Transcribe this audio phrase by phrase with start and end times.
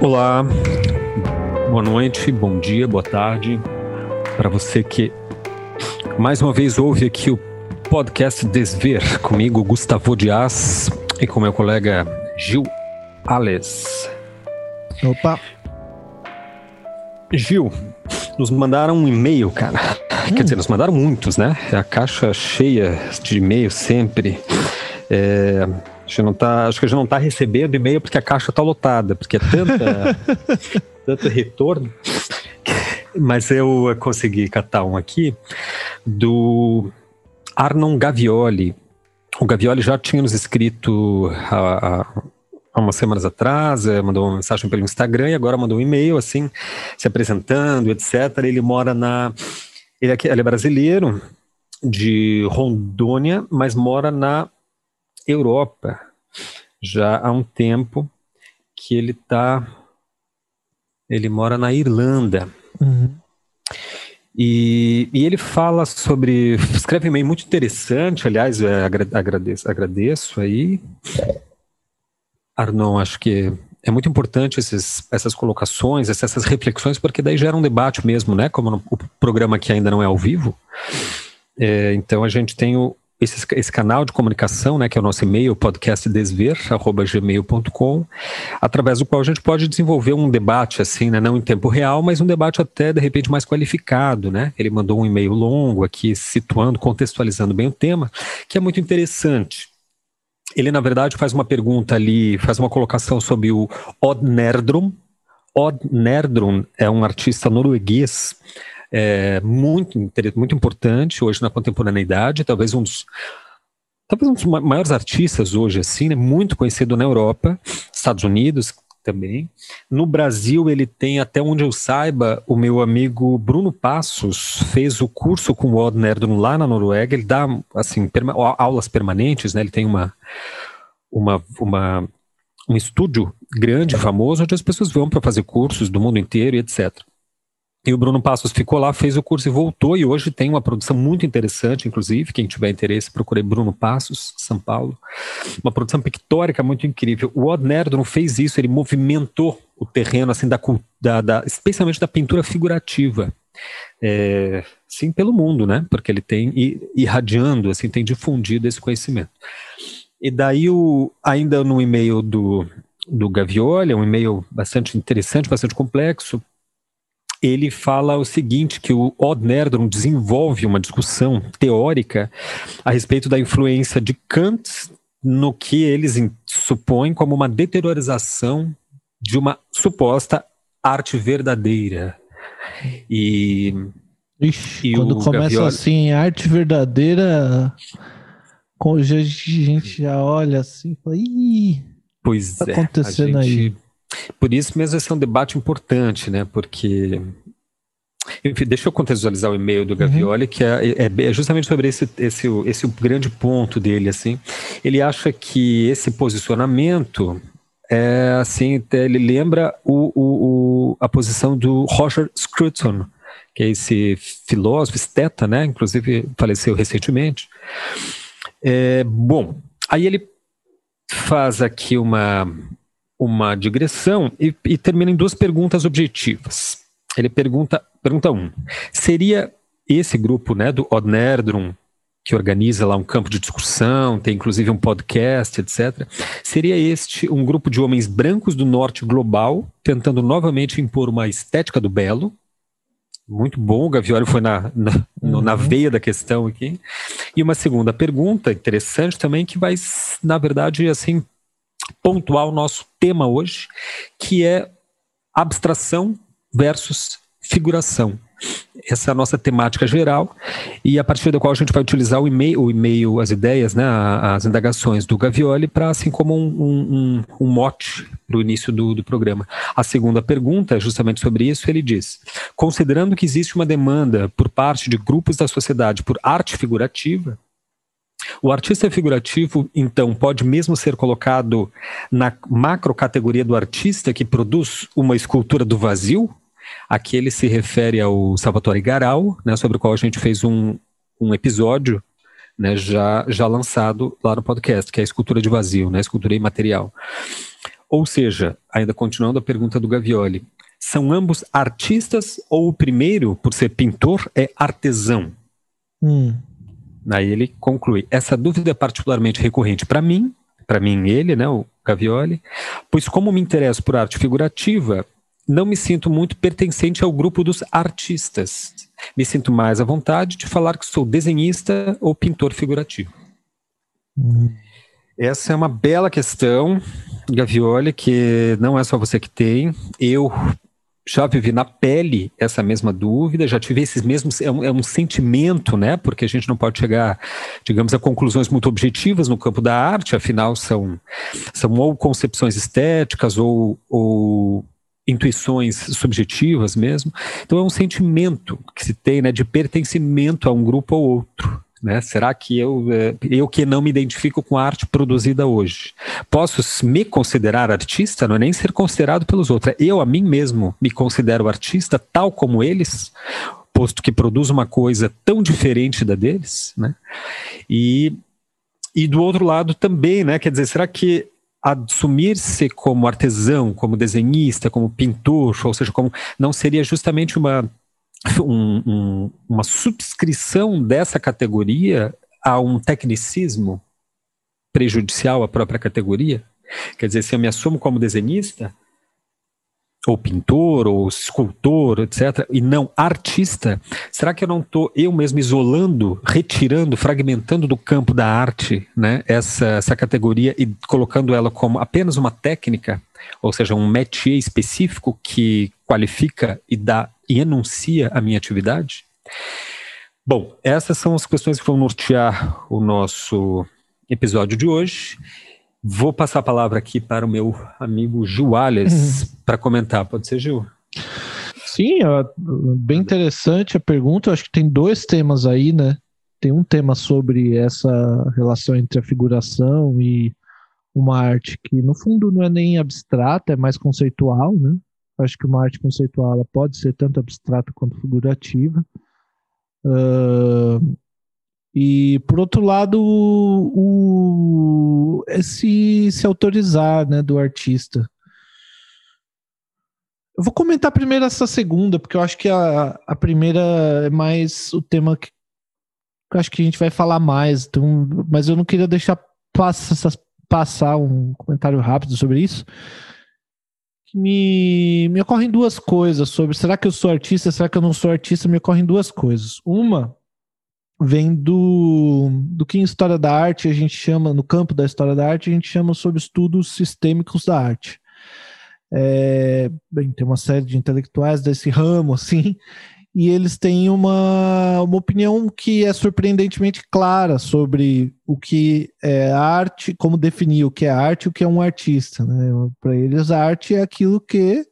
[0.00, 0.42] Olá,
[1.68, 3.60] boa noite, bom dia, boa tarde
[4.34, 5.12] para você que
[6.18, 7.36] mais uma vez ouve aqui o
[7.90, 10.88] podcast Desver comigo, Gustavo Dias
[11.20, 12.06] e com meu colega
[12.38, 12.62] Gil
[13.26, 14.10] Ales.
[15.04, 15.38] Opa!
[17.34, 17.70] Gil,
[18.38, 19.78] nos mandaram um e-mail, cara.
[20.30, 20.34] Hum.
[20.34, 21.54] Quer dizer, nos mandaram muitos, né?
[21.70, 24.40] É a caixa cheia de e-mail sempre.
[25.10, 25.68] É,
[26.10, 28.62] gente não tá, acho que a gente não está recebendo e-mail porque a caixa está
[28.62, 30.16] lotada, porque é tanta,
[31.06, 31.92] tanto retorno.
[33.16, 35.34] Mas eu consegui catar um aqui
[36.04, 36.90] do
[37.56, 38.74] Arnon Gavioli.
[39.40, 42.06] O Gavioli já tinha nos escrito há,
[42.74, 46.16] há umas semanas atrás, eh, mandou uma mensagem pelo Instagram e agora mandou um e-mail,
[46.16, 46.50] assim,
[46.96, 48.38] se apresentando, etc.
[48.44, 49.32] Ele mora na.
[50.00, 51.20] Ele, aqui, ele é brasileiro,
[51.82, 54.48] de Rondônia, mas mora na
[55.26, 56.00] Europa
[56.82, 58.10] já há um tempo
[58.76, 59.66] que ele está.
[61.08, 62.48] Ele mora na Irlanda.
[62.80, 63.14] Uhum.
[64.36, 66.54] E, e, ele fala sobre.
[66.74, 70.80] Escreve um e-mail muito interessante, aliás, é, agradeço, agradeço aí.
[72.56, 77.62] Arnon, acho que é muito importante esses, essas colocações, essas reflexões, porque daí gera um
[77.62, 78.48] debate mesmo, né?
[78.48, 80.56] Como no, o programa que ainda não é ao vivo.
[81.58, 85.04] É, então a gente tem o, esse, esse, canal de comunicação, né, que é o
[85.04, 88.06] nosso e-mail, podcastdesver.gmail.com,
[88.60, 92.00] através do qual a gente pode desenvolver um debate, assim, né, não em tempo real,
[92.02, 94.52] mas um debate até, de repente, mais qualificado, né?
[94.58, 98.10] Ele mandou um e-mail longo aqui, situando, contextualizando bem o tema,
[98.48, 99.68] que é muito interessante.
[100.56, 103.68] Ele, na verdade, faz uma pergunta ali, faz uma colocação sobre o
[104.00, 104.92] Odd Nerdrum.
[105.54, 108.34] Odd Nerdrum é um artista norueguês
[108.92, 109.98] é, muito,
[110.34, 113.06] muito importante hoje na contemporaneidade, talvez um dos
[114.08, 117.58] talvez um dos maiores artistas hoje, assim, né, muito conhecido na Europa,
[117.92, 119.48] Estados Unidos também.
[119.90, 125.08] No Brasil, ele tem, até onde eu saiba, o meu amigo Bruno Passos fez o
[125.08, 125.96] curso com o Odd
[126.38, 127.14] lá na Noruega.
[127.14, 129.60] Ele dá, assim, perma aulas permanentes, né?
[129.60, 130.12] Ele tem uma,
[131.10, 132.08] uma, uma,
[132.68, 136.58] um estúdio grande, famoso, onde as pessoas vão para fazer cursos do mundo inteiro e
[136.58, 137.00] etc.
[137.86, 140.60] E o Bruno Passos ficou lá, fez o curso e voltou, e hoje tem uma
[140.60, 144.98] produção muito interessante, inclusive, quem tiver interesse, procurei Bruno Passos, São Paulo.
[145.64, 147.32] Uma produção pictórica muito incrível.
[147.34, 150.60] O Odd Nerdron fez isso, ele movimentou o terreno, assim, da,
[151.00, 153.32] da, da especialmente da pintura figurativa.
[154.02, 155.86] É, sim, pelo mundo, né?
[155.88, 156.52] Porque ele tem
[156.94, 159.30] irradiando, assim, tem difundido esse conhecimento.
[160.20, 162.66] E daí, o, ainda no e-mail do,
[163.08, 166.42] do Gavioli, é um e-mail bastante interessante, bastante complexo,
[167.42, 172.30] ele fala o seguinte, que o Odd Nerdrum desenvolve uma discussão teórica
[172.84, 174.90] a respeito da influência de Kant
[175.22, 178.74] no que eles supõem como uma deteriorização
[179.20, 180.44] de uma suposta
[180.82, 182.16] arte verdadeira.
[183.08, 183.74] E,
[184.40, 185.68] Ixi, e quando começa Gavioli...
[185.68, 187.74] assim, arte verdadeira,
[188.82, 191.82] a gente já olha assim, fala, Ih,
[192.22, 193.76] pois tá é, acontecendo gente...
[193.76, 193.89] aí
[194.38, 196.44] por isso mesmo esse é um debate importante, né?
[196.44, 197.20] Porque
[198.44, 200.50] enfim, deixa eu contextualizar o e-mail do Gavioli, uhum.
[200.50, 204.38] que é, é, é, justamente sobre esse, esse, esse grande ponto dele, assim.
[204.84, 207.40] Ele acha que esse posicionamento
[207.90, 213.04] é, assim, ele lembra o, o, o, a posição do Roger Scruton,
[213.54, 214.16] que é esse
[214.46, 215.64] filósofo, esteta, né?
[215.64, 217.48] Inclusive faleceu recentemente.
[218.62, 220.28] É, bom, aí ele
[221.10, 222.46] faz aqui uma,
[223.20, 226.78] uma digressão e, e termina em duas perguntas objetivas.
[227.18, 228.50] Ele pergunta, pergunta um,
[228.90, 229.52] seria
[229.86, 231.74] esse grupo, né, do Odnerdrum,
[232.24, 236.06] que organiza lá um campo de discussão, tem inclusive um podcast, etc.
[236.42, 241.80] Seria este um grupo de homens brancos do norte global tentando novamente impor uma estética
[241.80, 242.32] do belo?
[243.28, 245.40] Muito bom, o Gavioli foi na, na, uhum.
[245.40, 246.80] na veia da questão aqui.
[247.36, 249.74] E uma segunda pergunta interessante também, que vai,
[250.22, 251.24] na verdade, assim,
[252.02, 253.68] pontuar o nosso tema hoje,
[254.18, 254.70] que é
[255.34, 256.18] abstração
[256.52, 258.18] versus figuração.
[258.88, 260.34] Essa é a nossa temática geral
[260.82, 263.74] e a partir da qual a gente vai utilizar o e-mail, o e-mail as ideias,
[263.74, 268.72] né, as indagações do Gavioli para assim como um, um, um mote para o início
[268.72, 269.46] do, do programa.
[269.76, 271.68] A segunda pergunta é justamente sobre isso.
[271.68, 272.20] Ele diz:
[272.56, 277.38] considerando que existe uma demanda por parte de grupos da sociedade por arte figurativa,
[278.42, 281.70] o artista figurativo, então, pode mesmo ser colocado
[282.10, 286.28] na macro categoria do artista que produz uma escultura do vazio?
[286.88, 290.78] Aqui ele se refere ao Salvatore Garal, né, sobre o qual a gente fez um,
[291.20, 292.02] um episódio
[292.58, 296.34] né, já, já lançado lá no podcast, que é a escultura de vazio, né, escultura
[296.34, 296.92] imaterial.
[297.88, 300.44] Ou seja, ainda continuando a pergunta do Gavioli,
[300.78, 305.32] são ambos artistas ou o primeiro, por ser pintor, é artesão?
[306.02, 306.34] Hum.
[307.08, 310.34] Aí ele conclui: essa dúvida é particularmente recorrente para mim,
[310.66, 312.42] para mim ele, né, o Gavioli,
[312.90, 315.04] pois como me interesso por arte figurativa,
[315.48, 318.74] não me sinto muito pertencente ao grupo dos artistas.
[319.16, 323.12] Me sinto mais à vontade de falar que sou desenhista ou pintor figurativo.
[324.16, 324.54] Hum.
[325.18, 326.80] Essa é uma bela questão,
[327.28, 329.74] Gavioli, que não é só você que tem.
[329.98, 330.32] Eu
[331.08, 334.40] já vivi na pele essa mesma dúvida, já tive esses mesmos.
[334.40, 335.96] É um, é um, sentimento, né?
[335.96, 337.18] Porque a gente não pode chegar,
[337.64, 341.00] digamos, a conclusões muito objetivas no campo da arte, afinal, são,
[341.54, 344.64] são ou concepções estéticas ou, ou
[345.06, 347.12] intuições subjetivas mesmo.
[347.42, 351.64] Então é um sentimento que se tem né, de pertencimento a um grupo ou outro.
[351.82, 352.00] Né?
[352.00, 355.94] Será que eu, é, eu que não me identifico com a arte produzida hoje,
[356.30, 358.28] posso me considerar artista?
[358.28, 361.98] Não é nem ser considerado pelos outros, é eu a mim mesmo me considero artista
[361.98, 363.12] tal como eles,
[363.72, 366.94] posto que produzo uma coisa tão diferente da deles, né?
[367.68, 368.12] E,
[368.94, 370.38] e do outro lado também, né?
[370.38, 371.26] Quer dizer, será que
[371.62, 377.70] assumir-se como artesão, como desenhista, como pintor, ou seja, como não seria justamente uma
[378.40, 382.14] um, um, uma subscrição dessa categoria
[382.44, 383.80] a um tecnicismo
[384.72, 386.44] prejudicial à própria categoria?
[386.98, 388.74] Quer dizer, se eu me assumo como desenhista,
[390.06, 393.80] ou pintor, ou escultor, etc., e não artista,
[394.10, 399.22] será que eu não estou eu mesmo isolando, retirando, fragmentando do campo da arte né,
[399.26, 403.00] essa, essa categoria e colocando ela como apenas uma técnica,
[403.42, 409.04] ou seja, um métier específico que qualifica e dá e enuncia a minha atividade?
[410.26, 413.64] Bom, essas são as questões que vão nortear o nosso
[414.08, 415.16] episódio de hoje.
[415.82, 419.28] Vou passar a palavra aqui para o meu amigo Gil Alves uhum.
[419.46, 420.04] para comentar.
[420.04, 420.66] Pode ser, Gil?
[421.64, 422.00] Sim,
[422.36, 424.28] bem interessante a pergunta.
[424.28, 425.96] Eu acho que tem dois temas aí, né?
[426.40, 430.34] Tem um tema sobre essa relação entre a figuração e
[430.92, 434.76] uma arte que, no fundo, não é nem abstrata, é mais conceitual, né?
[435.22, 438.84] Acho que uma arte conceitual ela pode ser tanto abstrata quanto figurativa.
[439.84, 440.96] Uh,
[441.74, 443.72] e, por outro lado, o,
[445.20, 448.08] o, esse se autorizar né, do artista.
[450.36, 453.60] Eu vou comentar primeiro essa segunda, porque eu acho que a, a primeira
[454.06, 455.28] é mais o tema que
[456.32, 457.66] eu acho que a gente vai falar mais.
[457.66, 459.18] Então, mas eu não queria deixar
[459.52, 460.10] passar,
[460.48, 462.64] passar um comentário rápido sobre isso
[464.14, 467.92] me, me ocorrem duas coisas sobre será que eu sou artista, será que eu não
[467.92, 468.48] sou artista?
[468.48, 469.60] Me ocorrem duas coisas.
[469.64, 470.16] Uma
[471.00, 475.14] vem do, do que em história da arte a gente chama, no campo da história
[475.14, 477.98] da arte, a gente chama sobre estudos sistêmicos da arte.
[478.92, 482.56] É, bem, tem uma série de intelectuais desse ramo, assim,
[483.14, 489.94] e eles têm uma, uma opinião que é surpreendentemente clara sobre o que é arte,
[489.98, 492.24] como definir o que é arte e o que é um artista.
[492.24, 492.52] Né?
[492.80, 494.64] Para eles, a arte é aquilo que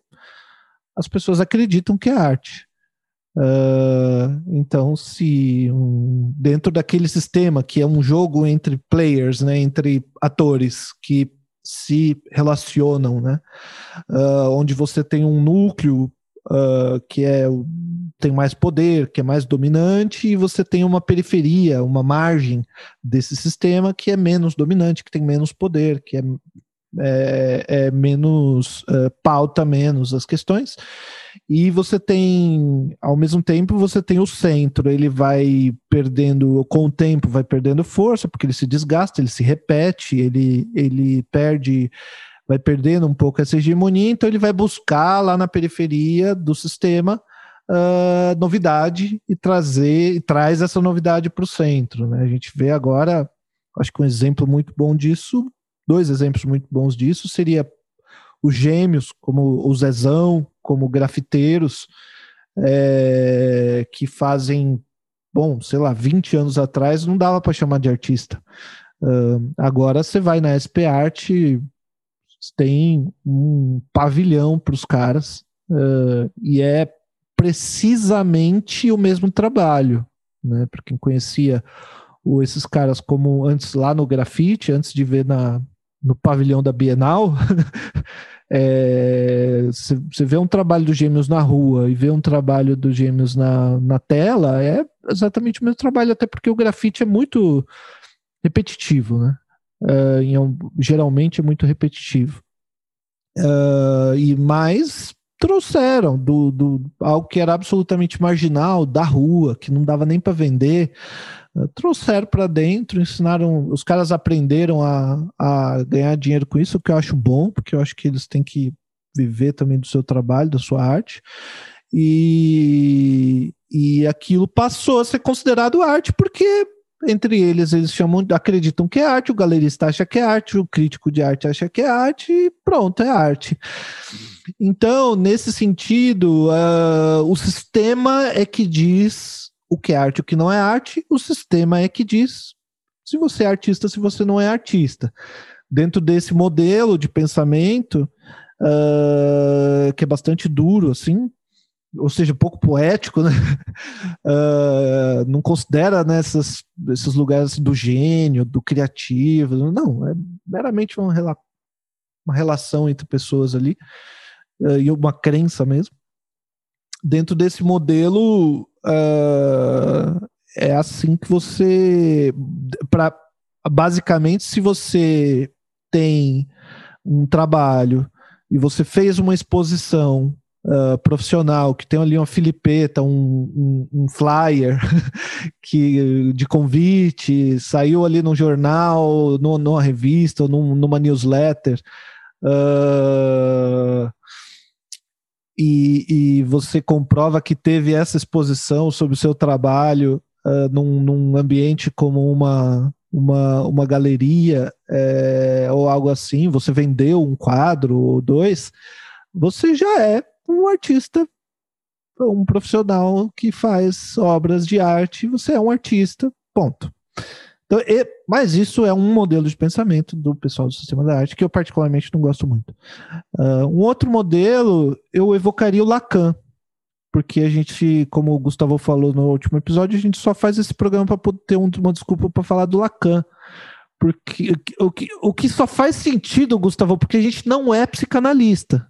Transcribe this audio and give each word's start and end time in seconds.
as 0.97 1.09
pessoas 1.09 1.41
acreditam 1.41 1.99
que 1.99 2.09
é 2.09 2.13
arte. 2.13 2.67
Uh, 3.37 4.43
então, 4.49 4.97
se 4.97 5.71
um, 5.71 6.33
dentro 6.37 6.73
daquele 6.73 7.07
sistema 7.07 7.63
que 7.63 7.81
é 7.81 7.87
um 7.87 8.03
jogo 8.03 8.45
entre 8.45 8.81
players, 8.91 9.41
né, 9.41 9.59
entre 9.59 10.05
atores 10.21 10.89
que 11.03 11.31
se 11.65 12.21
relacionam, 12.33 13.21
né, 13.21 13.39
uh, 14.11 14.51
onde 14.51 14.75
você 14.75 15.05
tem 15.05 15.25
um 15.25 15.41
núcleo 15.41 16.11
uh, 16.47 17.01
que 17.09 17.25
é 17.25 17.49
tem 18.21 18.33
mais 18.33 18.53
poder, 18.53 19.11
que 19.13 19.21
é 19.21 19.23
mais 19.23 19.45
dominante, 19.47 20.27
e 20.27 20.37
você 20.37 20.65
tem 20.65 20.83
uma 20.83 21.01
periferia, 21.01 21.85
uma 21.85 22.03
margem 22.03 22.65
desse 23.03 23.37
sistema 23.37 23.95
que 23.95 24.11
é 24.11 24.17
menos 24.17 24.55
dominante, 24.57 25.05
que 25.05 25.11
tem 25.11 25.23
menos 25.23 25.53
poder, 25.53 26.03
que 26.05 26.17
é, 26.17 26.23
é, 26.99 27.65
é 27.69 27.91
menos 27.93 28.83
uh, 28.83 29.11
pauta 29.23 29.65
menos 29.65 30.13
as 30.13 30.27
questões. 30.27 30.77
E 31.49 31.71
você 31.71 32.01
tem, 32.01 32.97
ao 33.01 33.17
mesmo 33.17 33.41
tempo, 33.41 33.79
você 33.79 34.03
tem 34.03 34.19
o 34.19 34.27
centro, 34.27 34.91
ele 34.91 35.09
vai 35.09 35.73
perdendo, 35.89 36.67
com 36.69 36.87
o 36.87 36.91
tempo, 36.91 37.29
vai 37.29 37.45
perdendo 37.45 37.85
força, 37.85 38.27
porque 38.27 38.47
ele 38.47 38.53
se 38.53 38.67
desgasta, 38.67 39.21
ele 39.21 39.29
se 39.29 39.45
repete, 39.45 40.19
ele, 40.19 40.69
ele 40.75 41.23
perde 41.31 41.89
vai 42.49 42.59
perdendo 42.59 43.07
um 43.07 43.13
pouco 43.13 43.43
essa 43.43 43.59
hegemonia, 43.59 44.11
então 44.11 44.27
ele 44.27 44.39
vai 44.39 44.53
buscar 44.53 45.21
lá 45.21 45.37
na 45.37 45.47
periferia 45.47 46.35
do 46.35 46.55
sistema 46.55 47.23
uh, 47.71 48.39
novidade 48.39 49.21
e 49.29 49.37
trazer 49.37 50.15
e 50.15 50.21
traz 50.21 50.63
essa 50.63 50.81
novidade 50.81 51.29
para 51.29 51.45
o 51.45 51.47
centro. 51.47 52.07
Né? 52.07 52.23
A 52.23 52.27
gente 52.27 52.51
vê 52.57 52.71
agora, 52.71 53.29
acho 53.79 53.93
que 53.93 54.01
um 54.01 54.05
exemplo 54.07 54.47
muito 54.47 54.73
bom 54.77 54.97
disso, 54.97 55.53
dois 55.87 56.09
exemplos 56.09 56.45
muito 56.45 56.67
bons 56.71 56.97
disso 56.97 57.29
seria 57.29 57.71
os 58.43 58.55
gêmeos, 58.55 59.13
como 59.21 59.69
o 59.69 59.75
Zezão, 59.75 60.47
como 60.63 60.89
grafiteiros, 60.89 61.87
é, 62.57 63.87
que 63.93 64.07
fazem, 64.07 64.83
bom, 65.33 65.61
sei 65.61 65.79
lá, 65.79 65.93
20 65.93 66.37
anos 66.37 66.59
atrás 66.59 67.05
não 67.05 67.19
dava 67.19 67.41
para 67.41 67.53
chamar 67.53 67.79
de 67.79 67.89
artista. 67.89 68.43
Uh, 69.01 69.53
agora 69.57 70.03
você 70.03 70.19
vai 70.19 70.41
na 70.41 70.59
SP 70.59 70.87
Art, 70.87 71.31
tem 72.57 73.13
um 73.27 73.81
pavilhão 73.93 74.59
para 74.59 74.75
os 74.75 74.85
caras 74.85 75.45
uh, 75.71 76.31
e 76.41 76.61
é 76.63 76.93
precisamente 77.37 78.91
o 78.91 78.99
mesmo 78.99 79.31
trabalho, 79.31 80.05
né? 80.43 80.67
Para 80.67 80.83
quem 80.85 80.99
conhecia 80.99 81.63
o, 82.25 82.43
esses 82.43 82.67
caras 82.67 83.01
como 83.01 83.47
antes 83.47 83.75
lá 83.75 83.95
no 83.95 84.07
grafite, 84.07 84.73
antes 84.73 84.93
de 84.93 85.05
ver 85.05 85.25
na, 85.25 85.61
no 86.03 86.15
pavilhão 86.15 86.63
da 86.63 86.73
Bienal, 86.73 87.35
você 88.51 89.95
é, 90.23 90.27
vê 90.27 90.37
um 90.37 90.47
trabalho 90.47 90.87
dos 90.87 90.97
gêmeos 90.97 91.29
na 91.29 91.41
rua 91.41 91.91
e 91.91 91.95
vê 91.95 92.11
um 92.11 92.21
trabalho 92.21 92.77
dos 92.77 92.97
gêmeos 92.97 93.37
na, 93.37 93.79
na 93.81 93.99
tela, 93.99 94.63
é 94.63 94.85
exatamente 95.09 95.61
o 95.61 95.65
mesmo 95.65 95.77
trabalho, 95.77 96.13
até 96.13 96.27
porque 96.27 96.49
o 96.51 96.57
grafite 96.57 97.03
é 97.03 97.07
muito 97.07 97.67
repetitivo, 98.43 99.19
né? 99.19 99.37
Uh, 99.83 100.23
em, 100.23 100.35
geralmente 100.79 101.41
é 101.41 101.45
muito 101.45 101.67
repetitivo. 101.67 102.43
Uh, 103.39 104.17
e 104.17 104.35
mais 104.37 105.15
trouxeram 105.39 106.19
do, 106.19 106.51
do 106.51 106.91
algo 107.01 107.29
que 107.29 107.39
era 107.39 107.55
absolutamente 107.55 108.21
marginal 108.21 108.85
da 108.85 109.05
rua, 109.05 109.57
que 109.57 109.71
não 109.71 109.85
dava 109.85 110.05
nem 110.05 110.19
para 110.19 110.33
vender, 110.33 110.93
uh, 111.55 111.69
trouxeram 111.69 112.27
para 112.27 112.47
dentro, 112.47 113.01
ensinaram, 113.01 113.69
os 113.69 113.85
caras 113.85 114.11
aprenderam 114.11 114.83
a, 114.83 115.25
a 115.39 115.85
ganhar 115.85 116.17
dinheiro 116.17 116.47
com 116.47 116.59
isso, 116.59 116.79
o 116.79 116.81
que 116.81 116.91
eu 116.91 116.97
acho 116.97 117.15
bom, 117.15 117.51
porque 117.51 117.75
eu 117.75 117.81
acho 117.81 117.95
que 117.95 118.09
eles 118.09 118.27
têm 118.27 118.43
que 118.43 118.73
viver 119.17 119.53
também 119.53 119.79
do 119.79 119.87
seu 119.87 120.03
trabalho, 120.03 120.51
da 120.51 120.59
sua 120.59 120.83
arte. 120.83 121.23
E, 121.93 123.55
e 123.71 124.07
aquilo 124.07 124.47
passou 124.47 125.01
a 125.01 125.05
ser 125.05 125.21
considerado 125.21 125.83
arte 125.83 126.13
porque 126.13 126.67
entre 127.07 127.41
eles 127.41 127.73
eles 127.73 127.93
chamam, 127.93 128.27
acreditam 128.33 128.89
que 128.89 128.99
é 128.99 129.07
arte, 129.07 129.31
o 129.31 129.35
galerista 129.35 129.87
acha 129.87 130.05
que 130.05 130.19
é 130.19 130.23
arte, 130.23 130.59
o 130.59 130.67
crítico 130.67 131.11
de 131.11 131.23
arte 131.23 131.47
acha 131.47 131.69
que 131.69 131.83
é 131.83 131.89
arte 131.89 132.33
e 132.33 132.51
pronto, 132.65 133.03
é 133.03 133.09
arte. 133.09 133.59
Então, 134.59 135.15
nesse 135.15 135.53
sentido, 135.53 136.49
uh, 136.49 137.23
o 137.31 137.37
sistema 137.37 138.29
é 138.29 138.45
que 138.45 138.67
diz 138.67 139.51
o 139.69 139.79
que 139.79 139.93
é 139.93 139.97
arte 139.97 140.19
e 140.19 140.21
o 140.23 140.25
que 140.25 140.37
não 140.37 140.51
é 140.51 140.59
arte, 140.59 141.05
o 141.09 141.19
sistema 141.19 141.81
é 141.81 141.89
que 141.89 142.03
diz 142.03 142.55
se 143.05 143.17
você 143.17 143.45
é 143.45 143.47
artista, 143.47 143.89
se 143.89 143.99
você 143.99 144.25
não 144.25 144.41
é 144.41 144.49
artista. 144.49 145.13
Dentro 145.71 146.01
desse 146.01 146.35
modelo 146.35 146.99
de 146.99 147.09
pensamento, 147.09 148.09
uh, 148.61 149.93
que 149.95 150.05
é 150.05 150.07
bastante 150.07 150.49
duro, 150.49 150.91
assim, 150.91 151.31
ou 151.97 152.09
seja, 152.09 152.35
pouco 152.35 152.59
poético, 152.59 153.23
né? 153.23 153.31
Uh, 154.25 155.25
não 155.31 155.41
considera 155.41 156.05
nessas 156.05 156.63
né, 156.77 156.93
esses 156.93 157.15
lugares 157.15 157.59
do 157.59 157.75
gênio, 157.75 158.45
do 158.45 158.61
criativo, 158.61 159.73
não, 159.73 160.07
é 160.07 160.15
meramente 160.47 161.01
uma, 161.01 161.13
rela 161.13 161.37
uma 162.27 162.35
relação 162.35 162.89
entre 162.89 163.07
pessoas 163.07 163.55
ali 163.55 163.77
uh, 164.61 164.79
e 164.79 164.91
uma 164.91 165.13
crença 165.13 165.65
mesmo. 165.65 165.97
Dentro 167.03 167.35
desse 167.35 167.63
modelo, 167.63 168.69
uh, 168.85 170.29
é 170.57 170.75
assim 170.75 171.17
que 171.17 171.29
você, 171.29 172.35
para 172.91 173.17
basicamente, 173.71 174.45
se 174.45 174.61
você 174.61 175.51
tem 175.91 176.49
um 177.05 177.27
trabalho 177.27 178.11
e 178.51 178.59
você 178.59 178.85
fez 178.85 179.19
uma 179.19 179.33
exposição 179.33 180.37
uh, 180.65 180.99
profissional 180.99 181.75
que 181.75 181.87
tem 181.87 182.01
ali 182.01 182.17
uma 182.19 182.27
filipeta, 182.27 183.03
um, 183.03 183.09
um, 183.11 183.89
um 183.93 184.09
flyer 184.09 184.79
que 185.63 186.33
de 186.33 186.47
convite, 186.47 187.59
saiu 187.61 188.05
ali 188.05 188.23
no 188.23 188.35
jornal, 188.35 189.39
no, 189.39 189.59
numa 189.59 189.83
revista, 189.83 190.45
ou 190.45 190.49
num, 190.49 190.75
numa 190.75 190.99
newsletter. 190.99 191.81
Uh, 192.43 194.11
e, 195.59 196.07
e, 196.09 196.43
você 196.45 196.81
comprova 196.81 197.41
que 197.41 197.57
teve 197.57 197.93
essa 197.93 198.17
exposição 198.17 198.93
sobre 198.93 199.15
o 199.15 199.17
seu 199.17 199.35
trabalho 199.35 200.23
uh, 200.47 200.69
num, 200.71 201.01
num 201.03 201.37
ambiente 201.37 201.91
como 201.91 202.31
uma, 202.31 202.95
uma, 203.13 203.63
uma 203.63 203.85
galeria 203.85 204.73
é, 204.89 205.69
ou 205.73 205.89
algo 205.89 206.11
assim, 206.11 206.49
você 206.49 206.71
vendeu 206.71 207.21
um 207.21 207.35
quadro 207.35 207.99
ou 207.99 208.21
dois, 208.21 208.71
você 209.35 209.75
já 209.75 210.01
é 210.01 210.23
um 210.49 210.69
artista, 210.69 211.29
um 212.21 212.45
profissional 212.45 213.31
que 213.37 213.53
faz 213.53 214.17
obras 214.19 214.67
de 214.67 214.81
arte, 214.81 215.29
você 215.29 215.53
é 215.53 215.61
um 215.61 215.71
artista, 215.71 216.33
ponto. 216.55 216.91
Então, 217.67 217.81
e, 217.81 218.07
mas 218.27 218.55
isso 218.55 218.87
é 218.87 218.95
um 218.95 219.13
modelo 219.13 219.47
de 219.47 219.57
pensamento 219.57 220.17
do 220.17 220.35
pessoal 220.35 220.69
do 220.69 220.75
sistema 220.75 221.05
da 221.05 221.19
arte 221.19 221.37
que 221.37 221.45
eu 221.45 221.51
particularmente 221.51 222.11
não 222.13 222.21
gosto 222.21 222.47
muito. 222.47 222.75
Uh, 223.39 223.67
um 223.67 223.81
outro 223.81 224.11
modelo, 224.11 224.99
eu 225.13 225.35
evocaria 225.35 225.83
o 225.85 225.87
Lacan, 225.87 226.35
porque 227.13 227.41
a 227.41 227.49
gente, 227.51 228.07
como 228.11 228.33
o 228.33 228.39
Gustavo 228.39 228.79
falou 228.79 229.13
no 229.13 229.29
último 229.29 229.59
episódio, 229.59 229.99
a 229.99 230.01
gente 230.01 230.19
só 230.19 230.35
faz 230.35 230.57
esse 230.57 230.73
programa 230.73 231.19
para 231.19 231.33
ter 231.47 231.57
uma 231.57 231.93
desculpa 231.93 232.31
para 232.31 232.43
falar 232.43 232.65
do 232.65 232.79
Lacan. 232.79 233.23
Porque 234.01 234.53
o 234.79 234.91
que, 234.93 235.09
o 235.21 235.35
que 235.35 235.49
só 235.49 235.67
faz 235.67 235.97
sentido, 235.97 236.59
Gustavo, 236.59 236.97
porque 236.97 237.17
a 237.17 237.21
gente 237.21 237.49
não 237.49 237.75
é 237.75 237.85
psicanalista 237.85 238.89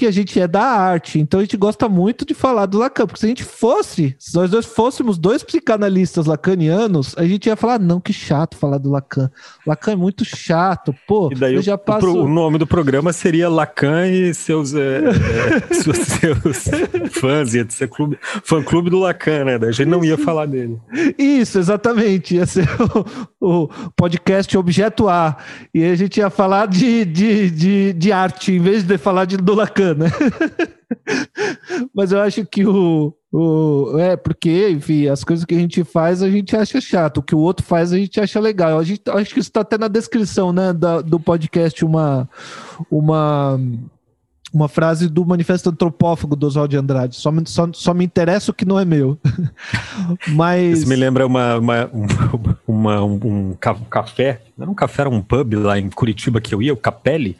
que 0.00 0.06
a 0.06 0.10
gente 0.10 0.40
é 0.40 0.48
da 0.48 0.62
arte, 0.62 1.18
então 1.18 1.40
a 1.40 1.42
gente 1.42 1.58
gosta 1.58 1.86
muito 1.86 2.24
de 2.24 2.32
falar 2.32 2.64
do 2.64 2.78
Lacan, 2.78 3.06
porque 3.06 3.20
se 3.20 3.26
a 3.26 3.28
gente 3.28 3.44
fosse, 3.44 4.16
se 4.18 4.34
nós 4.34 4.50
dois 4.50 4.64
fôssemos 4.64 5.18
dois 5.18 5.42
psicanalistas 5.42 6.24
lacanianos, 6.24 7.14
a 7.18 7.24
gente 7.26 7.44
ia 7.44 7.54
falar, 7.54 7.78
não, 7.78 8.00
que 8.00 8.10
chato 8.10 8.56
falar 8.56 8.78
do 8.78 8.90
Lacan. 8.90 9.30
Lacan 9.66 9.92
é 9.92 9.96
muito 9.96 10.24
chato, 10.24 10.94
pô. 11.06 11.30
E 11.30 11.34
daí 11.34 11.54
eu 11.54 11.60
já 11.60 11.76
passo... 11.76 12.06
o, 12.06 12.24
o 12.24 12.28
nome 12.28 12.56
do 12.56 12.66
programa 12.66 13.12
seria 13.12 13.50
Lacan 13.50 14.06
e 14.06 14.32
seus, 14.32 14.74
é, 14.74 15.02
é, 15.04 15.60
seus, 15.74 15.98
seus 15.98 17.12
fãs, 17.12 17.52
ia 17.52 17.66
ser 17.68 17.88
clube, 17.88 18.18
fã 18.22 18.62
clube 18.62 18.88
do 18.88 19.00
Lacan, 19.00 19.44
né? 19.44 19.58
Daí 19.58 19.68
a 19.68 19.72
gente 19.72 19.88
não 19.88 20.02
ia 20.02 20.16
falar 20.16 20.46
dele. 20.46 20.78
Isso, 21.18 21.58
exatamente, 21.58 22.36
ia 22.36 22.46
ser 22.46 22.66
o, 23.38 23.64
o 23.64 23.68
podcast 23.94 24.56
Objeto 24.56 25.10
A, 25.10 25.36
e 25.74 25.84
a 25.84 25.94
gente 25.94 26.20
ia 26.20 26.30
falar 26.30 26.66
de, 26.68 27.04
de, 27.04 27.50
de, 27.50 27.92
de 27.92 28.12
arte, 28.12 28.52
em 28.52 28.60
vez 28.60 28.82
de 28.82 28.96
falar 28.96 29.26
de, 29.26 29.36
do 29.36 29.54
Lacan 29.54 29.89
né? 29.94 30.06
Mas 31.94 32.12
eu 32.12 32.20
acho 32.20 32.44
que 32.44 32.66
o, 32.66 33.14
o. 33.32 33.98
É, 33.98 34.16
porque, 34.16 34.70
enfim, 34.70 35.06
as 35.06 35.24
coisas 35.24 35.44
que 35.44 35.54
a 35.54 35.58
gente 35.58 35.84
faz 35.84 36.22
a 36.22 36.30
gente 36.30 36.56
acha 36.56 36.80
chato, 36.80 37.18
o 37.18 37.22
que 37.22 37.34
o 37.34 37.38
outro 37.38 37.64
faz 37.64 37.92
a 37.92 37.98
gente 37.98 38.20
acha 38.20 38.40
legal. 38.40 38.78
A 38.78 38.84
gente, 38.84 39.02
acho 39.08 39.32
que 39.32 39.40
isso 39.40 39.50
está 39.50 39.60
até 39.60 39.78
na 39.78 39.88
descrição 39.88 40.52
né, 40.52 40.72
da, 40.72 41.00
do 41.00 41.18
podcast 41.18 41.84
uma. 41.84 42.28
uma 42.90 43.60
uma 44.52 44.68
frase 44.68 45.08
do 45.08 45.24
Manifesto 45.24 45.70
Antropófago 45.70 46.34
do 46.34 46.46
Oswald 46.46 46.70
de 46.70 46.76
Andrade. 46.76 47.16
Só, 47.16 47.32
só, 47.46 47.68
só 47.72 47.94
me 47.94 48.04
interessa 48.04 48.50
o 48.50 48.54
que 48.54 48.64
não 48.64 48.78
é 48.78 48.84
meu. 48.84 49.18
Mas. 50.28 50.80
Isso 50.80 50.88
me 50.88 50.96
lembra 50.96 51.26
uma, 51.26 51.56
uma, 51.56 51.90
uma, 52.66 53.04
um, 53.04 53.20
um 53.22 53.54
café. 53.54 54.42
Não 54.56 54.64
era 54.64 54.70
um 54.70 54.74
café, 54.74 55.02
era 55.02 55.10
um 55.10 55.22
pub 55.22 55.54
lá 55.54 55.78
em 55.78 55.88
Curitiba 55.88 56.40
que 56.40 56.54
eu 56.54 56.60
ia, 56.60 56.72
o 56.72 56.76
Capelli. 56.76 57.36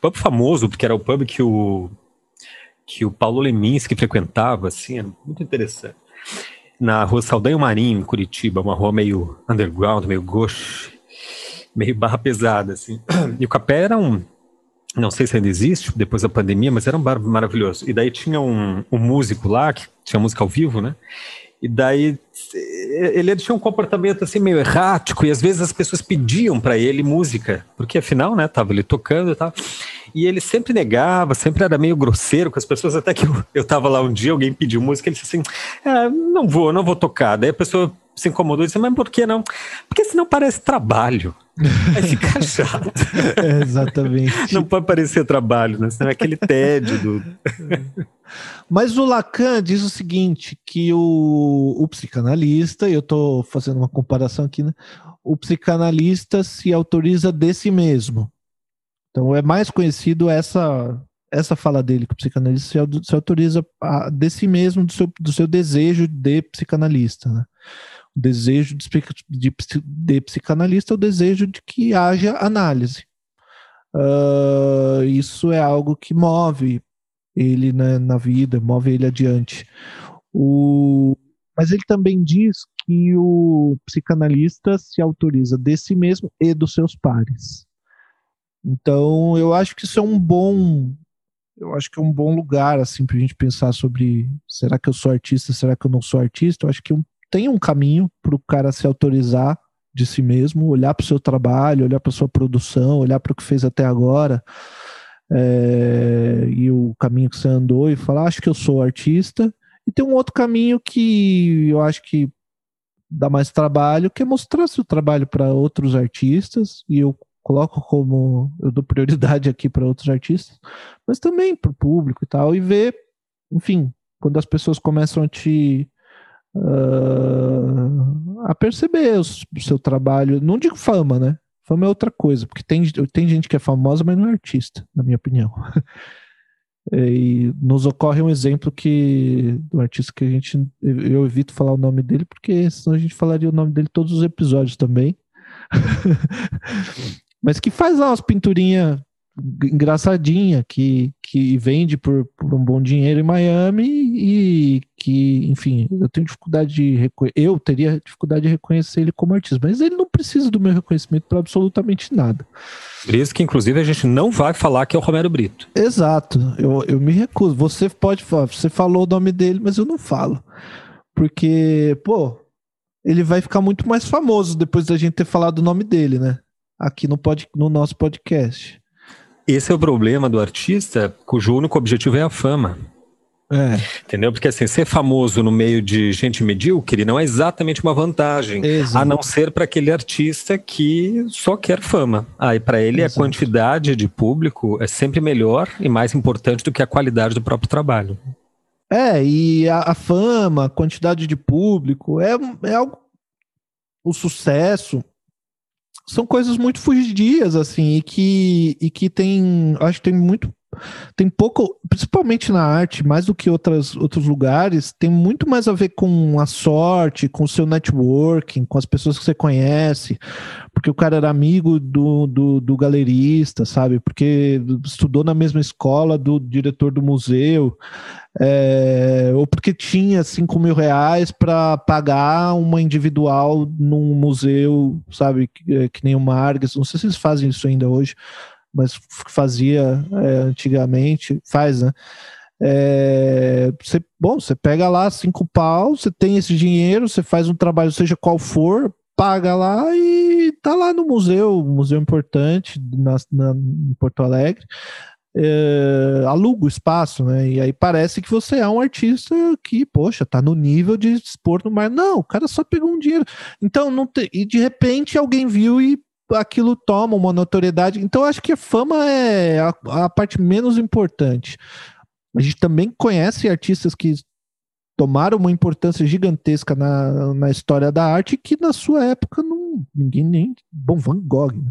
pub 0.00 0.16
famoso, 0.16 0.68
porque 0.68 0.84
era 0.84 0.94
o 0.94 0.98
pub 0.98 1.24
que 1.24 1.42
o, 1.42 1.90
que 2.86 3.04
o 3.04 3.10
Paulo 3.10 3.40
Leminski 3.40 3.94
frequentava, 3.94 4.68
assim, 4.68 4.98
era 4.98 5.08
muito 5.24 5.42
interessante. 5.42 5.96
Na 6.80 7.04
rua 7.04 7.22
Saldanha 7.22 7.58
Marinho, 7.58 8.00
em 8.00 8.04
Curitiba, 8.04 8.60
uma 8.60 8.74
rua 8.74 8.92
meio 8.92 9.38
underground, 9.48 10.06
meio 10.06 10.22
gauche, 10.22 10.92
meio 11.76 11.94
barra 11.94 12.18
pesada, 12.18 12.72
assim. 12.72 13.00
E 13.38 13.44
o 13.44 13.48
Capé 13.48 13.82
era 13.82 13.98
um 13.98 14.22
não 14.96 15.10
sei 15.10 15.26
se 15.26 15.36
ainda 15.36 15.48
existe, 15.48 15.92
depois 15.96 16.22
da 16.22 16.28
pandemia, 16.28 16.70
mas 16.70 16.86
era 16.86 16.96
um 16.96 17.00
bar 17.00 17.18
maravilhoso. 17.20 17.88
E 17.88 17.92
daí 17.92 18.10
tinha 18.10 18.40
um, 18.40 18.84
um 18.90 18.98
músico 18.98 19.48
lá, 19.48 19.72
que 19.72 19.86
tinha 20.04 20.20
música 20.20 20.44
ao 20.44 20.48
vivo, 20.48 20.80
né? 20.80 20.94
E 21.60 21.68
daí 21.68 22.18
ele 22.52 23.34
tinha 23.36 23.54
um 23.54 23.58
comportamento 23.58 24.22
assim 24.22 24.38
meio 24.38 24.58
errático 24.58 25.24
e 25.24 25.30
às 25.30 25.40
vezes 25.40 25.62
as 25.62 25.72
pessoas 25.72 26.02
pediam 26.02 26.60
para 26.60 26.76
ele 26.76 27.02
música, 27.02 27.64
porque 27.74 27.98
afinal, 27.98 28.36
né, 28.36 28.46
tava 28.46 28.72
ele 28.72 28.82
tocando 28.82 29.32
e 29.32 29.34
tal. 29.34 29.52
E 30.14 30.26
ele 30.26 30.42
sempre 30.42 30.74
negava, 30.74 31.34
sempre 31.34 31.64
era 31.64 31.78
meio 31.78 31.96
grosseiro 31.96 32.50
com 32.50 32.58
as 32.58 32.66
pessoas, 32.66 32.94
até 32.94 33.14
que 33.14 33.24
eu, 33.24 33.44
eu 33.54 33.64
tava 33.64 33.88
lá 33.88 34.02
um 34.02 34.12
dia, 34.12 34.32
alguém 34.32 34.52
pediu 34.52 34.80
música, 34.80 35.08
ele 35.08 35.16
disse 35.16 35.36
assim: 35.36 35.42
é, 35.84 36.08
não 36.08 36.46
vou, 36.46 36.72
não 36.72 36.84
vou 36.84 36.94
tocar. 36.94 37.36
Daí 37.36 37.50
a 37.50 37.54
pessoa 37.54 37.90
se 38.14 38.28
incomodou 38.28 38.64
e 38.64 38.66
disse: 38.66 38.78
Mas 38.78 38.94
por 38.94 39.10
que 39.10 39.26
não? 39.26 39.42
Porque 39.88 40.04
senão 40.04 40.26
parece 40.26 40.60
trabalho. 40.60 41.34
Aí 41.96 42.02
fica 42.02 42.40
chato. 42.42 42.92
é, 43.36 43.62
exatamente. 43.62 44.52
Não 44.52 44.64
pode 44.64 44.86
parecer 44.86 45.24
trabalho, 45.24 45.78
né? 45.78 45.90
Senão 45.90 46.10
é 46.10 46.12
aquele 46.12 46.36
tédio 46.36 46.98
do. 46.98 47.22
Mas 48.68 48.96
o 48.96 49.04
Lacan 49.04 49.62
diz 49.62 49.82
o 49.82 49.90
seguinte: 49.90 50.58
que 50.66 50.92
o, 50.92 51.76
o 51.78 51.88
psicanalista, 51.88 52.88
e 52.88 52.94
eu 52.94 53.00
estou 53.00 53.42
fazendo 53.42 53.78
uma 53.78 53.88
comparação 53.88 54.44
aqui, 54.44 54.62
né? 54.62 54.72
O 55.22 55.36
psicanalista 55.36 56.42
se 56.42 56.72
autoriza 56.72 57.32
de 57.32 57.54
si 57.54 57.70
mesmo. 57.70 58.30
Então 59.10 59.34
é 59.34 59.42
mais 59.42 59.70
conhecido 59.70 60.28
essa 60.28 61.00
essa 61.34 61.56
fala 61.56 61.82
dele, 61.82 62.06
que 62.06 62.14
o 62.14 62.16
psicanalista 62.16 62.68
se, 62.68 63.00
se 63.02 63.14
autoriza 63.14 63.66
a, 63.80 64.08
de 64.08 64.30
si 64.30 64.46
mesmo, 64.46 64.84
do 64.84 64.92
seu, 64.92 65.12
do 65.18 65.32
seu 65.32 65.46
desejo 65.46 66.06
de 66.06 66.42
psicanalista. 66.42 67.28
Né? 67.28 67.44
O 68.16 68.20
desejo 68.20 68.76
de, 68.76 68.88
de, 69.28 69.54
de 69.84 70.20
psicanalista 70.20 70.94
é 70.94 70.96
o 70.96 70.98
desejo 70.98 71.46
de 71.46 71.60
que 71.62 71.94
haja 71.94 72.36
análise. 72.38 73.04
Uh, 73.94 75.04
isso 75.04 75.52
é 75.52 75.60
algo 75.60 75.96
que 75.96 76.12
move 76.12 76.82
ele 77.34 77.72
né, 77.72 77.98
na 77.98 78.16
vida, 78.16 78.60
move 78.60 78.92
ele 78.92 79.06
adiante. 79.06 79.66
O, 80.32 81.16
mas 81.56 81.70
ele 81.70 81.82
também 81.86 82.22
diz 82.22 82.58
que 82.84 83.16
o 83.16 83.76
psicanalista 83.86 84.76
se 84.78 85.00
autoriza 85.00 85.56
de 85.56 85.76
si 85.76 85.94
mesmo 85.94 86.30
e 86.40 86.52
dos 86.54 86.74
seus 86.74 86.96
pares. 86.96 87.66
Então, 88.64 89.36
eu 89.38 89.52
acho 89.52 89.76
que 89.76 89.84
isso 89.84 89.98
é 89.98 90.02
um 90.02 90.18
bom, 90.18 90.92
eu 91.56 91.74
acho 91.74 91.90
que 91.90 92.00
é 92.00 92.02
um 92.02 92.12
bom 92.12 92.34
lugar 92.34 92.80
assim 92.80 93.04
para 93.06 93.16
a 93.16 93.20
gente 93.20 93.34
pensar 93.34 93.72
sobre 93.72 94.28
será 94.48 94.78
que 94.78 94.88
eu 94.88 94.92
sou 94.92 95.12
artista, 95.12 95.52
será 95.52 95.76
que 95.76 95.86
eu 95.86 95.90
não 95.90 96.00
sou 96.02 96.18
artista? 96.18 96.64
Eu 96.64 96.70
acho 96.70 96.82
que 96.82 96.92
um, 96.92 97.04
tem 97.30 97.48
um 97.48 97.58
caminho 97.58 98.10
para 98.22 98.34
o 98.34 98.38
cara 98.38 98.72
se 98.72 98.86
autorizar 98.86 99.58
de 99.94 100.04
si 100.04 100.20
mesmo, 100.20 100.66
olhar 100.66 100.92
para 100.94 101.04
o 101.04 101.06
seu 101.06 101.20
trabalho, 101.20 101.84
olhar 101.84 102.00
para 102.00 102.10
sua 102.10 102.28
produção, 102.28 102.98
olhar 102.98 103.20
para 103.20 103.32
o 103.32 103.34
que 103.34 103.42
fez 103.42 103.64
até 103.64 103.84
agora, 103.84 104.42
é, 105.30 106.46
e 106.48 106.70
o 106.70 106.94
caminho 106.98 107.30
que 107.30 107.36
você 107.36 107.48
andou 107.48 107.88
e 107.90 107.96
falar, 107.96 108.26
acho 108.26 108.42
que 108.42 108.48
eu 108.48 108.54
sou 108.54 108.82
artista. 108.82 109.54
E 109.86 109.92
tem 109.92 110.04
um 110.04 110.14
outro 110.14 110.32
caminho 110.32 110.80
que 110.80 111.68
eu 111.68 111.80
acho 111.80 112.02
que 112.02 112.28
dá 113.10 113.30
mais 113.30 113.50
trabalho, 113.52 114.10
que 114.10 114.22
é 114.22 114.24
mostrar 114.26 114.66
seu 114.66 114.84
trabalho 114.84 115.26
para 115.26 115.52
outros 115.52 115.94
artistas, 115.94 116.84
e 116.88 116.98
eu 116.98 117.16
coloco 117.42 117.80
como 117.82 118.50
eu 118.60 118.72
dou 118.72 118.82
prioridade 118.82 119.48
aqui 119.48 119.68
para 119.68 119.86
outros 119.86 120.08
artistas, 120.08 120.58
mas 121.06 121.18
também 121.18 121.54
para 121.54 121.70
o 121.70 121.74
público 121.74 122.24
e 122.24 122.26
tal, 122.26 122.54
e 122.56 122.60
ver, 122.60 122.96
enfim, 123.52 123.92
quando 124.18 124.38
as 124.38 124.46
pessoas 124.46 124.78
começam 124.78 125.22
a 125.22 125.28
te 125.28 125.88
uh, 126.54 128.42
a 128.46 128.54
perceber 128.54 129.18
o 129.18 129.24
seu 129.60 129.78
trabalho, 129.78 130.40
não 130.40 130.58
digo 130.58 130.76
fama, 130.76 131.18
né? 131.18 131.38
Fama 131.66 131.86
é 131.86 131.88
outra 131.88 132.10
coisa, 132.10 132.46
porque 132.46 132.62
tem, 132.62 132.82
tem 133.12 133.26
gente 133.26 133.48
que 133.48 133.56
é 133.56 133.58
famosa, 133.58 134.04
mas 134.04 134.16
não 134.16 134.28
é 134.28 134.32
artista, 134.32 134.86
na 134.94 135.02
minha 135.02 135.16
opinião. 135.16 135.50
E 136.92 137.50
nos 137.60 137.86
ocorre 137.86 138.20
um 138.20 138.28
exemplo 138.28 138.70
que 138.70 139.58
do 139.72 139.80
artista 139.80 140.12
que 140.14 140.22
a 140.22 140.28
gente 140.28 140.68
eu 140.82 141.24
evito 141.24 141.54
falar 141.54 141.72
o 141.72 141.78
nome 141.78 142.02
dele 142.02 142.26
porque 142.26 142.70
senão 142.70 142.94
a 142.94 142.98
gente 142.98 143.14
falaria 143.14 143.48
o 143.48 143.52
nome 143.52 143.72
dele 143.72 143.88
todos 143.90 144.12
os 144.12 144.22
episódios 144.22 144.76
também. 144.76 145.16
Mas 147.42 147.58
que 147.58 147.70
faz 147.70 147.98
lá 147.98 148.10
umas 148.10 148.20
pinturinhas 148.20 149.00
engraçadinha 149.64 150.64
que, 150.68 151.12
que 151.20 151.58
vende 151.58 151.96
por, 151.96 152.24
por, 152.36 152.54
um 152.54 152.64
bom 152.64 152.80
dinheiro 152.80 153.18
em 153.18 153.24
Miami 153.24 153.84
e 153.84 154.82
que, 154.96 155.50
enfim, 155.50 155.88
eu 155.90 156.08
tenho 156.08 156.26
dificuldade 156.26 156.72
de 156.72 157.10
eu 157.34 157.58
teria 157.58 158.00
dificuldade 158.04 158.42
de 158.42 158.48
reconhecer 158.48 159.00
ele 159.00 159.12
como 159.12 159.34
artista, 159.34 159.58
mas 159.60 159.80
ele 159.80 159.96
não 159.96 160.08
precisa 160.08 160.50
do 160.50 160.60
meu 160.60 160.72
reconhecimento 160.72 161.24
para 161.28 161.40
absolutamente 161.40 162.14
nada. 162.14 162.46
Por 163.04 163.14
isso 163.14 163.34
que, 163.34 163.42
inclusive, 163.42 163.80
a 163.80 163.84
gente 163.84 164.06
não 164.06 164.30
vai 164.30 164.54
falar 164.54 164.86
que 164.86 164.94
é 164.94 164.98
o 164.98 165.02
Romero 165.02 165.28
Brito. 165.28 165.68
Exato, 165.74 166.38
eu, 166.56 166.84
eu 166.86 167.00
me 167.00 167.12
recuso. 167.12 167.56
Você 167.56 167.88
pode 167.88 168.22
falar, 168.22 168.46
você 168.46 168.68
falou 168.68 169.02
o 169.02 169.08
nome 169.08 169.32
dele, 169.32 169.60
mas 169.62 169.76
eu 169.78 169.84
não 169.84 169.98
falo. 169.98 170.42
Porque, 171.14 172.00
pô, 172.04 172.38
ele 173.04 173.22
vai 173.22 173.40
ficar 173.40 173.60
muito 173.60 173.88
mais 173.88 174.04
famoso 174.04 174.56
depois 174.56 174.86
da 174.86 174.96
gente 174.96 175.14
ter 175.14 175.24
falado 175.24 175.58
o 175.58 175.62
nome 175.62 175.84
dele, 175.84 176.18
né? 176.18 176.38
Aqui 176.78 177.06
no, 177.06 177.18
pod, 177.18 177.48
no 177.54 177.68
nosso 177.68 177.96
podcast. 177.96 178.80
Esse 179.46 179.70
é 179.70 179.74
o 179.74 179.78
problema 179.78 180.28
do 180.28 180.40
artista 180.40 181.14
cujo 181.26 181.54
único 181.54 181.76
objetivo 181.76 182.16
é 182.16 182.22
a 182.22 182.30
fama. 182.30 182.78
É. 183.52 183.78
Entendeu? 184.02 184.32
Porque 184.32 184.48
assim, 184.48 184.66
ser 184.66 184.86
famoso 184.86 185.42
no 185.42 185.52
meio 185.52 185.82
de 185.82 186.12
gente 186.12 186.42
medíocre 186.42 187.04
não 187.04 187.20
é 187.20 187.22
exatamente 187.22 187.82
uma 187.82 187.92
vantagem, 187.92 188.64
Exato. 188.64 188.98
a 188.98 189.04
não 189.04 189.22
ser 189.22 189.50
para 189.50 189.64
aquele 189.64 189.92
artista 189.92 190.56
que 190.56 191.26
só 191.28 191.56
quer 191.56 191.80
fama. 191.80 192.26
Aí 192.38 192.56
ah, 192.56 192.60
para 192.60 192.80
ele 192.80 193.02
Exato. 193.02 193.20
a 193.20 193.22
quantidade 193.22 193.94
de 193.94 194.08
público 194.08 194.82
é 194.82 194.86
sempre 194.86 195.20
melhor 195.20 195.68
e 195.78 195.88
mais 195.88 196.14
importante 196.14 196.64
do 196.64 196.72
que 196.72 196.82
a 196.82 196.86
qualidade 196.86 197.34
do 197.34 197.42
próprio 197.42 197.68
trabalho. 197.68 198.18
É, 198.90 199.22
e 199.22 199.68
a, 199.68 199.90
a 199.90 199.94
fama, 199.94 200.64
a 200.64 200.70
quantidade 200.70 201.26
de 201.26 201.36
público 201.36 202.20
é, 202.20 202.36
é 202.64 202.74
algo. 202.74 202.98
O 204.02 204.12
sucesso 204.12 205.04
são 206.06 206.26
coisas 206.26 206.56
muito 206.58 206.80
fugidias, 206.80 207.56
assim, 207.56 207.96
e 207.96 208.02
que, 208.02 208.76
e 208.80 208.90
que 208.90 209.08
tem, 209.08 209.76
acho 209.80 210.00
que 210.00 210.10
tem 210.10 210.18
muito, 210.18 210.52
tem 211.16 211.28
pouco, 211.28 211.76
principalmente 211.88 212.52
na 212.52 212.62
arte, 212.62 213.06
mais 213.06 213.26
do 213.26 213.34
que 213.34 213.50
outras, 213.50 213.96
outros 213.96 214.26
lugares, 214.26 214.92
tem 214.98 215.10
muito 215.10 215.48
mais 215.48 215.68
a 215.68 215.72
ver 215.72 215.90
com 215.90 216.38
a 216.40 216.46
sorte, 216.46 217.28
com 217.28 217.44
o 217.44 217.48
seu 217.48 217.66
networking, 217.66 218.64
com 218.64 218.78
as 218.78 218.86
pessoas 218.86 219.18
que 219.18 219.24
você 219.24 219.34
conhece, 219.34 220.18
porque 220.72 220.90
o 220.90 220.94
cara 220.94 221.16
era 221.16 221.30
amigo 221.30 221.78
do, 221.78 222.26
do, 222.26 222.60
do 222.60 222.76
galerista, 222.76 223.64
sabe? 223.64 224.00
Porque 224.00 224.60
estudou 224.84 225.24
na 225.24 225.34
mesma 225.34 225.60
escola 225.60 226.18
do 226.18 226.38
diretor 226.38 226.92
do 226.92 227.02
museu 227.02 227.76
é, 228.40 229.30
ou 229.34 229.46
porque 229.46 229.72
tinha 229.72 230.24
5 230.24 230.58
mil 230.58 230.74
reais 230.74 231.30
para 231.30 231.78
pagar 231.78 232.54
uma 232.54 232.82
individual 232.82 233.70
num 233.78 234.14
museu, 234.14 235.00
sabe, 235.10 235.48
que, 235.48 235.72
é, 235.72 235.88
que, 235.88 236.02
nem 236.02 236.16
o 236.16 236.20
Marques, 236.20 236.74
não 236.74 236.84
sei 236.84 236.98
se 236.98 237.06
eles 237.06 237.16
fazem 237.16 237.48
isso 237.48 237.66
ainda 237.68 237.88
hoje, 237.88 238.16
mas 238.74 238.98
fazia 239.28 240.04
é, 240.12 240.36
antigamente, 240.38 241.40
faz, 241.44 241.82
né? 241.82 241.92
É, 242.62 243.72
você, 243.82 244.00
bom, 244.18 244.40
você 244.40 244.54
pega 244.54 244.88
lá 244.88 245.10
cinco 245.10 245.46
pau, 245.52 245.96
você 245.96 246.10
tem 246.10 246.36
esse 246.36 246.56
dinheiro, 246.56 247.08
você 247.08 247.22
faz 247.22 247.48
um 247.48 247.54
trabalho, 247.54 247.92
seja 247.92 248.16
qual 248.16 248.38
for, 248.38 248.94
paga 249.16 249.54
lá 249.54 249.94
e 249.94 250.52
tá 250.62 250.74
lá 250.74 250.92
no 250.92 251.06
museu, 251.06 251.62
museu 251.64 252.00
importante 252.00 252.80
na, 252.96 253.16
na, 253.30 253.50
em 253.52 253.94
Porto 253.98 254.22
Alegre 254.22 254.64
é, 255.36 256.24
aluga 256.26 256.64
o 256.64 256.68
espaço, 256.68 257.24
né? 257.24 257.48
E 257.48 257.60
aí 257.60 257.72
parece 257.72 258.22
que 258.22 258.30
você 258.30 258.56
é 258.56 258.68
um 258.68 258.80
artista 258.80 259.34
que, 259.62 259.84
poxa, 259.84 260.24
tá 260.24 260.40
no 260.40 260.54
nível 260.54 260.96
de 260.96 261.12
expor 261.12 261.60
no 261.64 261.70
mar. 261.70 261.90
Não, 261.90 262.18
o 262.18 262.24
cara 262.24 262.46
só 262.46 262.62
pegou 262.62 262.90
um 262.90 262.98
dinheiro. 262.98 263.24
Então, 263.60 263.90
não 263.90 264.06
te... 264.06 264.30
e 264.32 264.44
de 264.46 264.58
repente 264.58 265.18
alguém 265.18 265.46
viu 265.46 265.80
e 265.80 265.98
aquilo 266.32 266.76
toma 266.76 267.16
uma 267.16 267.32
notoriedade. 267.32 268.00
Então, 268.00 268.24
acho 268.24 268.40
que 268.40 268.52
a 268.52 268.56
fama 268.56 269.08
é 269.08 269.60
a, 269.60 269.74
a 270.04 270.08
parte 270.08 270.40
menos 270.40 270.78
importante. 270.78 271.56
A 272.36 272.40
gente 272.40 272.56
também 272.56 272.92
conhece 272.96 273.48
artistas 273.48 273.94
que 273.94 274.14
tomaram 274.96 275.38
uma 275.38 275.50
importância 275.50 276.06
gigantesca 276.06 276.74
na, 276.74 277.34
na 277.34 277.50
história 277.50 277.90
da 277.90 278.04
arte 278.04 278.36
que 278.36 278.60
na 278.60 278.72
sua 278.72 279.04
época 279.04 279.42
não, 279.42 279.84
ninguém 279.94 280.24
nem. 280.24 280.54
Bom, 280.72 280.96
Van 280.96 281.20
Gogh. 281.20 281.52
Né? 281.52 281.70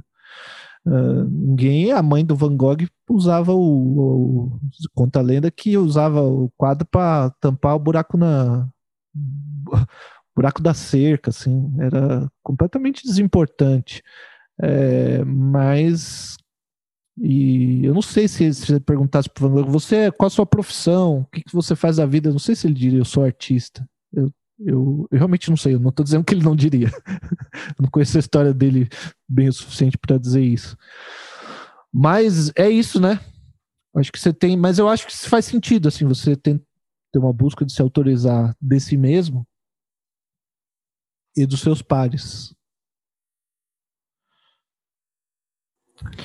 Uh, 0.86 1.24
ninguém, 1.30 1.92
a 1.92 2.02
mãe 2.02 2.26
do 2.26 2.36
Van 2.36 2.56
Gogh 2.56 2.86
usava 3.10 3.54
o, 3.54 3.60
o 3.60 4.60
conta 4.94 5.20
a 5.20 5.22
lenda 5.22 5.50
que 5.50 5.78
usava 5.78 6.22
o 6.22 6.52
quadro 6.58 6.86
para 6.86 7.30
tampar 7.40 7.76
o 7.76 7.80
buraco 7.80 8.18
na 8.18 8.68
buraco 10.36 10.62
da 10.62 10.74
cerca, 10.74 11.30
assim, 11.30 11.72
era 11.80 12.30
completamente 12.42 13.04
desimportante. 13.04 14.02
É, 14.62 15.24
mas 15.26 16.36
e 17.18 17.86
eu 17.86 17.94
não 17.94 18.02
sei 18.02 18.28
se, 18.28 18.54
se 18.54 18.66
você 18.66 18.80
perguntasse 18.80 19.30
para 19.30 19.48
Van 19.48 19.54
Gogh, 19.54 19.70
você 19.70 20.12
qual 20.12 20.28
a 20.28 20.30
sua 20.30 20.46
profissão, 20.46 21.20
o 21.20 21.26
que, 21.26 21.42
que 21.44 21.54
você 21.54 21.76
faz 21.76 21.98
da 21.98 22.06
vida, 22.06 22.30
eu 22.30 22.34
não 22.34 22.40
sei 22.40 22.56
se 22.56 22.68
ele 22.68 22.74
diria 22.74 23.00
eu 23.00 23.06
sou 23.06 23.24
artista. 23.24 23.88
Eu 24.12 24.32
eu, 24.60 25.08
eu, 25.12 25.18
realmente 25.18 25.50
não 25.50 25.58
sei, 25.58 25.74
eu 25.74 25.80
não 25.80 25.90
estou 25.90 26.04
dizendo 26.04 26.24
que 26.24 26.34
ele 26.34 26.44
não 26.44 26.56
diria. 26.56 26.90
não 27.80 27.90
conheço 27.90 28.18
a 28.18 28.20
história 28.20 28.54
dele 28.54 28.88
bem 29.28 29.50
o 29.50 29.54
suficiente 29.54 29.98
para 29.98 30.18
dizer 30.18 30.44
isso. 30.44 30.78
Mas 31.92 32.52
é 32.56 32.70
isso, 32.70 33.00
né? 33.00 33.20
Acho 33.96 34.12
que 34.12 34.20
você 34.20 34.34
tem, 34.34 34.58
mas 34.58 34.80
eu 34.80 34.88
acho 34.88 35.06
que 35.06 35.16
faz 35.30 35.46
sentido 35.46 35.88
assim, 35.88 36.06
você 36.06 36.36
tem 36.36 36.58
ter 37.12 37.20
uma 37.20 37.32
busca 37.32 37.64
de 37.64 37.72
se 37.72 37.82
autorizar 37.82 38.56
de 38.60 38.80
si 38.80 38.98
mesmo 38.98 39.46
e 41.38 41.46
dos 41.46 41.62
seus 41.62 41.82
pares. 41.82 42.56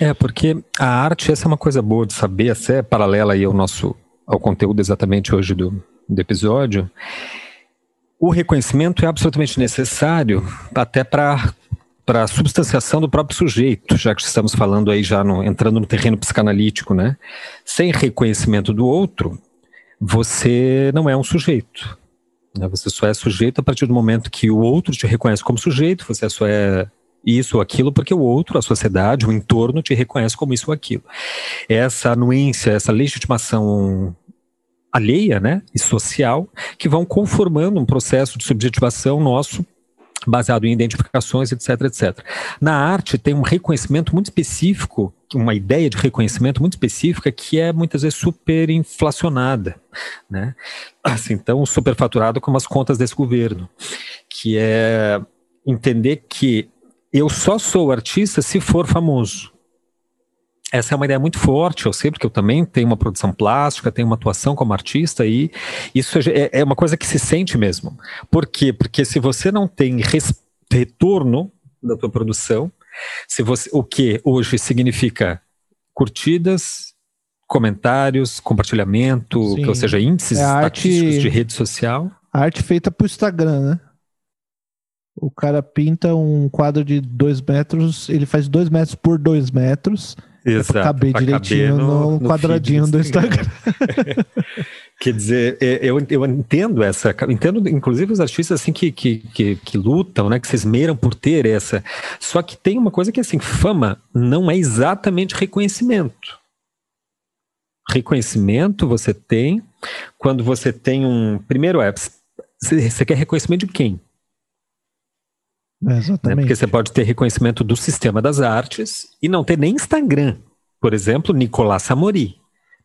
É, 0.01 0.12
porque 0.14 0.57
a 0.79 0.87
arte, 0.87 1.33
essa 1.33 1.45
é 1.45 1.49
uma 1.49 1.57
coisa 1.57 1.83
boa 1.83 2.07
de 2.07 2.12
saber, 2.12 2.49
essa 2.49 2.75
é 2.75 2.83
paralela 2.83 3.33
aí 3.33 3.45
ao 3.45 3.53
nosso 3.53 3.95
ao 4.27 4.38
conteúdo 4.38 4.81
exatamente 4.81 5.35
hoje 5.35 5.55
do, 5.55 5.83
do 6.07 6.21
episódio 6.21 6.91
o 8.19 8.31
reconhecimento 8.31 9.05
é 9.05 9.09
absolutamente 9.09 9.59
necessário 9.59 10.45
até 10.75 11.05
para 11.05 11.55
para 12.05 12.23
a 12.23 12.27
substanciação 12.27 13.03
do 13.03 13.09
próprio 13.09 13.37
sujeito, 13.37 13.95
já 13.99 14.14
que 14.14 14.23
estamos 14.23 14.55
falando 14.55 14.91
aí 14.91 15.03
já 15.03 15.23
no, 15.23 15.45
entrando 15.45 15.79
no 15.79 15.85
terreno 15.85 16.17
psicanalítico, 16.17 16.95
né? 16.95 17.19
Sem 17.67 17.93
reconhecimento 17.93 18.73
do 18.73 18.87
outro, 18.87 19.38
você 20.01 20.91
não 20.95 21.07
é 21.07 21.14
um 21.14 21.23
sujeito. 21.23 21.99
Né? 22.57 22.67
Você 22.69 22.88
só 22.88 23.07
é 23.07 23.12
sujeito 23.12 23.61
a 23.61 23.62
partir 23.62 23.85
do 23.85 23.93
momento 23.93 24.31
que 24.31 24.51
o 24.51 24.57
outro 24.57 24.95
te 24.95 25.07
reconhece 25.07 25.45
como 25.45 25.59
sujeito, 25.59 26.07
você 26.09 26.31
só 26.31 26.47
é 26.47 26.91
isso 27.25 27.57
ou 27.57 27.63
aquilo 27.63 27.93
porque 27.93 28.15
o 28.15 28.21
outro, 28.21 28.59
a 28.59 28.63
sociedade, 28.63 29.27
o 29.27 29.33
entorno 29.33 29.83
te 29.83 29.95
reconhece 29.95 30.37
como 30.37 30.55
isso 30.55 30.71
ou 30.71 30.75
aquilo. 30.75 31.03
Essa 31.69 32.13
anuência, 32.13 32.71
essa 32.71 32.93
legitimação 32.93 34.17
alheia, 34.93 35.39
né, 35.39 35.63
e 35.75 35.79
social, 35.79 36.49
que 36.79 36.89
vão 36.89 37.05
conformando 37.05 37.79
um 37.79 37.85
processo 37.85 38.39
de 38.39 38.45
subjetivação 38.45 39.21
nosso 39.21 39.65
baseado 40.27 40.65
em 40.65 40.73
identificações, 40.73 41.53
etc, 41.53 41.83
etc. 41.83 42.25
Na 42.61 42.75
arte 42.75 43.17
tem 43.17 43.35
um 43.35 43.43
reconhecimento 43.43 44.13
muito 44.15 44.27
específico, 44.27 45.15
uma 45.35 45.55
ideia 45.55 45.89
de 45.89 45.97
reconhecimento 45.97 46.61
muito 46.61 46.75
específica 46.75 47.31
que 47.31 47.59
é 47.61 47.73
muitas 47.73 48.03
vezes 48.03 48.19
superinflacionada, 48.19 49.81
né? 50.29 50.55
Assim, 51.05 51.39
tão 51.39 51.65
superfaturado 51.65 52.41
como 52.41 52.57
as 52.57 52.67
contas 52.67 52.99
desse 52.99 53.15
governo, 53.15 53.69
que 54.29 54.57
é 54.59 55.21
entender 55.67 56.25
que 56.29 56.69
eu 57.12 57.29
só 57.29 57.59
sou 57.59 57.90
artista 57.90 58.42
se 58.42 58.61
for 58.61 58.87
famoso 58.87 59.53
essa 60.73 60.94
é 60.94 60.97
uma 60.97 61.07
ideia 61.07 61.18
muito 61.18 61.38
forte, 61.38 61.87
eu 61.87 61.92
sei, 61.92 62.11
porque 62.11 62.27
eu 62.27 62.31
também 62.31 62.64
tenho 62.64 62.87
uma 62.87 62.97
produção 62.97 63.33
plástica, 63.33 63.90
tenho 63.90 64.07
uma 64.07 64.16
atuação 64.16 64.55
como 64.55 64.73
artista 64.73 65.25
e 65.25 65.51
isso 65.94 66.18
é, 66.18 66.51
é 66.53 66.64
uma 66.64 66.77
coisa 66.77 66.97
que 66.97 67.07
se 67.07 67.18
sente 67.18 67.57
mesmo. 67.57 67.97
Por 68.31 68.47
quê? 68.47 68.73
Porque 68.73 69.05
se 69.05 69.18
você 69.18 69.51
não 69.51 69.66
tem 69.66 70.01
retorno 70.71 71.51
da 71.83 71.97
tua 71.97 72.11
produção, 72.11 72.71
se 73.27 73.42
você, 73.42 73.71
o 73.73 73.83
que 73.83 74.21
hoje 74.25 74.59
significa 74.59 75.40
curtidas, 75.94 76.92
comentários, 77.47 78.38
compartilhamento, 78.38 79.55
que, 79.57 79.66
ou 79.66 79.75
seja, 79.75 79.99
índices 79.99 80.38
é 80.38 80.42
estatísticos 80.42 81.14
arte, 81.14 81.21
de 81.21 81.29
rede 81.29 81.53
social. 81.55 82.11
arte 82.31 82.62
feita 82.62 82.90
para 82.90 83.05
o 83.05 83.07
Instagram, 83.07 83.61
né? 83.61 83.81
O 85.21 85.31
cara 85.31 85.63
pinta 85.63 86.15
um 86.15 86.49
quadro 86.49 86.85
de 86.85 87.01
dois 87.01 87.41
metros, 87.41 88.09
ele 88.09 88.27
faz 88.27 88.49
dois 88.49 88.69
metros 88.69 88.95
por 88.95 89.19
dois 89.19 89.51
metros. 89.51 90.17
Exato. 90.45 90.73
caber 90.73 91.13
direitinho 91.13 91.77
caber 91.77 91.85
no, 91.85 92.19
no, 92.19 92.29
quadradinho 92.29 92.87
do 92.87 92.99
Instagram. 92.99 93.45
Quer 95.01 95.13
dizer, 95.13 95.59
é, 95.61 95.79
eu, 95.83 95.99
eu 96.09 96.27
entendo 96.27 96.83
essa, 96.83 97.15
entendo 97.29 97.69
inclusive 97.69 98.13
os 98.13 98.21
artistas 98.21 98.61
assim 98.61 98.73
que, 98.73 98.91
que, 98.91 99.19
que, 99.19 99.57
que, 99.57 99.79
lutam, 99.79 100.29
né, 100.29 100.41
que 100.41 100.49
se 100.49 100.57
esmeram 100.57 100.97
por 100.97 101.15
ter 101.15 101.45
essa. 101.47 101.85
Só 102.19 102.41
que 102.43 102.57
tem 102.57 102.79
uma 102.79 102.91
coisa 102.91 103.13
que 103.13 103.21
assim, 103.21 103.39
fama 103.39 104.01
não 104.15 104.51
é 104.51 104.57
exatamente 104.57 105.35
reconhecimento. 105.35 106.39
Reconhecimento 107.91 108.89
você 108.89 109.15
tem 109.15 109.63
quando 110.17 110.43
você 110.43 110.73
tem 110.73 111.07
um. 111.07 111.39
Primeiro 111.47 111.81
é, 111.81 111.93
você 112.61 113.05
quer 113.05 113.17
reconhecimento 113.17 113.67
de 113.67 113.73
quem? 113.73 114.01
É, 115.87 115.99
exatamente. 115.99 116.37
Né? 116.37 116.43
Porque 116.43 116.57
você 116.57 116.67
pode 116.67 116.93
ter 116.93 117.03
reconhecimento 117.03 117.62
do 117.62 117.77
sistema 117.77 118.21
das 118.21 118.41
artes 118.41 119.09
e 119.23 119.29
não 119.29 119.45
ter 119.45 119.59
nem 119.59 119.75
Instagram. 119.75 120.37
Por 120.81 120.95
exemplo, 120.95 121.35
Nicolás 121.35 121.83
Samori. 121.83 122.37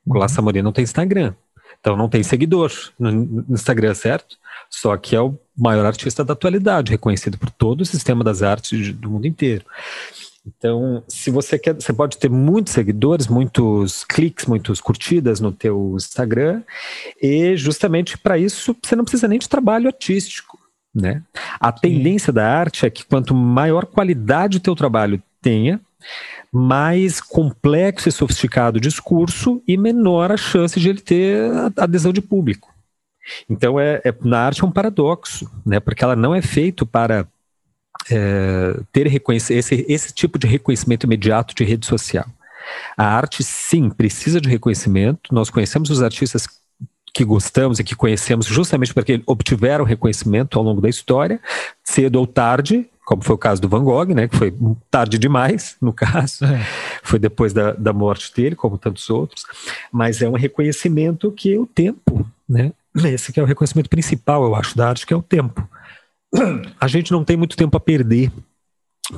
Nicolás 0.06 0.32
uhum. 0.32 0.36
Samori 0.36 0.62
não 0.62 0.71
tem 0.71 0.84
Instagram. 0.84 1.34
Então 1.79 1.97
não 1.97 2.08
tem 2.08 2.23
seguidor 2.23 2.71
no 2.97 3.45
Instagram, 3.49 3.93
certo? 3.93 4.38
Só 4.69 4.95
que 4.97 5.15
é 5.15 5.21
o 5.21 5.38
maior 5.58 5.86
artista 5.86 6.23
da 6.23 6.34
atualidade, 6.34 6.91
reconhecido 6.91 7.38
por 7.38 7.49
todo 7.49 7.82
o 7.82 7.86
sistema 7.86 8.23
das 8.23 8.41
artes 8.41 8.93
do 8.93 9.10
mundo 9.10 9.27
inteiro. 9.27 9.65
Então, 10.45 11.03
se 11.08 11.29
você 11.29 11.58
quer, 11.58 11.73
você 11.73 11.93
pode 11.93 12.17
ter 12.17 12.29
muitos 12.29 12.73
seguidores, 12.73 13.27
muitos 13.27 14.03
cliques, 14.03 14.45
muitas 14.45 14.82
curtidas 14.82 15.39
no 15.39 15.53
teu 15.53 15.93
Instagram, 15.95 16.63
e 17.21 17.56
justamente 17.56 18.17
para 18.17 18.38
isso 18.38 18.75
você 18.84 18.95
não 18.95 19.06
precisa 19.06 19.27
nem 19.27 19.39
de 19.39 19.47
trabalho 19.47 19.88
artístico. 19.88 20.52
Né? 20.93 21.23
A 21.60 21.71
Sim. 21.71 21.79
tendência 21.82 22.32
da 22.32 22.47
arte 22.47 22.86
é 22.86 22.89
que 22.89 23.06
quanto 23.06 23.34
maior 23.34 23.86
qualidade 23.86 24.58
o 24.58 24.60
teu 24.60 24.75
trabalho 24.75 25.21
tenha, 25.41 25.82
mais 26.51 27.19
complexo 27.19 28.08
e 28.08 28.12
sofisticado 28.12 28.77
o 28.77 28.82
discurso 28.82 29.62
e 29.67 29.75
menor 29.75 30.32
a 30.32 30.38
chance 30.38 30.79
de 30.79 30.89
ele 30.89 31.01
ter 31.01 31.49
adesão 31.77 32.13
de 32.13 32.21
público. 32.21 32.71
Então, 33.49 33.79
é, 33.79 34.01
é 34.03 34.13
na 34.21 34.39
arte 34.39 34.62
é 34.62 34.65
um 34.65 34.71
paradoxo, 34.71 35.49
né? 35.65 35.79
porque 35.79 36.03
ela 36.03 36.15
não 36.15 36.36
é 36.36 36.41
feito 36.41 36.86
para 36.86 37.25
é, 38.12 38.79
ter 38.91 39.08
esse, 39.29 39.86
esse 39.88 40.13
tipo 40.13 40.38
de 40.38 40.45
reconhecimento 40.45 41.06
imediato 41.06 41.56
de 41.56 41.63
rede 41.63 41.86
social. 41.86 42.25
A 42.97 43.06
arte, 43.06 43.43
sim, 43.43 43.89
precisa 43.89 44.39
de 44.39 44.49
reconhecimento. 44.49 45.34
Nós 45.34 45.49
conhecemos 45.49 45.89
os 45.89 46.01
artistas 46.01 46.47
que 47.13 47.23
gostamos 47.23 47.80
e 47.80 47.84
que 47.84 47.95
conhecemos 47.95 48.45
justamente 48.47 48.93
porque 48.93 49.21
obtiveram 49.26 49.86
reconhecimento 49.86 50.58
ao 50.58 50.65
longo 50.65 50.82
da 50.82 50.89
história, 50.89 51.39
cedo 51.84 52.15
ou 52.15 52.26
tarde, 52.26 52.89
como 53.06 53.21
foi 53.21 53.36
o 53.36 53.38
caso 53.38 53.62
do 53.62 53.69
Van 53.69 53.84
Gogh, 53.84 54.13
né, 54.13 54.28
que 54.28 54.36
foi 54.36 54.54
tarde 54.89 55.17
demais, 55.19 55.76
no 55.82 55.93
caso, 55.93 56.43
é. 56.45 56.65
foi 57.04 57.19
depois 57.19 57.54
da, 57.54 57.73
da 57.73 57.93
morte 57.93 58.34
dele, 58.34 58.56
como 58.56 58.78
tantos 58.78 59.10
outros, 59.10 59.45
mas 59.91 60.21
é 60.21 60.28
um 60.28 60.34
reconhecimento 60.34 61.32
que 61.32 61.58
o 61.58 61.67
tempo, 61.67 62.26
né, 62.49 62.71
esse 63.06 63.32
que 63.32 63.39
é 63.39 63.43
o 63.43 63.45
reconhecimento 63.47 63.89
principal, 63.89 64.43
eu 64.43 64.56
acho, 64.56 64.76
da 64.76 64.89
arte, 64.89 65.06
que 65.06 65.13
é 65.13 65.17
o 65.17 65.21
tempo. 65.21 65.67
A 66.80 66.88
gente 66.88 67.12
não 67.12 67.23
tem 67.23 67.38
muito 67.38 67.56
tempo 67.56 67.78
a 67.78 67.80
perder, 67.80 68.32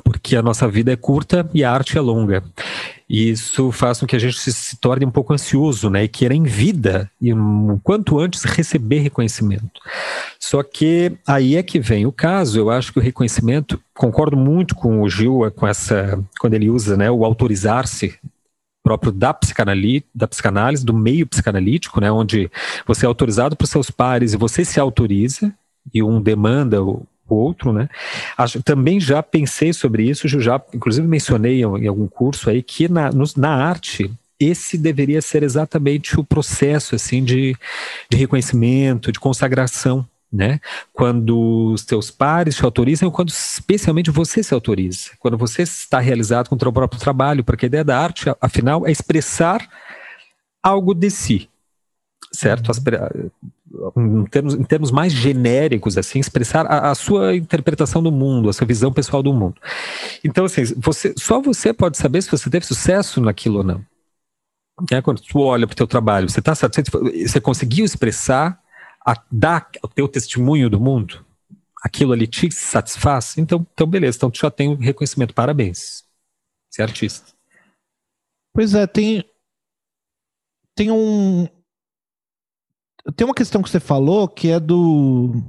porque 0.03 0.35
a 0.35 0.41
nossa 0.41 0.67
vida 0.67 0.91
é 0.91 0.95
curta 0.95 1.49
e 1.53 1.63
a 1.63 1.71
arte 1.71 1.97
é 1.97 2.01
longa. 2.01 2.43
E 3.07 3.29
isso 3.29 3.71
faz 3.71 3.99
com 3.99 4.07
que 4.07 4.15
a 4.15 4.19
gente 4.19 4.39
se, 4.39 4.51
se 4.51 4.77
torne 4.77 5.05
um 5.05 5.11
pouco 5.11 5.31
ansioso, 5.31 5.89
né? 5.89 6.03
E 6.03 6.07
queira 6.07 6.33
em 6.33 6.43
vida, 6.43 7.09
e 7.21 7.33
um, 7.33 7.79
quanto 7.83 8.19
antes 8.19 8.43
receber 8.43 8.99
reconhecimento. 8.99 9.79
Só 10.39 10.63
que 10.63 11.15
aí 11.27 11.55
é 11.55 11.61
que 11.61 11.79
vem 11.79 12.05
o 12.05 12.11
caso, 12.11 12.57
eu 12.59 12.69
acho 12.71 12.91
que 12.91 12.99
o 12.99 13.01
reconhecimento, 13.01 13.79
concordo 13.93 14.35
muito 14.35 14.73
com 14.73 15.01
o 15.01 15.09
Gil, 15.09 15.41
com 15.55 15.67
essa, 15.67 16.19
quando 16.39 16.55
ele 16.55 16.69
usa 16.69 16.97
né, 16.97 17.09
o 17.11 17.23
autorizar-se 17.23 18.17
próprio 18.83 19.11
da 19.11 19.35
da 20.13 20.27
psicanálise, 20.27 20.85
do 20.85 20.93
meio 20.93 21.25
psicanalítico, 21.25 21.99
né, 21.99 22.11
onde 22.11 22.51
você 22.85 23.05
é 23.05 23.07
autorizado 23.07 23.55
por 23.55 23.65
seus 23.65 23.89
pares 23.89 24.33
e 24.33 24.37
você 24.37 24.63
se 24.63 24.79
autoriza, 24.79 25.53
e 25.93 26.03
um 26.03 26.21
demanda 26.21 26.83
o, 26.83 27.05
o 27.27 27.35
outro, 27.35 27.73
né? 27.73 27.89
Também 28.63 28.99
já 28.99 29.23
pensei 29.23 29.73
sobre 29.73 30.03
isso, 30.03 30.27
já 30.27 30.61
inclusive 30.73 31.07
mencionei 31.07 31.61
em 31.61 31.87
algum 31.87 32.07
curso 32.07 32.49
aí 32.49 32.61
que 32.61 32.87
na, 32.87 33.09
na 33.35 33.55
arte 33.55 34.11
esse 34.39 34.77
deveria 34.77 35.21
ser 35.21 35.43
exatamente 35.43 36.19
o 36.19 36.23
processo 36.23 36.95
assim 36.95 37.23
de, 37.23 37.55
de 38.09 38.17
reconhecimento, 38.17 39.11
de 39.11 39.19
consagração, 39.19 40.05
né? 40.31 40.59
Quando 40.91 41.71
os 41.73 41.85
teus 41.85 42.11
pares 42.11 42.55
te 42.55 42.65
autorizam, 42.65 43.09
quando 43.09 43.29
especialmente 43.29 44.11
você 44.11 44.43
se 44.43 44.53
autoriza, 44.53 45.11
quando 45.19 45.37
você 45.37 45.61
está 45.61 45.99
realizado 45.99 46.49
com 46.49 46.55
o 46.55 46.59
seu 46.59 46.73
próprio 46.73 46.99
trabalho, 46.99 47.43
porque 47.43 47.65
a 47.65 47.67
ideia 47.67 47.83
da 47.83 47.97
arte, 47.97 48.25
afinal, 48.41 48.85
é 48.85 48.91
expressar 48.91 49.67
algo 50.61 50.93
de 50.93 51.09
si, 51.09 51.49
certo? 52.31 52.71
Uhum. 53.95 54.21
Em 54.21 54.25
termos, 54.25 54.53
em 54.53 54.63
termos 54.63 54.91
mais 54.91 55.11
genéricos, 55.11 55.97
assim, 55.97 56.19
expressar 56.19 56.65
a, 56.65 56.91
a, 56.91 56.95
sua 56.95 57.35
interpretação 57.35 58.01
do 58.01 58.11
mundo, 58.11 58.49
a 58.49 58.53
sua 58.53 58.65
visão 58.65 58.91
pessoal 58.91 59.21
do 59.21 59.33
mundo. 59.33 59.59
Então, 60.23 60.45
assim, 60.45 60.63
você, 60.77 61.13
só 61.17 61.41
você 61.41 61.73
pode 61.73 61.97
saber 61.97 62.21
se 62.21 62.31
você 62.31 62.49
teve 62.49 62.65
sucesso 62.65 63.19
naquilo 63.19 63.57
ou 63.57 63.63
não. 63.63 63.85
É, 64.91 65.01
quando 65.01 65.21
tu 65.21 65.39
olha 65.39 65.65
para 65.65 65.73
o 65.73 65.77
teu 65.77 65.87
trabalho, 65.87 66.29
você 66.29 66.39
está 66.39 66.53
satisfeito? 66.53 66.91
Você 67.27 67.39
conseguiu 67.39 67.85
expressar, 67.85 68.61
a, 69.05 69.21
dar 69.31 69.69
o 69.83 69.87
teu 69.87 70.07
testemunho 70.07 70.69
do 70.69 70.79
mundo? 70.79 71.25
Aquilo 71.83 72.13
ali 72.13 72.27
te 72.27 72.51
satisfaz? 72.51 73.37
Então, 73.37 73.65
então 73.73 73.87
beleza, 73.87 74.17
então 74.17 74.31
tu 74.31 74.39
já 74.39 74.51
tem 74.51 74.69
o 74.69 74.75
reconhecimento, 74.75 75.33
parabéns. 75.33 76.03
Você 76.69 76.81
é 76.81 76.85
artista. 76.85 77.33
Pois 78.53 78.73
é, 78.73 78.87
tem, 78.87 79.23
tem 80.75 80.91
um, 80.91 81.47
tem 83.13 83.25
uma 83.25 83.35
questão 83.35 83.61
que 83.61 83.69
você 83.69 83.79
falou 83.79 84.27
que 84.27 84.49
é 84.49 84.59
do, 84.59 85.43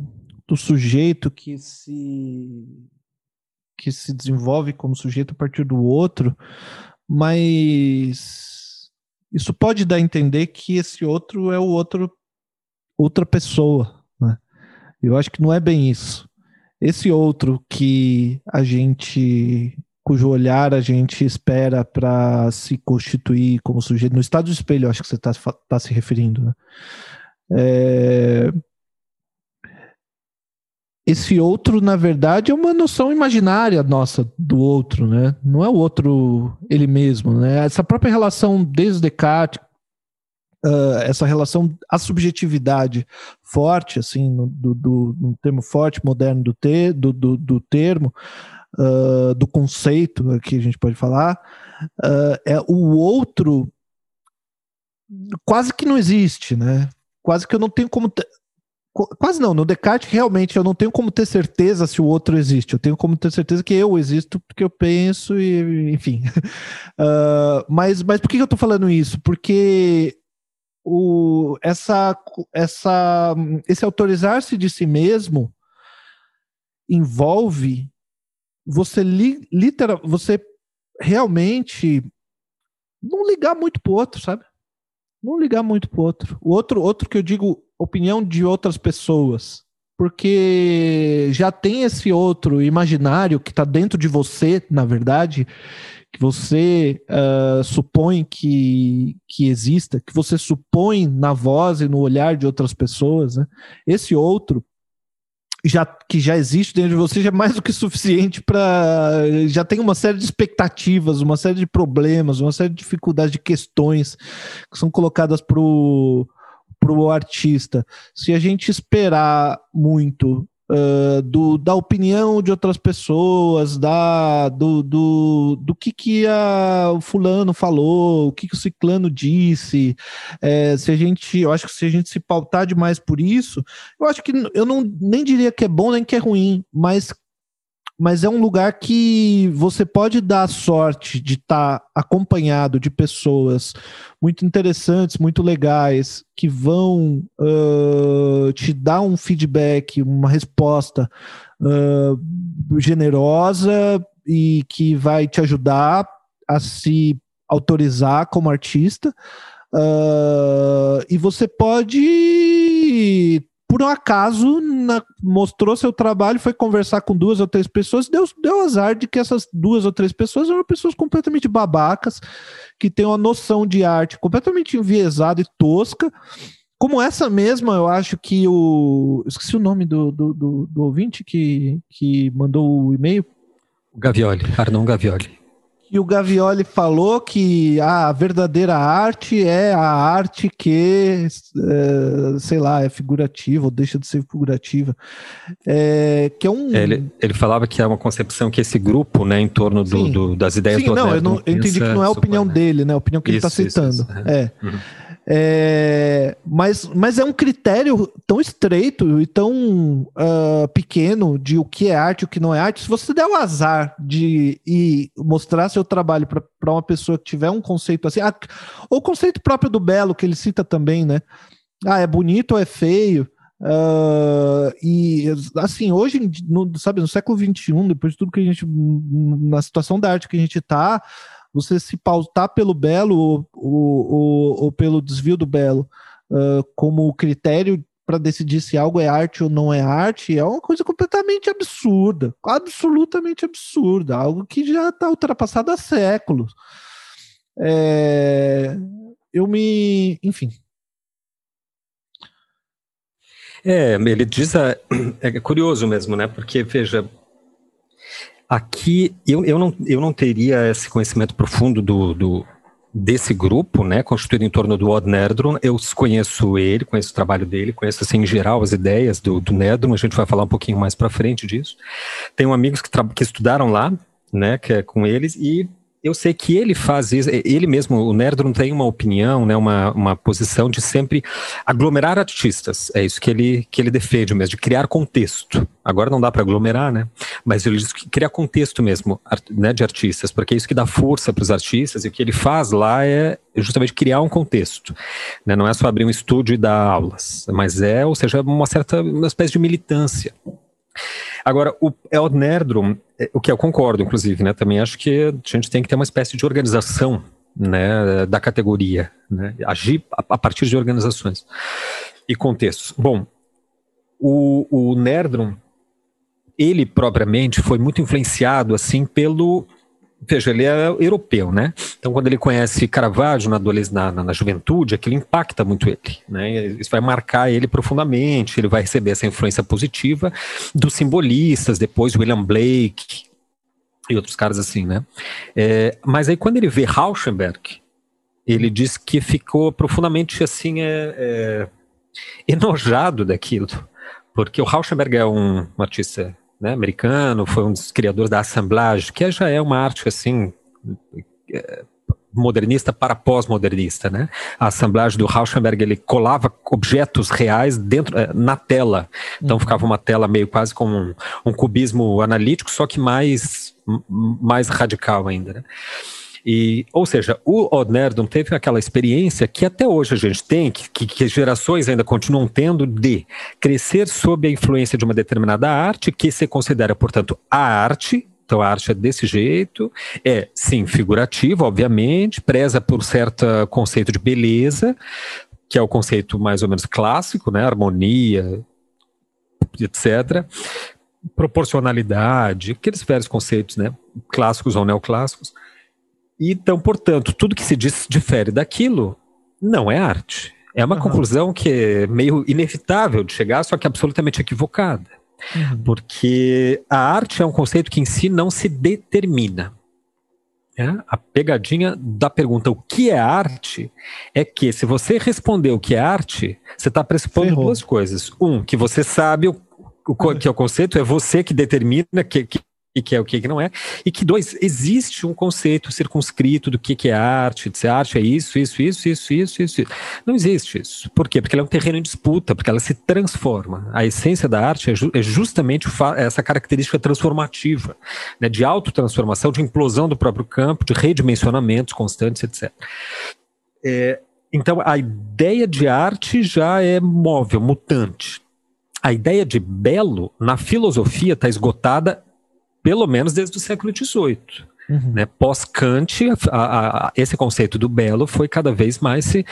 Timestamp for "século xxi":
227.09-227.89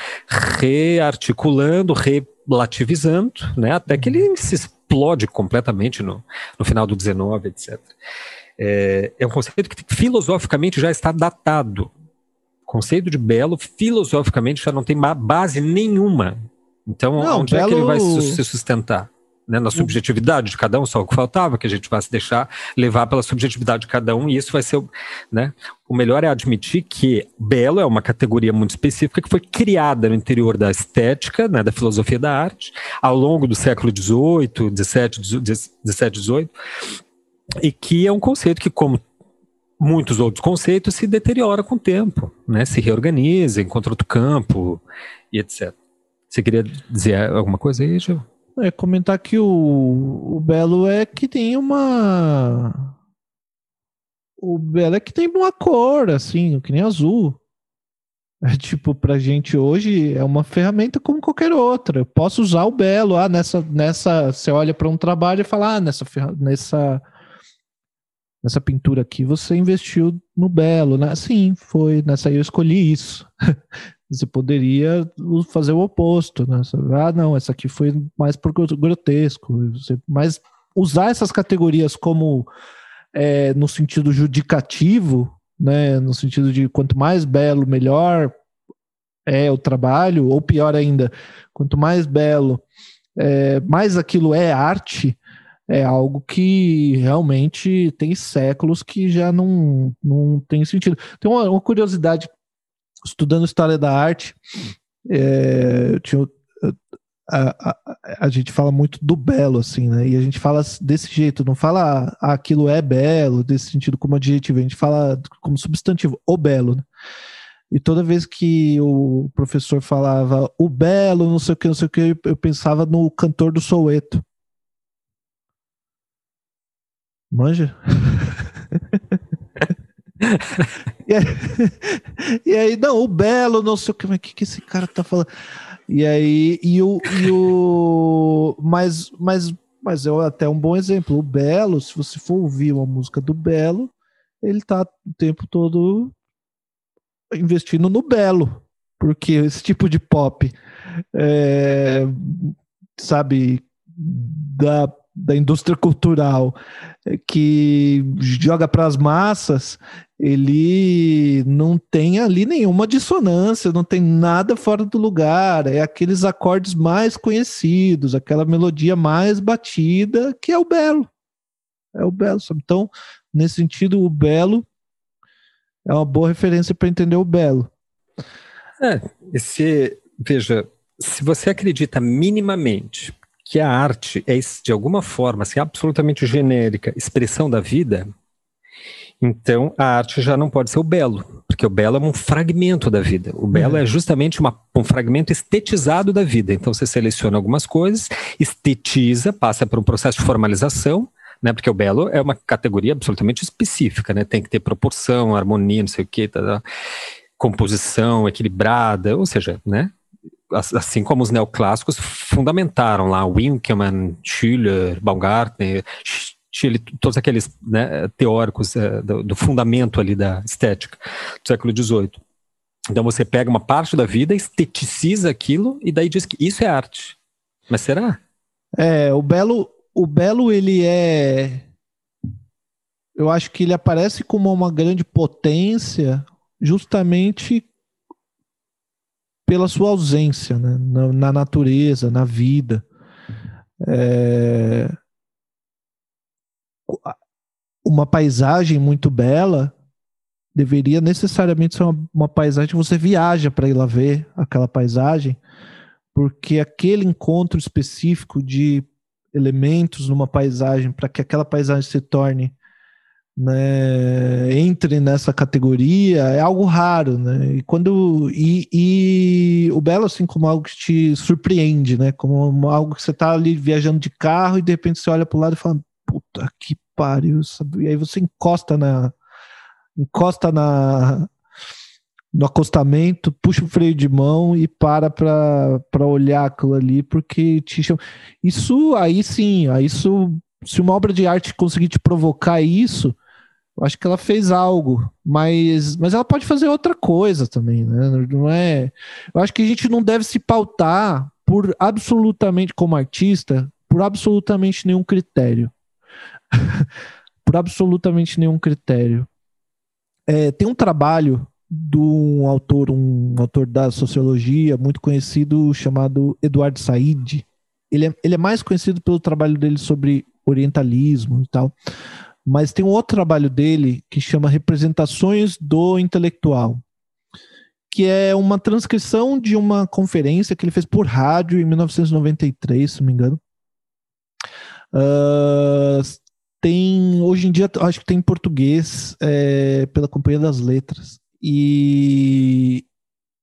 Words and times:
rearticulando, 0.60 1.92
relativizando, 1.92 3.32
né? 3.56 3.72
até 3.72 3.98
que 3.98 4.08
ele 4.08 4.28
uhum. 4.28 4.36
se 4.36 4.54
explode 4.54 5.26
completamente 5.26 6.00
no, 6.00 6.22
no 6.56 6.64
final 6.64 6.86
do 6.86 6.94
XIX, 6.94 7.16
etc. 7.46 7.80
É, 8.56 9.10
é 9.18 9.26
um 9.26 9.30
conceito 9.30 9.68
que 9.68 9.82
filosoficamente 9.92 10.80
já 10.80 10.92
está 10.92 11.10
datado. 11.10 11.90
O 12.62 12.66
conceito 12.66 13.10
de 13.10 13.18
belo, 13.18 13.58
filosoficamente, 13.58 14.64
já 14.64 14.70
não 14.70 14.84
tem 14.84 14.96
base 14.96 15.60
nenhuma. 15.60 16.38
Então, 16.86 17.20
não, 17.20 17.40
onde 17.40 17.56
belo... 17.56 17.66
é 17.66 17.68
que 17.68 17.74
ele 17.74 17.84
vai 17.84 17.98
se 17.98 18.44
sustentar? 18.44 19.10
Né, 19.46 19.60
na 19.60 19.70
subjetividade 19.70 20.50
de 20.50 20.56
cada 20.56 20.80
um, 20.80 20.86
só 20.86 21.00
o 21.00 21.06
que 21.06 21.14
faltava, 21.14 21.58
que 21.58 21.66
a 21.66 21.70
gente 21.70 21.88
vai 21.88 22.00
se 22.00 22.10
deixar 22.10 22.48
levar 22.76 23.06
pela 23.06 23.22
subjetividade 23.22 23.82
de 23.82 23.86
cada 23.86 24.16
um, 24.16 24.28
e 24.28 24.36
isso 24.36 24.52
vai 24.52 24.62
ser, 24.62 24.82
né, 25.30 25.52
o 25.88 25.94
melhor 25.96 26.24
é 26.24 26.28
admitir 26.28 26.82
que 26.82 27.26
belo 27.38 27.80
é 27.80 27.84
uma 27.84 28.00
categoria 28.00 28.52
muito 28.52 28.70
específica 28.70 29.20
que 29.20 29.28
foi 29.28 29.40
criada 29.40 30.08
no 30.08 30.14
interior 30.14 30.56
da 30.56 30.70
estética, 30.70 31.46
né, 31.46 31.62
da 31.62 31.72
filosofia 31.72 32.18
da 32.18 32.36
arte, 32.36 32.72
ao 33.02 33.16
longo 33.16 33.46
do 33.46 33.54
século 33.54 33.92
XVIII, 33.94 34.72
XVII, 34.74 35.72
XVIII, 35.86 36.48
e 37.62 37.70
que 37.70 38.06
é 38.06 38.12
um 38.12 38.20
conceito 38.20 38.60
que, 38.60 38.70
como 38.70 38.98
muitos 39.78 40.18
outros 40.18 40.42
conceitos, 40.42 40.94
se 40.94 41.06
deteriora 41.06 41.62
com 41.62 41.74
o 41.74 41.78
tempo, 41.78 42.32
né, 42.48 42.64
se 42.64 42.80
reorganiza, 42.80 43.60
encontra 43.60 43.92
outro 43.92 44.06
campo, 44.06 44.80
e 45.30 45.38
etc. 45.38 45.74
Você 46.28 46.42
queria 46.42 46.62
dizer 46.62 47.30
alguma 47.30 47.58
coisa 47.58 47.82
aí, 47.82 47.98
Gil? 47.98 48.20
É 48.60 48.70
comentar 48.70 49.18
que 49.18 49.38
o, 49.38 50.36
o 50.36 50.40
Belo 50.40 50.86
é 50.86 51.04
que 51.04 51.26
tem 51.26 51.56
uma. 51.56 52.96
O 54.38 54.58
Belo 54.58 54.94
é 54.94 55.00
que 55.00 55.12
tem 55.12 55.26
uma 55.26 55.50
cor, 55.50 56.10
assim, 56.10 56.60
que 56.60 56.70
nem 56.70 56.82
azul. 56.82 57.38
É 58.42 58.56
tipo, 58.56 58.94
pra 58.94 59.18
gente 59.18 59.56
hoje 59.56 60.12
é 60.14 60.22
uma 60.22 60.44
ferramenta 60.44 61.00
como 61.00 61.20
qualquer 61.20 61.50
outra. 61.50 62.00
Eu 62.00 62.06
posso 62.06 62.42
usar 62.42 62.64
o 62.64 62.70
Belo. 62.70 63.16
Ah, 63.16 63.28
nessa. 63.28 63.60
nessa 63.62 64.32
você 64.32 64.50
olha 64.50 64.74
para 64.74 64.88
um 64.88 64.96
trabalho 64.96 65.40
e 65.40 65.44
fala, 65.44 65.76
ah, 65.76 65.80
nessa, 65.80 66.04
nessa, 66.38 67.02
nessa 68.42 68.60
pintura 68.60 69.02
aqui 69.02 69.24
você 69.24 69.56
investiu 69.56 70.20
no 70.36 70.48
Belo, 70.48 70.96
né? 70.96 71.14
Sim, 71.16 71.54
foi. 71.56 72.02
Nessa 72.02 72.28
aí 72.28 72.36
eu 72.36 72.42
escolhi 72.42 72.92
isso. 72.92 73.26
Você 74.10 74.26
poderia 74.26 75.10
fazer 75.50 75.72
o 75.72 75.80
oposto, 75.80 76.48
né? 76.48 76.60
Ah, 76.92 77.12
não, 77.12 77.36
essa 77.36 77.52
aqui 77.52 77.68
foi 77.68 77.94
mais 78.16 78.36
por 78.36 78.52
grotesco. 78.52 79.72
Mas 80.06 80.40
usar 80.76 81.10
essas 81.10 81.32
categorias 81.32 81.96
como 81.96 82.46
é, 83.14 83.54
no 83.54 83.66
sentido 83.66 84.12
judicativo, 84.12 85.32
né? 85.58 85.98
No 86.00 86.12
sentido 86.12 86.52
de 86.52 86.68
quanto 86.68 86.98
mais 86.98 87.24
belo, 87.24 87.66
melhor 87.66 88.32
é 89.26 89.50
o 89.50 89.56
trabalho, 89.56 90.28
ou 90.28 90.40
pior 90.40 90.74
ainda, 90.74 91.10
quanto 91.52 91.78
mais 91.78 92.06
belo, 92.06 92.60
é, 93.16 93.60
mais 93.60 93.96
aquilo 93.96 94.34
é 94.34 94.52
arte, 94.52 95.18
é 95.68 95.82
algo 95.82 96.20
que 96.20 96.96
realmente 96.96 97.90
tem 97.96 98.14
séculos 98.14 98.82
que 98.82 99.08
já 99.08 99.32
não, 99.32 99.94
não 100.02 100.40
tem 100.46 100.64
sentido. 100.64 100.96
Tem 101.18 101.30
uma, 101.30 101.48
uma 101.48 101.60
curiosidade 101.60 102.28
estudando 103.04 103.44
história 103.44 103.78
da 103.78 103.92
arte, 103.92 104.34
é, 105.10 105.98
tinha, 106.00 106.26
a, 107.30 107.70
a, 107.70 107.76
a, 108.20 108.28
gente 108.28 108.52
fala 108.52 108.70
muito 108.70 108.98
do 109.02 109.16
belo, 109.16 109.58
assim, 109.58 109.88
né? 109.88 110.08
E 110.08 110.16
a 110.16 110.20
gente 110.20 110.38
fala 110.38 110.62
desse 110.80 111.12
jeito, 111.12 111.44
não 111.44 111.54
fala 111.54 112.16
ah, 112.20 112.32
aquilo 112.32 112.68
é 112.68 112.82
belo, 112.82 113.42
desse 113.42 113.70
sentido 113.70 113.96
como 113.98 114.16
adjetivo, 114.16 114.58
a 114.58 114.62
gente 114.62 114.76
fala 114.76 115.20
como 115.40 115.56
substantivo, 115.58 116.20
o 116.26 116.36
belo, 116.36 116.76
né? 116.76 116.82
E 117.72 117.80
toda 117.80 118.04
vez 118.04 118.24
que 118.26 118.80
o 118.80 119.30
professor 119.34 119.82
falava 119.82 120.50
o 120.58 120.68
belo, 120.68 121.28
não 121.28 121.38
sei 121.38 121.54
o 121.54 121.56
que, 121.56 121.66
não 121.66 121.74
sei 121.74 121.86
o 121.86 121.90
que, 121.90 122.16
eu 122.24 122.36
pensava 122.36 122.86
no 122.86 123.10
cantor 123.10 123.52
do 123.52 123.60
Soueto. 123.60 124.22
Manja? 127.30 127.76
e, 131.14 131.16
aí, 131.16 132.40
e 132.46 132.56
aí, 132.56 132.76
não, 132.76 133.02
o 133.02 133.08
Belo, 133.08 133.62
não 133.62 133.76
sei 133.76 133.92
o 133.92 133.94
que, 133.94 134.06
mas 134.06 134.16
o 134.16 134.20
que, 134.20 134.34
que 134.34 134.44
esse 134.44 134.60
cara 134.60 134.86
tá 134.86 135.02
falando? 135.04 135.28
E 135.88 136.04
aí, 136.04 136.58
e 136.62 136.82
o. 136.82 137.00
E 137.22 137.30
o 137.30 138.56
mas, 138.60 139.10
mas, 139.18 139.52
mas 139.82 140.06
é 140.06 140.10
até 140.26 140.48
um 140.48 140.58
bom 140.58 140.76
exemplo. 140.76 141.18
O 141.18 141.22
Belo, 141.22 141.80
se 141.80 141.94
você 141.96 142.18
for 142.18 142.34
ouvir 142.34 142.72
uma 142.72 142.86
música 142.86 143.20
do 143.20 143.34
Belo, 143.34 143.90
ele 144.42 144.60
tá 144.60 144.82
o 144.82 145.14
tempo 145.16 145.46
todo 145.46 146.10
investindo 147.34 147.88
no 147.90 148.02
Belo. 148.02 148.62
Porque 148.98 149.32
esse 149.32 149.62
tipo 149.62 149.88
de 149.88 149.98
pop, 149.98 150.50
é, 151.14 152.04
sabe, 152.98 153.62
da 153.86 154.90
da 155.14 155.36
indústria 155.36 155.76
cultural 155.76 156.54
que 157.28 158.04
joga 158.18 158.66
para 158.66 158.84
as 158.84 158.96
massas, 158.96 159.78
ele 160.26 161.44
não 161.44 161.76
tem 161.76 162.18
ali 162.18 162.46
nenhuma 162.46 162.86
dissonância, 162.86 163.70
não 163.70 163.84
tem 163.84 164.00
nada 164.00 164.56
fora 164.56 164.82
do 164.82 164.96
lugar. 164.96 165.66
É 165.66 165.82
aqueles 165.82 166.24
acordes 166.24 166.74
mais 166.74 167.14
conhecidos, 167.14 168.14
aquela 168.14 168.46
melodia 168.46 168.96
mais 168.96 169.38
batida, 169.38 170.34
que 170.40 170.50
é 170.50 170.56
o 170.58 170.64
belo. 170.64 171.06
É 171.94 172.02
o 172.02 172.10
belo. 172.10 172.40
Sabe? 172.40 172.62
Então, 172.64 172.90
nesse 173.34 173.56
sentido, 173.56 174.00
o 174.00 174.08
belo 174.08 174.66
é 175.86 175.92
uma 175.92 176.06
boa 176.06 176.28
referência 176.28 176.74
para 176.74 176.88
entender 176.88 177.16
o 177.16 177.24
belo. 177.24 177.70
É, 178.80 179.02
veja, 180.18 180.66
se 180.98 181.22
você 181.22 181.50
acredita 181.50 182.00
minimamente 182.00 183.14
que 183.44 183.60
a 183.60 183.68
arte 183.68 184.24
é, 184.26 184.38
de 184.64 184.72
alguma 184.72 185.02
forma, 185.02 185.42
assim, 185.42 185.60
absolutamente 185.60 186.24
genérica, 186.24 186.94
expressão 186.96 187.50
da 187.50 187.60
vida, 187.60 188.08
então 189.20 189.72
a 189.78 189.84
arte 189.98 190.20
já 190.20 190.36
não 190.36 190.50
pode 190.50 190.70
ser 190.70 190.78
o 190.78 190.82
belo, 190.82 191.42
porque 191.48 191.64
o 191.64 191.70
belo 191.70 191.96
é 191.96 192.00
um 192.00 192.12
fragmento 192.12 192.90
da 192.90 193.00
vida. 193.00 193.32
O 193.34 193.46
belo 193.46 193.74
uhum. 193.74 193.80
é 193.80 193.86
justamente 193.86 194.40
uma, 194.40 194.58
um 194.74 194.84
fragmento 194.84 195.32
estetizado 195.32 196.12
da 196.12 196.22
vida. 196.22 196.52
Então 196.52 196.72
você 196.72 196.86
seleciona 196.86 197.36
algumas 197.36 197.66
coisas, 197.66 198.08
estetiza, 198.38 199.32
passa 199.32 199.66
por 199.66 199.78
um 199.78 199.82
processo 199.82 200.18
de 200.18 200.24
formalização, 200.24 201.08
né? 201.42 201.52
Porque 201.52 201.70
o 201.70 201.74
belo 201.74 202.08
é 202.08 202.20
uma 202.20 202.34
categoria 202.34 202.92
absolutamente 202.92 203.42
específica, 203.42 204.12
né? 204.12 204.24
Tem 204.24 204.42
que 204.42 204.50
ter 204.50 204.60
proporção, 204.60 205.36
harmonia, 205.36 205.82
não 205.82 205.88
sei 205.88 206.04
o 206.04 206.08
que, 206.08 206.28
tá, 206.28 206.40
tá, 206.40 206.62
composição 207.36 208.28
equilibrada, 208.28 209.16
ou 209.16 209.26
seja, 209.26 209.60
né? 209.64 209.90
assim 210.52 211.02
como 211.02 211.22
os 211.22 211.30
neoclássicos 211.30 211.96
fundamentaram 211.98 213.08
lá 213.08 213.26
Winkelmann, 213.26 214.16
Schiller, 214.22 215.00
Baumgartner, 215.02 215.84
Todos 217.00 217.16
aqueles 217.16 217.56
né, 217.60 218.08
teóricos 218.16 218.76
é, 218.76 219.02
do, 219.02 219.22
do, 219.22 219.34
fundamento 219.34 220.00
ali 220.00 220.14
da 220.14 220.42
estética 220.44 220.98
do 221.42 221.48
século 221.48 221.74
XVIII. 221.76 222.12
Então 222.90 223.02
você 223.02 223.24
pega 223.24 223.50
uma 223.50 223.60
parte 223.60 223.96
da 223.96 224.06
vida, 224.06 224.34
esteticiza 224.34 225.30
aquilo 225.30 225.78
e 225.82 225.90
daí 225.90 226.08
diz 226.08 226.26
que 226.26 226.36
isso 226.38 226.62
é 226.62 226.66
arte. 226.66 227.16
Mas 227.68 227.80
será? 227.80 228.20
É, 228.76 229.12
o 229.12 229.22
belo, 229.22 229.68
o 229.94 230.06
belo 230.06 230.52
ele 230.52 230.84
é 230.84 231.64
eu 233.14 233.30
acho 233.30 233.50
que 233.50 233.62
ele 233.62 233.72
aparece 233.72 234.24
como 234.24 234.52
uma 234.52 234.72
grande 234.72 235.04
potência 235.04 236.24
justamente 236.60 237.64
pela 239.46 239.68
sua 239.68 239.90
ausência 239.90 240.58
né? 240.58 240.76
na, 240.80 241.12
na 241.12 241.32
natureza, 241.32 242.10
na 242.10 242.24
vida. 242.24 242.84
É... 243.86 244.88
Uma 247.84 248.06
paisagem 248.06 248.78
muito 248.78 249.10
bela 249.10 249.74
deveria 250.54 251.00
necessariamente 251.00 251.76
ser 251.76 251.82
uma, 251.82 252.08
uma 252.14 252.28
paisagem 252.28 252.76
você 252.76 252.96
viaja 252.96 253.50
para 253.50 253.68
ir 253.68 253.72
lá 253.72 253.86
ver 253.86 254.26
aquela 254.36 254.68
paisagem, 254.68 255.36
porque 256.14 256.60
aquele 256.60 257.04
encontro 257.04 257.58
específico 257.58 258.42
de 258.42 258.84
elementos 259.34 260.08
numa 260.08 260.28
paisagem 260.28 260.92
para 260.92 261.08
que 261.08 261.20
aquela 261.20 261.44
paisagem 261.44 261.90
se 261.90 262.00
torne 262.00 262.54
né, 263.36 264.52
entre 264.52 265.00
nessa 265.00 265.32
categoria 265.32 266.22
é 266.22 266.40
algo 266.40 266.64
raro, 266.64 267.18
né? 267.18 267.56
E 267.56 267.62
quando 267.62 268.30
e, 268.30 268.68
e, 268.72 269.72
o 269.72 269.80
belo 269.80 270.04
assim 270.04 270.24
como 270.24 270.46
algo 270.46 270.62
que 270.62 270.76
te 270.76 271.16
surpreende, 271.16 271.98
né? 271.98 272.12
Como 272.12 272.68
algo 272.70 272.94
que 272.94 273.02
você 273.02 273.12
tá 273.12 273.32
ali 273.32 273.56
viajando 273.56 273.98
de 273.98 274.08
carro 274.08 274.58
e 274.58 274.62
de 274.62 274.70
repente 274.70 275.00
você 275.00 275.10
olha 275.10 275.26
para 275.26 275.36
o 275.36 275.40
lado 275.40 275.54
e 275.54 275.56
fala 275.56 275.80
puta 276.14 276.48
que 276.60 276.76
pariu, 276.94 277.42
sabe? 277.42 277.84
E 277.84 277.88
aí 277.88 277.96
você 277.96 278.20
encosta 278.20 278.78
na 278.78 279.12
encosta 279.96 280.52
na 280.52 281.28
no 282.32 282.46
acostamento, 282.46 283.30
puxa 283.30 283.64
o 283.64 283.68
freio 283.68 283.94
de 283.94 284.08
mão 284.08 284.56
e 284.56 284.66
para 284.66 285.08
para 285.10 286.06
olhar 286.06 286.46
aquilo 286.46 286.74
ali, 286.74 287.02
porque 287.02 287.60
te 287.60 287.82
chama. 287.82 288.00
Isso 288.42 288.94
aí 288.96 289.22
sim, 289.22 289.66
isso, 289.80 290.36
se 290.64 290.80
uma 290.80 290.92
obra 290.92 291.12
de 291.12 291.26
arte 291.26 291.54
conseguir 291.54 291.88
te 291.88 291.98
provocar 291.98 292.60
isso, 292.60 293.14
eu 293.78 293.84
acho 293.84 293.98
que 293.98 294.06
ela 294.06 294.16
fez 294.16 294.50
algo, 294.50 295.08
mas, 295.24 295.96
mas 295.96 296.14
ela 296.14 296.24
pode 296.24 296.44
fazer 296.46 296.68
outra 296.68 296.94
coisa 296.94 297.46
também, 297.46 297.84
né? 297.84 298.26
Não 298.28 298.48
é. 298.48 298.92
Eu 299.32 299.40
acho 299.40 299.52
que 299.52 299.62
a 299.62 299.66
gente 299.66 299.88
não 299.88 300.02
deve 300.02 300.24
se 300.24 300.38
pautar 300.40 301.30
por 301.46 301.74
absolutamente, 301.78 302.74
como 302.74 302.96
artista, 302.96 303.70
por 303.88 304.02
absolutamente 304.02 304.86
nenhum 304.86 305.04
critério. 305.04 305.70
por 307.44 307.56
absolutamente 307.56 308.38
nenhum 308.38 308.58
critério. 308.58 309.26
É, 310.26 310.50
tem 310.50 310.66
um 310.66 310.74
trabalho 310.74 311.46
de 311.70 311.98
um 311.98 312.46
autor, 312.46 312.90
um 312.90 313.34
autor 313.38 313.66
da 313.66 313.90
sociologia 313.90 314.76
muito 314.76 315.00
conhecido 315.00 315.72
chamado 315.74 316.38
Eduardo 316.42 316.78
Said. 316.78 317.44
Ele 317.90 318.06
é, 318.06 318.14
ele 318.22 318.34
é 318.34 318.38
mais 318.38 318.62
conhecido 318.62 319.00
pelo 319.00 319.20
trabalho 319.20 319.58
dele 319.58 319.78
sobre 319.78 320.24
orientalismo 320.46 321.42
e 321.42 321.46
tal, 321.48 321.72
mas 322.44 322.72
tem 322.72 322.84
um 322.84 322.88
outro 322.88 323.16
trabalho 323.16 323.48
dele 323.48 324.02
que 324.10 324.20
chama 324.20 324.48
Representações 324.48 325.56
do 325.58 325.98
Intelectual, 325.98 326.78
que 327.90 328.04
é 328.04 328.34
uma 328.34 328.58
transcrição 328.58 329.38
de 329.38 329.56
uma 329.56 329.86
conferência 329.86 330.54
que 330.54 330.64
ele 330.64 330.72
fez 330.72 330.84
por 330.84 331.06
rádio 331.06 331.60
em 331.60 331.64
1993, 331.64 332.92
se 332.92 333.00
não 333.00 333.06
me 333.06 333.12
engano. 333.12 333.40
Uh, 334.92 336.02
tem 336.64 337.20
hoje 337.20 337.46
em 337.46 337.52
dia 337.52 337.70
acho 337.82 338.00
que 338.00 338.06
tem 338.06 338.16
em 338.16 338.22
português 338.22 339.14
é, 339.20 339.84
pela 339.84 340.08
Companhia 340.08 340.38
das 340.38 340.60
Letras 340.60 341.20
e, 341.42 342.86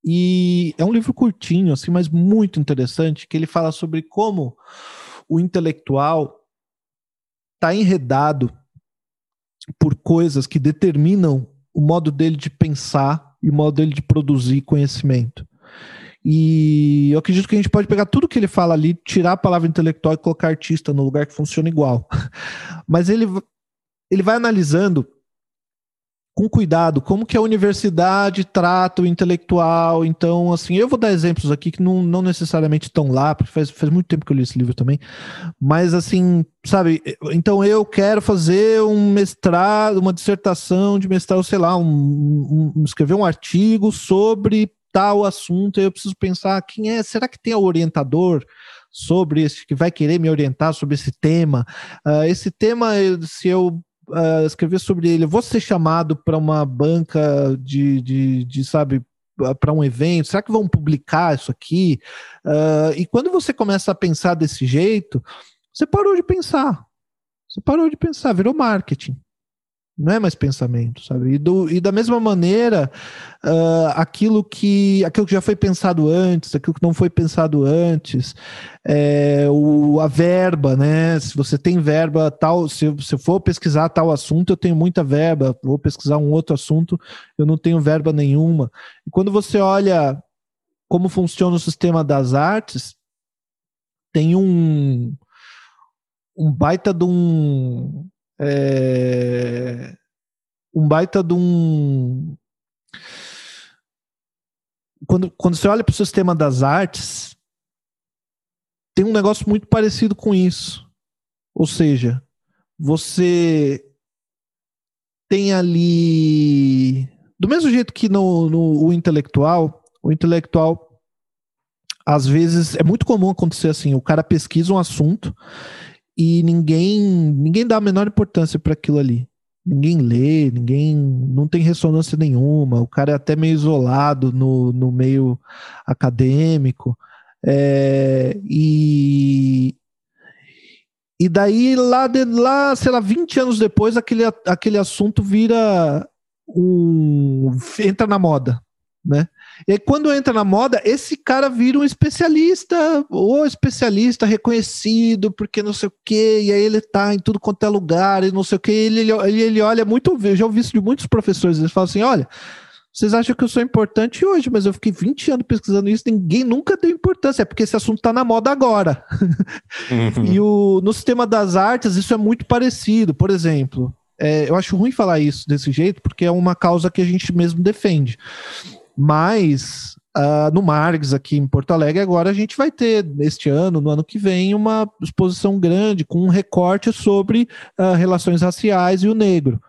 e 0.04 0.74
é 0.76 0.84
um 0.84 0.92
livro 0.92 1.14
curtinho, 1.14 1.72
assim, 1.72 1.92
mas 1.92 2.08
muito 2.08 2.58
interessante, 2.58 3.28
que 3.28 3.36
ele 3.36 3.46
fala 3.46 3.70
sobre 3.70 4.02
como 4.02 4.56
o 5.28 5.38
intelectual 5.38 6.36
está 7.54 7.72
enredado 7.72 8.52
por 9.78 9.94
coisas 9.94 10.44
que 10.44 10.58
determinam 10.58 11.46
o 11.72 11.80
modo 11.80 12.10
dele 12.10 12.36
de 12.36 12.50
pensar 12.50 13.36
e 13.40 13.48
o 13.50 13.54
modo 13.54 13.76
dele 13.76 13.94
de 13.94 14.02
produzir 14.02 14.62
conhecimento. 14.62 15.46
E 16.24 17.10
eu 17.12 17.18
acredito 17.18 17.48
que 17.48 17.54
a 17.54 17.58
gente 17.58 17.68
pode 17.68 17.88
pegar 17.88 18.06
tudo 18.06 18.28
que 18.28 18.38
ele 18.38 18.46
fala 18.46 18.74
ali, 18.74 18.94
tirar 18.94 19.32
a 19.32 19.36
palavra 19.36 19.68
intelectual 19.68 20.14
e 20.14 20.18
colocar 20.18 20.48
artista 20.48 20.92
no 20.92 21.02
lugar 21.02 21.26
que 21.26 21.34
funciona 21.34 21.68
igual. 21.68 22.08
Mas 22.86 23.08
ele, 23.08 23.26
ele 24.10 24.22
vai 24.22 24.36
analisando 24.36 25.06
com 26.34 26.48
cuidado 26.48 27.02
como 27.02 27.26
que 27.26 27.36
a 27.36 27.40
universidade 27.40 28.44
trata 28.44 29.02
o 29.02 29.06
intelectual. 29.06 30.04
Então, 30.04 30.52
assim, 30.52 30.76
eu 30.76 30.88
vou 30.88 30.98
dar 30.98 31.12
exemplos 31.12 31.50
aqui 31.50 31.70
que 31.70 31.82
não, 31.82 32.02
não 32.02 32.22
necessariamente 32.22 32.86
estão 32.86 33.10
lá, 33.10 33.34
porque 33.34 33.52
faz, 33.52 33.68
faz 33.70 33.92
muito 33.92 34.06
tempo 34.06 34.24
que 34.24 34.32
eu 34.32 34.36
li 34.36 34.42
esse 34.42 34.58
livro 34.58 34.74
também. 34.74 34.98
Mas, 35.60 35.92
assim, 35.92 36.44
sabe, 36.64 37.02
então 37.32 37.62
eu 37.62 37.84
quero 37.84 38.22
fazer 38.22 38.82
um 38.82 39.12
mestrado, 39.12 39.98
uma 39.98 40.12
dissertação 40.12 40.98
de 40.98 41.08
mestrado, 41.08 41.44
sei 41.44 41.58
lá, 41.58 41.76
um, 41.76 42.72
um, 42.76 42.84
escrever 42.84 43.14
um 43.14 43.24
artigo 43.24 43.92
sobre 43.92 44.70
tal 44.92 45.24
assunto, 45.24 45.80
eu 45.80 45.90
preciso 45.90 46.14
pensar 46.16 46.60
quem 46.62 46.90
é, 46.90 47.02
será 47.02 47.26
que 47.26 47.40
tem 47.40 47.54
o 47.54 47.62
orientador? 47.62 48.44
sobre 48.92 49.42
esse 49.42 49.66
que 49.66 49.74
vai 49.74 49.90
querer 49.90 50.20
me 50.20 50.28
orientar 50.28 50.74
sobre 50.74 50.94
esse 50.94 51.10
tema. 51.10 51.64
Uh, 52.06 52.24
esse 52.24 52.50
tema, 52.50 52.90
se 53.22 53.48
eu 53.48 53.82
uh, 54.08 54.46
escrever 54.46 54.78
sobre 54.78 55.08
ele, 55.08 55.24
eu 55.24 55.28
vou 55.28 55.40
ser 55.40 55.60
chamado 55.60 56.14
para 56.14 56.36
uma 56.36 56.64
banca 56.66 57.56
de, 57.58 58.02
de, 58.02 58.44
de 58.44 58.64
sabe, 58.64 59.02
para 59.58 59.72
um 59.72 59.82
evento? 59.82 60.28
Será 60.28 60.42
que 60.42 60.52
vão 60.52 60.68
publicar 60.68 61.34
isso 61.34 61.50
aqui? 61.50 61.98
Uh, 62.44 62.92
e 62.96 63.06
quando 63.06 63.30
você 63.30 63.52
começa 63.52 63.90
a 63.90 63.94
pensar 63.94 64.34
desse 64.34 64.66
jeito, 64.66 65.22
você 65.72 65.86
parou 65.86 66.14
de 66.14 66.22
pensar. 66.22 66.84
Você 67.48 67.60
parou 67.60 67.88
de 67.88 67.96
pensar, 67.96 68.34
virou 68.34 68.54
marketing 68.54 69.18
não 69.96 70.12
é 70.12 70.18
mais 70.18 70.34
pensamento, 70.34 71.02
sabe? 71.04 71.34
E, 71.34 71.38
do, 71.38 71.68
e 71.70 71.80
da 71.80 71.92
mesma 71.92 72.18
maneira, 72.18 72.90
uh, 73.44 73.88
aquilo, 73.94 74.42
que, 74.42 75.04
aquilo 75.04 75.26
que 75.26 75.34
já 75.34 75.40
foi 75.40 75.54
pensado 75.54 76.08
antes, 76.08 76.54
aquilo 76.54 76.74
que 76.74 76.82
não 76.82 76.94
foi 76.94 77.10
pensado 77.10 77.64
antes, 77.64 78.34
é, 78.84 79.46
o, 79.50 80.00
a 80.00 80.06
verba, 80.06 80.76
né? 80.76 81.20
Se 81.20 81.36
você 81.36 81.58
tem 81.58 81.78
verba 81.78 82.30
tal, 82.30 82.68
se, 82.68 82.92
se 83.00 83.14
eu 83.14 83.18
for 83.18 83.40
pesquisar 83.40 83.90
tal 83.90 84.10
assunto, 84.10 84.54
eu 84.54 84.56
tenho 84.56 84.74
muita 84.74 85.04
verba, 85.04 85.56
vou 85.62 85.78
pesquisar 85.78 86.16
um 86.16 86.30
outro 86.30 86.54
assunto, 86.54 86.98
eu 87.36 87.44
não 87.44 87.58
tenho 87.58 87.78
verba 87.78 88.12
nenhuma. 88.12 88.70
E 89.06 89.10
quando 89.10 89.30
você 89.30 89.58
olha 89.58 90.22
como 90.88 91.08
funciona 91.08 91.56
o 91.56 91.60
sistema 91.60 92.02
das 92.02 92.34
artes, 92.34 92.96
tem 94.12 94.36
um, 94.36 95.14
um 96.36 96.52
baita 96.52 96.92
de 96.92 97.04
um 97.04 98.06
é, 98.44 99.96
um 100.74 100.88
baita 100.88 101.22
de 101.22 101.32
um. 101.32 102.36
Quando, 105.06 105.30
quando 105.30 105.56
você 105.56 105.68
olha 105.68 105.84
para 105.84 105.92
o 105.92 105.96
sistema 105.96 106.34
das 106.34 106.62
artes, 106.62 107.36
tem 108.94 109.04
um 109.04 109.12
negócio 109.12 109.48
muito 109.48 109.66
parecido 109.68 110.14
com 110.14 110.34
isso. 110.34 110.88
Ou 111.54 111.66
seja, 111.66 112.22
você 112.78 113.84
tem 115.28 115.52
ali. 115.52 117.08
Do 117.38 117.48
mesmo 117.48 117.70
jeito 117.70 117.92
que 117.92 118.08
no, 118.08 118.50
no 118.50 118.84
o 118.86 118.92
intelectual, 118.92 119.84
o 120.02 120.10
intelectual, 120.10 121.00
às 122.04 122.26
vezes, 122.26 122.74
é 122.74 122.82
muito 122.82 123.06
comum 123.06 123.30
acontecer 123.30 123.68
assim: 123.68 123.94
o 123.94 124.00
cara 124.00 124.24
pesquisa 124.24 124.72
um 124.72 124.78
assunto 124.78 125.32
e 126.16 126.42
ninguém 126.42 127.00
ninguém 127.00 127.66
dá 127.66 127.76
a 127.76 127.80
menor 127.80 128.06
importância 128.06 128.58
para 128.58 128.72
aquilo 128.72 128.98
ali. 128.98 129.28
Ninguém 129.64 129.98
lê, 129.98 130.50
ninguém 130.50 130.96
não 130.96 131.46
tem 131.46 131.62
ressonância 131.62 132.18
nenhuma. 132.18 132.80
O 132.80 132.86
cara 132.86 133.12
é 133.12 133.14
até 133.14 133.36
meio 133.36 133.54
isolado 133.54 134.32
no, 134.32 134.72
no 134.72 134.90
meio 134.90 135.38
acadêmico. 135.86 136.98
É, 137.46 138.40
e, 138.44 139.74
e 141.20 141.28
daí, 141.28 141.76
lá, 141.76 142.08
de, 142.08 142.24
lá, 142.24 142.74
sei 142.74 142.90
lá, 142.90 142.98
20 142.98 143.40
anos 143.40 143.58
depois, 143.58 143.96
aquele, 143.96 144.24
aquele 144.46 144.78
assunto 144.78 145.22
vira 145.22 146.08
um. 146.48 147.56
entra 147.78 148.06
na 148.06 148.18
moda, 148.18 148.60
né? 149.04 149.28
E 149.66 149.72
aí, 149.72 149.78
quando 149.78 150.12
entra 150.12 150.32
na 150.32 150.44
moda, 150.44 150.80
esse 150.84 151.16
cara 151.16 151.48
vira 151.48 151.78
um 151.78 151.84
especialista, 151.84 153.04
ou 153.10 153.46
especialista 153.46 154.26
reconhecido, 154.26 155.30
porque 155.30 155.62
não 155.62 155.72
sei 155.72 155.88
o 155.88 155.92
quê, 156.04 156.40
e 156.42 156.52
aí 156.52 156.62
ele 156.62 156.80
tá 156.80 157.14
em 157.14 157.18
tudo 157.18 157.40
quanto 157.40 157.64
é 157.64 157.68
lugar, 157.68 158.24
e 158.24 158.32
não 158.32 158.42
sei 158.42 158.56
o 158.56 158.60
quê, 158.60 158.72
ele, 158.72 159.10
ele, 159.10 159.42
ele 159.42 159.60
olha 159.60 159.84
muito, 159.84 160.18
eu 160.22 160.36
já 160.36 160.44
ouvi 160.44 160.60
isso 160.60 160.72
de 160.72 160.80
muitos 160.80 161.06
professores, 161.06 161.58
eles 161.58 161.72
falam 161.72 161.84
assim, 161.84 162.02
olha, 162.02 162.28
vocês 162.92 163.14
acham 163.14 163.34
que 163.34 163.42
eu 163.42 163.48
sou 163.48 163.62
importante 163.62 164.24
hoje, 164.24 164.50
mas 164.50 164.66
eu 164.66 164.72
fiquei 164.72 164.92
20 164.92 165.30
anos 165.30 165.46
pesquisando 165.48 165.88
isso, 165.88 166.04
ninguém 166.06 166.44
nunca 166.44 166.76
deu 166.76 166.90
importância, 166.90 167.40
é 167.40 167.44
porque 167.44 167.62
esse 167.62 167.74
assunto 167.74 167.96
está 167.98 168.12
na 168.12 168.22
moda 168.22 168.50
agora. 168.50 169.02
Uhum. 169.90 170.26
e 170.30 170.38
o, 170.38 170.80
no 170.84 170.92
sistema 170.92 171.26
das 171.26 171.56
artes, 171.56 171.96
isso 171.96 172.12
é 172.12 172.18
muito 172.18 172.44
parecido. 172.44 173.14
Por 173.14 173.30
exemplo, 173.30 173.94
é, 174.20 174.48
eu 174.48 174.54
acho 174.54 174.76
ruim 174.76 174.92
falar 174.92 175.20
isso 175.20 175.48
desse 175.48 175.72
jeito, 175.72 176.02
porque 176.02 176.26
é 176.26 176.30
uma 176.30 176.54
causa 176.54 176.90
que 176.90 177.00
a 177.00 177.04
gente 177.04 177.34
mesmo 177.34 177.62
defende. 177.62 178.18
Mas 178.96 179.96
uh, 180.16 180.52
no 180.52 180.62
Margs, 180.62 181.14
aqui 181.14 181.36
em 181.36 181.46
Porto 181.46 181.72
Alegre, 181.72 182.00
agora 182.00 182.30
a 182.30 182.34
gente 182.34 182.56
vai 182.56 182.70
ter, 182.70 183.06
este 183.20 183.48
ano, 183.48 183.80
no 183.80 183.90
ano 183.90 184.04
que 184.04 184.18
vem, 184.18 184.54
uma 184.54 184.88
exposição 185.00 185.58
grande 185.58 186.04
com 186.04 186.22
um 186.22 186.28
recorte 186.28 186.92
sobre 186.92 187.48
uh, 187.78 187.94
relações 187.94 188.42
raciais 188.42 189.02
e 189.02 189.08
o 189.08 189.14
negro. 189.14 189.60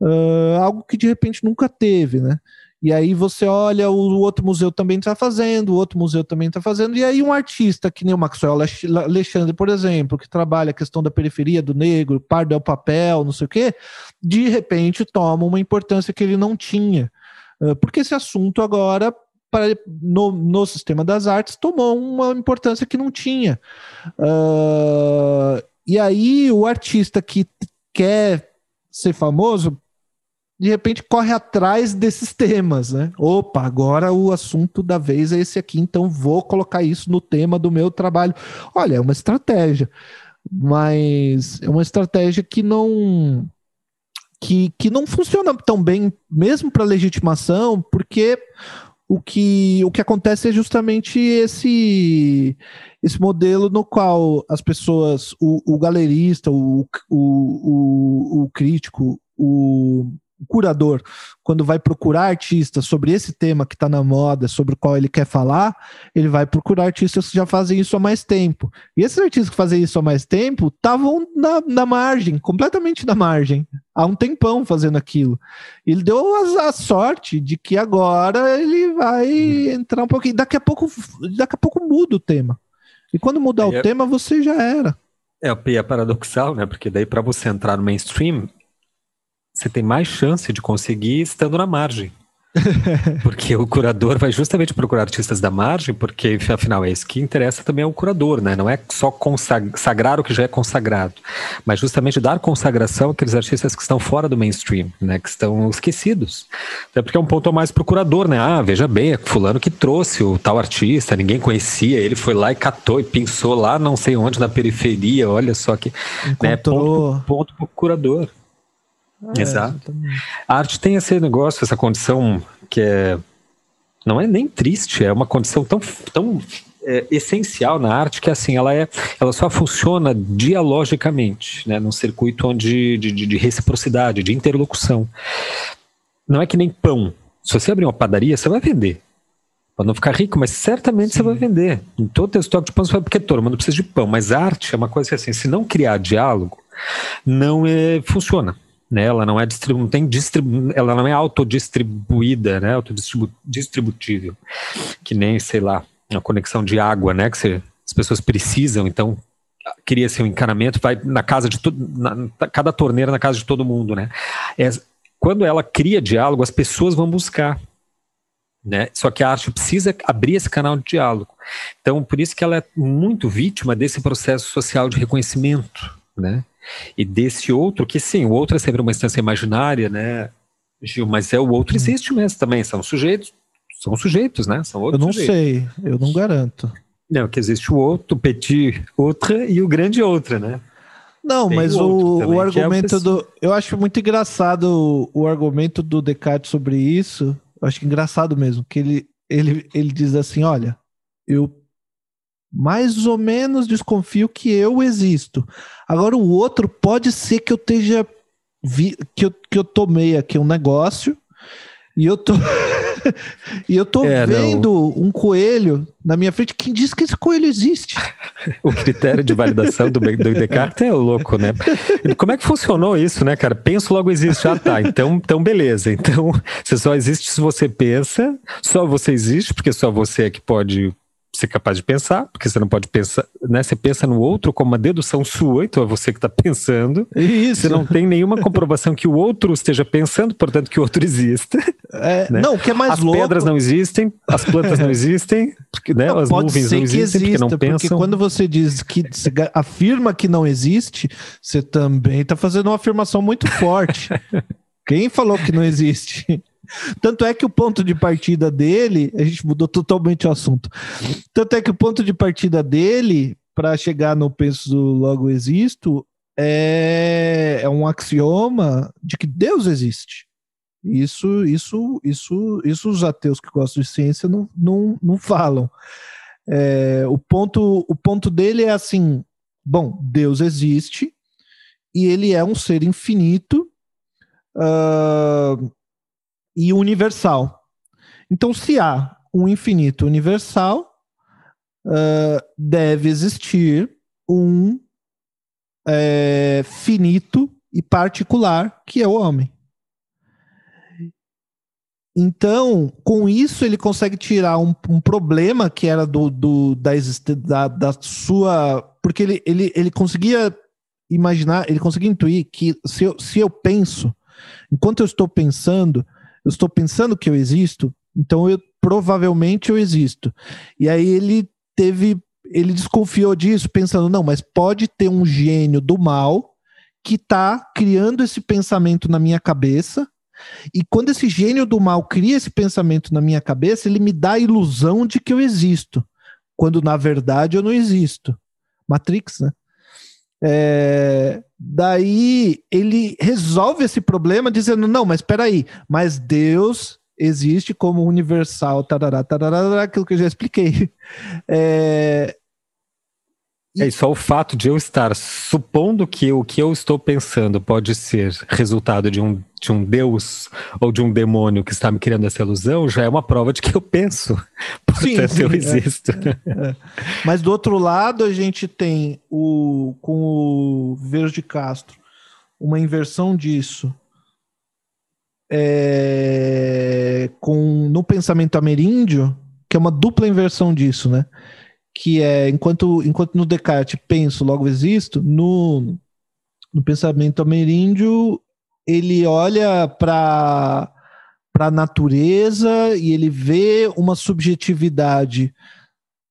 Uh, 0.00 0.58
algo 0.60 0.82
que 0.82 0.96
de 0.96 1.06
repente 1.06 1.44
nunca 1.44 1.68
teve, 1.68 2.20
né? 2.20 2.38
E 2.82 2.92
aí 2.92 3.14
você 3.14 3.46
olha, 3.46 3.88
o 3.88 4.18
outro 4.18 4.44
museu 4.44 4.72
também 4.72 4.98
está 4.98 5.14
fazendo, 5.14 5.68
o 5.68 5.76
outro 5.76 5.96
museu 5.96 6.24
também 6.24 6.48
está 6.48 6.60
fazendo, 6.60 6.96
e 6.96 7.04
aí 7.04 7.22
um 7.22 7.32
artista 7.32 7.92
que 7.92 8.04
nem 8.04 8.12
o 8.12 8.18
Maxwell 8.18 8.58
Alexandre, 9.04 9.52
por 9.52 9.68
exemplo, 9.68 10.18
que 10.18 10.28
trabalha 10.28 10.70
a 10.70 10.74
questão 10.74 11.00
da 11.00 11.08
periferia 11.08 11.62
do 11.62 11.74
negro, 11.74 12.18
pardo 12.18 12.52
é 12.52 12.56
o 12.56 12.60
papel, 12.60 13.22
não 13.22 13.30
sei 13.30 13.44
o 13.44 13.48
quê, 13.48 13.72
de 14.20 14.48
repente 14.48 15.04
toma 15.04 15.44
uma 15.44 15.60
importância 15.60 16.12
que 16.12 16.24
ele 16.24 16.36
não 16.36 16.56
tinha. 16.56 17.08
Porque 17.80 18.00
esse 18.00 18.14
assunto 18.14 18.60
agora 18.62 19.14
para, 19.52 19.66
no, 19.86 20.32
no 20.32 20.64
sistema 20.64 21.04
das 21.04 21.26
artes 21.26 21.56
tomou 21.56 21.96
uma 21.96 22.32
importância 22.32 22.86
que 22.86 22.96
não 22.96 23.10
tinha. 23.10 23.60
Uh, 24.18 25.62
e 25.86 25.98
aí 25.98 26.50
o 26.50 26.64
artista 26.64 27.20
que 27.20 27.46
quer 27.92 28.50
ser 28.90 29.12
famoso, 29.12 29.78
de 30.58 30.70
repente 30.70 31.02
corre 31.02 31.32
atrás 31.32 31.92
desses 31.92 32.32
temas, 32.32 32.92
né? 32.92 33.12
Opa, 33.18 33.62
agora 33.62 34.10
o 34.10 34.32
assunto 34.32 34.82
da 34.82 34.96
vez 34.96 35.32
é 35.32 35.38
esse 35.38 35.58
aqui, 35.58 35.78
então 35.78 36.08
vou 36.08 36.42
colocar 36.42 36.82
isso 36.82 37.10
no 37.10 37.20
tema 37.20 37.58
do 37.58 37.70
meu 37.70 37.90
trabalho. 37.90 38.34
Olha, 38.74 38.96
é 38.96 39.00
uma 39.00 39.12
estratégia, 39.12 39.90
mas 40.50 41.60
é 41.60 41.68
uma 41.68 41.82
estratégia 41.82 42.42
que 42.42 42.62
não 42.62 43.46
que, 44.42 44.74
que 44.76 44.90
não 44.90 45.06
funciona 45.06 45.54
tão 45.54 45.80
bem, 45.80 46.12
mesmo 46.28 46.68
para 46.68 46.82
legitimação, 46.82 47.80
porque 47.80 48.36
o 49.08 49.22
que, 49.22 49.84
o 49.84 49.90
que 49.90 50.00
acontece 50.00 50.48
é 50.48 50.52
justamente 50.52 51.20
esse, 51.20 52.56
esse 53.00 53.20
modelo 53.20 53.70
no 53.70 53.84
qual 53.84 54.44
as 54.50 54.60
pessoas, 54.60 55.32
o, 55.40 55.62
o 55.64 55.78
galerista, 55.78 56.50
o, 56.50 56.80
o, 57.08 58.40
o, 58.40 58.42
o 58.42 58.50
crítico, 58.52 59.20
o, 59.38 60.12
curador, 60.46 61.02
quando 61.42 61.64
vai 61.64 61.78
procurar 61.78 62.22
artistas 62.22 62.84
sobre 62.84 63.12
esse 63.12 63.32
tema 63.32 63.66
que 63.66 63.74
está 63.74 63.88
na 63.88 64.02
moda, 64.02 64.48
sobre 64.48 64.74
o 64.74 64.76
qual 64.76 64.96
ele 64.96 65.08
quer 65.08 65.26
falar, 65.26 65.74
ele 66.14 66.28
vai 66.28 66.46
procurar 66.46 66.84
artistas 66.84 67.28
que 67.28 67.36
já 67.36 67.46
fazem 67.46 67.78
isso 67.78 67.96
há 67.96 67.98
mais 67.98 68.24
tempo. 68.24 68.70
E 68.96 69.02
esses 69.02 69.18
artistas 69.18 69.50
que 69.50 69.56
fazem 69.56 69.82
isso 69.82 69.98
há 69.98 70.02
mais 70.02 70.24
tempo 70.24 70.68
estavam 70.68 71.26
na, 71.34 71.60
na 71.66 71.86
margem, 71.86 72.38
completamente 72.38 73.06
na 73.06 73.14
margem, 73.14 73.66
há 73.94 74.06
um 74.06 74.14
tempão 74.14 74.64
fazendo 74.64 74.96
aquilo. 74.96 75.38
Ele 75.86 76.02
deu 76.02 76.34
a, 76.36 76.68
a 76.68 76.72
sorte 76.72 77.40
de 77.40 77.56
que 77.56 77.76
agora 77.76 78.60
ele 78.60 78.92
vai 78.94 79.70
entrar 79.70 80.02
um 80.04 80.08
pouquinho. 80.08 80.34
Daqui 80.34 80.56
a 80.56 80.60
pouco, 80.60 80.90
daqui 81.36 81.54
a 81.54 81.58
pouco 81.58 81.80
muda 81.86 82.16
o 82.16 82.20
tema. 82.20 82.58
E 83.12 83.18
quando 83.18 83.40
mudar 83.40 83.66
o 83.66 83.74
é, 83.74 83.82
tema, 83.82 84.06
você 84.06 84.42
já 84.42 84.54
era. 84.54 84.96
É, 85.42 85.50
é 85.50 85.82
paradoxal, 85.82 86.54
né? 86.54 86.64
Porque 86.64 86.88
daí 86.88 87.04
para 87.04 87.20
você 87.20 87.48
entrar 87.48 87.76
no 87.76 87.82
mainstream, 87.82 88.48
você 89.62 89.68
tem 89.68 89.82
mais 89.82 90.08
chance 90.08 90.52
de 90.52 90.60
conseguir 90.60 91.20
estando 91.20 91.56
na 91.56 91.66
margem. 91.66 92.12
porque 93.22 93.56
o 93.56 93.66
curador 93.66 94.18
vai 94.18 94.30
justamente 94.30 94.74
procurar 94.74 95.02
artistas 95.02 95.40
da 95.40 95.50
margem, 95.50 95.94
porque 95.94 96.38
afinal 96.50 96.84
é 96.84 96.90
isso 96.90 97.06
que 97.06 97.20
interessa 97.20 97.64
também 97.64 97.82
ao 97.82 97.92
curador, 97.92 98.42
né? 98.42 98.54
Não 98.54 98.68
é 98.68 98.78
só 98.90 99.10
consagrar 99.10 100.20
o 100.20 100.24
que 100.24 100.34
já 100.34 100.42
é 100.42 100.48
consagrado, 100.48 101.14
mas 101.64 101.80
justamente 101.80 102.20
dar 102.20 102.38
consagração 102.38 103.10
àqueles 103.10 103.34
artistas 103.34 103.74
que 103.74 103.80
estão 103.80 103.98
fora 103.98 104.28
do 104.28 104.36
mainstream, 104.36 104.92
né? 105.00 105.18
Que 105.18 105.30
estão 105.30 105.70
esquecidos. 105.70 106.46
Até 106.90 107.00
porque 107.00 107.16
é 107.16 107.20
um 107.20 107.26
ponto 107.26 107.50
mais 107.52 107.72
para 107.72 107.82
o 107.82 107.86
curador, 107.86 108.28
né? 108.28 108.38
Ah, 108.38 108.60
veja 108.60 108.86
bem, 108.86 109.12
é 109.12 109.16
fulano 109.16 109.58
que 109.58 109.70
trouxe 109.70 110.22
o 110.22 110.38
tal 110.38 110.58
artista, 110.58 111.16
ninguém 111.16 111.40
conhecia, 111.40 111.98
ele 111.98 112.14
foi 112.14 112.34
lá 112.34 112.52
e 112.52 112.54
catou 112.54 113.00
e 113.00 113.04
pensou 113.04 113.54
lá 113.54 113.78
não 113.78 113.96
sei 113.96 114.14
onde 114.14 114.38
na 114.38 114.48
periferia, 114.48 115.28
olha 115.28 115.54
só 115.54 115.74
que 115.74 115.90
né? 116.42 116.56
ponto, 116.56 117.22
ponto 117.26 117.54
para 117.54 117.64
o 117.64 117.68
curador. 117.68 118.28
Ah, 119.22 119.32
Exato. 119.38 119.74
Exatamente. 119.76 120.22
A 120.48 120.56
arte 120.56 120.80
tem 120.80 120.96
esse 120.96 121.18
negócio, 121.20 121.64
essa 121.64 121.76
condição 121.76 122.42
que 122.68 122.80
é. 122.80 123.18
Não 124.04 124.20
é 124.20 124.26
nem 124.26 124.48
triste, 124.48 125.04
é 125.04 125.12
uma 125.12 125.26
condição 125.26 125.64
tão, 125.64 125.78
tão 126.12 126.40
é, 126.84 127.06
essencial 127.10 127.78
na 127.78 127.94
arte 127.94 128.20
que 128.20 128.30
assim 128.30 128.56
ela 128.56 128.74
é 128.74 128.88
ela 129.20 129.32
só 129.32 129.48
funciona 129.48 130.14
dialogicamente 130.14 131.68
né 131.68 131.78
num 131.78 131.92
circuito 131.92 132.48
onde 132.48 132.98
de, 132.98 133.12
de, 133.12 133.26
de, 133.26 133.36
reciprocidade 133.36 134.22
de 134.22 134.32
interlocução 134.32 135.08
não 136.26 136.42
é 136.42 136.46
que 136.46 136.56
nem 136.56 136.68
pão 136.68 137.14
se 137.42 137.52
você 137.52 137.70
abrir 137.70 137.84
uma 137.84 137.92
padaria 137.92 138.36
você 138.36 138.48
vai 138.48 138.60
vender 138.60 139.00
para 139.76 139.86
não 139.86 139.94
ficar 139.94 140.14
rico 140.14 140.38
mas 140.38 140.50
certamente 140.50 141.12
Sim. 141.12 141.18
você 141.18 141.22
vai 141.22 141.34
vender 141.34 141.80
em 141.98 142.06
todo 142.06 142.34
o 142.34 142.40
estoque 142.40 142.66
de 142.66 142.72
pão 142.72 142.84
você 142.84 142.92
vai 142.92 143.00
porque 143.00 143.20
todo 143.20 143.42
mundo 143.42 143.56
precisa 143.56 143.76
de 143.76 143.84
pão 143.84 144.06
mas 144.06 144.32
arte 144.32 144.74
é 144.74 144.76
uma 144.76 144.88
coisa 144.88 145.08
que 145.08 145.14
assim 145.14 145.32
se 145.32 145.46
não 145.46 145.64
criar 145.64 145.98
diálogo 145.98 146.58
não 147.24 147.64
é, 147.64 148.02
funciona 148.04 148.56
né? 148.92 149.04
Ela 149.04 149.24
não 149.24 149.40
é 149.40 149.46
distribu 149.46 149.80
não 149.80 149.88
tem 149.88 150.06
distribu 150.06 150.70
ela 150.76 150.94
não 150.94 151.08
é 151.08 151.12
autodistribuída, 151.12 152.60
né? 152.60 152.74
Autodistributível, 152.74 154.36
que 155.02 155.14
nem 155.14 155.38
sei 155.38 155.60
lá 155.60 155.82
a 156.14 156.20
conexão 156.20 156.62
de 156.62 156.78
água, 156.78 157.14
né? 157.14 157.30
Que 157.30 157.62
as 157.86 157.92
pessoas 157.94 158.20
precisam, 158.20 158.86
então 158.86 159.16
cria-se 159.86 160.22
um 160.22 160.26
encanamento, 160.26 160.78
vai 160.78 161.00
na 161.02 161.22
casa 161.22 161.48
de 161.48 161.58
todo, 161.58 162.30
cada 162.52 162.70
torneira 162.70 163.10
na 163.10 163.18
casa 163.18 163.38
de 163.38 163.46
todo 163.46 163.64
mundo, 163.64 163.94
né? 163.96 164.10
É, 164.58 164.68
quando 165.18 165.46
ela 165.46 165.62
cria 165.62 166.02
diálogo, 166.02 166.42
as 166.42 166.50
pessoas 166.50 166.94
vão 166.94 167.08
buscar. 167.08 167.58
Né? 168.64 168.88
Só 168.92 169.10
que 169.10 169.24
a 169.24 169.30
arte 169.30 169.50
precisa 169.50 169.96
abrir 170.04 170.36
esse 170.36 170.48
canal 170.48 170.76
de 170.76 170.84
diálogo. 170.84 171.34
Então, 171.80 172.02
por 172.04 172.20
isso 172.20 172.36
que 172.36 172.44
ela 172.44 172.58
é 172.58 172.64
muito 172.76 173.28
vítima 173.28 173.74
desse 173.74 174.00
processo 174.00 174.48
social 174.50 174.88
de 174.88 174.98
reconhecimento, 174.98 175.98
né? 176.16 176.44
E 176.96 177.04
desse 177.04 177.52
outro, 177.52 177.86
que 177.86 177.98
sim, 177.98 178.24
o 178.24 178.30
outro 178.30 178.56
é 178.56 178.58
sempre 178.58 178.80
uma 178.80 178.90
instância 178.90 179.18
imaginária, 179.18 179.88
né, 179.88 180.30
Gil, 180.82 181.06
mas 181.06 181.32
é 181.32 181.38
o 181.38 181.48
outro 181.48 181.76
existe 181.76 182.12
mesmo 182.12 182.38
também, 182.38 182.64
são 182.64 182.82
sujeitos, 182.82 183.32
são 183.80 183.96
sujeitos, 183.96 184.46
né? 184.46 184.62
São 184.64 184.80
outros 184.80 185.00
eu 185.00 185.06
não 185.06 185.12
sujeitos. 185.12 185.34
sei, 185.34 185.68
eu 185.84 185.98
não 185.98 186.12
garanto. 186.12 186.70
Não, 187.10 187.28
que 187.28 187.38
existe 187.38 187.72
o 187.72 187.76
outro, 187.76 188.16
o 188.16 188.20
petit 188.20 188.84
outra 188.96 189.44
e 189.44 189.60
o 189.60 189.68
grande 189.68 190.02
outra, 190.02 190.38
né? 190.38 190.60
Não, 191.22 191.48
Tem 191.48 191.56
mas 191.56 191.76
o, 191.76 192.18
também, 192.18 192.36
o 192.36 192.42
é 192.42 192.44
argumento 192.44 192.94
é 192.94 192.98
o 192.98 193.00
do. 193.00 193.26
Eu 193.40 193.52
acho 193.52 193.76
muito 193.76 193.98
engraçado 194.00 194.64
o, 194.64 195.22
o 195.22 195.26
argumento 195.26 195.82
do 195.82 196.02
Descartes 196.02 196.50
sobre 196.50 196.76
isso. 196.76 197.36
Eu 197.60 197.68
acho 197.68 197.84
engraçado 197.84 198.36
mesmo, 198.36 198.64
que 198.68 198.78
ele, 198.80 199.06
ele, 199.30 199.68
ele 199.72 199.92
diz 199.92 200.14
assim: 200.16 200.42
olha, 200.42 200.76
eu 201.26 201.52
mais 202.52 203.06
ou 203.06 203.16
menos 203.16 203.66
desconfio 203.66 204.28
que 204.28 204.50
eu 204.50 204.82
existo. 204.82 205.46
Agora 205.88 206.16
o 206.16 206.30
outro 206.30 206.68
pode 206.68 207.10
ser 207.10 207.40
que 207.40 207.52
eu 207.52 207.56
esteja 207.56 208.06
vi, 208.62 208.96
que, 209.16 209.24
eu, 209.24 209.34
que 209.50 209.58
eu 209.58 209.64
tomei 209.64 210.16
aqui 210.16 210.38
um 210.38 210.44
negócio 210.44 211.16
e 211.96 212.06
eu 212.06 212.16
tô 212.16 212.34
e 213.68 213.76
eu 213.76 213.84
tô 213.84 214.04
é, 214.04 214.24
vendo 214.26 214.70
não. 214.70 215.04
um 215.04 215.10
coelho 215.10 215.86
na 216.04 216.16
minha 216.16 216.32
frente. 216.32 216.54
Quem 216.54 216.72
diz 216.72 216.94
que 216.94 217.04
esse 217.04 217.16
coelho 217.16 217.46
existe? 217.46 217.96
o 218.62 218.72
critério 218.72 219.24
de 219.24 219.34
validação 219.34 219.90
do, 219.90 220.00
do 220.00 220.34
Descartes 220.34 220.82
é 220.82 220.92
louco, 220.92 221.36
né? 221.36 221.52
Como 222.16 222.32
é 222.32 222.36
que 222.36 222.44
funcionou 222.44 222.96
isso, 222.96 223.24
né, 223.24 223.36
cara? 223.36 223.54
Penso 223.54 223.92
logo 223.92 224.10
existe. 224.10 224.46
Ah, 224.46 224.58
tá. 224.58 224.80
Então, 224.80 225.14
então 225.16 225.42
beleza. 225.42 225.92
Então, 225.92 226.32
você 226.64 226.76
só 226.76 226.94
existe 226.94 227.30
se 227.30 227.40
você 227.40 227.68
pensa, 227.68 228.38
só 228.62 228.86
você 228.86 229.12
existe, 229.12 229.52
porque 229.52 229.72
só 229.72 229.90
você 229.90 230.24
é 230.24 230.30
que 230.30 230.40
pode 230.40 230.94
ser 231.42 231.48
capaz 231.48 231.76
de 231.76 231.82
pensar, 231.82 232.26
porque 232.32 232.48
você 232.48 232.58
não 232.58 232.68
pode 232.68 232.88
pensar, 232.88 233.24
né? 233.48 233.62
Você 233.62 233.76
pensa 233.76 234.06
no 234.06 234.18
outro 234.18 234.52
como 234.52 234.70
uma 234.70 234.78
dedução 234.78 235.24
sua, 235.24 235.64
então 235.64 235.82
é 235.82 235.86
você 235.86 236.12
que 236.12 236.18
está 236.18 236.28
pensando. 236.28 237.06
Isso. 237.14 237.62
Você 237.62 237.68
não 237.68 237.84
tem 237.84 238.06
nenhuma 238.06 238.36
comprovação 238.40 238.94
que 238.94 239.06
o 239.06 239.12
outro 239.12 239.52
esteja 239.52 239.84
pensando, 239.84 240.34
portanto 240.34 240.70
que 240.70 240.78
o 240.78 240.82
outro 240.82 241.04
exista. 241.04 241.58
É, 241.92 242.30
né? 242.30 242.40
Não, 242.40 242.54
o 242.54 242.58
que 242.58 242.70
é 242.70 242.74
mais 242.74 242.92
as 242.92 242.98
louco... 243.00 243.18
As 243.18 243.24
pedras 243.24 243.44
não 243.44 243.56
existem, 243.56 244.12
as 244.28 244.44
plantas 244.44 244.78
não 244.78 244.90
existem, 244.90 245.54
porque, 245.70 245.92
né? 245.92 246.06
Não, 246.06 246.18
as 246.18 246.30
nuvens 246.30 246.70
não 246.70 246.78
existem 246.78 247.02
exista, 247.02 247.18
porque 247.18 247.38
não 247.38 247.48
porque 247.48 247.66
pensam. 247.66 247.88
Porque 247.88 247.94
quando 247.94 248.16
você 248.16 248.48
diz 248.48 248.82
que 248.82 249.04
você 249.10 249.32
afirma 249.52 250.14
que 250.14 250.28
não 250.28 250.46
existe, 250.46 251.08
você 251.40 251.60
também 251.60 252.20
está 252.20 252.36
fazendo 252.36 252.68
uma 252.68 252.76
afirmação 252.76 253.20
muito 253.20 253.46
forte. 253.48 254.08
Quem 254.86 255.08
falou 255.08 255.38
que 255.38 255.52
não 255.52 255.62
existe? 255.62 256.42
Tanto 257.00 257.24
é 257.24 257.34
que 257.34 257.44
o 257.44 257.50
ponto 257.50 257.82
de 257.82 257.94
partida 257.94 258.50
dele, 258.50 259.12
a 259.16 259.24
gente 259.24 259.46
mudou 259.46 259.68
totalmente 259.68 260.26
o 260.26 260.30
assunto. 260.30 260.68
Tanto 261.32 261.56
é 261.56 261.62
que 261.62 261.70
o 261.70 261.74
ponto 261.74 262.02
de 262.02 262.12
partida 262.12 262.62
dele, 262.62 263.36
para 263.54 263.76
chegar 263.76 264.16
no 264.16 264.30
penso 264.30 264.76
logo 264.76 265.30
existo, 265.30 266.06
é, 266.38 267.60
é 267.62 267.68
um 267.68 267.86
axioma 267.86 268.92
de 269.02 269.16
que 269.16 269.26
Deus 269.26 269.66
existe. 269.66 270.26
Isso, 270.84 271.44
isso, 271.44 272.00
isso, 272.02 272.60
isso 272.64 272.90
os 272.90 273.04
ateus 273.04 273.38
que 273.38 273.50
gostam 273.50 273.82
de 273.82 273.88
ciência 273.88 274.28
não, 274.28 274.48
não, 274.56 274.98
não 275.00 275.16
falam. 275.16 275.70
É, 276.48 277.04
o, 277.06 277.16
ponto, 277.16 277.84
o 277.88 277.94
ponto 277.94 278.28
dele 278.28 278.64
é 278.64 278.70
assim: 278.70 279.24
bom, 279.64 279.98
Deus 280.02 280.40
existe 280.40 281.14
e 281.94 282.06
ele 282.06 282.32
é 282.32 282.42
um 282.42 282.54
ser 282.54 282.82
infinito. 282.82 283.68
Uh, 284.56 285.70
e 286.56 286.72
universal. 286.72 287.60
Então, 288.30 288.52
se 288.52 288.78
há 288.78 289.16
um 289.32 289.48
infinito 289.48 290.06
universal, 290.06 290.92
uh, 291.86 292.40
deve 292.56 293.08
existir 293.08 293.90
um 294.28 294.78
é, 295.86 296.62
finito 296.64 297.50
e 297.72 297.82
particular, 297.82 298.82
que 298.86 299.02
é 299.02 299.08
o 299.08 299.14
homem. 299.14 299.52
Então, 302.14 302.92
com 303.02 303.26
isso, 303.26 303.64
ele 303.64 303.78
consegue 303.78 304.18
tirar 304.18 304.58
um, 304.58 304.74
um 304.88 305.00
problema 305.00 305.70
que 305.70 305.86
era 305.86 306.06
do, 306.06 306.28
do 306.28 306.74
da, 306.74 306.92
da, 307.36 307.68
da, 307.68 307.92
sua. 308.00 308.82
Porque 309.02 309.22
ele, 309.22 309.42
ele, 309.46 309.72
ele 309.74 309.90
conseguia 309.90 310.54
imaginar, 311.10 311.68
ele 311.70 311.80
conseguia 311.80 312.10
intuir 312.10 312.48
que 312.52 312.78
se 312.86 313.04
eu, 313.04 313.18
se 313.18 313.38
eu 313.38 313.48
penso, 313.48 314.14
enquanto 314.70 315.00
eu 315.00 315.06
estou 315.06 315.26
pensando, 315.26 316.06
eu 316.44 316.48
estou 316.48 316.68
pensando 316.68 317.16
que 317.16 317.30
eu 317.30 317.34
existo, 317.34 317.94
então 318.16 318.48
eu 318.48 318.60
provavelmente 318.80 319.70
eu 319.70 319.78
existo. 319.78 320.32
E 320.78 320.88
aí 320.88 321.06
ele 321.06 321.48
teve, 321.76 322.20
ele 322.46 322.72
desconfiou 322.72 323.34
disso, 323.34 323.68
pensando, 323.68 324.08
não, 324.08 324.22
mas 324.22 324.40
pode 324.40 324.88
ter 324.88 325.08
um 325.08 325.24
gênio 325.24 325.80
do 325.80 325.98
mal 325.98 326.52
que 327.04 327.14
está 327.14 327.58
criando 327.74 328.22
esse 328.22 328.40
pensamento 328.40 329.10
na 329.10 329.18
minha 329.18 329.40
cabeça. 329.40 330.06
E 330.74 330.82
quando 330.88 331.10
esse 331.10 331.28
gênio 331.28 331.64
do 331.64 331.80
mal 331.80 332.06
cria 332.06 332.36
esse 332.36 332.50
pensamento 332.50 333.14
na 333.14 333.20
minha 333.20 333.40
cabeça, 333.40 333.88
ele 333.88 334.00
me 334.00 334.12
dá 334.12 334.32
a 334.32 334.38
ilusão 334.38 335.06
de 335.06 335.20
que 335.20 335.32
eu 335.32 335.40
existo, 335.40 336.04
quando 336.56 336.82
na 336.82 336.96
verdade 336.96 337.56
eu 337.56 337.62
não 337.62 337.72
existo. 337.72 338.36
Matrix, 338.88 339.40
né? 339.40 339.50
É, 340.44 341.42
daí 341.58 342.58
ele 342.70 343.16
resolve 343.20 343.84
esse 343.84 344.00
problema 344.00 344.50
dizendo: 344.50 344.88
não, 344.88 345.04
mas 345.04 345.18
espera 345.20 345.44
aí, 345.44 345.64
mas 345.88 346.18
Deus 346.18 346.98
existe 347.18 347.72
como 347.72 348.02
universal, 348.04 348.82
tarará, 348.82 349.22
tarará, 349.22 349.82
aquilo 349.82 350.04
que 350.04 350.14
eu 350.14 350.18
já 350.18 350.26
expliquei. 350.26 350.90
É, 351.48 352.36
é, 353.78 353.90
só 353.90 354.10
o 354.10 354.14
fato 354.14 354.54
de 354.54 354.68
eu 354.68 354.76
estar 354.76 355.16
supondo 355.16 356.06
que 356.06 356.30
o 356.30 356.44
que 356.44 356.60
eu 356.60 356.72
estou 356.72 356.98
pensando 356.98 357.58
pode 357.58 357.94
ser 357.94 358.36
resultado 358.46 359.10
de 359.10 359.18
um, 359.18 359.42
de 359.60 359.72
um 359.72 359.82
Deus 359.82 360.50
ou 360.78 360.92
de 360.92 361.00
um 361.00 361.10
demônio 361.10 361.64
que 361.64 361.72
está 361.72 361.90
me 361.90 361.98
criando 361.98 362.26
essa 362.26 362.42
ilusão 362.42 362.86
já 362.86 363.04
é 363.04 363.08
uma 363.08 363.22
prova 363.22 363.50
de 363.50 363.62
que 363.62 363.74
eu 363.74 363.80
penso. 363.80 364.36
Portanto, 364.84 365.28
sim, 365.28 365.28
sim, 365.28 365.42
eu 365.42 365.52
é. 365.52 365.56
existo. 365.56 366.12
É, 366.12 366.68
é. 366.68 366.76
Mas 367.24 367.40
do 367.40 367.50
outro 367.50 367.78
lado, 367.78 368.24
a 368.24 368.32
gente 368.32 368.68
tem 368.68 369.22
o 369.30 369.94
com 370.02 370.20
o 370.22 370.96
Verde 370.96 371.40
Castro 371.40 371.96
uma 372.60 372.78
inversão 372.78 373.34
disso. 373.34 373.92
É, 375.50 377.30
com 377.40 377.88
no 377.90 378.02
pensamento 378.02 378.56
ameríndio, 378.56 379.36
que 379.68 379.76
é 379.76 379.80
uma 379.80 379.90
dupla 379.90 380.28
inversão 380.28 380.72
disso, 380.72 381.10
né? 381.10 381.26
Que 381.94 382.22
é 382.22 382.48
enquanto, 382.48 383.02
enquanto 383.02 383.34
no 383.34 383.46
Descartes 383.46 383.98
penso, 384.08 384.44
logo 384.44 384.66
existo, 384.66 385.22
no, 385.22 385.98
no 386.72 386.82
pensamento 386.82 387.42
ameríndio 387.42 388.40
ele 388.86 389.26
olha 389.26 389.86
para 389.86 390.92
para 391.52 391.66
a 391.66 391.70
natureza 391.70 392.96
e 392.96 393.12
ele 393.12 393.28
vê 393.28 393.92
uma 393.94 394.16
subjetividade 394.16 395.54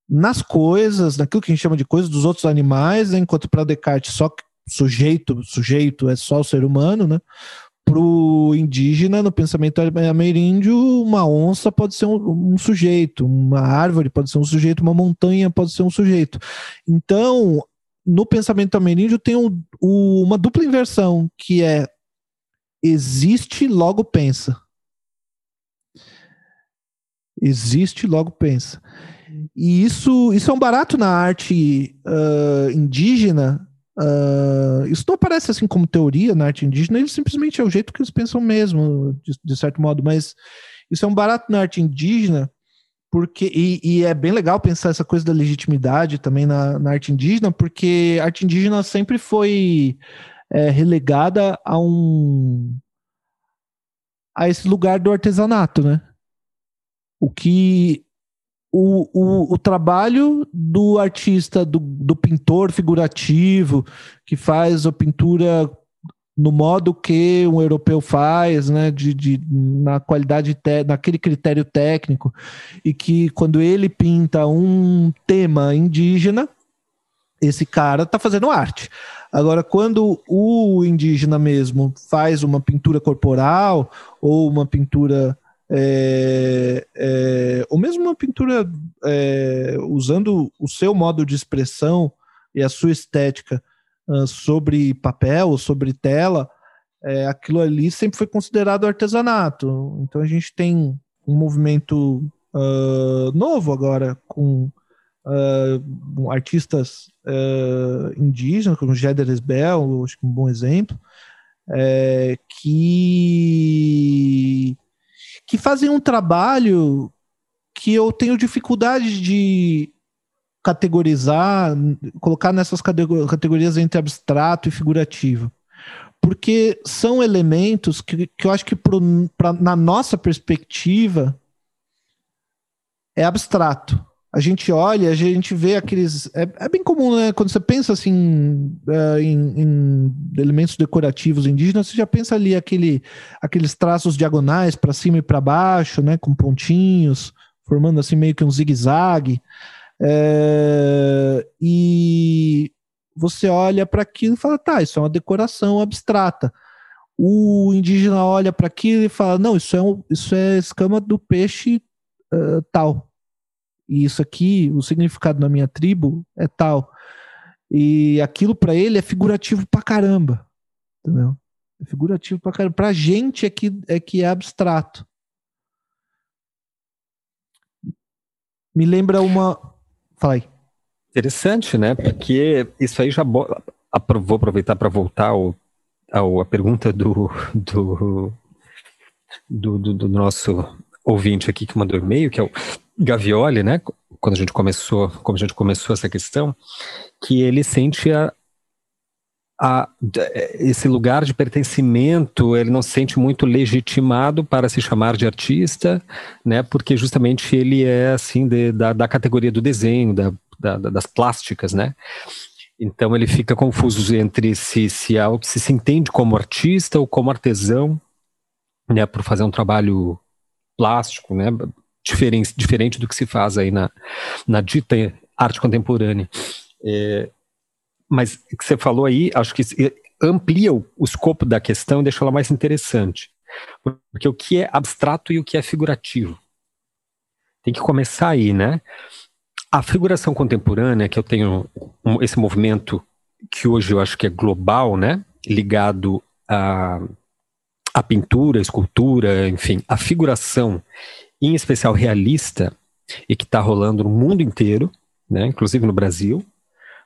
nas 0.10 0.42
coisas, 0.42 1.16
naquilo 1.16 1.42
que 1.42 1.52
a 1.52 1.56
gente 1.56 1.62
chama 1.62 1.78
de 1.78 1.86
coisas 1.86 2.10
dos 2.10 2.26
outros 2.26 2.46
animais, 2.46 3.12
né? 3.12 3.20
enquanto 3.20 3.48
para 3.48 3.64
Descartes 3.64 4.16
só 4.16 4.30
sujeito, 4.68 5.44
sujeito 5.44 6.10
é 6.10 6.16
só 6.16 6.40
o 6.40 6.44
ser 6.44 6.66
humano, 6.66 7.08
né? 7.08 7.20
Para 7.92 8.00
o 8.00 8.56
indígena, 8.56 9.22
no 9.22 9.32
pensamento 9.32 9.82
ameríndio, 9.82 10.78
uma 11.04 11.28
onça 11.28 11.72
pode 11.72 11.94
ser 11.94 12.06
um, 12.06 12.54
um, 12.54 12.58
sujeito, 12.58 13.26
uma 13.26 13.60
árvore 13.60 14.10
pode 14.10 14.30
ser 14.30 14.38
um 14.38 14.44
sujeito, 14.46 14.82
uma 14.82 14.94
montanha 14.94 15.50
pode 15.50 15.72
ser 15.72 15.84
um 15.84 15.90
sujeito. 15.90 16.40
Então, 16.88 17.62
no 18.06 18.26
pensamento 18.26 18.76
ameríndio 18.76 19.20
tem 19.20 19.36
um, 19.36 19.62
um, 19.82 20.24
uma 20.24 20.38
dupla 20.38 20.64
inversão, 20.64 21.30
que 21.38 21.62
é 21.62 21.86
existe, 22.82 23.68
logo 23.68 24.04
pensa. 24.04 24.58
Existe, 27.42 28.08
logo 28.08 28.32
pensa. 28.32 28.82
E 29.56 29.84
isso, 29.84 30.32
isso 30.34 30.50
é 30.50 30.54
um 30.54 30.60
barato 30.60 30.98
na 30.98 31.10
arte 31.10 31.96
uh, 32.06 32.72
indígena, 32.72 33.68
Uh, 34.00 34.86
isso 34.88 35.04
não 35.08 35.16
aparece 35.16 35.52
assim 35.52 35.68
como 35.68 35.86
teoria 35.86 36.34
na 36.34 36.46
arte 36.46 36.66
indígena, 36.66 36.98
ele 36.98 37.10
simplesmente 37.10 37.60
é 37.60 37.64
o 37.64 37.70
jeito 37.70 37.92
que 37.92 38.02
eles 38.02 38.10
pensam 38.10 38.40
mesmo, 38.40 39.20
de, 39.22 39.34
de 39.44 39.58
certo 39.58 39.82
modo, 39.82 40.02
mas 40.02 40.34
isso 40.90 41.04
é 41.04 41.08
um 41.08 41.14
barato 41.14 41.52
na 41.52 41.60
arte 41.60 41.82
indígena, 41.82 42.50
porque 43.12 43.52
e, 43.54 43.80
e, 43.84 44.06
é 44.06 44.14
bem 44.14 44.32
legal 44.32 44.60
pensar 44.60 44.90
essa 44.90 45.04
coisa 45.04 45.26
da 45.26 45.34
legitimidade 45.34 46.18
também 46.18 46.46
na, 46.46 46.80
na 46.80 46.92
arte 46.92 47.12
indígena, 47.12 47.52
porque 47.52 48.18
a 48.22 48.26
arte 48.26 48.46
indígena 48.46 48.82
sempre 48.82 49.18
foi 49.18 49.98
é, 50.50 50.70
relegada 50.70 51.60
a 51.66 51.78
um 51.78 52.78
a 54.36 54.48
esse 54.48 54.68
lugar 54.68 54.98
do 55.00 55.12
artesanato, 55.12 55.84
né? 55.84 56.02
O 57.20 57.30
que 57.30 58.06
o, 58.72 59.10
o, 59.14 59.54
o 59.54 59.58
trabalho 59.58 60.48
do 60.54 60.98
artista, 60.98 61.66
do, 61.66 61.80
do 61.80 62.16
pintor 62.16 62.72
figurativo, 62.72 63.86
que 64.26 64.36
faz 64.36 64.86
a 64.86 64.92
pintura 64.92 65.70
no 66.38 66.52
modo 66.52 66.94
que 66.94 67.46
um 67.48 67.62
europeu 67.62 68.00
faz, 68.00 68.70
né, 68.70 68.90
de, 68.90 69.14
de, 69.14 69.42
na 69.50 70.00
qualidade, 70.00 70.56
te, 70.56 70.84
naquele 70.84 71.20
critério 71.20 71.66
técnico, 71.66 72.34
e 72.84 72.94
que 72.94 73.30
quando 73.30 73.62
ele 73.62 73.90
pinta 73.90 74.48
um 74.48 75.12
tema 75.28 75.76
indígena, 75.76 76.48
esse 77.42 77.66
cara 77.66 78.04
está 78.04 78.18
fazendo 78.18 78.50
arte. 78.50 78.90
Agora, 79.32 79.64
quando 79.64 80.22
o 80.28 80.84
indígena 80.86 81.38
mesmo 81.38 81.94
faz 82.10 82.44
uma 82.44 82.62
pintura 82.62 83.00
corporal 83.00 83.92
ou 84.22 84.50
uma 84.50 84.66
pintura 84.66 85.38
é, 85.74 86.86
é, 86.96 87.66
ou 87.70 87.80
mesmo 87.80 88.04
uma 88.04 88.16
pintura 88.16 88.70
é, 89.06 89.78
usando 89.88 90.52
o 90.60 90.68
seu 90.68 90.94
modo 90.94 91.26
de 91.26 91.34
expressão 91.34 92.12
e 92.54 92.62
a 92.62 92.68
sua 92.68 92.92
estética 92.92 93.64
uh, 94.08 94.28
sobre 94.28 94.94
papel, 94.94 95.58
sobre 95.58 95.94
tela, 95.94 96.50
é, 97.04 97.26
aquilo 97.26 97.62
ali 97.62 97.90
sempre 97.90 98.18
foi 98.18 98.28
considerado 98.28 98.86
artesanato. 98.86 99.98
Então 100.04 100.22
a 100.22 100.26
gente 100.26 100.54
tem 100.54 101.00
um 101.26 101.36
movimento 101.36 102.18
uh, 102.54 103.32
novo 103.34 103.72
agora 103.72 104.18
com 104.28 104.70
uh, 105.26 106.32
artistas 106.32 107.10
indígenas, 108.18 108.78
como 108.78 108.96
Jeder 108.96 109.30
Esbel, 109.30 110.04
acho 110.04 110.18
que 110.18 110.26
um 110.26 110.32
bom 110.32 110.50
exemplo, 110.50 111.00
é, 111.70 112.36
que 112.60 114.76
que 115.52 115.58
fazem 115.58 115.90
um 115.90 116.00
trabalho 116.00 117.12
que 117.76 117.94
eu 117.94 118.10
tenho 118.14 118.38
dificuldade 118.38 119.20
de 119.20 119.94
categorizar, 120.64 121.76
colocar 122.22 122.54
nessas 122.54 122.82
categorias 122.82 123.76
entre 123.76 124.00
abstrato 124.00 124.70
e 124.70 124.72
figurativo. 124.72 125.52
Porque 126.22 126.80
são 126.88 127.22
elementos 127.22 128.00
que, 128.00 128.28
que 128.28 128.48
eu 128.48 128.52
acho 128.52 128.66
que, 128.66 128.78
pro, 128.78 129.02
pra, 129.36 129.52
na 129.52 129.76
nossa 129.76 130.18
perspectiva, 130.18 131.38
é 133.14 133.26
abstrato 133.26 134.02
a 134.34 134.40
gente 134.40 134.72
olha, 134.72 135.10
a 135.10 135.16
gente 135.16 135.54
vê 135.54 135.76
aqueles. 135.76 136.30
É, 136.34 136.48
é 136.62 136.70
bem 136.70 136.82
comum, 136.82 137.18
né? 137.18 137.34
Quando 137.34 137.50
você 137.50 137.60
pensa 137.60 137.92
assim 137.92 138.80
é, 138.88 139.22
em, 139.22 139.62
em, 139.62 140.16
elementos 140.38 140.78
decorativos 140.78 141.46
indígenas, 141.46 141.88
você 141.88 141.98
já 141.98 142.08
pensa 142.08 142.36
ali 142.36 142.56
aquele, 142.56 143.04
aqueles 143.42 143.76
traços 143.76 144.16
diagonais 144.16 144.74
para 144.74 144.94
cima 144.94 145.18
e 145.18 145.22
para 145.22 145.42
baixo, 145.42 146.02
né? 146.02 146.18
Com 146.18 146.34
pontinhos, 146.34 147.34
formando 147.68 148.00
assim 148.00 148.16
meio 148.16 148.34
que 148.34 148.44
um 148.44 148.50
zigue-zague. 148.50 149.42
É, 150.02 151.46
e 151.60 152.72
você 153.14 153.50
olha 153.50 153.86
para 153.86 154.04
aquilo 154.04 154.36
e 154.36 154.38
fala, 154.38 154.58
tá, 154.58 154.82
isso 154.82 154.98
é 154.98 155.02
uma 155.02 155.10
decoração 155.10 155.82
abstrata. 155.82 156.54
O 157.18 157.74
indígena 157.74 158.24
olha 158.24 158.54
para 158.54 158.68
aquilo 158.68 159.04
e 159.04 159.10
fala, 159.10 159.38
não, 159.38 159.58
isso 159.58 159.76
é, 159.76 159.82
um, 159.82 160.02
isso 160.10 160.34
é 160.34 160.58
escama 160.58 161.02
do 161.02 161.20
peixe 161.20 161.82
uh, 162.34 162.62
tal 162.72 163.11
e 163.92 164.06
isso 164.06 164.22
aqui, 164.22 164.72
o 164.74 164.82
significado 164.82 165.38
na 165.38 165.50
minha 165.50 165.68
tribo 165.68 166.26
é 166.38 166.48
tal. 166.48 166.90
E 167.70 168.22
aquilo 168.22 168.56
para 168.56 168.74
ele 168.74 168.98
é 168.98 169.02
figurativo 169.02 169.68
pra 169.68 169.82
caramba. 169.82 170.48
Entendeu? 171.04 171.36
É 171.82 171.84
figurativo 171.84 172.40
pra 172.40 172.54
caramba. 172.54 172.74
Pra 172.74 172.94
gente 172.94 173.46
é 173.46 173.50
que 173.50 173.70
é, 173.90 174.00
que 174.00 174.24
é 174.24 174.28
abstrato. 174.28 175.06
Me 178.74 178.86
lembra 178.86 179.22
uma. 179.22 179.60
Fala 180.16 180.36
aí. 180.36 180.50
Interessante, 181.10 181.78
né? 181.78 181.94
Porque 181.94 182.66
isso 182.80 183.02
aí 183.02 183.12
já. 183.12 183.24
Vou 183.24 183.46
aproveitar 183.92 184.78
para 184.78 184.88
voltar 184.88 185.32
ao, 185.32 185.54
ao, 186.10 186.40
a 186.40 186.46
pergunta 186.46 186.94
do, 186.94 187.30
do, 187.54 188.32
do, 189.50 189.78
do, 189.78 189.94
do 189.94 190.08
nosso 190.08 190.82
ouvinte 191.04 191.50
aqui 191.50 191.66
que 191.66 191.78
mandou 191.78 191.98
e-mail, 191.98 192.30
que 192.30 192.40
é 192.40 192.44
o 192.44 192.52
Gavioli, 192.98 193.64
né, 193.64 193.82
quando 194.20 194.36
a 194.36 194.38
gente 194.38 194.54
começou, 194.54 195.10
como 195.10 195.36
a 195.36 195.40
gente 195.40 195.54
começou 195.54 195.94
essa 195.94 196.08
questão, 196.08 196.56
que 197.24 197.42
ele 197.42 197.64
sente 197.64 198.12
a, 198.12 198.32
a, 199.60 199.90
esse 200.54 200.88
lugar 200.88 201.26
de 201.26 201.34
pertencimento, 201.34 202.56
ele 202.56 202.70
não 202.70 202.82
se 202.82 202.90
sente 202.90 203.20
muito 203.20 203.46
legitimado 203.46 204.44
para 204.44 204.70
se 204.70 204.80
chamar 204.80 205.18
de 205.18 205.26
artista, 205.26 206.02
né? 206.46 206.62
Porque 206.62 206.96
justamente 206.96 207.56
ele 207.56 207.84
é 207.84 208.12
assim 208.12 208.48
de, 208.48 208.72
da, 208.72 208.94
da 208.94 209.08
categoria 209.08 209.52
do 209.52 209.62
desenho, 209.62 210.14
da, 210.14 210.32
da, 210.60 210.78
das 210.78 211.08
plásticas, 211.08 211.74
né? 211.74 211.96
Então 212.80 213.16
ele 213.16 213.28
fica 213.28 213.56
confuso 213.56 214.16
entre 214.16 214.56
se 214.56 214.90
se, 214.90 215.16
se 215.44 215.60
se 215.60 215.74
entende 215.74 216.12
como 216.12 216.36
artista 216.36 217.00
ou 217.00 217.08
como 217.08 217.30
artesão, 217.32 218.00
né? 218.90 219.06
Por 219.06 219.24
fazer 219.24 219.44
um 219.44 219.52
trabalho 219.52 220.20
plástico, 220.78 221.36
né? 221.36 221.46
Diferente, 222.04 222.54
diferente 222.58 223.00
do 223.00 223.08
que 223.08 223.16
se 223.16 223.26
faz 223.26 223.58
aí 223.58 223.72
na, 223.72 223.92
na 224.48 224.62
dita 224.62 224.96
arte 225.38 225.62
contemporânea. 225.62 226.30
É, 226.84 227.30
mas 228.10 228.36
o 228.52 228.58
que 228.58 228.66
você 228.66 228.78
falou 228.78 229.06
aí, 229.06 229.32
acho 229.34 229.54
que 229.54 229.64
amplia 230.22 230.74
o, 230.74 230.86
o 230.98 231.06
escopo 231.06 231.46
da 231.46 231.60
questão 231.60 232.02
e 232.02 232.04
deixa 232.04 232.24
ela 232.24 232.32
mais 232.32 232.52
interessante. 232.52 233.32
Porque 234.12 234.28
o 234.28 234.34
que 234.34 234.62
é 234.62 234.70
abstrato 234.72 235.34
e 235.34 235.40
o 235.40 235.44
que 235.44 235.58
é 235.58 235.62
figurativo? 235.62 236.40
Tem 237.64 237.74
que 237.74 237.80
começar 237.80 238.30
aí, 238.30 238.54
né? 238.54 238.82
A 239.72 239.82
figuração 239.82 240.34
contemporânea, 240.34 241.08
que 241.08 241.18
eu 241.18 241.24
tenho 241.24 241.70
um, 242.04 242.22
esse 242.22 242.40
movimento 242.40 243.02
que 243.50 243.68
hoje 243.68 243.94
eu 243.94 244.00
acho 244.00 244.18
que 244.18 244.28
é 244.28 244.30
global, 244.30 244.98
né? 244.98 245.24
Ligado 245.46 246.22
a, 246.48 247.00
a 247.94 248.04
pintura, 248.04 248.60
a 248.60 248.62
escultura, 248.62 249.48
enfim, 249.48 249.82
a 249.88 249.98
figuração, 249.98 250.82
em 251.42 251.56
especial 251.56 251.94
realista, 251.94 252.76
e 253.28 253.36
que 253.36 253.44
está 253.44 253.60
rolando 253.60 254.04
no 254.04 254.10
mundo 254.10 254.42
inteiro, 254.42 254.90
né? 255.30 255.46
Inclusive 255.48 255.86
no 255.86 255.94
Brasil 255.94 256.46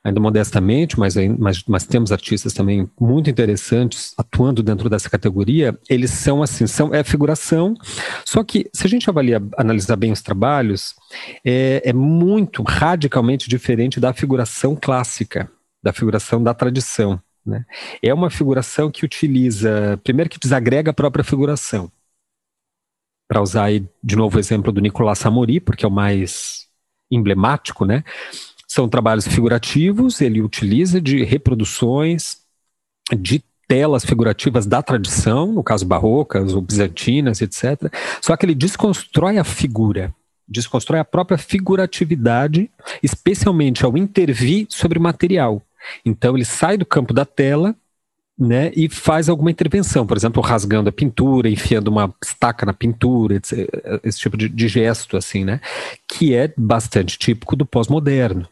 ainda 0.06 0.20
modestamente, 0.20 0.98
mas, 0.98 1.16
mas, 1.36 1.64
mas 1.66 1.84
temos 1.84 2.12
artistas 2.12 2.52
também 2.52 2.88
muito 2.98 3.28
interessantes 3.28 4.14
atuando 4.16 4.62
dentro 4.62 4.88
dessa 4.88 5.10
categoria, 5.10 5.76
eles 5.90 6.12
são 6.12 6.44
assim, 6.44 6.64
são, 6.64 6.94
é 6.94 7.02
figuração, 7.02 7.74
só 8.24 8.44
que 8.44 8.70
se 8.72 8.86
a 8.86 8.88
gente 8.88 9.10
avaliar, 9.10 9.42
analisar 9.58 9.96
bem 9.96 10.12
os 10.12 10.22
trabalhos, 10.22 10.94
é, 11.44 11.82
é 11.84 11.92
muito 11.92 12.62
radicalmente 12.62 13.48
diferente 13.48 13.98
da 13.98 14.12
figuração 14.12 14.78
clássica, 14.80 15.50
da 15.82 15.92
figuração 15.92 16.40
da 16.40 16.54
tradição. 16.54 17.20
Né? 17.46 17.64
É 18.02 18.12
uma 18.12 18.28
figuração 18.28 18.90
que 18.90 19.04
utiliza, 19.04 20.00
primeiro 20.02 20.28
que 20.28 20.38
desagrega 20.38 20.90
a 20.90 20.94
própria 20.94 21.24
figuração, 21.24 21.90
para 23.28 23.40
usar 23.40 23.64
aí 23.64 23.86
de 24.02 24.16
novo 24.16 24.36
o 24.36 24.40
exemplo 24.40 24.72
do 24.72 24.80
Nicolas 24.80 25.18
Samori, 25.18 25.60
porque 25.60 25.84
é 25.84 25.88
o 25.88 25.92
mais 25.92 26.66
emblemático, 27.10 27.84
né? 27.84 28.04
São 28.68 28.88
trabalhos 28.88 29.26
figurativos, 29.26 30.20
ele 30.20 30.42
utiliza 30.42 31.00
de 31.00 31.22
reproduções 31.24 32.38
de 33.16 33.42
telas 33.68 34.04
figurativas 34.04 34.66
da 34.66 34.82
tradição, 34.82 35.52
no 35.52 35.62
caso 35.62 35.84
barrocas 35.84 36.52
ou 36.52 36.60
bizantinas, 36.60 37.40
etc. 37.40 37.92
Só 38.20 38.36
que 38.36 38.46
ele 38.46 38.54
desconstrói 38.54 39.38
a 39.38 39.44
figura, 39.44 40.14
desconstrói 40.48 41.00
a 41.00 41.04
própria 41.04 41.38
figuratividade, 41.38 42.70
especialmente 43.02 43.84
ao 43.84 43.96
intervir 43.96 44.66
sobre 44.68 44.98
material. 44.98 45.62
Então 46.04 46.34
ele 46.36 46.44
sai 46.44 46.76
do 46.76 46.86
campo 46.86 47.12
da 47.12 47.24
tela 47.24 47.74
né, 48.38 48.70
e 48.76 48.88
faz 48.88 49.28
alguma 49.28 49.50
intervenção, 49.50 50.06
por 50.06 50.16
exemplo, 50.16 50.42
rasgando 50.42 50.90
a 50.90 50.92
pintura, 50.92 51.48
enfiando 51.48 51.88
uma 51.88 52.14
estaca 52.22 52.66
na 52.66 52.72
pintura, 52.72 53.40
esse 54.04 54.18
tipo 54.18 54.36
de, 54.36 54.48
de 54.48 54.68
gesto, 54.68 55.16
assim, 55.16 55.44
né, 55.44 55.60
que 56.06 56.34
é 56.34 56.52
bastante 56.56 57.18
típico 57.18 57.56
do 57.56 57.64
pós-moderno. 57.64 58.46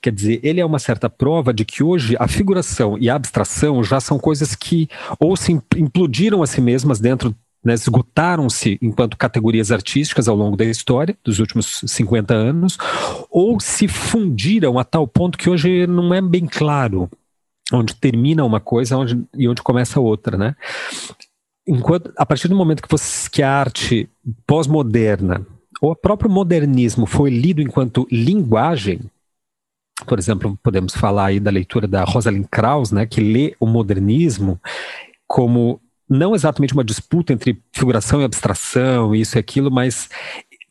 Quer 0.00 0.12
dizer, 0.12 0.40
ele 0.42 0.60
é 0.60 0.64
uma 0.64 0.78
certa 0.78 1.10
prova 1.10 1.52
de 1.52 1.64
que 1.64 1.82
hoje 1.82 2.16
a 2.18 2.28
figuração 2.28 2.96
e 2.96 3.10
a 3.10 3.16
abstração 3.16 3.82
já 3.82 4.00
são 4.00 4.18
coisas 4.18 4.54
que 4.54 4.88
ou 5.18 5.36
se 5.36 5.52
implodiram 5.76 6.42
a 6.42 6.46
si 6.46 6.60
mesmas 6.60 7.00
dentro 7.00 7.34
né, 7.68 7.74
esgotaram-se 7.74 8.78
enquanto 8.80 9.16
categorias 9.16 9.70
artísticas 9.70 10.26
ao 10.26 10.34
longo 10.34 10.56
da 10.56 10.64
história, 10.64 11.16
dos 11.22 11.38
últimos 11.38 11.82
50 11.86 12.32
anos, 12.34 12.78
ou 13.30 13.60
se 13.60 13.86
fundiram 13.86 14.78
a 14.78 14.84
tal 14.84 15.06
ponto 15.06 15.36
que 15.36 15.50
hoje 15.50 15.86
não 15.86 16.12
é 16.14 16.22
bem 16.22 16.46
claro 16.46 17.10
onde 17.70 17.94
termina 17.94 18.42
uma 18.44 18.60
coisa 18.60 18.96
onde, 18.96 19.22
e 19.36 19.46
onde 19.46 19.62
começa 19.62 20.00
outra, 20.00 20.38
né? 20.38 20.56
Enquanto, 21.66 22.10
a 22.16 22.24
partir 22.24 22.48
do 22.48 22.56
momento 22.56 22.82
que, 22.82 22.90
você, 22.90 23.28
que 23.28 23.42
a 23.42 23.52
arte 23.52 24.08
pós-moderna, 24.46 25.46
ou 25.82 25.90
o 25.90 25.96
próprio 25.96 26.30
modernismo 26.30 27.04
foi 27.04 27.28
lido 27.28 27.60
enquanto 27.60 28.08
linguagem, 28.10 29.00
por 30.06 30.18
exemplo, 30.18 30.58
podemos 30.62 30.94
falar 30.94 31.26
aí 31.26 31.38
da 31.38 31.50
leitura 31.50 31.86
da 31.86 32.04
Rosalind 32.04 32.46
Krauss, 32.50 32.90
né, 32.90 33.04
que 33.04 33.20
lê 33.20 33.54
o 33.60 33.66
modernismo 33.66 34.58
como 35.26 35.78
não 36.08 36.34
exatamente 36.34 36.72
uma 36.72 36.84
disputa 36.84 37.32
entre 37.32 37.60
figuração 37.72 38.20
e 38.20 38.24
abstração, 38.24 39.14
isso 39.14 39.36
e 39.36 39.40
aquilo, 39.40 39.70
mas 39.70 40.08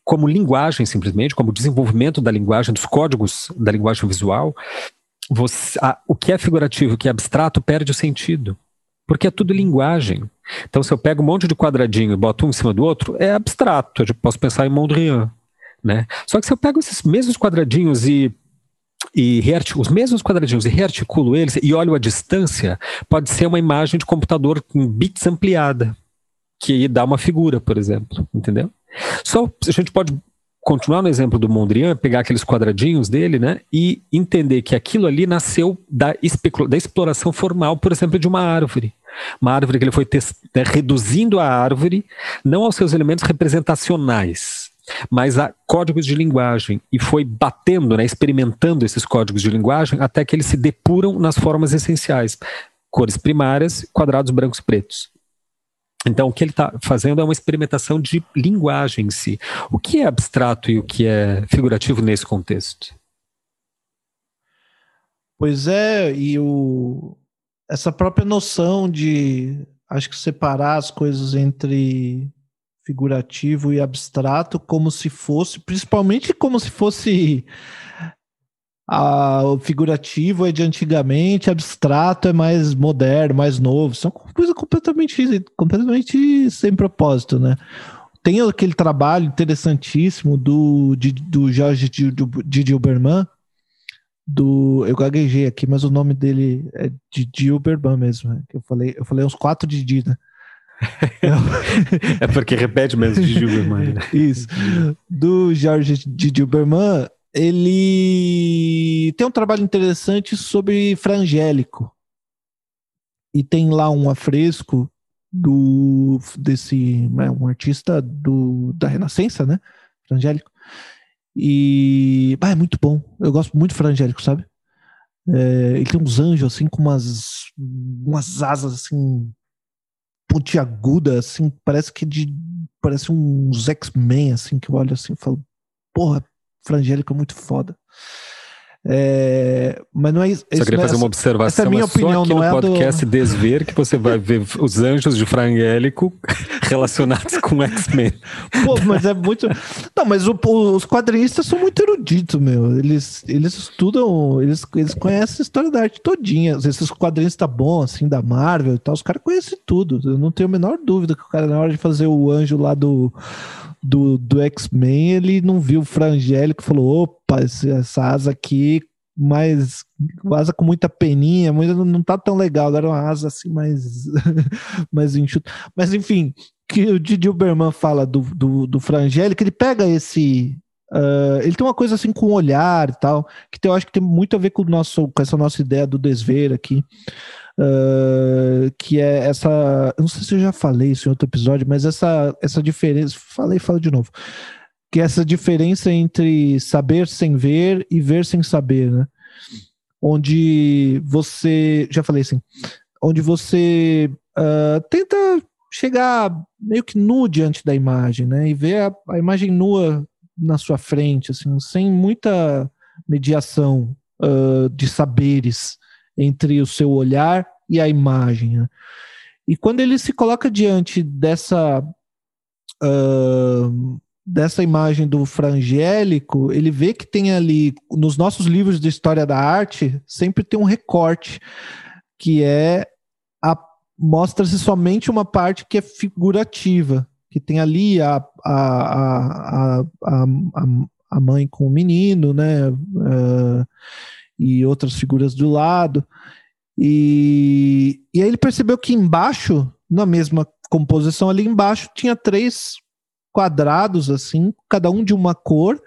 como 0.04 0.26
linguagem 0.26 0.86
simplesmente, 0.86 1.34
como 1.34 1.52
desenvolvimento 1.52 2.20
da 2.20 2.30
linguagem, 2.30 2.72
dos 2.72 2.86
códigos 2.86 3.52
da 3.56 3.70
linguagem 3.70 4.08
visual, 4.08 4.54
você, 5.30 5.78
a, 5.82 5.98
o 6.08 6.14
que 6.14 6.32
é 6.32 6.38
figurativo, 6.38 6.94
o 6.94 6.98
que 6.98 7.08
é 7.08 7.10
abstrato, 7.10 7.60
perde 7.60 7.92
o 7.92 7.94
sentido. 7.94 8.56
Porque 9.06 9.26
é 9.26 9.30
tudo 9.30 9.52
linguagem. 9.52 10.28
Então, 10.64 10.82
se 10.82 10.92
eu 10.92 10.98
pego 10.98 11.22
um 11.22 11.26
monte 11.26 11.46
de 11.46 11.54
quadradinho 11.54 12.12
e 12.12 12.16
boto 12.16 12.46
um 12.46 12.50
em 12.50 12.52
cima 12.52 12.74
do 12.74 12.82
outro, 12.82 13.16
é 13.18 13.32
abstrato. 13.32 14.02
Eu 14.02 14.14
posso 14.14 14.38
pensar 14.38 14.66
em 14.66 14.70
Mondrian. 14.70 15.30
Né? 15.82 16.06
Só 16.26 16.40
que 16.40 16.46
se 16.46 16.52
eu 16.52 16.56
pego 16.56 16.78
esses 16.78 17.02
mesmos 17.02 17.36
quadradinhos 17.36 18.06
e 18.06 18.34
e 19.14 19.42
os 19.76 19.88
mesmos 19.88 20.22
quadradinhos 20.22 20.66
e 20.66 20.68
rearticulo 20.68 21.36
eles 21.36 21.58
e 21.62 21.72
olho 21.72 21.94
a 21.94 21.98
distância, 21.98 22.78
pode 23.08 23.30
ser 23.30 23.46
uma 23.46 23.58
imagem 23.58 23.98
de 23.98 24.06
computador 24.06 24.62
com 24.62 24.86
bits 24.86 25.26
ampliada, 25.26 25.96
que 26.60 26.88
dá 26.88 27.04
uma 27.04 27.18
figura, 27.18 27.60
por 27.60 27.78
exemplo, 27.78 28.26
entendeu? 28.34 28.70
Só 29.24 29.50
a 29.66 29.70
gente 29.70 29.92
pode 29.92 30.16
continuar 30.60 31.00
no 31.00 31.08
exemplo 31.08 31.38
do 31.38 31.48
Mondrian, 31.48 31.96
pegar 31.96 32.20
aqueles 32.20 32.44
quadradinhos 32.44 33.08
dele, 33.08 33.38
né, 33.38 33.60
e 33.72 34.02
entender 34.12 34.60
que 34.60 34.76
aquilo 34.76 35.06
ali 35.06 35.26
nasceu 35.26 35.78
da, 35.88 36.14
da 36.68 36.76
exploração 36.76 37.32
formal, 37.32 37.76
por 37.76 37.90
exemplo, 37.90 38.18
de 38.18 38.28
uma 38.28 38.40
árvore. 38.40 38.92
Uma 39.40 39.52
árvore 39.52 39.78
que 39.78 39.84
ele 39.84 39.92
foi 39.92 40.06
né, 40.54 40.62
reduzindo 40.66 41.40
a 41.40 41.48
árvore, 41.48 42.04
não 42.44 42.64
aos 42.64 42.76
seus 42.76 42.92
elementos 42.92 43.24
representacionais, 43.24 44.67
mas 45.10 45.38
há 45.38 45.54
códigos 45.66 46.06
de 46.06 46.14
linguagem 46.14 46.80
e 46.92 46.98
foi 46.98 47.24
batendo, 47.24 47.96
né, 47.96 48.04
experimentando 48.04 48.84
esses 48.84 49.04
códigos 49.04 49.42
de 49.42 49.50
linguagem 49.50 50.00
até 50.00 50.24
que 50.24 50.34
eles 50.34 50.46
se 50.46 50.56
depuram 50.56 51.18
nas 51.18 51.38
formas 51.38 51.72
essenciais, 51.72 52.38
cores 52.90 53.16
primárias, 53.16 53.86
quadrados 53.92 54.30
brancos 54.30 54.58
e 54.58 54.62
pretos. 54.62 55.10
Então, 56.06 56.28
o 56.28 56.32
que 56.32 56.44
ele 56.44 56.52
está 56.52 56.72
fazendo 56.82 57.20
é 57.20 57.24
uma 57.24 57.32
experimentação 57.32 58.00
de 58.00 58.22
linguagem 58.34 59.06
em 59.06 59.10
si. 59.10 59.38
O 59.70 59.78
que 59.78 60.00
é 60.00 60.06
abstrato 60.06 60.70
e 60.70 60.78
o 60.78 60.82
que 60.82 61.06
é 61.06 61.44
figurativo 61.48 62.00
nesse 62.00 62.24
contexto? 62.24 62.94
Pois 65.36 65.68
é, 65.68 66.12
e 66.14 66.38
o, 66.38 67.16
essa 67.70 67.92
própria 67.92 68.24
noção 68.24 68.88
de, 68.88 69.66
acho 69.88 70.08
que 70.08 70.16
separar 70.16 70.76
as 70.76 70.90
coisas 70.90 71.34
entre 71.34 72.28
figurativo 72.88 73.70
e 73.70 73.80
abstrato 73.80 74.58
como 74.58 74.90
se 74.90 75.10
fosse, 75.10 75.60
principalmente 75.60 76.32
como 76.32 76.58
se 76.58 76.70
fosse 76.70 77.44
a, 78.88 79.42
o 79.44 79.58
figurativo 79.58 80.46
é 80.46 80.52
de 80.52 80.62
antigamente, 80.62 81.50
abstrato 81.50 82.28
é 82.28 82.32
mais 82.32 82.74
moderno, 82.74 83.34
mais 83.34 83.58
novo. 83.58 83.94
São 83.94 84.10
coisas 84.10 84.54
completamente, 84.54 85.44
completamente 85.54 86.50
sem 86.50 86.74
propósito, 86.74 87.38
né? 87.38 87.56
Tem 88.22 88.40
aquele 88.40 88.72
trabalho 88.72 89.26
interessantíssimo 89.26 90.38
do, 90.38 90.96
de, 90.96 91.12
do 91.12 91.52
Jorge 91.52 91.90
Didi 91.90 92.74
Uberman, 92.74 93.26
do. 94.26 94.86
Eu 94.86 94.96
gaguejei 94.96 95.46
aqui, 95.46 95.66
mas 95.66 95.84
o 95.84 95.90
nome 95.90 96.14
dele 96.14 96.70
é 96.72 96.90
Didi 97.12 97.52
Uberman 97.52 97.98
mesmo. 97.98 98.30
Né? 98.30 98.42
Eu 98.52 98.62
falei, 98.62 98.94
eu 98.96 99.04
falei 99.04 99.26
uns 99.26 99.34
quatro 99.34 99.68
Didi, 99.68 100.02
né? 100.06 100.16
É 102.20 102.26
porque 102.28 102.54
repete 102.54 102.96
mesmo 102.96 103.24
de 103.24 103.34
Gilberman. 103.34 103.94
Né? 103.94 104.00
Isso. 104.12 104.46
Do 105.08 105.52
Jorge 105.54 105.94
de 106.06 106.32
Gilberman, 106.34 107.08
ele 107.34 109.12
tem 109.16 109.26
um 109.26 109.30
trabalho 109.30 109.62
interessante 109.62 110.36
sobre 110.36 110.94
frangélico. 110.96 111.92
E 113.34 113.42
tem 113.42 113.70
lá 113.70 113.90
um 113.90 114.08
afresco 114.08 114.90
do 115.30 116.18
desse 116.38 117.08
né, 117.08 117.30
um 117.30 117.46
artista 117.46 118.00
do, 118.00 118.72
da 118.74 118.88
Renascença, 118.88 119.44
né? 119.44 119.60
Frangélico. 120.06 120.50
E 121.36 122.36
ah, 122.40 122.50
é 122.50 122.54
muito 122.54 122.78
bom. 122.80 123.00
Eu 123.20 123.30
gosto 123.30 123.56
muito 123.56 123.72
do 123.72 123.76
Frangélico, 123.76 124.22
sabe? 124.22 124.44
É, 125.28 125.72
ele 125.76 125.84
tem 125.84 126.00
uns 126.00 126.18
anjos 126.18 126.54
assim 126.54 126.66
com 126.66 126.80
umas 126.80 127.44
umas 127.56 128.42
asas 128.42 128.72
assim 128.72 129.30
pontiaguda, 130.28 131.18
assim, 131.18 131.50
parece 131.64 131.92
que 131.92 132.04
de. 132.04 132.32
Parece 132.80 133.10
uns 133.10 133.68
X-Men, 133.68 134.32
assim, 134.32 134.58
que 134.58 134.70
eu 134.70 134.76
olho 134.76 134.92
assim 134.92 135.14
e 135.14 135.16
falo, 135.16 135.42
porra, 135.92 136.24
Frangélico 136.64 137.12
é 137.12 137.16
muito 137.16 137.34
foda. 137.34 137.76
É, 138.90 139.82
mas 139.92 140.14
não 140.14 140.22
é 140.22 140.30
isso. 140.30 140.46
Só 140.50 140.64
queria 140.64 140.78
é 140.78 140.80
fazer 140.80 140.96
uma 140.96 141.04
observação. 141.04 141.46
Essa 141.46 141.62
é 141.62 141.66
a 141.66 141.70
minha 141.70 141.82
é 141.82 141.84
opinião, 141.84 142.24
não 142.24 142.36
no 142.38 142.42
é 142.42 142.50
podcast 142.50 143.04
do... 143.04 143.10
Desver 143.10 143.66
que 143.66 143.74
você 143.74 143.98
vai 143.98 144.16
ver 144.16 144.40
os 144.58 144.78
anjos 144.78 145.14
de 145.14 145.26
Frangélico 145.26 146.10
relacionados 146.62 147.36
com 147.36 147.62
X-Men. 147.62 148.14
Pô, 148.64 148.80
mas 148.86 149.04
é 149.04 149.12
muito. 149.12 149.46
Não, 149.94 150.06
mas 150.06 150.26
o, 150.26 150.38
os 150.74 150.86
quadrinistas 150.86 151.44
são 151.44 151.58
muito 151.58 151.82
eruditos, 151.82 152.40
meu. 152.40 152.78
Eles, 152.78 153.22
eles 153.28 153.58
estudam, 153.58 154.40
eles, 154.40 154.64
eles 154.74 154.94
conhecem 154.94 155.36
a 155.40 155.42
história 155.42 155.70
da 155.70 155.82
arte 155.82 156.00
todinha. 156.00 156.56
Esses 156.56 156.90
quadrinistas 156.90 157.48
bons, 157.50 157.94
assim, 157.94 158.08
da 158.08 158.22
Marvel 158.22 158.76
e 158.76 158.78
tal, 158.78 158.94
os 158.94 159.02
caras 159.02 159.20
conhecem 159.22 159.58
tudo. 159.66 160.00
Eu 160.02 160.16
não 160.16 160.32
tenho 160.32 160.48
a 160.48 160.52
menor 160.52 160.78
dúvida 160.82 161.14
que 161.14 161.22
o 161.22 161.28
cara, 161.28 161.46
na 161.46 161.58
hora 161.58 161.70
de 161.70 161.76
fazer 161.76 162.06
o 162.06 162.30
anjo 162.30 162.56
lá 162.56 162.72
do 162.72 163.12
do, 163.82 164.18
do 164.18 164.40
X-Men, 164.40 165.12
ele 165.12 165.40
não 165.40 165.60
viu 165.60 165.80
o 165.80 165.84
Frangélico 165.84 166.62
e 166.62 166.66
falou: 166.66 167.02
opa, 167.02 167.40
essa 167.40 168.04
asa 168.04 168.30
aqui, 168.30 168.82
mais 169.16 169.84
asa 170.32 170.52
com 170.52 170.64
muita 170.64 170.88
peninha, 170.88 171.52
não 171.52 172.02
tá 172.02 172.16
tão 172.16 172.36
legal, 172.36 172.68
agora 172.68 172.88
uma 172.88 173.00
asa 173.00 173.28
assim 173.28 173.50
mais, 173.50 174.04
mais 174.92 175.16
enxuta. 175.16 175.50
Mas 175.76 175.92
enfim, 175.92 176.32
que 176.68 176.86
o 176.86 177.00
Didi 177.00 177.28
Uberman 177.28 177.72
fala 177.72 178.06
do, 178.06 178.20
do, 178.20 178.66
do 178.66 178.78
Frangélico, 178.78 179.42
ele 179.42 179.50
pega 179.50 179.86
esse. 179.86 180.56
Uh, 180.92 181.42
ele 181.42 181.54
tem 181.54 181.66
uma 181.66 181.74
coisa 181.74 181.96
assim 181.96 182.12
com 182.12 182.26
o 182.26 182.32
olhar 182.32 182.88
e 182.88 182.94
tal, 182.98 183.26
que 183.50 183.66
eu 183.66 183.74
acho 183.74 183.84
que 183.86 183.92
tem 183.92 184.02
muito 184.02 184.36
a 184.36 184.38
ver 184.38 184.50
com, 184.50 184.62
o 184.62 184.70
nosso, 184.70 185.08
com 185.08 185.20
essa 185.20 185.36
nossa 185.36 185.60
ideia 185.60 185.86
do 185.86 185.98
desver 185.98 186.52
aqui. 186.52 186.82
Uh, 187.58 188.70
que 188.78 189.00
é 189.00 189.18
essa. 189.26 189.48
Eu 189.96 190.02
não 190.02 190.08
sei 190.08 190.22
se 190.22 190.34
eu 190.34 190.38
já 190.38 190.52
falei 190.52 190.92
isso 190.92 191.08
em 191.08 191.10
outro 191.10 191.26
episódio, 191.26 191.66
mas 191.68 191.84
essa, 191.84 192.36
essa 192.40 192.62
diferença. 192.62 193.16
Falei, 193.18 193.58
falo 193.58 193.80
de 193.80 193.90
novo. 193.90 194.10
Que 194.92 195.00
é 195.00 195.02
essa 195.02 195.24
diferença 195.24 195.90
entre 195.90 196.60
saber 196.60 197.08
sem 197.08 197.36
ver 197.36 197.84
e 197.90 198.00
ver 198.00 198.24
sem 198.24 198.42
saber, 198.44 198.90
né? 198.92 199.06
Onde 200.00 201.02
você. 201.04 201.88
Já 201.90 202.04
falei 202.04 202.22
assim. 202.22 202.40
Onde 203.02 203.20
você 203.20 204.08
uh, 204.38 204.80
tenta 204.88 205.16
chegar 205.72 206.32
meio 206.60 206.84
que 206.84 206.96
nu 206.96 207.28
diante 207.28 207.64
da 207.64 207.74
imagem, 207.74 208.24
né? 208.26 208.48
E 208.48 208.54
ver 208.54 208.82
a, 208.82 208.94
a 209.10 209.18
imagem 209.18 209.50
nua 209.50 210.06
na 210.36 210.56
sua 210.56 210.78
frente, 210.78 211.32
assim, 211.32 211.58
sem 211.58 211.90
muita 211.90 212.70
mediação 213.08 213.96
uh, 214.22 214.68
de 214.70 214.86
saberes 214.86 215.77
entre 216.18 216.60
o 216.60 216.66
seu 216.66 216.90
olhar 216.90 217.46
e 217.70 217.80
a 217.80 217.88
imagem. 217.88 218.58
Né? 218.58 218.68
E 219.46 219.56
quando 219.56 219.80
ele 219.80 219.98
se 219.98 220.12
coloca 220.12 220.50
diante 220.50 221.02
dessa 221.02 221.80
uh, 222.82 224.00
dessa 224.26 224.62
imagem 224.62 225.08
do 225.08 225.24
frangélico, 225.24 226.52
ele 226.52 226.70
vê 226.70 226.92
que 226.92 227.06
tem 227.06 227.32
ali 227.32 227.74
nos 227.90 228.18
nossos 228.18 228.44
livros 228.44 228.78
de 228.78 228.88
história 228.88 229.24
da 229.24 229.38
arte 229.38 230.02
sempre 230.06 230.44
tem 230.44 230.60
um 230.60 230.64
recorte 230.64 231.40
que 232.18 232.42
é 232.42 232.86
a 233.42 233.56
mostra-se 233.98 234.58
somente 234.58 235.10
uma 235.10 235.24
parte 235.24 235.64
que 235.64 235.78
é 235.78 235.80
figurativa, 235.80 237.08
que 237.30 237.40
tem 237.40 237.58
ali 237.58 238.02
a, 238.02 238.16
a, 238.44 238.52
a, 238.52 239.84
a, 240.04 240.26
a 241.10 241.20
mãe 241.20 241.48
com 241.48 241.66
o 241.66 241.70
menino, 241.70 242.34
né? 242.34 242.68
Uh, 242.68 243.66
e 244.38 244.64
outras 244.64 244.94
figuras 244.94 245.34
do 245.34 245.50
lado. 245.50 246.06
E, 246.76 248.00
e 248.14 248.22
aí 248.22 248.28
ele 248.28 248.36
percebeu 248.36 248.78
que 248.78 248.94
embaixo, 248.94 249.70
na 249.90 250.06
mesma 250.06 250.46
composição 250.70 251.28
ali 251.28 251.44
embaixo, 251.44 251.88
tinha 251.94 252.14
três 252.14 252.76
quadrados, 253.32 254.10
assim, 254.10 254.52
cada 254.68 254.90
um 254.90 255.02
de 255.02 255.14
uma 255.14 255.34
cor, 255.34 255.80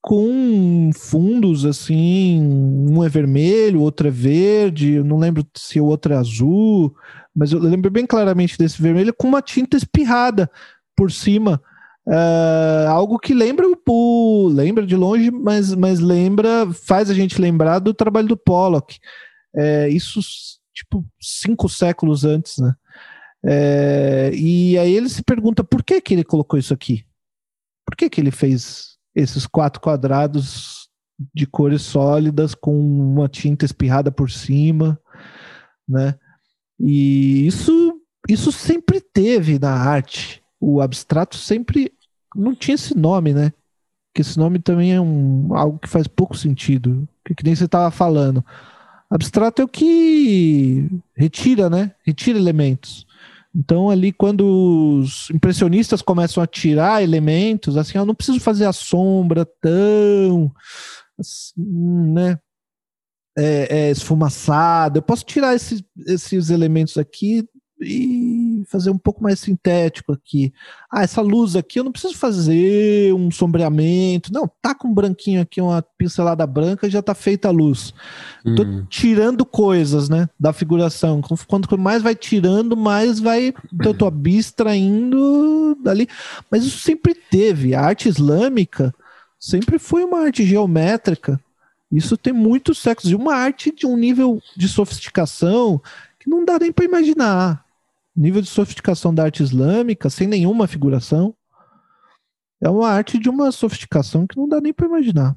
com 0.00 0.90
fundos 0.94 1.64
assim, 1.64 2.40
um 2.40 3.02
é 3.02 3.08
vermelho, 3.08 3.80
outro 3.80 4.06
é 4.06 4.10
verde, 4.10 4.92
eu 4.92 5.04
não 5.04 5.18
lembro 5.18 5.44
se 5.56 5.80
o 5.80 5.86
outro 5.86 6.12
é 6.12 6.16
azul, 6.16 6.94
mas 7.34 7.50
eu 7.50 7.58
lembro 7.58 7.90
bem 7.90 8.06
claramente 8.06 8.56
desse 8.56 8.80
vermelho 8.80 9.12
com 9.12 9.26
uma 9.26 9.42
tinta 9.42 9.76
espirrada 9.76 10.48
por 10.96 11.10
cima. 11.10 11.60
Uh, 12.08 12.88
algo 12.88 13.18
que 13.18 13.34
lembra 13.34 13.66
o 13.66 14.48
lembra 14.48 14.86
de 14.86 14.94
longe, 14.94 15.30
mas, 15.30 15.74
mas 15.74 15.98
lembra, 15.98 16.72
faz 16.72 17.10
a 17.10 17.14
gente 17.14 17.40
lembrar 17.40 17.80
do 17.80 17.92
trabalho 17.92 18.28
do 18.28 18.36
Pollock. 18.36 18.98
É, 19.54 19.88
isso, 19.88 20.20
tipo, 20.72 21.04
cinco 21.20 21.68
séculos 21.68 22.24
antes, 22.24 22.58
né? 22.58 22.74
É, 23.44 24.30
e 24.34 24.78
aí 24.78 24.92
ele 24.92 25.08
se 25.08 25.22
pergunta 25.22 25.62
por 25.62 25.82
que, 25.82 26.00
que 26.00 26.14
ele 26.14 26.24
colocou 26.24 26.58
isso 26.58 26.74
aqui? 26.74 27.04
Por 27.84 27.96
que, 27.96 28.10
que 28.10 28.20
ele 28.20 28.30
fez 28.30 28.96
esses 29.14 29.46
quatro 29.46 29.80
quadrados 29.80 30.88
de 31.34 31.46
cores 31.46 31.82
sólidas 31.82 32.54
com 32.54 32.78
uma 32.78 33.28
tinta 33.28 33.64
espirrada 33.64 34.10
por 34.10 34.30
cima, 34.30 35.00
né? 35.88 36.18
E 36.78 37.46
isso, 37.46 38.00
isso 38.28 38.52
sempre 38.52 39.00
teve 39.00 39.58
na 39.58 39.70
arte. 39.72 40.42
O 40.60 40.80
abstrato 40.80 41.36
sempre 41.36 41.92
não 42.36 42.54
tinha 42.54 42.74
esse 42.74 42.96
nome, 42.96 43.32
né? 43.32 43.52
Que 44.14 44.22
esse 44.22 44.38
nome 44.38 44.58
também 44.58 44.92
é 44.94 45.00
um, 45.00 45.54
algo 45.54 45.78
que 45.78 45.88
faz 45.88 46.06
pouco 46.06 46.36
sentido. 46.36 47.08
Que, 47.24 47.34
que 47.34 47.44
nem 47.44 47.54
você 47.54 47.64
estava 47.64 47.90
falando. 47.90 48.44
Abstrato 49.10 49.62
é 49.62 49.64
o 49.64 49.68
que 49.68 50.88
retira, 51.16 51.70
né? 51.70 51.92
Retira 52.04 52.38
elementos. 52.38 53.06
Então, 53.54 53.88
ali, 53.88 54.12
quando 54.12 55.00
os 55.00 55.30
impressionistas 55.30 56.02
começam 56.02 56.42
a 56.42 56.46
tirar 56.46 57.02
elementos, 57.02 57.76
assim, 57.76 57.96
eu 57.96 58.04
não 58.04 58.14
preciso 58.14 58.38
fazer 58.38 58.66
a 58.66 58.72
sombra 58.72 59.46
tão, 59.62 60.52
assim, 61.18 61.54
né? 62.12 62.38
É, 63.38 63.78
é, 63.78 63.90
esfumaçada. 63.90 64.98
Eu 64.98 65.02
posso 65.02 65.24
tirar 65.24 65.54
esses, 65.54 65.82
esses 66.06 66.50
elementos 66.50 66.98
aqui 66.98 67.48
e 67.80 68.45
fazer 68.64 68.90
um 68.90 68.98
pouco 68.98 69.22
mais 69.22 69.40
sintético 69.40 70.12
aqui. 70.12 70.52
Ah, 70.90 71.02
essa 71.02 71.20
luz 71.20 71.56
aqui 71.56 71.78
eu 71.78 71.84
não 71.84 71.92
preciso 71.92 72.16
fazer 72.16 73.12
um 73.14 73.30
sombreamento. 73.30 74.32
Não, 74.32 74.50
tá 74.60 74.74
com 74.74 74.88
um 74.88 74.94
branquinho 74.94 75.40
aqui, 75.40 75.60
uma 75.60 75.82
pincelada 75.98 76.46
branca, 76.46 76.88
já 76.88 77.02
tá 77.02 77.14
feita 77.14 77.48
a 77.48 77.50
luz. 77.50 77.92
Hum. 78.44 78.54
Tô 78.54 78.64
tirando 78.88 79.44
coisas, 79.44 80.08
né, 80.08 80.28
da 80.38 80.52
figuração. 80.52 81.20
Quanto 81.46 81.76
mais 81.76 82.02
vai 82.02 82.14
tirando, 82.14 82.76
mais 82.76 83.20
vai 83.20 83.52
então, 83.72 83.94
tô 83.94 84.06
abstraindo 84.06 85.76
dali. 85.82 86.08
Mas 86.50 86.64
isso 86.64 86.78
sempre 86.78 87.14
teve. 87.14 87.74
A 87.74 87.82
arte 87.82 88.08
islâmica 88.08 88.94
sempre 89.38 89.78
foi 89.78 90.04
uma 90.04 90.20
arte 90.20 90.44
geométrica. 90.44 91.40
Isso 91.90 92.16
tem 92.16 92.32
muitos 92.32 92.78
séculos. 92.78 93.10
E 93.10 93.14
uma 93.14 93.34
arte 93.34 93.74
de 93.74 93.86
um 93.86 93.96
nível 93.96 94.40
de 94.56 94.68
sofisticação 94.68 95.80
que 96.18 96.28
não 96.28 96.44
dá 96.44 96.58
nem 96.58 96.72
para 96.72 96.84
imaginar 96.84 97.65
nível 98.16 98.40
de 98.40 98.48
sofisticação 98.48 99.14
da 99.14 99.24
arte 99.24 99.42
islâmica, 99.42 100.08
sem 100.08 100.26
nenhuma 100.26 100.66
figuração, 100.66 101.34
é 102.60 102.68
uma 102.68 102.88
arte 102.88 103.18
de 103.18 103.28
uma 103.28 103.52
sofisticação 103.52 104.26
que 104.26 104.36
não 104.36 104.48
dá 104.48 104.60
nem 104.60 104.72
para 104.72 104.86
imaginar. 104.86 105.36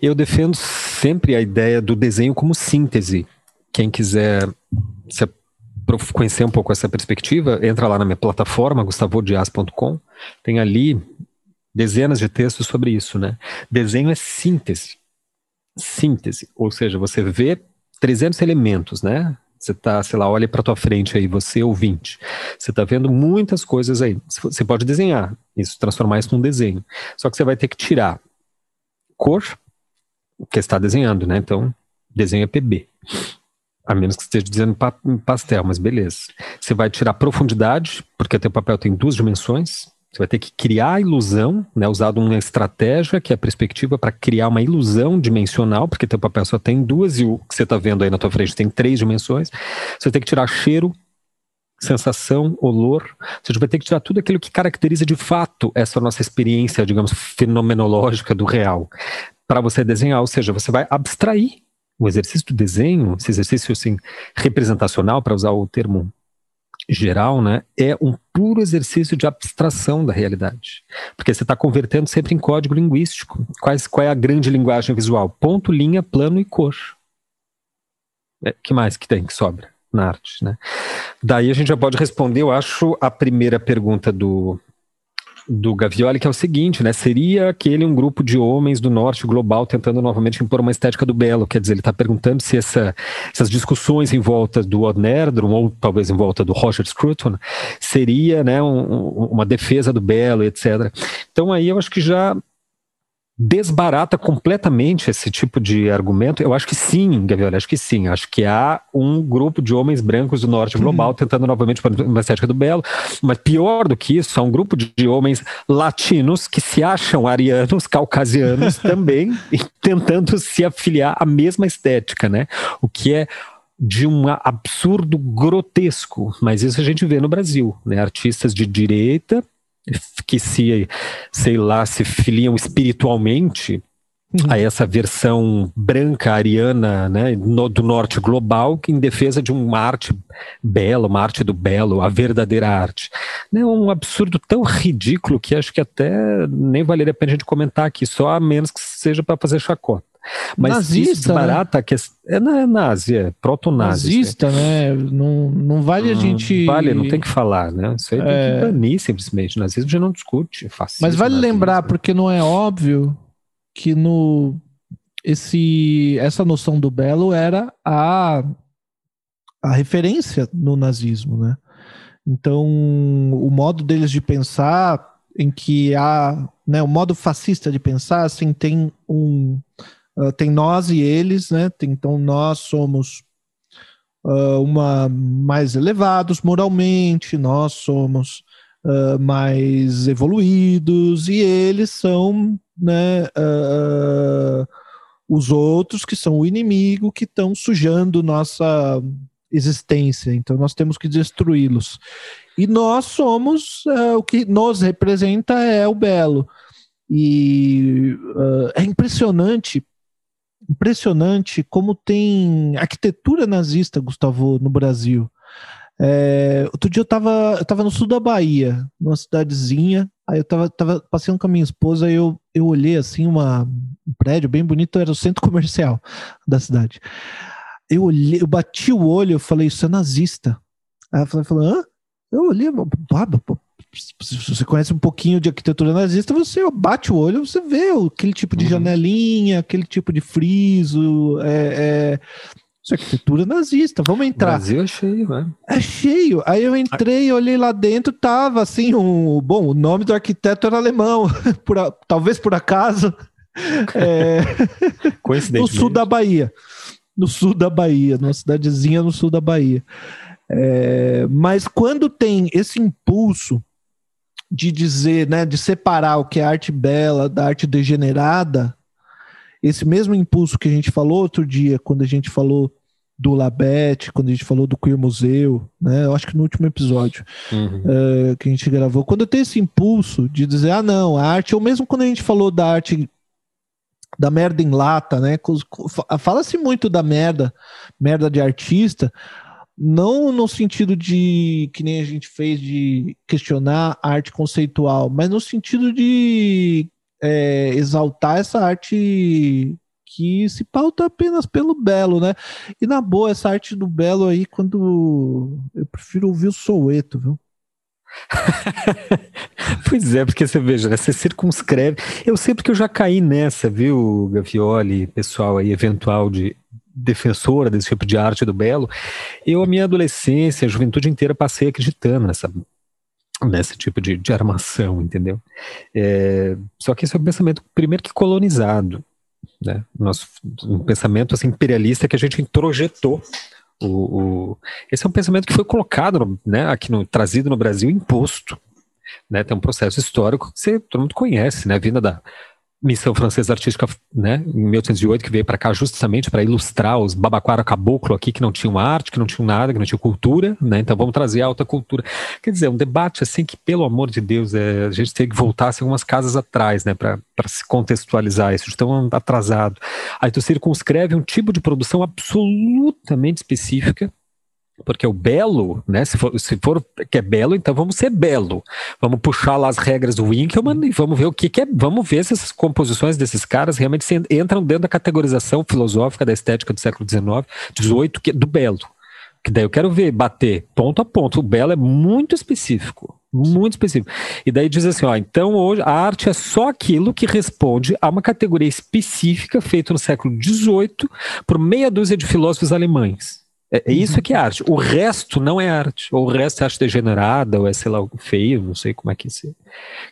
Eu 0.00 0.14
defendo 0.14 0.54
sempre 0.54 1.34
a 1.34 1.40
ideia 1.40 1.80
do 1.80 1.96
desenho 1.96 2.34
como 2.34 2.54
síntese. 2.54 3.26
Quem 3.72 3.90
quiser 3.90 4.48
se 5.08 5.26
conhecer 6.12 6.44
um 6.44 6.50
pouco 6.50 6.72
essa 6.72 6.88
perspectiva, 6.88 7.58
entra 7.62 7.88
lá 7.88 7.98
na 7.98 8.04
minha 8.04 8.16
plataforma, 8.16 8.84
gustavodias.com. 8.84 9.98
Tem 10.42 10.60
ali 10.60 11.00
dezenas 11.74 12.18
de 12.18 12.28
textos 12.28 12.66
sobre 12.66 12.90
isso, 12.92 13.18
né? 13.18 13.38
Desenho 13.70 14.10
é 14.10 14.14
síntese. 14.14 14.98
Síntese, 15.76 16.48
ou 16.54 16.70
seja, 16.70 16.98
você 16.98 17.22
vê 17.22 17.60
300 18.00 18.40
elementos, 18.42 19.02
né? 19.02 19.36
Você 19.60 19.74
tá, 19.74 20.02
sei 20.02 20.18
lá, 20.18 20.26
olha 20.26 20.48
para 20.48 20.62
tua 20.62 20.74
frente 20.74 21.18
aí, 21.18 21.26
você 21.26 21.62
ouvinte. 21.62 22.18
Você 22.58 22.72
tá 22.72 22.82
vendo 22.82 23.10
muitas 23.10 23.62
coisas 23.62 24.00
aí. 24.00 24.16
Você 24.26 24.64
pode 24.64 24.86
desenhar, 24.86 25.36
isso 25.54 25.78
transformar 25.78 26.18
isso 26.18 26.34
num 26.34 26.40
desenho. 26.40 26.82
Só 27.14 27.28
que 27.28 27.36
você 27.36 27.44
vai 27.44 27.56
ter 27.56 27.68
que 27.68 27.76
tirar 27.76 28.18
cor, 29.18 29.44
que 30.50 30.58
está 30.58 30.78
desenhando, 30.78 31.26
né? 31.26 31.36
Então, 31.36 31.74
desenho 32.08 32.44
é 32.44 32.46
PB. 32.46 32.88
A 33.86 33.94
menos 33.94 34.16
que 34.16 34.22
esteja 34.22 34.44
dizendo 34.44 34.74
pastel, 35.26 35.62
mas 35.62 35.76
beleza. 35.76 36.20
Você 36.58 36.72
vai 36.72 36.88
tirar 36.88 37.12
profundidade, 37.12 38.02
porque 38.16 38.38
teu 38.38 38.50
papel 38.50 38.78
tem 38.78 38.94
duas 38.94 39.14
dimensões. 39.14 39.92
Você 40.12 40.18
vai 40.18 40.26
ter 40.26 40.40
que 40.40 40.50
criar 40.50 40.94
a 40.94 41.00
ilusão, 41.00 41.64
né, 41.74 41.86
usado 41.86 42.20
uma 42.20 42.36
estratégia 42.36 43.20
que 43.20 43.32
é 43.32 43.34
a 43.34 43.38
perspectiva 43.38 43.96
para 43.96 44.10
criar 44.10 44.48
uma 44.48 44.60
ilusão 44.60 45.20
dimensional, 45.20 45.86
porque 45.86 46.06
teu 46.06 46.18
papel 46.18 46.44
só 46.44 46.58
tem 46.58 46.82
duas 46.82 47.20
e 47.20 47.24
o 47.24 47.38
que 47.38 47.54
você 47.54 47.62
está 47.62 47.78
vendo 47.78 48.02
aí 48.02 48.10
na 48.10 48.18
tua 48.18 48.30
frente 48.30 48.54
tem 48.54 48.68
três 48.68 48.98
dimensões. 48.98 49.50
Você 49.50 50.08
vai 50.08 50.12
ter 50.12 50.20
que 50.20 50.26
tirar 50.26 50.48
cheiro, 50.48 50.92
sensação, 51.80 52.58
olor. 52.60 53.08
Você 53.40 53.52
vai 53.56 53.68
ter 53.68 53.78
que 53.78 53.84
tirar 53.84 54.00
tudo 54.00 54.18
aquilo 54.18 54.40
que 54.40 54.50
caracteriza 54.50 55.06
de 55.06 55.14
fato 55.14 55.70
essa 55.76 56.00
nossa 56.00 56.20
experiência, 56.20 56.84
digamos, 56.84 57.12
fenomenológica 57.12 58.34
do 58.34 58.44
real, 58.44 58.90
para 59.46 59.60
você 59.60 59.84
desenhar. 59.84 60.20
Ou 60.20 60.26
seja, 60.26 60.52
você 60.52 60.72
vai 60.72 60.88
abstrair 60.90 61.62
o 61.96 62.08
exercício 62.08 62.48
do 62.48 62.54
desenho, 62.54 63.16
esse 63.16 63.30
exercício 63.30 63.72
assim, 63.72 63.96
representacional, 64.34 65.22
para 65.22 65.34
usar 65.34 65.52
o 65.52 65.68
termo 65.68 66.12
geral, 66.90 67.40
né, 67.40 67.62
é 67.78 67.96
um 68.00 68.16
puro 68.32 68.60
exercício 68.60 69.16
de 69.16 69.26
abstração 69.26 70.04
da 70.04 70.12
realidade. 70.12 70.84
Porque 71.16 71.32
você 71.32 71.44
está 71.44 71.54
convertendo 71.54 72.08
sempre 72.08 72.34
em 72.34 72.38
código 72.38 72.74
linguístico. 72.74 73.46
Quais, 73.60 73.86
qual 73.86 74.04
é 74.04 74.10
a 74.10 74.14
grande 74.14 74.50
linguagem 74.50 74.94
visual? 74.94 75.30
Ponto, 75.30 75.70
linha, 75.70 76.02
plano 76.02 76.40
e 76.40 76.44
cor. 76.44 76.74
É, 78.44 78.54
que 78.62 78.74
mais 78.74 78.96
que 78.96 79.06
tem 79.06 79.24
que 79.24 79.32
sobra 79.32 79.68
na 79.92 80.08
arte, 80.08 80.44
né? 80.44 80.56
Daí 81.22 81.50
a 81.50 81.54
gente 81.54 81.68
já 81.68 81.76
pode 81.76 81.96
responder, 81.96 82.42
eu 82.42 82.50
acho, 82.50 82.96
a 83.00 83.10
primeira 83.10 83.60
pergunta 83.60 84.10
do, 84.10 84.58
do 85.52 85.74
Gavioli, 85.74 86.20
que 86.20 86.28
é 86.28 86.30
o 86.30 86.32
seguinte, 86.32 86.80
né? 86.80 86.92
Seria 86.92 87.48
aquele 87.48 87.84
um 87.84 87.92
grupo 87.92 88.22
de 88.22 88.38
homens 88.38 88.80
do 88.80 88.88
norte 88.88 89.26
global 89.26 89.66
tentando 89.66 90.00
novamente 90.00 90.44
impor 90.44 90.60
uma 90.60 90.70
estética 90.70 91.04
do 91.04 91.12
belo? 91.12 91.44
Quer 91.44 91.60
dizer, 91.60 91.72
ele 91.72 91.80
está 91.80 91.92
perguntando 91.92 92.40
se 92.40 92.56
essa, 92.56 92.94
essas 93.34 93.50
discussões 93.50 94.12
em 94.12 94.20
volta 94.20 94.62
do 94.62 94.82
Odd 94.82 95.00
Nerdrum, 95.00 95.50
ou 95.50 95.70
talvez 95.80 96.08
em 96.08 96.16
volta 96.16 96.44
do 96.44 96.52
Roger 96.52 96.86
Scruton, 96.86 97.34
seria 97.80 98.44
né, 98.44 98.62
um, 98.62 99.08
uma 99.24 99.44
defesa 99.44 99.92
do 99.92 100.00
belo, 100.00 100.44
etc. 100.44 100.92
Então 101.32 101.52
aí 101.52 101.68
eu 101.68 101.78
acho 101.78 101.90
que 101.90 102.00
já 102.00 102.36
desbarata 103.42 104.18
completamente 104.18 105.10
esse 105.10 105.30
tipo 105.30 105.58
de 105.58 105.90
argumento? 105.90 106.42
Eu 106.42 106.52
acho 106.52 106.66
que 106.66 106.74
sim, 106.74 107.24
Gavioli, 107.24 107.56
acho 107.56 107.66
que 107.66 107.78
sim. 107.78 108.06
Acho 108.06 108.28
que 108.30 108.44
há 108.44 108.82
um 108.92 109.22
grupo 109.22 109.62
de 109.62 109.72
homens 109.72 110.02
brancos 110.02 110.42
do 110.42 110.48
norte 110.48 110.76
uhum. 110.76 110.82
global 110.82 111.14
tentando 111.14 111.46
novamente 111.46 111.80
uma 112.04 112.20
estética 112.20 112.46
do 112.46 112.52
belo, 112.52 112.82
mas 113.22 113.38
pior 113.38 113.88
do 113.88 113.96
que 113.96 114.18
isso, 114.18 114.38
há 114.38 114.42
um 114.42 114.50
grupo 114.50 114.76
de 114.76 115.08
homens 115.08 115.42
latinos 115.66 116.46
que 116.46 116.60
se 116.60 116.82
acham 116.82 117.26
arianos, 117.26 117.86
caucasianos 117.86 118.76
também, 118.78 119.32
tentando 119.80 120.36
se 120.38 120.62
afiliar 120.62 121.16
à 121.18 121.24
mesma 121.24 121.66
estética, 121.66 122.28
né? 122.28 122.46
O 122.82 122.90
que 122.90 123.14
é 123.14 123.26
de 123.78 124.06
um 124.06 124.24
absurdo 124.28 125.16
grotesco, 125.16 126.36
mas 126.42 126.62
isso 126.62 126.78
a 126.78 126.84
gente 126.84 127.06
vê 127.06 127.18
no 127.18 127.28
Brasil, 127.28 127.74
né? 127.86 127.98
Artistas 127.98 128.52
de 128.52 128.66
direita 128.66 129.42
que 130.26 130.38
se, 130.38 130.88
sei 131.32 131.56
lá, 131.56 131.84
se 131.86 132.04
filiam 132.04 132.54
espiritualmente 132.54 133.82
uhum. 134.32 134.50
a 134.50 134.58
essa 134.58 134.86
versão 134.86 135.72
branca 135.76 136.32
ariana 136.32 137.08
né, 137.08 137.36
no, 137.36 137.68
do 137.68 137.82
norte 137.82 138.20
global, 138.20 138.78
que 138.78 138.92
em 138.92 139.00
defesa 139.00 139.42
de 139.42 139.52
uma 139.52 139.78
arte 139.78 140.16
bela, 140.62 141.06
uma 141.06 141.20
arte 141.20 141.42
do 141.42 141.52
belo, 141.52 142.00
a 142.00 142.08
verdadeira 142.08 142.68
arte. 142.68 143.10
É 143.54 143.64
um 143.64 143.90
absurdo 143.90 144.38
tão 144.38 144.62
ridículo 144.62 145.40
que 145.40 145.54
acho 145.54 145.72
que 145.72 145.80
até 145.80 146.46
nem 146.48 146.82
valeria 146.82 147.12
a 147.12 147.14
pena 147.14 147.32
a 147.32 147.34
gente 147.34 147.44
comentar 147.44 147.86
aqui, 147.86 148.06
só 148.06 148.30
a 148.30 148.40
menos 148.40 148.70
que 148.70 148.80
seja 148.80 149.22
para 149.22 149.38
fazer 149.40 149.58
chacota. 149.60 150.09
Mas 150.56 150.74
Nazista, 150.74 151.32
barata 151.32 151.78
né? 151.78 151.82
que 151.82 151.94
é, 151.94 152.36
é 152.36 152.66
nazi, 152.66 153.16
é 153.16 153.32
proto-nazi. 153.40 154.08
Nazista, 154.08 154.50
né? 154.50 154.94
Não, 154.94 155.50
não 155.50 155.82
vale 155.82 156.12
a 156.12 156.16
hum, 156.16 156.20
gente. 156.20 156.66
Vale, 156.66 156.92
não 156.94 157.08
tem 157.08 157.20
que 157.20 157.28
falar, 157.28 157.72
né? 157.72 157.94
Isso 157.98 158.14
aí 158.14 158.20
é... 158.20 158.24
tem 158.24 158.60
que 158.60 158.66
banir 158.72 159.00
simplesmente. 159.00 159.58
Nazismo 159.58 159.90
já 159.90 159.98
não 159.98 160.12
discute. 160.12 160.68
Fascismo, 160.68 161.06
Mas 161.06 161.14
vale 161.14 161.34
nazismo. 161.36 161.52
lembrar, 161.52 161.82
porque 161.84 162.12
não 162.12 162.30
é 162.30 162.42
óbvio 162.42 163.16
que 163.74 163.94
no 163.94 164.56
esse 165.24 166.18
essa 166.18 166.44
noção 166.44 166.80
do 166.80 166.90
belo 166.90 167.32
era 167.32 167.72
a 167.84 168.42
a 169.62 169.72
referência 169.72 170.48
no 170.52 170.76
nazismo, 170.76 171.36
né? 171.36 171.56
Então, 172.26 172.64
o 172.64 173.50
modo 173.50 173.82
deles 173.84 174.10
de 174.10 174.20
pensar 174.20 175.18
em 175.38 175.50
que 175.50 175.94
há, 175.94 176.48
né, 176.66 176.82
o 176.82 176.86
modo 176.86 177.14
fascista 177.14 177.70
de 177.70 177.78
pensar, 177.78 178.24
assim, 178.24 178.52
tem 178.52 178.92
um 179.08 179.58
uh, 180.16 180.32
tem 180.32 180.50
nós 180.50 180.90
e 180.90 181.00
eles, 181.00 181.50
né? 181.50 181.70
Tem, 181.70 181.90
então 181.90 182.18
nós 182.18 182.58
somos 182.60 183.22
uh, 184.24 184.60
uma 184.62 185.08
mais 185.08 185.76
elevados 185.76 186.42
moralmente, 186.42 187.36
nós 187.36 187.72
somos 187.72 188.42
uh, 188.84 189.18
mais 189.18 190.08
evoluídos 190.08 191.28
e 191.28 191.36
eles 191.36 191.90
são, 191.90 192.58
né? 192.76 193.26
os 195.28 195.52
outros 195.52 196.04
que 196.04 196.16
são 196.16 196.40
o 196.40 196.46
inimigo 196.46 197.12
que 197.12 197.22
estão 197.22 197.54
sujando 197.54 198.20
nossa 198.20 199.00
existência. 199.52 200.32
Então 200.32 200.56
nós 200.56 200.74
temos 200.74 200.98
que 200.98 201.06
destruí-los. 201.06 202.00
E 202.58 202.66
nós 202.66 203.04
somos 203.04 203.84
o 204.16 204.22
que 204.24 204.44
nos 204.44 204.80
representa 204.80 205.54
é 205.54 205.86
o 205.86 205.94
belo. 205.94 206.48
E 207.08 208.16
é 208.74 208.82
impressionante, 208.82 209.84
impressionante 210.70 211.64
como 211.68 211.94
tem 211.94 212.76
arquitetura 212.76 213.46
nazista, 213.46 214.00
Gustavo, 214.00 214.58
no 214.60 214.70
Brasil. 214.70 215.30
É, 216.00 216.64
outro 216.72 216.88
dia 216.88 217.00
eu 217.00 217.04
estava 217.04 217.56
eu 217.58 217.64
tava 217.64 217.84
no 217.84 217.90
sul 217.90 218.06
da 218.06 218.18
Bahia, 218.18 218.86
numa 218.98 219.16
cidadezinha, 219.16 220.10
aí 220.26 220.38
eu 220.38 220.44
tava, 220.44 220.70
tava 220.70 221.00
passeando 221.10 221.38
com 221.38 221.46
a 221.46 221.50
minha 221.50 221.64
esposa 221.64 222.10
e 222.10 222.14
eu, 222.14 222.40
eu 222.54 222.66
olhei 222.66 222.96
assim 222.96 223.26
uma, 223.26 223.64
um 223.64 224.12
prédio 224.16 224.48
bem 224.48 224.64
bonito, 224.64 224.98
era 224.98 225.10
o 225.10 225.14
centro 225.14 225.42
comercial 225.42 226.00
da 226.48 226.58
cidade 226.58 227.00
eu 227.90 228.04
olhei, 228.04 228.40
eu 228.40 228.46
bati 228.46 228.92
o 228.92 229.04
olho, 229.04 229.32
eu 229.32 229.40
falei, 229.40 229.66
isso 229.66 229.84
é 229.84 229.88
nazista. 229.88 230.56
Aí 231.12 231.20
ela 231.20 231.44
falou, 231.44 231.64
hã? 231.64 231.84
Eu 232.30 232.44
olhei, 232.44 232.68
se 234.22 234.36
você 234.36 234.64
conhece 234.64 234.92
um 234.92 234.98
pouquinho 234.98 235.40
de 235.40 235.48
arquitetura 235.48 235.92
nazista, 235.92 236.34
você 236.34 236.60
bate 236.72 237.12
o 237.12 237.16
olho, 237.16 237.44
você 237.44 237.60
vê 237.60 237.90
aquele 237.90 238.32
tipo 238.32 238.56
de 238.56 238.64
uhum. 238.64 238.70
janelinha, 238.70 239.60
aquele 239.60 239.84
tipo 239.84 240.12
de 240.12 240.20
friso, 240.20 241.40
é, 241.42 241.48
é, 241.48 242.20
isso 242.82 242.94
é 242.94 242.96
arquitetura 242.96 243.46
nazista, 243.46 244.02
vamos 244.02 244.26
entrar. 244.26 244.54
O 244.54 244.58
Brasil 244.58 244.82
é 244.82 244.86
cheio, 244.86 245.28
né? 245.28 245.50
É 245.68 245.80
cheio. 245.80 246.42
Aí 246.46 246.62
eu 246.62 246.76
entrei, 246.76 247.32
olhei 247.32 247.56
lá 247.56 247.72
dentro, 247.72 248.12
tava 248.12 248.62
assim, 248.62 248.94
um, 248.94 249.40
bom, 249.40 249.68
o 249.68 249.74
nome 249.74 250.04
do 250.04 250.14
arquiteto 250.14 250.66
era 250.66 250.76
alemão, 250.76 251.26
por, 251.64 251.76
talvez 252.06 252.38
por 252.38 252.54
acaso. 252.54 253.14
É, 253.94 254.40
no 255.52 255.66
sul 255.66 255.90
da 255.90 256.04
Bahia 256.04 256.52
no 257.20 257.28
sul 257.28 257.52
da 257.52 257.68
Bahia, 257.68 258.16
numa 258.16 258.32
cidadezinha 258.32 259.02
no 259.02 259.12
sul 259.12 259.30
da 259.30 259.42
Bahia. 259.42 259.84
É, 260.50 261.26
mas 261.28 261.68
quando 261.68 262.08
tem 262.08 262.48
esse 262.54 262.80
impulso 262.80 263.62
de 264.50 264.72
dizer, 264.72 265.28
né, 265.28 265.46
de 265.46 265.56
separar 265.56 266.16
o 266.16 266.24
que 266.24 266.40
é 266.40 266.44
arte 266.44 266.72
bela 266.72 267.28
da 267.28 267.46
arte 267.46 267.66
degenerada, 267.66 268.74
esse 269.62 269.84
mesmo 269.84 270.14
impulso 270.14 270.58
que 270.58 270.68
a 270.68 270.72
gente 270.72 270.90
falou 270.90 271.22
outro 271.22 271.46
dia, 271.46 271.78
quando 271.78 272.02
a 272.02 272.06
gente 272.06 272.30
falou 272.30 272.72
do 273.18 273.34
Labete, 273.34 274.10
quando 274.10 274.28
a 274.28 274.30
gente 274.30 274.46
falou 274.46 274.66
do 274.66 274.78
Queer 274.78 274.96
Museu, 274.96 275.68
né? 275.78 276.06
Eu 276.06 276.14
acho 276.14 276.26
que 276.26 276.34
no 276.34 276.42
último 276.42 276.66
episódio 276.66 277.22
uhum. 277.52 277.82
é, 278.32 278.36
que 278.36 278.48
a 278.48 278.50
gente 278.50 278.70
gravou, 278.70 279.04
quando 279.04 279.26
tem 279.26 279.42
esse 279.42 279.60
impulso 279.60 280.26
de 280.30 280.46
dizer, 280.46 280.70
ah, 280.70 280.82
não, 280.82 281.18
a 281.18 281.26
arte, 281.26 281.54
ou 281.54 281.60
mesmo 281.60 281.86
quando 281.86 282.00
a 282.02 282.06
gente 282.06 282.22
falou 282.22 282.50
da 282.50 282.66
arte 282.66 283.08
da 284.18 284.30
merda 284.30 284.62
em 284.62 284.70
lata, 284.70 285.20
né? 285.20 285.38
Fala-se 286.18 286.56
muito 286.56 286.88
da 286.88 287.02
merda, 287.02 287.52
merda 287.98 288.30
de 288.30 288.40
artista, 288.40 289.12
não 289.82 290.30
no 290.30 290.46
sentido 290.46 290.94
de 290.94 291.70
que 291.72 291.82
nem 291.82 292.02
a 292.02 292.04
gente 292.04 292.28
fez 292.28 292.60
de 292.60 293.16
questionar 293.26 293.98
a 294.02 294.10
arte 294.10 294.30
conceitual, 294.30 295.08
mas 295.08 295.30
no 295.30 295.40
sentido 295.40 295.90
de 295.90 296.86
é, 297.22 297.70
exaltar 297.70 298.38
essa 298.38 298.60
arte 298.60 299.74
que 300.04 300.48
se 300.50 300.64
pauta 300.64 301.06
apenas 301.06 301.46
pelo 301.46 301.74
belo, 301.74 302.20
né? 302.20 302.34
E 302.80 302.86
na 302.86 303.00
boa, 303.00 303.30
essa 303.30 303.48
arte 303.48 303.74
do 303.74 303.86
belo 303.86 304.26
aí, 304.26 304.44
quando 304.44 305.58
eu 305.74 305.86
prefiro 305.86 306.28
ouvir 306.28 306.48
o 306.48 306.52
Soueto, 306.52 307.18
viu? 307.18 307.40
pois 309.88 310.14
é, 310.14 310.24
porque 310.26 310.46
você 310.46 310.58
veja, 310.58 310.88
né, 310.88 310.96
você 310.96 311.12
circunscreve. 311.12 311.96
Eu 312.26 312.36
sei 312.36 312.54
porque 312.54 312.70
eu 312.70 312.74
já 312.74 312.88
caí 312.88 313.20
nessa, 313.20 313.70
viu, 313.70 314.28
Gavioli, 314.32 315.06
pessoal 315.06 315.58
aí, 315.58 315.72
eventual 315.72 316.28
de 316.28 316.56
defensora 316.94 317.70
desse 317.70 317.88
tipo 317.88 318.04
de 318.04 318.16
arte 318.16 318.44
do 318.44 318.52
belo. 318.52 318.88
Eu, 319.46 319.62
a 319.62 319.66
minha 319.66 319.84
adolescência, 319.84 320.66
a 320.66 320.68
juventude 320.68 321.08
inteira, 321.08 321.34
passei 321.34 321.68
acreditando 321.68 322.26
nessa, 322.26 322.52
nesse 323.44 323.76
tipo 323.76 324.00
de, 324.00 324.16
de 324.16 324.32
armação, 324.32 325.00
entendeu? 325.00 325.40
É, 325.94 326.56
só 326.78 326.94
que 326.94 327.04
esse 327.04 327.16
é 327.16 327.18
um 327.18 327.24
pensamento, 327.24 327.64
primeiro 327.74 328.02
que 328.02 328.12
colonizado, 328.12 329.04
né? 329.60 329.84
Nosso, 329.98 330.26
um 330.64 330.78
pensamento 330.80 331.34
assim, 331.34 331.48
imperialista 331.48 332.08
que 332.08 332.16
a 332.16 332.18
gente 332.18 332.40
introjetou 332.40 333.22
o, 333.82 333.86
o, 333.86 334.58
esse 334.92 335.06
é 335.06 335.08
um 335.08 335.12
pensamento 335.12 335.46
que 335.46 335.54
foi 335.54 335.64
colocado, 335.64 336.38
né, 336.44 336.66
aqui 336.66 336.92
no, 336.92 337.06
trazido 337.06 337.48
no 337.48 337.56
Brasil, 337.56 337.88
imposto. 337.88 338.58
Né, 339.28 339.42
tem 339.42 339.56
um 339.56 339.60
processo 339.60 339.98
histórico 339.98 340.52
que 340.52 340.60
você, 340.60 340.78
todo 340.78 341.00
mundo 341.00 341.14
conhece, 341.14 341.66
né, 341.66 341.78
vinda 341.78 342.00
da 342.00 342.22
missão 342.82 343.14
francesa 343.14 343.52
artística, 343.52 343.86
né, 344.14 344.42
em 344.46 344.64
1808, 344.70 345.22
que 345.24 345.30
veio 345.30 345.44
para 345.44 345.58
cá 345.58 345.72
justamente 345.72 346.30
para 346.30 346.42
ilustrar 346.42 346.98
os 346.98 347.12
babaquara 347.12 347.62
caboclo 347.62 348.14
aqui 348.14 348.32
que 348.32 348.40
não 348.40 348.50
tinham 348.50 348.78
arte, 348.78 349.10
que 349.10 349.18
não 349.18 349.26
tinham 349.26 349.46
nada, 349.46 349.72
que 349.72 349.78
não 349.78 349.84
tinham 349.84 349.98
cultura, 349.98 350.56
né, 350.60 350.78
então 350.78 350.96
vamos 350.96 351.12
trazer 351.12 351.42
alta 351.42 351.64
cultura. 351.64 352.02
Quer 352.42 352.50
dizer, 352.50 352.68
um 352.68 352.76
debate 352.76 353.22
assim 353.22 353.44
que, 353.44 353.56
pelo 353.56 353.84
amor 353.84 354.10
de 354.10 354.20
Deus, 354.20 354.54
é, 354.54 354.86
a 354.86 354.90
gente 354.90 355.12
tem 355.12 355.28
que 355.28 355.36
voltar 355.36 355.68
assim, 355.68 355.84
algumas 355.84 356.02
casas 356.02 356.36
atrás, 356.36 356.84
né, 356.84 356.94
para 356.94 357.18
se 357.46 357.66
contextualizar 357.66 358.54
isso, 358.54 358.74
tão 358.76 359.08
atrasado. 359.12 359.78
Aí 360.20 360.30
tu 360.30 360.40
circunscreve 360.40 361.14
um 361.14 361.22
tipo 361.22 361.52
de 361.52 361.60
produção 361.60 362.02
absolutamente 362.02 363.38
específica, 363.38 364.10
Porque 364.84 365.06
o 365.06 365.12
belo, 365.12 365.82
né? 365.86 366.04
Se 366.04 366.16
for, 366.16 366.38
se 366.38 366.58
for 366.62 366.84
que 367.10 367.18
é 367.18 367.22
belo, 367.22 367.54
então 367.54 367.74
vamos 367.74 367.96
ser 367.96 368.10
belo. 368.10 368.62
Vamos 369.00 369.20
puxar 369.20 369.56
lá 369.56 369.68
as 369.68 369.78
regras 369.78 370.14
do 370.14 370.24
Winkelmann 370.24 370.86
e 370.86 370.90
vamos 370.90 371.18
ver 371.18 371.26
o 371.26 371.32
que, 371.32 371.48
que 371.48 371.62
é. 371.62 371.66
Vamos 371.72 372.08
ver 372.08 372.24
se 372.24 372.32
essas 372.32 372.52
composições 372.52 373.16
desses 373.16 373.44
caras 373.44 373.76
realmente 373.78 374.04
entram 374.30 374.62
dentro 374.62 374.82
da 374.82 374.88
categorização 374.88 375.64
filosófica 375.68 376.24
da 376.24 376.32
estética 376.32 376.72
do 376.72 376.80
século 376.80 377.08
XIX, 377.08 377.46
XVIII, 377.78 378.10
que, 378.22 378.30
é 378.30 378.32
do 378.32 378.46
belo. 378.46 378.78
Que 379.42 379.50
daí 379.50 379.64
eu 379.64 379.70
quero 379.70 379.90
ver, 379.90 380.10
bater 380.10 380.66
ponto 380.74 381.00
a 381.00 381.04
ponto. 381.04 381.40
O 381.40 381.42
belo 381.42 381.72
é 381.72 381.76
muito 381.76 382.34
específico. 382.34 383.18
Muito 383.32 383.74
específico. 383.74 384.10
E 384.44 384.50
daí 384.50 384.68
diz 384.68 384.84
assim: 384.84 385.06
ó, 385.06 385.14
então 385.14 385.54
hoje 385.54 385.82
a 385.82 385.90
arte 385.90 386.28
é 386.28 386.32
só 386.32 386.68
aquilo 386.68 387.14
que 387.14 387.26
responde 387.26 387.96
a 388.00 388.08
uma 388.08 388.20
categoria 388.20 388.68
específica 388.68 389.60
feita 389.60 389.92
no 389.92 389.98
século 389.98 390.36
XVIII 390.42 391.08
por 391.46 391.58
meia 391.58 391.90
dúzia 391.90 392.16
de 392.16 392.26
filósofos 392.26 392.72
alemães. 392.72 393.40
É, 393.72 393.84
é 393.86 393.92
isso 393.92 394.20
que 394.20 394.34
é 394.34 394.36
arte. 394.36 394.64
O 394.68 394.74
resto 394.74 395.40
não 395.40 395.60
é 395.60 395.68
arte. 395.68 396.08
Ou 396.12 396.26
o 396.26 396.30
resto 396.30 396.60
é 396.60 396.64
arte 396.64 396.78
degenerada, 396.78 397.60
ou 397.60 397.68
é, 397.68 397.72
sei 397.72 397.90
lá, 397.90 398.00
feio, 398.18 398.62
não 398.62 398.74
sei 398.74 398.92
como 398.92 399.12
é 399.12 399.14
que 399.14 399.30
se, 399.30 399.54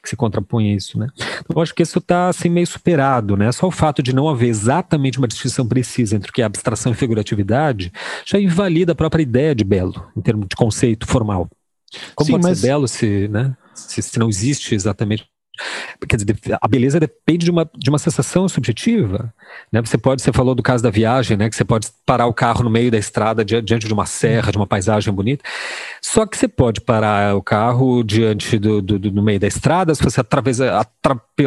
que 0.03 0.09
se 0.09 0.17
contrapõe 0.17 0.73
isso, 0.75 0.99
né? 0.99 1.09
Então, 1.17 1.57
eu 1.57 1.63
acho 1.63 1.75
que 1.75 1.83
isso 1.83 1.99
está 1.99 2.29
assim, 2.29 2.49
meio 2.49 2.67
superado, 2.67 3.37
né? 3.37 3.51
Só 3.51 3.67
o 3.67 3.73
fato 3.73 4.03
de 4.03 4.15
não 4.15 4.29
haver 4.29 4.49
exatamente 4.49 5.19
uma 5.19 5.27
distinção 5.27 5.67
precisa 5.67 6.15
entre 6.15 6.31
o 6.31 6.33
que 6.33 6.43
é 6.43 6.45
abstração 6.45 6.93
e 6.93 6.95
figuratividade 6.95 7.93
já 8.25 8.39
invalida 8.39 8.93
a 8.93 8.95
própria 8.95 9.23
ideia 9.23 9.55
de 9.55 9.65
belo, 9.65 10.11
em 10.17 10.21
termos 10.21 10.47
de 10.49 10.55
conceito 10.55 11.07
formal. 11.07 11.49
Como 12.15 12.27
Sim, 12.27 12.33
pode 12.33 12.45
mas... 12.45 12.59
ser 12.59 12.67
belo 12.67 12.87
se, 12.87 13.29
né, 13.29 13.57
se, 13.75 14.03
se 14.03 14.19
não 14.19 14.29
existe 14.29 14.75
exatamente 14.75 15.27
Quer 16.09 16.17
dizer, 16.17 16.37
a 16.61 16.69
beleza 16.69 17.01
depende 17.01 17.45
de 17.45 17.51
uma, 17.51 17.69
de 17.77 17.91
uma 17.91 17.99
sensação 17.99 18.49
subjetiva. 18.49 19.33
Né? 19.73 19.81
Você 19.81 19.99
pode, 19.99 20.23
você 20.23 20.33
falou 20.33 20.55
do 20.55 20.63
caso 20.63 20.83
da 20.83 20.91
viagem, 20.91 21.37
né? 21.37 21.49
Que 21.49 21.57
você 21.57 21.65
pode 21.65 21.89
parar 22.05 22.27
o 22.27 22.33
carro 22.33 22.63
no 22.65 22.71
meio 22.71 22.91
da 22.91 22.99
estrada 22.99 23.45
diante 23.45 23.87
de 23.87 23.93
uma 23.93 24.07
serra, 24.07 24.51
de 24.51 24.59
uma 24.59 24.67
paisagem 24.67 25.13
bonita. 25.13 25.45
Só 26.01 26.27
que 26.27 26.37
você 26.37 26.49
pode 26.49 26.81
parar 26.81 27.37
o 27.37 27.43
carro 27.43 28.03
diante 28.03 28.59
do, 28.59 28.81
do, 28.81 28.99
do 28.99 29.13
no 29.13 29.23
meio 29.23 29.41
da 29.41 29.47
estrada, 29.47 29.95
se 29.95 30.03
você 30.03 30.21
atravessa, 30.21 30.87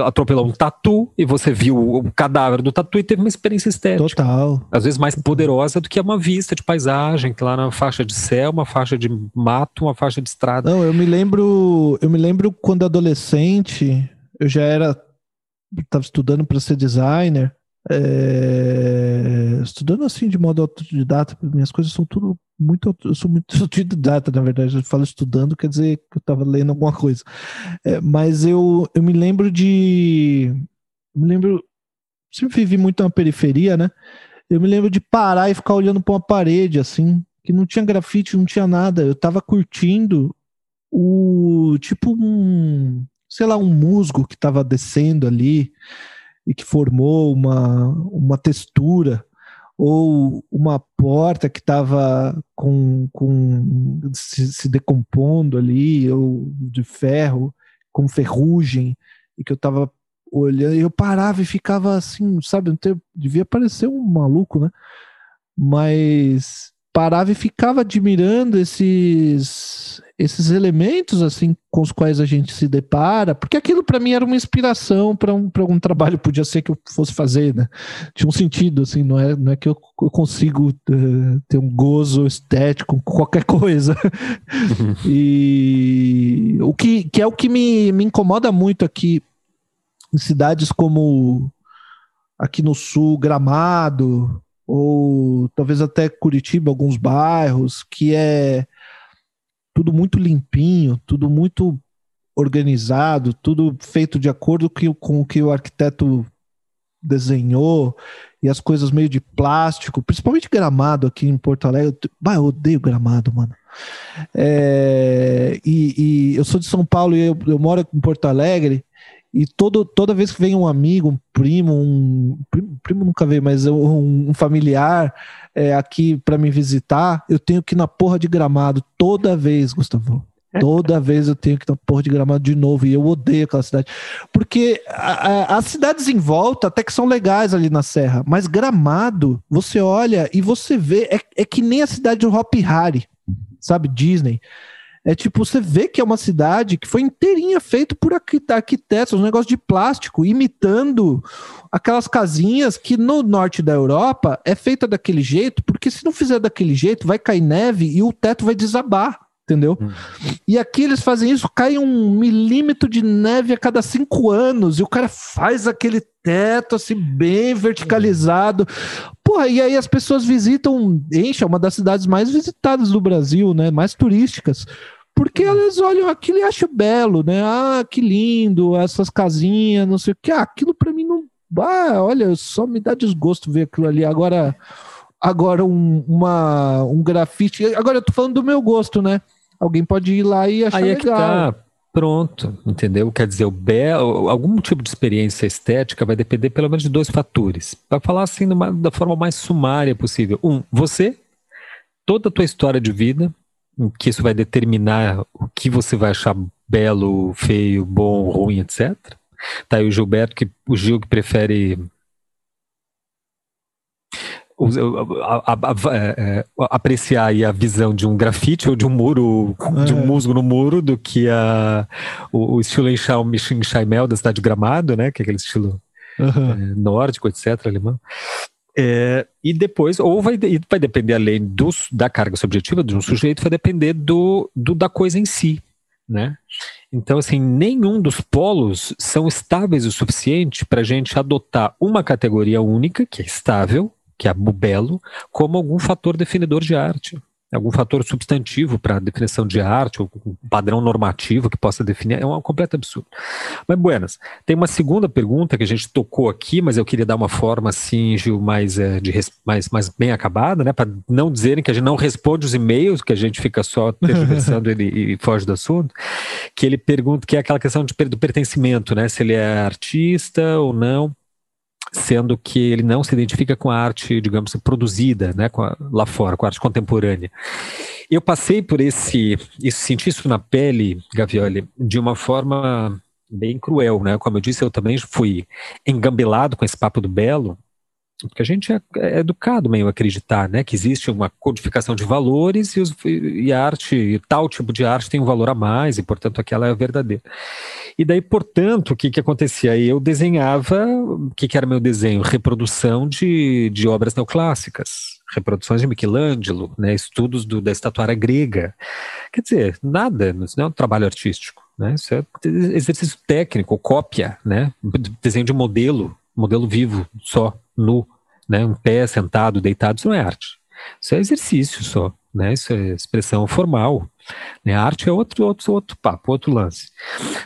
atropelou 0.06 0.46
um 0.46 0.52
tatu 0.52 1.10
e 1.18 1.26
você 1.26 1.52
viu 1.52 1.78
o 1.78 2.12
cadáver 2.12 2.62
do 2.62 2.72
tatu 2.72 3.00
e 3.00 3.04
teve 3.04 3.22
uma 3.22 3.28
experiência 3.28 3.70
estética. 3.70 4.08
Total. 4.08 4.62
Às 4.72 4.84
vezes 4.84 4.98
mais 4.98 5.16
poderosa 5.16 5.80
do 5.80 5.90
que 5.90 6.00
uma 6.00 6.18
vista 6.18 6.56
de 6.56 6.64
paisagem, 6.64 7.34
que 7.34 7.44
lá 7.44 7.56
na 7.56 7.72
faixa 7.72 8.04
de 8.04 8.14
céu, 8.14 8.52
uma 8.52 8.66
faixa 8.66 8.98
de 8.98 9.10
mato, 9.34 9.86
uma 9.86 9.96
faixa 9.96 10.22
de 10.22 10.30
estrada. 10.30 10.70
Não, 10.70 10.84
eu 10.84 10.94
me 10.94 11.06
lembro, 11.06 11.98
eu 12.02 12.10
me 12.10 12.18
lembro 12.18 12.52
quando 12.52 12.86
adolescente, 12.86 14.01
eu 14.42 14.50
já 14.50 14.64
era 14.64 15.00
estava 15.78 16.04
estudando 16.04 16.46
para 16.46 16.60
ser 16.60 16.76
designer, 16.76 17.56
é, 17.90 19.62
estudando 19.64 20.04
assim 20.04 20.28
de 20.28 20.38
modo 20.38 20.64
autodidata, 20.64 21.38
minhas 21.42 21.72
coisas 21.72 21.94
são 21.94 22.06
tudo 22.06 22.38
muito, 22.60 22.96
eu 23.06 23.16
sou 23.16 23.30
muito 23.30 23.56
autodidata, 23.62 24.32
na 24.32 24.42
verdade, 24.42 24.76
eu 24.76 24.84
falo 24.84 25.04
estudando, 25.04 25.56
quer 25.56 25.70
dizer 25.70 25.98
que 25.98 26.18
eu 26.18 26.20
estava 26.20 26.44
lendo 26.44 26.72
alguma 26.72 26.92
coisa, 26.92 27.24
é, 27.86 28.02
mas 28.02 28.44
eu, 28.46 28.88
eu 28.96 29.04
me 29.04 29.14
lembro 29.14 29.52
de, 29.52 30.54
me 31.16 31.28
lembro, 31.28 31.64
sempre 32.34 32.58
vivi 32.58 32.78
muito 32.78 33.04
na 33.04 33.10
periferia, 33.10 33.78
né, 33.78 33.92
eu 34.50 34.60
me 34.60 34.68
lembro 34.68 34.90
de 34.90 35.00
parar 35.00 35.50
e 35.50 35.56
ficar 35.56 35.76
olhando 35.76 36.02
para 36.02 36.14
uma 36.14 36.22
parede, 36.22 36.80
assim, 36.80 37.24
que 37.44 37.54
não 37.54 37.66
tinha 37.66 37.86
grafite, 37.86 38.36
não 38.36 38.46
tinha 38.46 38.68
nada, 38.68 39.04
eu 39.04 39.14
estava 39.14 39.42
curtindo 39.42 40.36
o, 40.92 41.78
tipo 41.80 42.12
um, 42.12 43.06
sei 43.32 43.46
lá, 43.46 43.56
um 43.56 43.74
musgo 43.74 44.28
que 44.28 44.36
estava 44.36 44.62
descendo 44.62 45.26
ali 45.26 45.72
e 46.46 46.54
que 46.54 46.66
formou 46.66 47.34
uma, 47.34 47.88
uma 48.12 48.38
textura, 48.38 49.26
ou 49.78 50.44
uma 50.52 50.84
porta 50.98 51.50
que 51.50 51.60
estava 51.60 52.38
com, 52.54 53.08
com 53.14 54.12
se, 54.14 54.52
se, 54.52 54.68
decompondo 54.68 55.58
ali, 55.58 56.12
ou 56.12 56.52
de 56.56 56.84
ferro, 56.84 57.56
com 57.92 58.06
ferrugem, 58.06 58.98
e 59.38 59.46
que 59.46 59.54
eu 59.54 59.56
estava 59.56 59.90
olhando, 60.30 60.76
eu 60.76 60.92
parava 60.92 61.42
e 61.42 61.46
ficava 61.46 61.96
assim, 61.96 62.38
sabe, 62.42 62.78
devia 63.16 63.46
parecer 63.46 63.88
um 63.88 64.04
maluco, 64.04 64.60
né? 64.60 64.70
Mas 65.58 66.74
parava 66.92 67.32
e 67.32 67.36
ficava 67.36 67.82
admirando 67.82 68.58
esses 68.58 70.02
esses 70.22 70.52
elementos 70.52 71.24
assim 71.24 71.56
com 71.72 71.82
os 71.82 71.92
quais 71.92 72.20
a 72.20 72.26
gente 72.26 72.54
se 72.54 72.68
depara, 72.68 73.34
porque 73.34 73.58
aquilo 73.58 73.84
para 73.84 74.00
mim 74.00 74.12
era 74.12 74.24
uma 74.24 74.36
inspiração 74.36 75.16
para 75.16 75.34
um, 75.34 75.50
algum 75.58 75.80
trabalho, 75.80 76.20
podia 76.20 76.46
ser 76.46 76.62
que 76.62 76.70
eu 76.70 76.78
fosse 76.88 77.12
fazer, 77.14 77.56
né? 77.56 77.68
Tinha 78.14 78.28
um 78.28 78.32
sentido, 78.32 78.84
assim, 78.84 79.04
não 79.04 79.18
é, 79.18 79.36
não 79.36 79.52
é 79.52 79.56
que 79.56 79.68
eu, 79.68 79.76
consigo 80.12 80.70
uh, 80.70 81.42
ter 81.48 81.58
um 81.58 81.70
gozo 81.70 82.28
estético 82.28 83.02
com 83.02 83.18
qualquer 83.18 83.44
coisa. 83.46 83.96
E 85.06 86.58
o 86.62 86.74
que, 86.74 87.06
que 87.06 87.22
é 87.22 87.26
o 87.26 87.32
que 87.32 87.50
me, 87.50 87.92
me 87.92 88.04
incomoda 88.04 88.52
muito 88.52 88.86
aqui 88.86 89.24
em 90.14 90.18
cidades 90.18 90.72
como 90.72 91.52
aqui 92.38 92.62
no 92.62 92.76
sul, 92.76 93.18
Gramado, 93.18 94.42
ou 94.68 95.50
talvez 95.56 95.82
até 95.82 96.10
Curitiba, 96.10 96.70
alguns 96.70 96.98
bairros, 96.98 97.84
que 97.84 98.14
é 98.14 98.68
tudo 99.74 99.94
muito 99.94 100.20
limpinho, 100.20 101.00
tudo 101.06 101.30
muito 101.30 101.80
organizado, 102.36 103.34
tudo 103.34 103.76
feito 103.80 104.18
de 104.20 104.30
acordo 104.30 104.70
com 104.70 105.22
o 105.22 105.26
que 105.26 105.42
o 105.42 105.52
arquiteto 105.52 106.26
desenhou 107.02 107.96
e 108.42 108.50
as 108.50 108.60
coisas 108.60 108.92
meio 108.92 109.10
de 109.10 109.20
plástico, 109.20 110.02
principalmente 110.02 110.50
gramado 110.50 111.08
aqui 111.08 111.28
em 111.28 111.38
Porto 111.38 111.68
Alegre. 111.68 111.98
Bah, 112.20 112.36
eu 112.36 112.46
odeio 112.46 112.80
gramado, 112.80 113.34
mano. 113.34 113.56
É, 114.36 115.60
e, 115.66 116.34
e, 116.34 116.36
eu 116.36 116.44
sou 116.44 116.60
de 116.60 116.66
São 116.66 116.86
Paulo 116.86 117.16
e 117.16 117.28
eu, 117.28 117.38
eu 117.48 117.58
moro 117.58 117.86
em 117.94 118.00
Porto 118.00 118.26
Alegre 118.26 118.84
e 119.34 119.48
todo, 119.48 119.86
toda 119.86 120.14
vez 120.14 120.32
que 120.32 120.42
vem 120.42 120.56
um 120.56 120.68
amigo, 120.68 121.10
um 121.10 121.20
primo, 121.32 121.74
um 121.74 122.38
primo, 122.50 122.80
primo 122.84 123.06
nunca 123.06 123.26
veio, 123.26 123.42
mas 123.42 123.66
um, 123.66 124.30
um 124.30 124.34
familiar 124.34 125.14
é, 125.56 125.76
aqui 125.76 126.18
para 126.18 126.38
me 126.38 126.50
visitar, 126.50 127.24
eu 127.30 127.40
tenho 127.40 127.62
que 127.62 127.76
ir 127.76 127.78
na 127.78 127.88
porra 127.88 128.18
de 128.18 128.28
gramado 128.28 128.84
toda 128.98 129.36
vez, 129.36 129.74
Gustavo. 129.74 130.26
Toda 130.60 131.00
vez 131.02 131.28
eu 131.28 131.36
tenho 131.36 131.58
que 131.58 131.70
na 131.70 131.76
porra 131.76 132.04
de 132.04 132.10
gramado 132.10 132.44
de 132.44 132.56
novo. 132.56 132.86
E 132.86 132.94
eu 132.94 133.06
odeio 133.06 133.46
aquela 133.46 133.64
cidade. 133.64 133.88
Porque 134.34 134.82
a, 134.88 135.54
a, 135.54 135.58
as 135.58 135.66
cidades 135.66 136.08
em 136.08 136.18
volta 136.18 136.68
até 136.68 136.84
que 136.84 136.94
são 136.94 137.06
legais 137.06 137.54
ali 137.54 137.70
na 137.70 137.84
Serra. 137.84 138.24
Mas 138.26 138.48
gramado, 138.48 139.42
você 139.50 139.80
olha 139.80 140.30
e 140.34 140.42
você 140.42 140.78
vê. 140.78 141.04
É, 141.12 141.20
é 141.38 141.46
que 141.46 141.62
nem 141.62 141.82
a 141.82 141.88
cidade 141.88 142.22
do 142.22 142.34
Hop 142.34 142.54
Harry, 142.56 143.06
sabe? 143.60 143.88
Disney. 143.88 144.42
É 145.04 145.16
tipo, 145.16 145.44
você 145.44 145.60
vê 145.60 145.88
que 145.88 146.00
é 146.00 146.04
uma 146.04 146.18
cidade 146.18 146.78
que 146.78 146.88
foi 146.88 147.02
inteirinha 147.02 147.60
feita 147.60 147.96
por 147.96 148.14
arquitetos, 148.14 149.14
um 149.14 149.24
negócio 149.24 149.50
de 149.50 149.58
plástico, 149.58 150.24
imitando 150.24 151.24
aquelas 151.72 152.08
casinhas 152.08 152.78
que 152.78 152.98
no 152.98 153.24
norte 153.24 153.64
da 153.64 153.74
Europa 153.74 154.40
é 154.46 154.54
feita 154.54 154.88
daquele 154.88 155.24
jeito, 155.24 155.64
porque 155.64 155.90
se 155.90 156.06
não 156.06 156.12
fizer 156.12 156.40
daquele 156.40 156.76
jeito, 156.76 157.08
vai 157.08 157.18
cair 157.18 157.42
neve 157.42 157.86
e 157.86 158.04
o 158.04 158.14
teto 158.14 158.46
vai 158.46 158.54
desabar 158.54 159.31
entendeu? 159.52 159.78
Hum. 159.80 159.92
E 160.48 160.58
aqui 160.58 160.84
eles 160.84 161.02
fazem 161.02 161.32
isso, 161.32 161.50
cai 161.54 161.78
um 161.78 162.12
milímetro 162.12 162.90
de 162.90 163.04
neve 163.04 163.54
a 163.54 163.58
cada 163.58 163.82
cinco 163.82 164.32
anos, 164.32 164.80
e 164.80 164.84
o 164.84 164.88
cara 164.88 165.08
faz 165.08 165.68
aquele 165.68 166.02
teto 166.24 166.76
assim, 166.76 166.96
bem 166.96 167.54
verticalizado. 167.54 168.66
Porra, 169.24 169.48
e 169.48 169.62
aí 169.62 169.76
as 169.76 169.88
pessoas 169.88 170.24
visitam, 170.24 171.02
enche, 171.14 171.44
é 171.44 171.48
uma 171.48 171.60
das 171.60 171.74
cidades 171.74 172.08
mais 172.08 172.32
visitadas 172.32 172.90
do 172.90 173.02
Brasil, 173.02 173.54
né? 173.54 173.72
Mais 173.72 173.94
turísticas. 173.94 174.66
Porque 175.14 175.44
uhum. 175.44 175.50
elas 175.50 175.78
olham 175.78 176.08
aquilo 176.08 176.38
e 176.38 176.44
acham 176.44 176.70
belo, 176.72 177.24
né? 177.24 177.42
Ah, 177.44 177.86
que 177.90 178.02
lindo, 178.02 178.76
essas 178.76 179.10
casinhas, 179.10 179.88
não 179.88 179.98
sei 179.98 180.14
o 180.14 180.18
que. 180.22 180.32
Ah, 180.32 180.42
aquilo 180.42 180.74
para 180.74 180.94
mim 180.94 181.06
não. 181.06 181.26
Ah, 181.60 182.02
olha, 182.02 182.34
só 182.36 182.66
me 182.66 182.80
dá 182.80 182.94
desgosto 182.94 183.52
ver 183.52 183.64
aquilo 183.64 183.88
ali. 183.88 184.06
Agora, 184.06 184.56
agora 185.20 185.66
um, 185.66 186.04
uma, 186.08 186.84
um 186.84 187.04
grafite. 187.04 187.76
Agora 187.76 187.98
eu 187.98 188.02
tô 188.02 188.14
falando 188.14 188.36
do 188.36 188.44
meu 188.44 188.62
gosto, 188.62 189.02
né? 189.02 189.22
Alguém 189.62 189.86
pode 189.86 190.12
ir 190.12 190.24
lá 190.24 190.50
e 190.50 190.66
achar 190.66 190.78
Aí 190.78 190.90
é 190.90 190.96
legal. 190.96 191.00
Que 191.00 191.06
tá. 191.06 191.56
Pronto, 191.94 192.58
entendeu? 192.66 193.12
Quer 193.12 193.28
dizer, 193.28 193.46
o 193.46 193.52
belo, 193.52 194.30
algum 194.30 194.56
tipo 194.62 194.82
de 194.82 194.90
experiência 194.90 195.46
estética 195.46 196.06
vai 196.06 196.16
depender 196.16 196.50
pelo 196.50 196.70
menos 196.70 196.84
de 196.84 196.90
dois 196.90 197.10
fatores. 197.10 197.76
Para 197.76 198.00
falar 198.00 198.24
assim 198.24 198.46
numa, 198.46 198.72
da 198.72 198.90
forma 198.90 199.16
mais 199.16 199.36
sumária 199.36 199.94
possível. 199.94 200.40
Um, 200.42 200.64
você, 200.72 201.18
toda 202.06 202.30
a 202.30 202.32
tua 202.32 202.46
história 202.46 202.80
de 202.80 202.92
vida, 202.92 203.32
que 204.00 204.10
isso 204.10 204.24
vai 204.24 204.34
determinar 204.34 205.26
o 205.34 205.50
que 205.54 205.70
você 205.70 205.98
vai 205.98 206.12
achar 206.12 206.36
belo, 206.68 207.34
feio, 207.34 207.86
bom, 207.86 208.30
ruim, 208.30 208.60
etc. 208.60 208.96
Tá 209.68 209.78
aí 209.78 209.86
o 209.86 209.92
Gilberto, 209.92 210.36
que, 210.36 210.50
o 210.68 210.78
Gil 210.78 211.00
que 211.00 211.08
prefere 211.08 211.78
a, 215.24 215.54
a, 215.54 215.54
a, 215.54 215.96
é, 215.96 216.16
é, 216.18 216.46
apreciar 216.70 217.28
a 217.28 217.52
visão 217.52 217.94
de 217.94 218.08
um 218.08 218.16
grafite 218.16 218.70
ou 218.70 218.76
de 218.76 218.86
um 218.86 218.90
muro, 218.90 219.56
de 219.86 219.94
um 219.94 220.02
é. 220.02 220.06
musgo 220.06 220.34
no 220.34 220.44
muro, 220.44 220.82
do 220.82 220.98
que 220.98 221.30
a, 221.30 221.88
o, 222.32 222.56
o 222.56 222.62
estilo 222.62 222.90
Enchaimel 222.90 224.08
da 224.08 224.16
cidade 224.16 224.36
de 224.36 224.42
Gramado, 224.42 224.96
né? 224.96 225.12
Que 225.12 225.22
é 225.22 225.24
aquele 225.24 225.38
estilo 225.38 225.82
uhum. 226.20 226.52
é, 226.52 226.56
nórdico, 226.76 227.28
etc., 227.28 227.66
alemão. 227.66 228.00
É, 228.78 229.28
e 229.44 229.54
depois, 229.54 230.00
ou 230.00 230.22
vai, 230.22 230.40
vai 230.70 230.80
depender 230.80 231.14
além 231.14 231.46
dos, 231.46 231.88
da 231.92 232.10
carga 232.10 232.38
subjetiva 232.38 232.84
de 232.84 232.96
um 232.96 233.02
sujeito, 233.02 233.42
vai 233.42 233.50
depender 233.50 233.94
do, 233.94 234.50
do 234.56 234.74
da 234.74 234.88
coisa 234.88 235.20
em 235.20 235.26
si, 235.26 235.62
né? 236.08 236.38
Então, 236.92 237.18
assim, 237.18 237.40
nenhum 237.40 238.02
dos 238.02 238.22
polos 238.22 238.94
são 238.98 239.28
estáveis 239.28 239.86
o 239.86 239.92
suficiente 239.92 240.66
para 240.66 240.82
a 240.82 240.84
gente 240.84 241.18
adotar 241.18 241.76
uma 241.80 242.04
categoria 242.04 242.62
única, 242.62 243.06
que 243.06 243.22
é 243.22 243.26
estável, 243.26 243.92
que 244.22 244.28
é 244.28 244.32
a 244.32 244.36
bubelo, 244.36 245.02
como 245.32 245.58
algum 245.58 245.80
fator 245.80 246.16
definidor 246.16 246.62
de 246.62 246.76
arte 246.76 247.20
algum 247.54 247.72
fator 247.72 248.02
substantivo 248.06 248.80
para 248.80 248.96
a 248.96 249.00
definição 249.00 249.46
de 249.46 249.60
arte, 249.60 250.02
ou 250.02 250.10
um 250.26 250.36
padrão 250.50 250.80
normativo 250.80 251.50
que 251.50 251.58
possa 251.58 251.84
definir, 251.84 252.22
é 252.22 252.26
um 252.26 252.42
completo 252.42 252.78
absurdo. 252.78 253.08
Mas, 253.68 253.78
Buenas, 253.78 254.20
tem 254.46 254.56
uma 254.56 254.68
segunda 254.68 255.10
pergunta 255.10 255.58
que 255.58 255.64
a 255.64 255.68
gente 255.68 255.90
tocou 255.90 256.30
aqui, 256.30 256.62
mas 256.62 256.78
eu 256.78 256.86
queria 256.86 257.06
dar 257.06 257.18
uma 257.18 257.28
forma 257.28 257.70
assim, 257.70 258.18
Gil, 258.18 258.40
mais, 258.40 258.80
é, 258.80 259.02
de, 259.02 259.12
mais, 259.46 259.68
mais 259.68 259.90
bem 259.90 260.14
acabada, 260.14 260.64
né, 260.64 260.72
para 260.72 260.90
não 261.10 261.30
dizerem 261.30 261.62
que 261.62 261.72
a 261.72 261.74
gente 261.74 261.84
não 261.84 261.98
responde 261.98 262.46
os 262.46 262.54
e-mails, 262.54 263.02
que 263.02 263.12
a 263.12 263.18
gente 263.18 263.42
fica 263.42 263.64
só 263.64 263.92
tergiversando 264.00 264.72
ele 264.72 264.86
e 264.86 265.18
foge 265.20 265.46
do 265.46 265.52
assunto, 265.52 265.94
que 266.56 266.66
ele 266.66 266.78
pergunta, 266.78 267.28
que 267.28 267.36
é 267.36 267.40
aquela 267.40 267.60
questão 267.60 267.84
de, 267.84 267.94
do 268.06 268.18
pertencimento, 268.18 268.96
né, 268.96 269.10
se 269.10 269.24
ele 269.24 269.34
é 269.34 269.60
artista 269.60 270.58
ou 270.58 270.72
não 270.72 271.14
sendo 271.92 272.38
que 272.38 272.60
ele 272.72 272.84
não 272.84 273.04
se 273.04 273.14
identifica 273.14 273.56
com 273.56 273.70
a 273.70 273.78
arte, 273.78 274.22
digamos, 274.22 274.56
produzida 274.64 275.34
né, 275.34 275.50
a, 275.54 275.78
lá 275.92 276.06
fora, 276.06 276.38
com 276.38 276.46
a 276.46 276.50
arte 276.50 276.60
contemporânea. 276.60 277.32
Eu 278.10 278.22
passei 278.22 278.62
por 278.62 278.80
esse, 278.80 279.38
isso, 279.62 279.80
senti 279.80 280.10
isso 280.10 280.28
na 280.28 280.40
pele, 280.40 281.02
Gavioli, 281.14 281.68
de 281.78 282.00
uma 282.00 282.16
forma 282.16 283.02
bem 283.30 283.58
cruel, 283.58 284.04
né? 284.04 284.18
Como 284.18 284.38
eu 284.38 284.42
disse, 284.42 284.64
eu 284.64 284.70
também 284.70 284.98
fui 284.98 285.48
engambelado 285.88 286.58
com 286.58 286.66
esse 286.66 286.78
papo 286.78 287.00
do 287.00 287.08
belo, 287.08 287.58
porque 288.28 288.42
a 288.42 288.46
gente 288.46 288.72
é, 288.72 288.82
é, 288.98 289.20
educado 289.20 289.70
meio 289.70 289.88
a 289.88 289.90
acreditar, 289.90 290.50
né, 290.50 290.64
que 290.64 290.76
existe 290.76 291.10
uma 291.10 291.30
codificação 291.40 291.96
de 291.96 292.04
valores 292.04 292.76
e, 292.76 292.82
os, 292.82 292.96
e 293.06 293.52
arte, 293.52 293.96
e 293.96 294.20
tal 294.28 294.48
tipo 294.50 294.72
de 294.72 294.86
arte 294.86 295.10
tem 295.10 295.20
um 295.20 295.26
valor 295.26 295.50
a 295.50 295.56
mais 295.56 295.98
e, 295.98 296.04
portanto, 296.04 296.40
aquela 296.40 296.68
é 296.68 296.72
a 296.72 296.76
verdadeira. 296.76 297.24
E 297.98 298.06
daí, 298.06 298.22
portanto, 298.22 298.92
o 298.92 298.96
que 298.96 299.10
que 299.10 299.20
acontecia? 299.20 299.78
Eu 299.78 300.00
desenhava, 300.00 300.86
o 300.86 301.32
que 301.36 301.48
que 301.48 301.58
era 301.58 301.68
meu 301.68 301.80
desenho? 301.80 302.22
Reprodução 302.22 303.08
de, 303.08 303.70
de 303.70 303.88
obras 303.88 304.16
neoclássicas, 304.16 305.20
reproduções 305.34 305.82
de 305.82 305.88
Michelangelo, 305.88 306.74
né, 306.78 306.94
estudos 306.94 307.46
do, 307.46 307.62
da 307.62 307.72
estatuária 307.72 308.16
grega. 308.16 308.74
Quer 309.32 309.42
dizer, 309.42 309.80
nada, 309.82 310.36
isso 310.44 310.56
não 310.58 310.66
é 310.66 310.68
um 310.68 310.72
trabalho 310.72 311.06
artístico, 311.06 311.64
né, 311.78 311.96
isso 311.96 312.14
é 312.14 312.24
exercício 312.44 313.18
técnico, 313.26 313.78
cópia, 313.78 314.38
né, 314.44 314.74
desenho 315.22 315.46
de 315.46 315.54
modelo, 315.54 316.16
modelo 316.36 316.68
vivo 316.68 317.08
só 317.22 317.58
nu, 317.82 318.08
né, 318.48 318.66
um 318.66 318.74
pé 318.74 319.06
sentado, 319.08 319.62
deitado, 319.62 319.98
isso 319.98 320.10
não 320.10 320.16
é 320.16 320.22
arte. 320.22 320.60
Isso 321.00 321.16
é 321.16 321.20
exercício 321.20 321.84
só, 321.84 322.14
né? 322.34 322.54
Isso 322.54 322.74
é 322.74 322.90
expressão 322.90 323.48
formal. 323.48 324.08
Né? 324.64 324.76
A 324.76 324.84
arte 324.84 325.08
é 325.08 325.12
outro, 325.12 325.46
outro, 325.46 325.74
outro 325.74 325.98
papo, 326.02 326.32
outro 326.32 326.54
lance. 326.54 326.90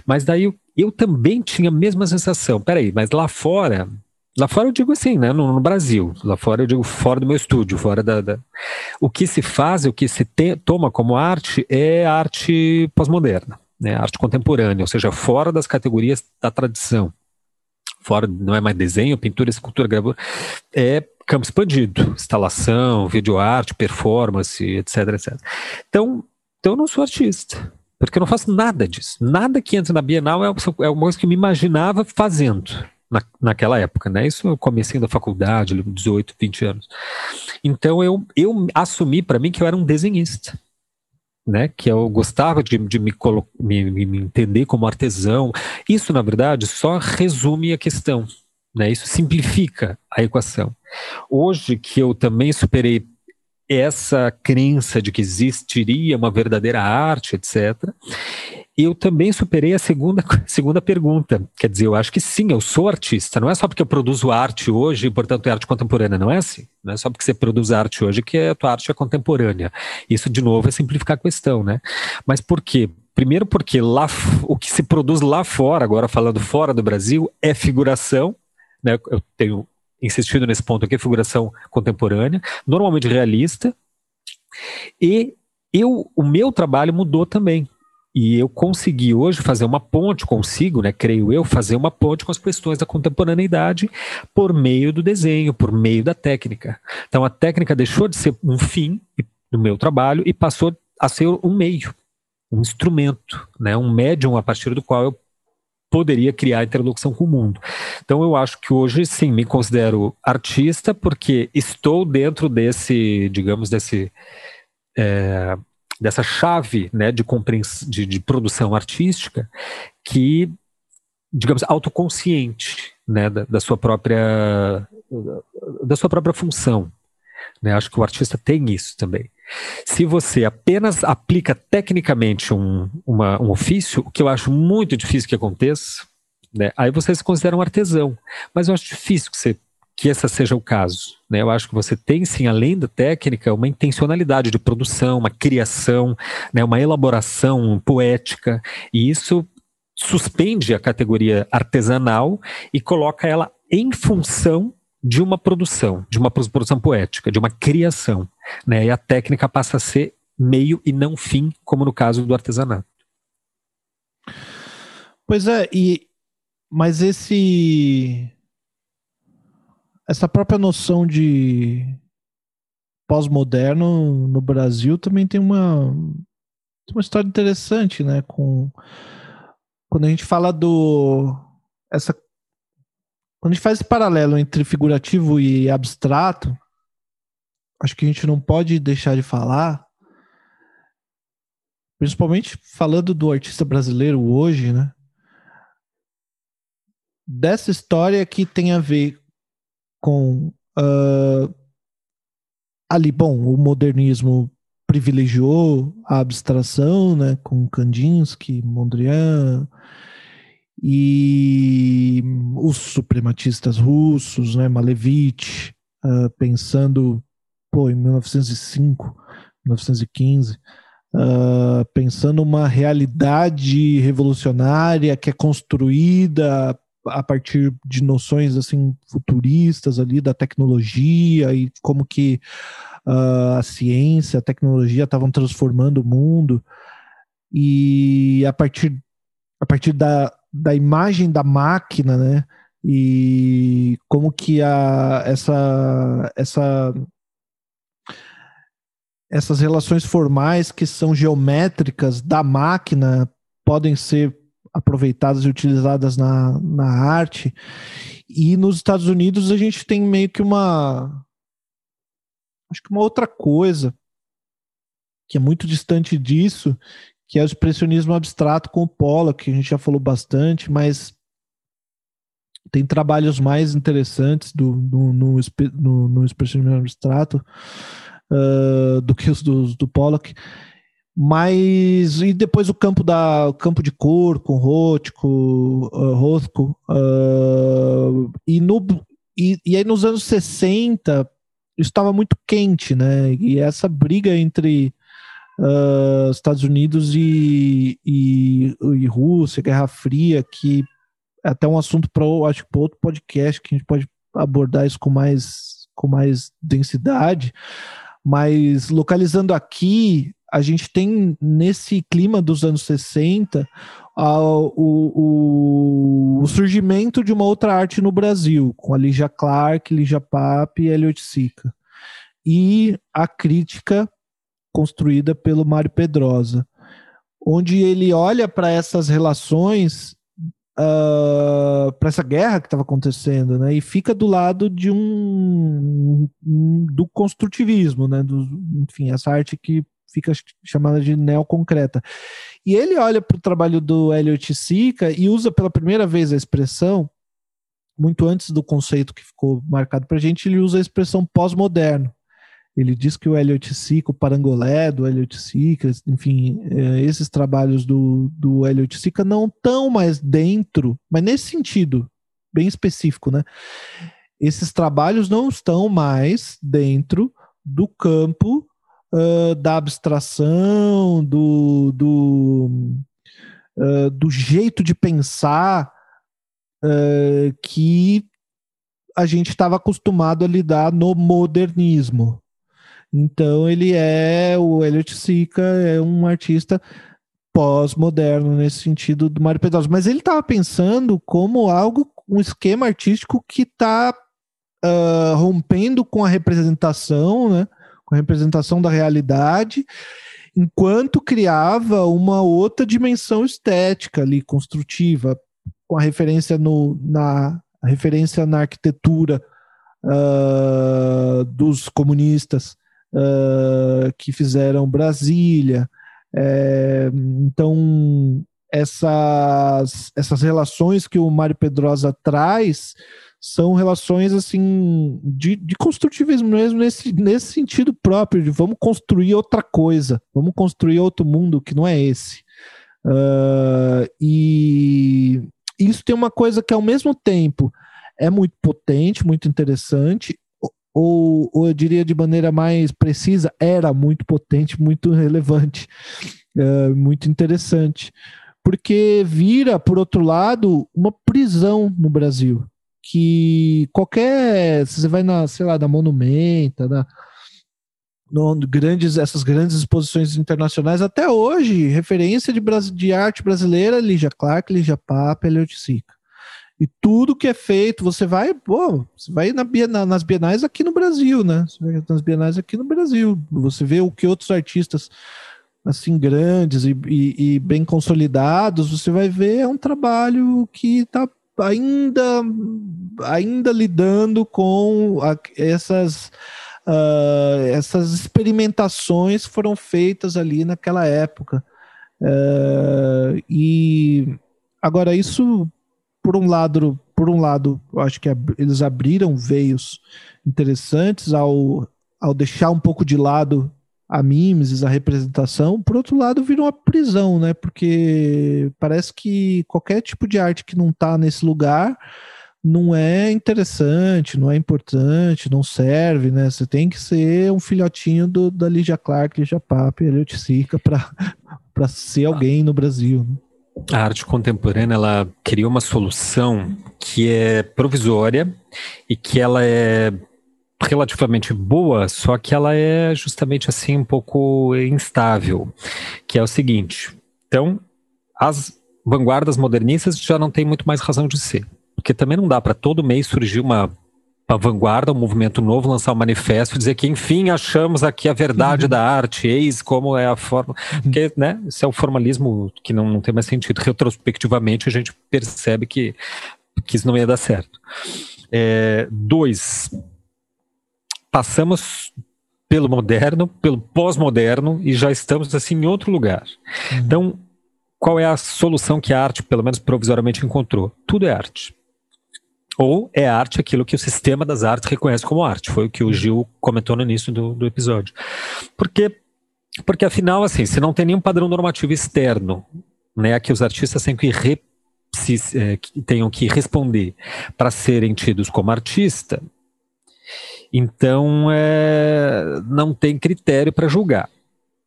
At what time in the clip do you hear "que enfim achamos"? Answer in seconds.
546.94-548.04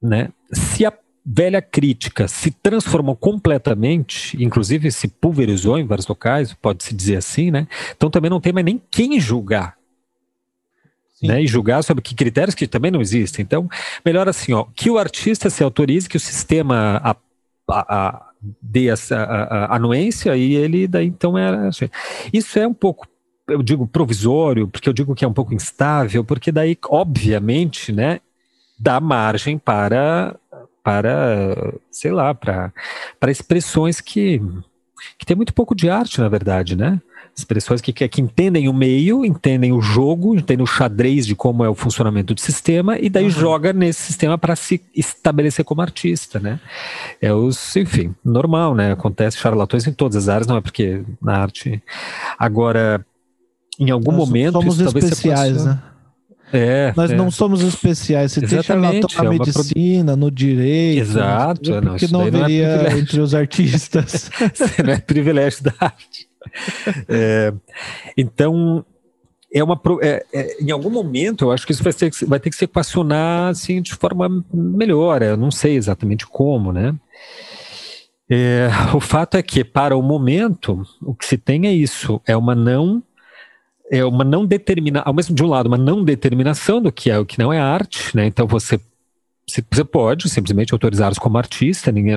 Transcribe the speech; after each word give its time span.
Né? 0.00 0.30
Se 0.52 0.84
a 0.86 0.92
velha 1.30 1.60
crítica 1.60 2.26
se 2.26 2.50
transformou 2.50 3.14
completamente, 3.14 4.42
inclusive 4.42 4.90
se 4.90 5.08
pulverizou 5.08 5.78
em 5.78 5.86
vários 5.86 6.06
locais, 6.06 6.54
pode-se 6.54 6.94
dizer 6.94 7.16
assim, 7.16 7.50
né? 7.50 7.68
Então 7.94 8.08
também 8.08 8.30
não 8.30 8.40
tem 8.40 8.52
mais 8.52 8.64
nem 8.64 8.80
quem 8.90 9.20
julgar. 9.20 9.76
Né, 11.20 11.42
e 11.42 11.48
julgar 11.48 11.82
sobre 11.82 12.00
que 12.00 12.14
critérios 12.14 12.54
que 12.54 12.68
também 12.68 12.92
não 12.92 13.00
existem. 13.00 13.42
Então, 13.42 13.68
melhor 14.04 14.28
assim, 14.28 14.52
ó, 14.52 14.64
que 14.72 14.88
o 14.88 14.98
artista 14.98 15.50
se 15.50 15.64
autorize, 15.64 16.08
que 16.08 16.16
o 16.16 16.20
sistema 16.20 17.00
a, 17.02 17.16
a, 17.68 17.96
a, 17.96 18.30
dê 18.62 18.86
essa 18.86 19.16
a, 19.16 19.74
anuência 19.74 20.36
e 20.36 20.54
ele 20.54 20.86
daí 20.86 21.06
então 21.08 21.36
era. 21.36 21.66
Assim. 21.68 21.88
Isso 22.32 22.56
é 22.56 22.68
um 22.68 22.72
pouco 22.72 23.08
eu 23.48 23.62
digo 23.62 23.86
provisório, 23.86 24.68
porque 24.68 24.88
eu 24.88 24.92
digo 24.92 25.14
que 25.14 25.24
é 25.24 25.28
um 25.28 25.32
pouco 25.32 25.54
instável, 25.54 26.22
porque 26.24 26.52
daí, 26.52 26.76
obviamente, 26.88 27.92
né, 27.92 28.20
dá 28.78 29.00
margem 29.00 29.58
para 29.58 30.36
para, 30.88 31.74
sei 31.90 32.10
lá, 32.10 32.34
para, 32.34 32.72
para 33.20 33.30
expressões 33.30 34.00
que, 34.00 34.40
que 35.18 35.26
tem 35.26 35.36
muito 35.36 35.52
pouco 35.52 35.74
de 35.74 35.90
arte, 35.90 36.18
na 36.18 36.30
verdade, 36.30 36.74
né? 36.74 36.98
Expressões 37.36 37.82
que, 37.82 37.92
que, 37.92 38.08
que 38.08 38.22
entendem 38.22 38.70
o 38.70 38.72
meio, 38.72 39.22
entendem 39.22 39.70
o 39.70 39.82
jogo, 39.82 40.34
entendem 40.34 40.64
o 40.64 40.66
xadrez 40.66 41.26
de 41.26 41.36
como 41.36 41.62
é 41.62 41.68
o 41.68 41.74
funcionamento 41.74 42.32
do 42.32 42.40
sistema, 42.40 42.98
e 42.98 43.10
daí 43.10 43.24
uhum. 43.24 43.30
joga 43.30 43.70
nesse 43.70 44.00
sistema 44.00 44.38
para 44.38 44.56
se 44.56 44.82
estabelecer 44.96 45.62
como 45.62 45.82
artista, 45.82 46.40
né? 46.40 46.58
É 47.20 47.34
os, 47.34 47.76
enfim, 47.76 48.14
normal, 48.24 48.74
né? 48.74 48.92
Acontece 48.92 49.36
charlatões 49.36 49.86
em 49.86 49.92
todas 49.92 50.16
as 50.16 50.28
áreas, 50.30 50.46
não 50.46 50.56
é 50.56 50.62
porque 50.62 51.02
na 51.20 51.36
arte. 51.36 51.82
Agora, 52.38 53.04
em 53.78 53.90
algum 53.90 54.12
Nós 54.12 54.28
momento. 54.28 54.52
Somos 54.54 54.80
especiais, 54.80 55.64
né? 55.64 55.78
É, 56.52 56.94
Nós 56.96 57.10
é. 57.10 57.16
não 57.16 57.30
somos 57.30 57.62
especiais. 57.62 58.32
Você 58.32 58.44
Exatamente, 58.44 59.06
tem 59.06 59.18
na 59.18 59.24
é 59.24 59.38
medicina, 59.38 60.16
no 60.16 60.30
direito. 60.30 61.00
Exato. 61.00 61.70
Não, 61.70 61.82
porque 61.82 62.06
não, 62.06 62.20
não 62.20 62.26
haveria 62.26 62.66
é 62.66 62.98
entre 62.98 63.20
os 63.20 63.34
artistas. 63.34 64.30
Você 64.54 64.82
não 64.82 64.92
é 64.94 64.98
privilégio 64.98 65.64
da 65.64 65.74
arte. 65.78 66.26
É, 67.06 67.52
então, 68.16 68.84
é 69.52 69.62
uma, 69.62 69.78
é, 70.00 70.24
é, 70.32 70.62
em 70.62 70.70
algum 70.70 70.90
momento, 70.90 71.46
eu 71.46 71.52
acho 71.52 71.66
que 71.66 71.72
isso 71.72 71.82
vai 71.82 71.92
ter, 71.92 72.10
vai 72.26 72.40
ter 72.40 72.48
que 72.48 72.56
se 72.56 72.64
equacionar 72.64 73.50
assim, 73.50 73.82
de 73.82 73.94
forma 73.94 74.44
melhor. 74.52 75.22
Eu 75.22 75.36
não 75.36 75.50
sei 75.50 75.76
exatamente 75.76 76.26
como, 76.26 76.72
né? 76.72 76.94
É, 78.30 78.68
o 78.94 79.00
fato 79.00 79.36
é 79.36 79.42
que, 79.42 79.64
para 79.64 79.96
o 79.96 80.02
momento, 80.02 80.82
o 81.02 81.14
que 81.14 81.26
se 81.26 81.36
tem 81.36 81.66
é 81.66 81.72
isso: 81.72 82.20
é 82.26 82.36
uma 82.36 82.54
não 82.54 83.02
é 83.90 84.04
uma 84.04 84.24
não 84.24 84.44
determina, 84.46 85.00
ao 85.00 85.14
mesmo 85.14 85.34
de 85.34 85.42
um 85.42 85.46
lado, 85.46 85.66
uma 85.66 85.78
não 85.78 86.04
determinação 86.04 86.80
do 86.80 86.92
que 86.92 87.10
é 87.10 87.18
o 87.18 87.26
que 87.26 87.38
não 87.38 87.52
é 87.52 87.58
arte, 87.58 88.16
né? 88.16 88.26
Então 88.26 88.46
você 88.46 88.80
você 89.48 89.84
pode 89.84 90.28
simplesmente 90.28 90.74
autorizá-los 90.74 91.18
como 91.18 91.38
artista, 91.38 91.90
ninguém, 91.90 92.16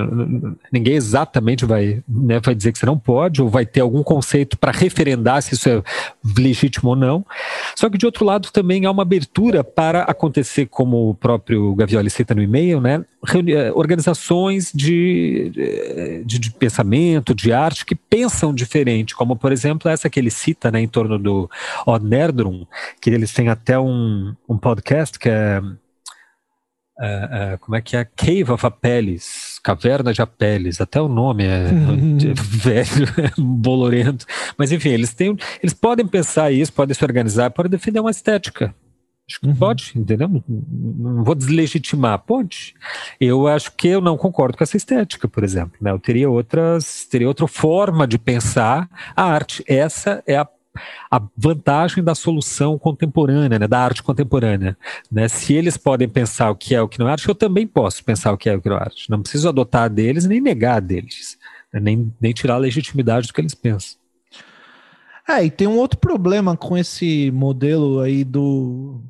ninguém 0.71 0.95
exatamente 0.95 1.65
vai, 1.65 2.03
né, 2.07 2.39
vai 2.43 2.53
dizer 2.53 2.73
que 2.73 2.79
você 2.79 2.85
não 2.85 2.97
pode, 2.97 3.41
ou 3.41 3.47
vai 3.47 3.65
ter 3.65 3.79
algum 3.79 4.03
conceito 4.03 4.57
para 4.57 4.71
referendar 4.71 5.41
se 5.41 5.55
isso 5.55 5.69
é 5.69 5.81
legítimo 6.37 6.89
ou 6.89 6.95
não. 6.95 7.25
Só 7.75 7.89
que, 7.89 7.97
de 7.97 8.05
outro 8.05 8.25
lado, 8.25 8.49
também 8.51 8.85
há 8.85 8.91
uma 8.91 9.03
abertura 9.03 9.63
para 9.63 10.03
acontecer, 10.03 10.65
como 10.65 11.09
o 11.09 11.15
próprio 11.15 11.73
Gavioli 11.75 12.09
cita 12.09 12.35
no 12.35 12.41
e-mail, 12.41 12.81
né, 12.81 13.05
eh, 13.47 13.71
organizações 13.73 14.71
de, 14.73 16.23
de, 16.25 16.39
de, 16.39 16.51
pensamento, 16.51 17.33
de 17.33 17.53
arte, 17.53 17.85
que 17.85 17.95
pensam 17.95 18.53
diferente, 18.53 19.15
como, 19.15 19.35
por 19.35 19.51
exemplo, 19.51 19.89
essa 19.89 20.09
que 20.09 20.19
ele 20.19 20.31
cita 20.31 20.69
né, 20.69 20.81
em 20.81 20.87
torno 20.87 21.17
do 21.17 21.49
Nerdrum, 22.01 22.65
que 22.99 23.09
eles 23.09 23.31
têm 23.31 23.47
até 23.47 23.79
um, 23.79 24.33
um 24.49 24.57
podcast 24.57 25.17
que 25.17 25.29
é 25.29 25.61
Uh, 27.01 27.55
uh, 27.55 27.57
como 27.57 27.75
é 27.75 27.81
que 27.81 27.97
é? 27.97 28.05
Cave 28.05 28.51
of 28.51 28.63
Apeles, 28.63 29.59
Caverna 29.63 30.13
de 30.13 30.21
Apeles, 30.21 30.79
até 30.79 31.01
o 31.01 31.07
nome 31.07 31.43
é, 31.43 31.65
é 31.65 32.33
velho, 32.37 33.07
é 33.17 33.31
bolorento. 33.41 34.23
Mas 34.55 34.71
enfim, 34.71 34.89
eles 34.89 35.11
têm, 35.11 35.35
eles 35.63 35.73
podem 35.73 36.05
pensar 36.05 36.51
isso, 36.51 36.71
podem 36.71 36.93
se 36.93 37.03
organizar, 37.03 37.49
podem 37.49 37.71
defender 37.71 37.99
uma 37.99 38.11
estética. 38.11 38.75
Acho 39.27 39.39
que 39.39 39.47
uhum. 39.47 39.55
pode, 39.55 39.93
entendeu? 39.95 40.27
Não, 40.27 40.43
não, 40.47 41.23
vou 41.23 41.33
deslegitimar, 41.33 42.19
pode. 42.19 42.75
Eu 43.19 43.47
acho 43.47 43.71
que 43.75 43.87
eu 43.87 44.01
não 44.01 44.15
concordo 44.15 44.57
com 44.57 44.63
essa 44.63 44.77
estética, 44.77 45.27
por 45.27 45.43
exemplo. 45.43 45.73
Né? 45.81 45.89
Eu 45.89 45.99
teria 45.99 46.29
outras, 46.29 47.05
teria 47.05 47.27
outra 47.27 47.47
forma 47.47 48.05
de 48.05 48.19
pensar 48.19 48.87
a 49.15 49.23
arte. 49.23 49.63
Essa 49.67 50.21
é 50.27 50.35
a 50.35 50.47
a 51.09 51.21
vantagem 51.37 52.03
da 52.03 52.15
solução 52.15 52.77
contemporânea, 52.77 53.59
né, 53.59 53.67
da 53.67 53.79
arte 53.79 54.01
contemporânea. 54.01 54.77
Né? 55.11 55.27
Se 55.27 55.53
eles 55.53 55.77
podem 55.77 56.07
pensar 56.07 56.49
o 56.49 56.55
que 56.55 56.73
é 56.73 56.81
o 56.81 56.87
que 56.87 56.99
não 56.99 57.07
é 57.07 57.11
arte, 57.11 57.27
eu 57.27 57.35
também 57.35 57.67
posso 57.67 58.03
pensar 58.03 58.31
o 58.31 58.37
que 58.37 58.49
é 58.49 58.55
o 58.55 58.61
que 58.61 58.69
não 58.69 58.77
é 58.77 58.81
arte. 58.81 59.09
Não 59.09 59.21
preciso 59.21 59.49
adotar 59.49 59.89
deles 59.89 60.25
nem 60.25 60.39
negar 60.39 60.81
deles, 60.81 61.37
né? 61.73 61.79
nem, 61.79 62.13
nem 62.19 62.33
tirar 62.33 62.55
a 62.55 62.59
legitimidade 62.59 63.27
do 63.27 63.33
que 63.33 63.41
eles 63.41 63.55
pensam. 63.55 63.99
É, 65.27 65.45
e 65.45 65.51
tem 65.51 65.67
um 65.67 65.77
outro 65.77 65.99
problema 65.99 66.57
com 66.57 66.77
esse 66.77 67.31
modelo 67.31 67.99
aí 67.99 68.23
do 68.23 69.01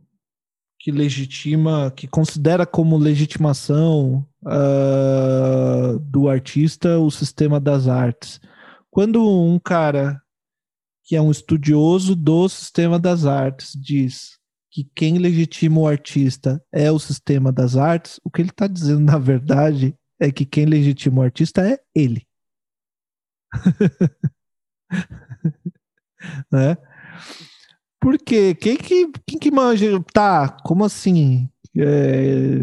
que 0.78 0.92
legitima, 0.92 1.94
que 1.96 2.08
considera 2.08 2.66
como 2.66 2.98
legitimação 2.98 4.26
uh, 4.44 6.00
do 6.00 6.28
artista 6.28 6.98
o 6.98 7.12
sistema 7.12 7.60
das 7.60 7.88
artes. 7.88 8.42
Quando 8.90 9.24
um 9.24 9.60
cara 9.60 10.21
que 11.12 11.16
é 11.18 11.22
um 11.22 11.30
estudioso 11.30 12.16
do 12.16 12.48
sistema 12.48 12.98
das 12.98 13.26
artes, 13.26 13.74
diz 13.78 14.40
que 14.72 14.90
quem 14.96 15.18
legitima 15.18 15.82
o 15.82 15.86
artista 15.86 16.64
é 16.72 16.90
o 16.90 16.98
sistema 16.98 17.52
das 17.52 17.76
artes, 17.76 18.18
o 18.24 18.32
que 18.32 18.42
ele 18.42 18.50
está 18.50 18.66
dizendo, 18.66 19.02
na 19.02 19.18
verdade, 19.18 19.94
é 20.18 20.32
que 20.32 20.46
quem 20.46 20.66
legitima 20.66 21.20
o 21.20 21.24
artista 21.24 21.70
é 21.70 21.82
ele. 21.94 22.26
né? 26.50 26.78
Porque 28.00 28.56
quem 28.56 28.78
que, 28.78 29.12
quem 29.28 29.38
que 29.38 29.52
manja. 29.52 30.02
Tá, 30.14 30.48
como 30.64 30.86
assim? 30.86 31.50
É, 31.78 32.56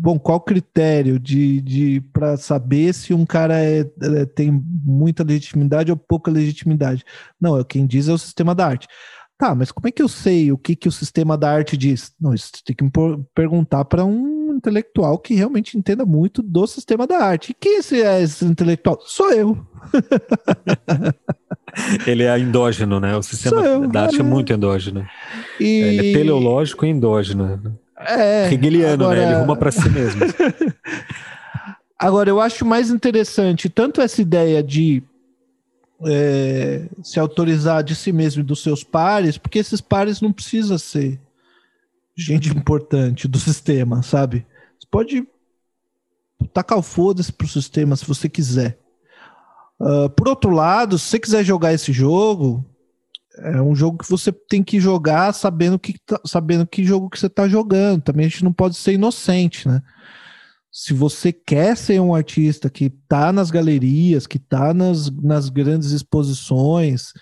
bom, 0.00 0.18
qual 0.18 0.40
critério 0.40 1.18
de, 1.18 1.60
de 1.60 2.00
para 2.12 2.36
saber 2.36 2.94
se 2.94 3.12
um 3.12 3.26
cara 3.26 3.60
é, 3.60 3.80
é, 3.80 4.24
tem 4.26 4.50
muita 4.50 5.24
legitimidade 5.24 5.90
ou 5.90 5.96
pouca 5.96 6.30
legitimidade? 6.30 7.04
Não, 7.40 7.58
é 7.58 7.64
quem 7.64 7.86
diz 7.86 8.08
é 8.08 8.12
o 8.12 8.18
sistema 8.18 8.54
da 8.54 8.66
arte. 8.66 8.86
Tá, 9.36 9.54
mas 9.54 9.70
como 9.70 9.86
é 9.86 9.92
que 9.92 10.02
eu 10.02 10.08
sei 10.08 10.50
o 10.50 10.58
que, 10.58 10.74
que 10.74 10.88
o 10.88 10.92
sistema 10.92 11.36
da 11.36 11.50
arte 11.50 11.76
diz? 11.76 12.12
Não, 12.20 12.34
isso 12.34 12.52
tem 12.64 12.74
que 12.74 12.84
perguntar 13.34 13.84
para 13.84 14.04
um 14.04 14.54
intelectual 14.54 15.18
que 15.18 15.34
realmente 15.34 15.78
entenda 15.78 16.04
muito 16.04 16.42
do 16.42 16.66
sistema 16.66 17.06
da 17.06 17.18
arte. 17.18 17.52
E 17.52 17.54
quem 17.54 17.76
é 17.76 17.78
esse, 17.78 18.02
é 18.02 18.20
esse 18.20 18.44
intelectual? 18.44 18.98
Sou 19.02 19.32
eu. 19.32 19.56
Ele 22.06 22.24
é 22.24 22.38
endógeno, 22.38 22.98
né? 22.98 23.16
O 23.16 23.22
sistema 23.22 23.64
eu, 23.64 23.86
da 23.86 24.04
arte 24.04 24.16
é, 24.16 24.20
é 24.20 24.24
muito 24.24 24.52
endógeno. 24.52 25.06
E... 25.60 25.64
Ele 25.64 26.10
é 26.10 26.12
teleológico 26.14 26.84
e 26.84 26.88
endógeno. 26.88 27.78
É. 28.00 28.52
Hegeliano, 28.52 29.04
agora... 29.04 29.20
né? 29.20 29.26
Ele 29.26 29.34
arruma 29.34 29.56
para 29.56 29.72
si 29.72 29.88
mesmo. 29.88 30.20
agora, 31.98 32.30
eu 32.30 32.40
acho 32.40 32.64
mais 32.64 32.90
interessante 32.90 33.68
tanto 33.68 34.00
essa 34.00 34.20
ideia 34.20 34.62
de 34.62 35.02
é, 36.06 36.88
se 37.02 37.18
autorizar 37.18 37.82
de 37.82 37.94
si 37.94 38.12
mesmo 38.12 38.40
e 38.40 38.44
dos 38.44 38.62
seus 38.62 38.84
pares, 38.84 39.36
porque 39.36 39.58
esses 39.58 39.80
pares 39.80 40.20
não 40.20 40.32
precisa 40.32 40.78
ser 40.78 41.20
gente 42.16 42.48
importante 42.50 43.28
do 43.28 43.38
sistema, 43.38 44.02
sabe? 44.02 44.46
Você 44.78 44.86
pode 44.90 45.28
tacar 46.52 46.78
o 46.78 46.82
foda-se 46.82 47.32
pro 47.32 47.48
sistema 47.48 47.96
se 47.96 48.04
você 48.04 48.28
quiser. 48.28 48.78
Uh, 49.80 50.10
por 50.10 50.28
outro 50.28 50.50
lado, 50.50 50.98
se 50.98 51.06
você 51.06 51.18
quiser 51.20 51.44
jogar 51.44 51.72
esse 51.72 51.92
jogo, 51.92 52.64
é 53.38 53.62
um 53.62 53.74
jogo 53.74 53.98
que 53.98 54.10
você 54.10 54.32
tem 54.32 54.62
que 54.62 54.80
jogar 54.80 55.32
sabendo 55.32 55.78
que, 55.78 55.94
tá, 56.04 56.20
sabendo 56.24 56.66
que 56.66 56.84
jogo 56.84 57.10
que 57.10 57.18
você 57.18 57.26
está 57.26 57.48
jogando. 57.48 58.02
Também 58.02 58.26
a 58.26 58.28
gente 58.28 58.44
não 58.44 58.52
pode 58.52 58.76
ser 58.76 58.92
inocente, 58.92 59.68
né? 59.68 59.82
se 60.70 60.92
você 60.92 61.32
quer 61.32 61.76
ser 61.76 62.00
um 62.00 62.14
artista 62.14 62.70
que 62.70 62.84
está 62.84 63.32
nas 63.32 63.50
galerias, 63.50 64.26
que 64.26 64.36
está 64.36 64.72
nas, 64.72 65.10
nas 65.10 65.48
grandes 65.48 65.90
exposições, 65.90 67.12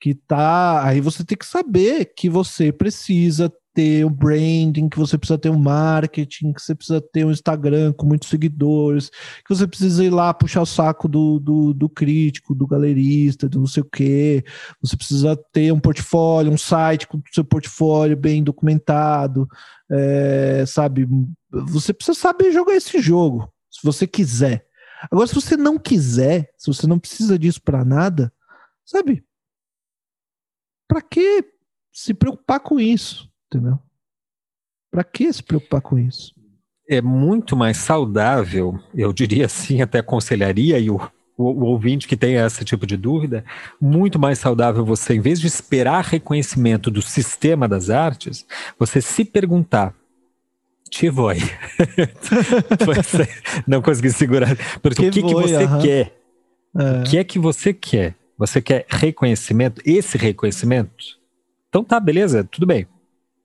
que 0.00 0.14
tá. 0.14 0.82
Aí 0.84 1.00
você 1.00 1.24
tem 1.24 1.36
que 1.36 1.46
saber 1.46 2.12
que 2.16 2.30
você 2.30 2.72
precisa 2.72 3.52
ter 3.74 4.04
o 4.04 4.10
branding, 4.10 4.88
que 4.88 4.98
você 4.98 5.16
precisa 5.16 5.38
ter 5.38 5.50
um 5.50 5.58
marketing, 5.58 6.52
que 6.52 6.60
você 6.60 6.74
precisa 6.74 7.00
ter 7.00 7.24
um 7.24 7.30
Instagram 7.30 7.92
com 7.92 8.06
muitos 8.06 8.28
seguidores, 8.28 9.10
que 9.10 9.54
você 9.54 9.66
precisa 9.66 10.04
ir 10.04 10.10
lá 10.10 10.32
puxar 10.34 10.62
o 10.62 10.66
saco 10.66 11.08
do, 11.08 11.38
do, 11.38 11.72
do 11.72 11.88
crítico, 11.88 12.54
do 12.54 12.66
galerista, 12.66 13.48
do 13.48 13.60
não 13.60 13.66
sei 13.66 13.82
o 13.82 13.88
quê. 13.90 14.44
Você 14.82 14.96
precisa 14.96 15.36
ter 15.52 15.72
um 15.72 15.80
portfólio, 15.80 16.52
um 16.52 16.58
site 16.58 17.06
com 17.08 17.18
o 17.18 17.22
seu 17.32 17.44
portfólio 17.44 18.16
bem 18.16 18.42
documentado, 18.44 19.48
é, 19.90 20.64
sabe? 20.66 21.08
Você 21.50 21.92
precisa 21.92 22.18
saber 22.18 22.52
jogar 22.52 22.74
esse 22.74 23.00
jogo, 23.00 23.50
se 23.70 23.80
você 23.82 24.06
quiser. 24.06 24.66
Agora, 25.10 25.26
se 25.26 25.34
você 25.34 25.56
não 25.56 25.78
quiser, 25.78 26.52
se 26.56 26.72
você 26.72 26.86
não 26.86 26.98
precisa 26.98 27.38
disso 27.38 27.60
para 27.62 27.84
nada, 27.84 28.32
sabe? 28.84 29.24
Para 30.86 31.00
que 31.00 31.44
se 31.92 32.14
preocupar 32.14 32.60
com 32.60 32.78
isso, 32.78 33.31
entendeu? 33.52 33.78
Para 34.90 35.04
que 35.04 35.32
se 35.32 35.42
preocupar 35.42 35.80
com 35.80 35.98
isso? 35.98 36.34
É 36.88 37.00
muito 37.00 37.56
mais 37.56 37.76
saudável, 37.76 38.78
eu 38.94 39.12
diria 39.12 39.46
assim, 39.46 39.80
até 39.80 40.00
aconselharia 40.00 40.78
e 40.78 40.90
o, 40.90 40.96
o, 41.36 41.44
o 41.44 41.64
ouvinte 41.64 42.08
que 42.08 42.16
tem 42.16 42.34
esse 42.36 42.64
tipo 42.64 42.86
de 42.86 42.96
dúvida, 42.96 43.44
muito 43.80 44.18
mais 44.18 44.38
saudável 44.38 44.84
você, 44.84 45.14
em 45.14 45.20
vez 45.20 45.40
de 45.40 45.46
esperar 45.46 46.04
reconhecimento 46.04 46.90
do 46.90 47.00
sistema 47.00 47.68
das 47.68 47.88
artes, 47.88 48.46
você 48.78 49.00
se 49.00 49.24
perguntar 49.24 49.94
te 50.90 51.08
voi. 51.08 51.38
não 53.66 53.80
consegui 53.80 54.10
segurar. 54.10 54.54
Porque 54.82 55.02
que 55.02 55.08
o 55.08 55.10
que, 55.10 55.22
que 55.22 55.34
você 55.34 55.66
quer? 55.80 56.18
É. 56.76 57.00
O 57.00 57.02
que 57.04 57.18
é 57.18 57.24
que 57.24 57.38
você 57.38 57.72
quer? 57.72 58.14
Você 58.36 58.60
quer 58.60 58.84
reconhecimento? 58.88 59.80
Esse 59.86 60.18
reconhecimento? 60.18 61.18
Então 61.68 61.82
tá, 61.82 61.98
beleza, 61.98 62.44
tudo 62.44 62.66
bem. 62.66 62.86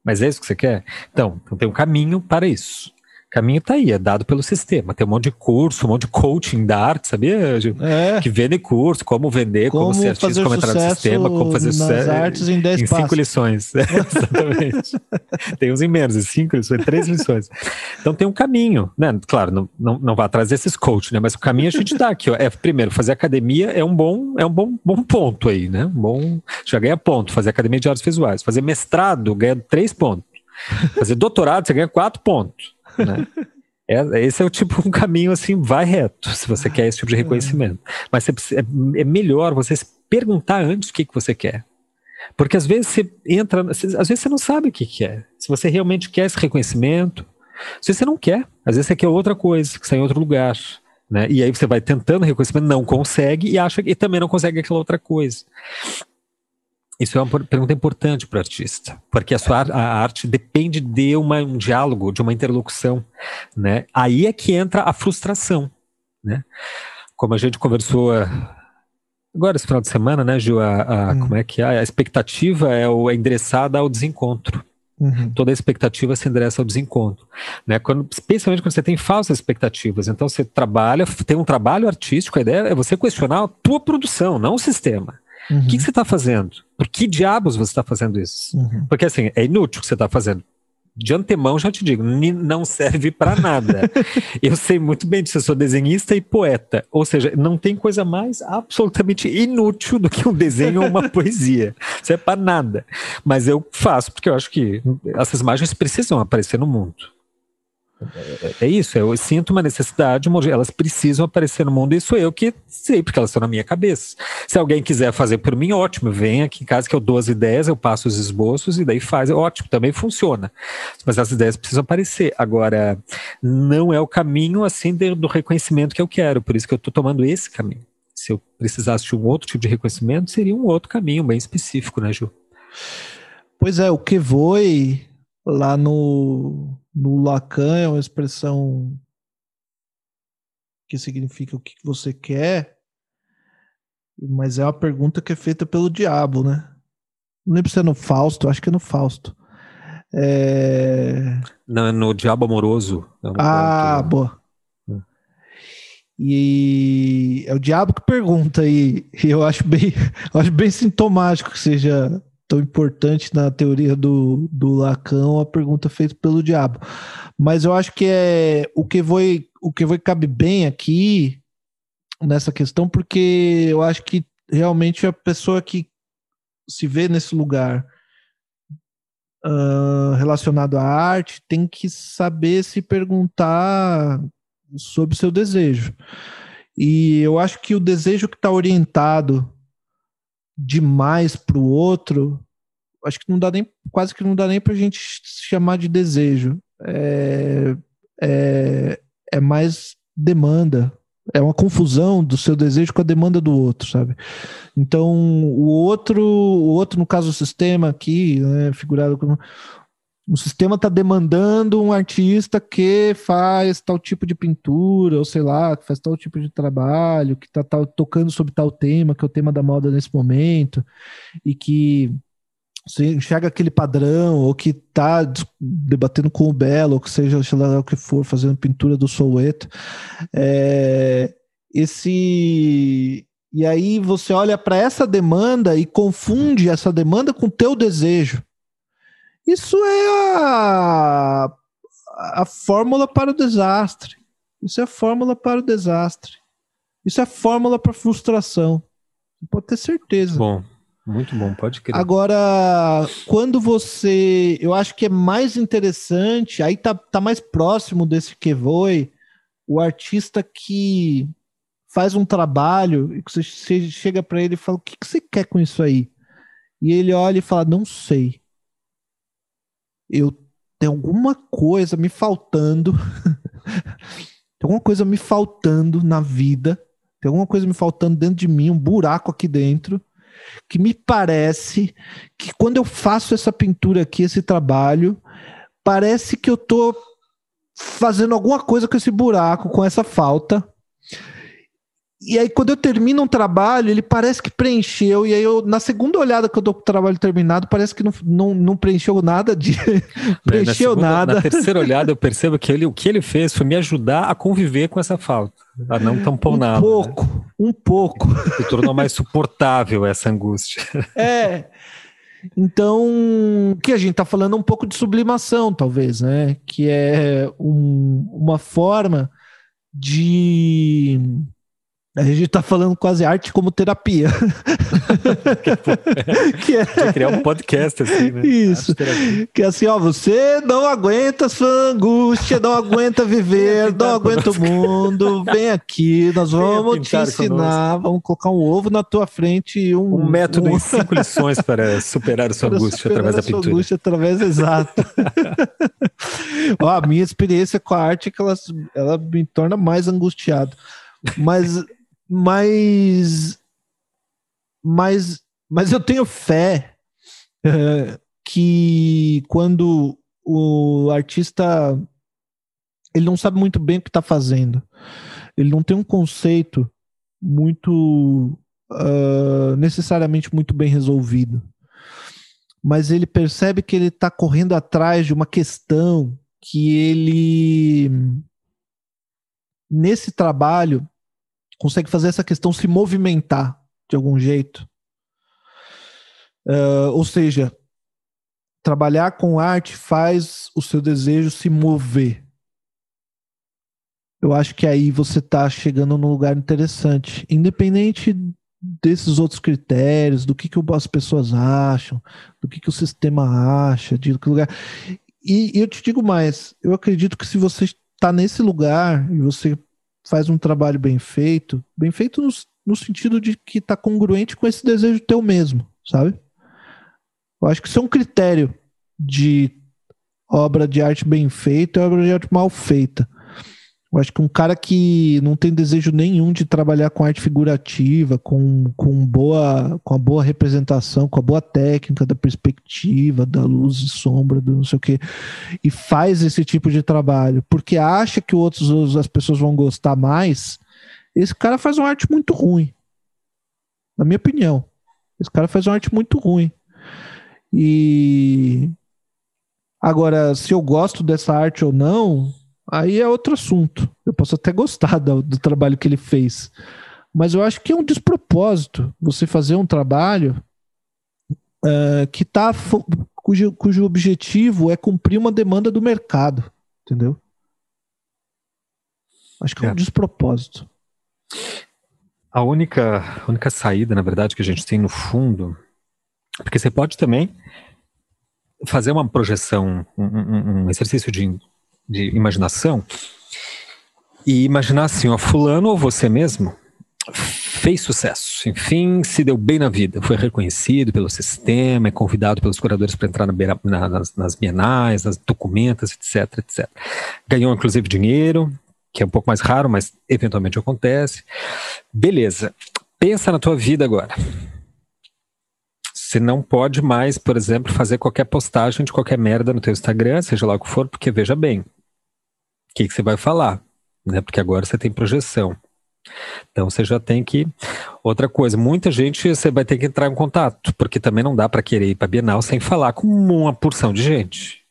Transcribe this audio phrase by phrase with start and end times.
[0.08, 0.86] Mas é isso que você quer?
[1.12, 2.96] Então, tem um caminho para isso
[3.30, 4.94] caminho tá aí, é dado pelo sistema.
[4.94, 7.38] Tem um monte de curso, um monte de coaching da arte, sabia?
[7.82, 8.22] É.
[8.22, 11.74] Que vende curso, como vender, como, como ser artista, como entrar no sistema, como fazer
[11.74, 12.12] sucesso.
[12.12, 13.74] artes em 10 Em cinco lições.
[13.76, 14.96] Exatamente.
[15.60, 17.50] tem uns em menos, em cinco lições, três lições.
[18.00, 19.18] Então tem um caminho, né?
[19.28, 21.20] Claro, não, não, não vai atrás desses coaches, né?
[21.20, 22.36] Mas o caminho a gente dá aqui, ó.
[22.36, 25.86] É, primeiro, fazer academia é um bom, é um bom, bom ponto aí, né?
[25.86, 27.34] Um bom, já ganha ponto.
[27.34, 28.42] Fazer academia de artes visuais.
[28.42, 30.26] Fazer mestrado ganha três pontos.
[30.96, 32.77] Fazer doutorado, você ganha quatro pontos.
[32.98, 33.28] Né?
[33.90, 37.10] É, esse é o tipo um caminho assim, vai reto, se você quer esse tipo
[37.10, 37.20] de é.
[37.20, 37.80] reconhecimento.
[38.12, 38.60] Mas você, é,
[39.00, 39.76] é, melhor você
[40.10, 41.64] perguntar antes o que, que você quer.
[42.36, 45.26] Porque às vezes você entra, às vezes você não sabe o que quer.
[45.40, 47.26] Se você realmente quer esse reconhecimento,
[47.82, 50.58] se você não quer, às vezes você quer outra coisa, que está em outro lugar.
[51.10, 51.28] Né?
[51.30, 54.80] E aí você vai tentando reconhecimento, não consegue e acha que também não consegue aquela
[54.80, 55.46] outra coisa.
[57.00, 61.16] Isso é uma pergunta importante para o artista, porque a sua a arte depende de
[61.16, 63.06] uma, um diálogo, de uma interlocução,
[63.56, 63.86] né?
[63.94, 65.70] Aí é que entra a frustração,
[66.24, 66.44] né?
[67.16, 68.56] Como a gente conversou ah,
[69.36, 70.60] agora esse final de semana, né, Gil?
[70.60, 71.20] A, a hum.
[71.20, 71.66] Como é que é?
[71.66, 74.66] A expectativa é, o, é endereçada ao desencontro.
[75.00, 75.30] Uhum.
[75.30, 77.28] Toda a expectativa se endereça ao desencontro,
[77.68, 77.78] né?
[77.78, 80.08] Quando, especialmente quando você tem falsas expectativas.
[80.08, 84.40] Então você trabalha, tem um trabalho artístico, a ideia é você questionar a tua produção,
[84.40, 85.20] não o sistema.
[85.50, 85.60] Uhum.
[85.60, 86.58] O que, que você está fazendo?
[86.78, 88.58] Por que diabos você está fazendo isso?
[88.58, 88.86] Uhum.
[88.88, 90.44] Porque assim, é inútil o que você está fazendo.
[90.96, 93.82] De antemão já te digo, não serve para nada.
[94.42, 96.84] eu sei muito bem disso, eu sou desenhista e poeta.
[96.92, 101.76] Ou seja, não tem coisa mais absolutamente inútil do que um desenho ou uma poesia.
[102.02, 102.84] Isso é para nada.
[103.24, 104.82] Mas eu faço porque eu acho que
[105.16, 106.96] essas imagens precisam aparecer no mundo.
[108.00, 112.54] É, é isso, eu sinto uma necessidade, elas precisam aparecer no mundo, isso eu que
[112.68, 114.16] sei, porque elas estão na minha cabeça.
[114.48, 117.28] Se alguém quiser fazer por mim, ótimo, vem aqui em casa que eu dou as
[117.28, 120.52] ideias, eu passo os esboços e daí faz, ótimo, também funciona.
[121.06, 122.34] Mas as ideias precisam aparecer.
[122.38, 123.00] Agora,
[123.42, 126.94] não é o caminho assim do reconhecimento que eu quero, por isso que eu estou
[126.94, 127.86] tomando esse caminho.
[128.14, 132.00] Se eu precisasse de um outro tipo de reconhecimento, seria um outro caminho bem específico,
[132.00, 132.32] né, Ju?
[133.60, 135.02] Pois é, o que foi
[135.46, 139.00] lá no no Lacan é uma expressão
[140.90, 142.80] que significa o que você quer,
[144.20, 146.68] mas é uma pergunta que é feita pelo diabo, né?
[147.46, 149.36] Não lembro se é no Fausto, acho que é no Fausto.
[150.12, 151.40] É...
[151.68, 153.08] Não, é no Diabo Amoroso.
[153.24, 154.42] É ah, ponto, boa.
[154.88, 155.02] Hum.
[156.18, 159.94] E é o diabo que pergunta, e eu acho bem,
[160.34, 165.90] eu acho bem sintomático que seja tão importante na teoria do, do Lacan a pergunta
[165.90, 166.80] feita pelo diabo.
[167.38, 171.42] Mas eu acho que é o que foi o que foi cabe bem aqui
[172.22, 175.90] nessa questão, porque eu acho que realmente a pessoa que
[176.70, 177.86] se vê nesse lugar
[179.46, 184.22] uh, relacionado à arte tem que saber se perguntar
[184.78, 185.94] sobre o seu desejo.
[186.78, 189.52] E eu acho que o desejo que está orientado
[190.58, 192.40] demais para o outro,
[193.06, 195.88] acho que não dá nem, quase que não dá nem para a gente chamar de
[195.88, 196.58] desejo.
[196.86, 197.76] É,
[198.22, 199.00] é,
[199.34, 200.92] é mais demanda,
[201.34, 204.16] é uma confusão do seu desejo com a demanda do outro, sabe?
[204.76, 209.38] Então, o outro, o outro no caso o sistema aqui, né, figurado como
[210.28, 215.78] o sistema está demandando um artista que faz tal tipo de pintura, ou sei lá,
[215.78, 219.30] que faz tal tipo de trabalho, que está tocando sobre tal tema, que é o
[219.30, 220.86] tema da moda nesse momento,
[221.46, 222.14] e que
[222.86, 225.22] você enxerga aquele padrão, ou que está
[225.60, 229.70] debatendo com o Belo, ou que seja, lá o que for, fazendo pintura do Soueto.
[230.34, 231.34] É,
[231.74, 233.26] esse.
[233.54, 238.44] E aí você olha para essa demanda e confunde essa demanda com o teu desejo.
[239.48, 240.08] Isso é
[240.44, 241.50] a,
[242.34, 244.18] a fórmula para o desastre.
[244.62, 246.34] Isso é a fórmula para o desastre.
[247.06, 248.84] Isso é a fórmula para a frustração.
[249.50, 250.38] Pode ter certeza.
[250.38, 250.62] Bom,
[251.06, 251.96] muito bom, pode crer.
[251.96, 252.36] Agora,
[253.26, 254.58] quando você.
[254.60, 259.14] Eu acho que é mais interessante, aí tá, tá mais próximo desse que foi,
[259.66, 261.30] o artista que
[261.94, 263.44] faz um trabalho e que você
[263.90, 266.12] chega para ele e fala: o que, que você quer com isso aí?
[266.82, 268.42] E ele olha e fala: não sei
[270.10, 270.32] eu
[270.80, 272.94] tenho alguma coisa me faltando.
[274.60, 276.80] tem alguma coisa me faltando na vida.
[277.22, 280.00] Tem alguma coisa me faltando dentro de mim, um buraco aqui dentro,
[280.70, 281.96] que me parece
[282.38, 285.20] que quando eu faço essa pintura aqui, esse trabalho,
[285.84, 286.96] parece que eu tô
[287.76, 290.68] fazendo alguma coisa com esse buraco, com essa falta.
[292.20, 295.26] E aí, quando eu termino um trabalho, ele parece que preencheu.
[295.26, 298.12] E aí, eu, na segunda olhada que eu dou pro trabalho terminado, parece que não,
[298.24, 299.78] não, não preencheu nada de.
[300.44, 301.34] preencheu na segunda, nada.
[301.36, 304.34] Na terceira olhada, eu percebo que ele, o que ele fez foi me ajudar a
[304.34, 305.54] conviver com essa falta.
[305.90, 306.80] A não tampar um nada.
[306.80, 307.42] Um pouco, né?
[307.60, 308.28] um pouco.
[308.60, 310.84] E tornou mais suportável essa angústia.
[311.16, 311.66] É.
[312.56, 316.58] Então, que a gente está falando um pouco de sublimação, talvez, né?
[316.66, 319.30] Que é um, uma forma
[319.94, 321.20] de
[322.18, 324.30] a gente está falando quase arte como terapia.
[326.66, 327.14] que é...
[327.14, 328.42] criar um podcast assim, né?
[328.44, 328.96] Isso.
[329.54, 334.60] Que é assim, ó, você não aguenta sua angústia, não aguenta viver, não aguenta o
[334.60, 338.02] mundo, vem aqui, nós vamos te ensinar, conosco.
[338.02, 340.16] vamos colocar um ovo na tua frente e um...
[340.16, 340.76] Um método um...
[340.76, 343.70] em cinco lições para superar a sua para angústia através da pintura.
[343.70, 345.06] angústia através, exato.
[346.82, 348.56] ó, a minha experiência com a arte é que ela,
[348.96, 350.76] ela me torna mais angustiado.
[351.38, 351.84] Mas
[352.30, 353.60] mas
[354.84, 356.96] mas mas eu tenho fé
[357.66, 361.98] uh, que quando o artista
[363.14, 364.82] ele não sabe muito bem o que está fazendo.
[365.58, 366.90] Ele não tem um conceito
[367.42, 368.58] muito
[368.92, 371.62] uh, necessariamente muito bem resolvido.
[372.84, 378.12] Mas ele percebe que ele está correndo atrás de uma questão que ele
[379.90, 381.08] nesse trabalho
[381.78, 383.80] consegue fazer essa questão se movimentar
[384.10, 384.88] de algum jeito.
[386.68, 387.72] Uh, ou seja,
[388.84, 392.46] trabalhar com arte faz o seu desejo se mover.
[394.42, 398.36] Eu acho que aí você está chegando num lugar interessante, independente
[398.82, 402.22] desses outros critérios, do que, que as pessoas acham,
[402.62, 404.70] do que, que o sistema acha, de que lugar.
[405.44, 409.40] E, e eu te digo mais, eu acredito que se você está nesse lugar e
[409.40, 409.78] você
[410.28, 412.50] faz um trabalho bem feito, bem feito no,
[412.86, 416.40] no sentido de que está congruente com esse desejo teu mesmo, sabe?
[417.62, 418.74] Eu acho que isso é um critério
[419.18, 419.72] de
[420.50, 423.28] obra de arte bem feita e obra de arte mal feita.
[424.12, 428.38] Eu acho que um cara que não tem desejo nenhum de trabalhar com arte figurativa,
[428.38, 433.98] com, com, boa, com a boa representação, com a boa técnica da perspectiva, da luz
[433.98, 435.20] e sombra, do não sei o quê,
[435.84, 440.80] e faz esse tipo de trabalho, porque acha que outros as pessoas vão gostar mais,
[441.36, 442.94] esse cara faz uma arte muito ruim.
[444.18, 444.86] Na minha opinião.
[445.40, 446.72] Esse cara faz uma arte muito ruim.
[447.72, 448.90] E
[450.02, 452.52] agora, se eu gosto dessa arte ou não,
[452.92, 454.10] aí é outro assunto.
[454.26, 456.72] Eu posso até gostar do, do, trabalho que ele fez.
[457.34, 460.64] Mas eu acho que é um despropósito você fazer um trabalho
[461.86, 462.72] uh, que tá
[463.36, 466.72] cujo, cujo objetivo é cumprir uma demanda do mercado,
[467.04, 467.40] entendeu?
[469.62, 470.90] Acho que é, é um despropósito.
[472.52, 475.78] A única, a única saída, na verdade, que a gente tem no fundo,
[476.58, 477.56] porque você pode também
[478.86, 481.60] fazer uma projeção, um, um exercício de,
[482.08, 483.04] de imaginação
[484.46, 486.76] e imaginar assim, ó, fulano ou você mesmo
[487.34, 492.80] fez sucesso, enfim, se deu bem na vida, foi reconhecido pelo sistema, é convidado pelos
[492.80, 496.90] curadores para entrar na beira, na, nas, nas bienais, nas documentas, etc, etc.
[497.48, 498.72] Ganhou inclusive dinheiro,
[499.14, 501.44] que é um pouco mais raro, mas eventualmente acontece.
[502.14, 502.74] Beleza.
[503.20, 504.34] Pensa na tua vida agora.
[506.14, 510.42] Você não pode mais, por exemplo, fazer qualquer postagem de qualquer merda no teu Instagram,
[510.42, 511.84] seja lá o que for, porque veja bem,
[512.98, 513.80] que, que você vai falar,
[514.26, 514.42] né?
[514.42, 515.78] Porque agora você tem projeção.
[516.72, 517.68] Então você já tem que.
[518.24, 521.70] Outra coisa, muita gente você vai ter que entrar em contato, porque também não dá
[521.70, 524.82] para querer ir para Bienal sem falar com uma porção de gente.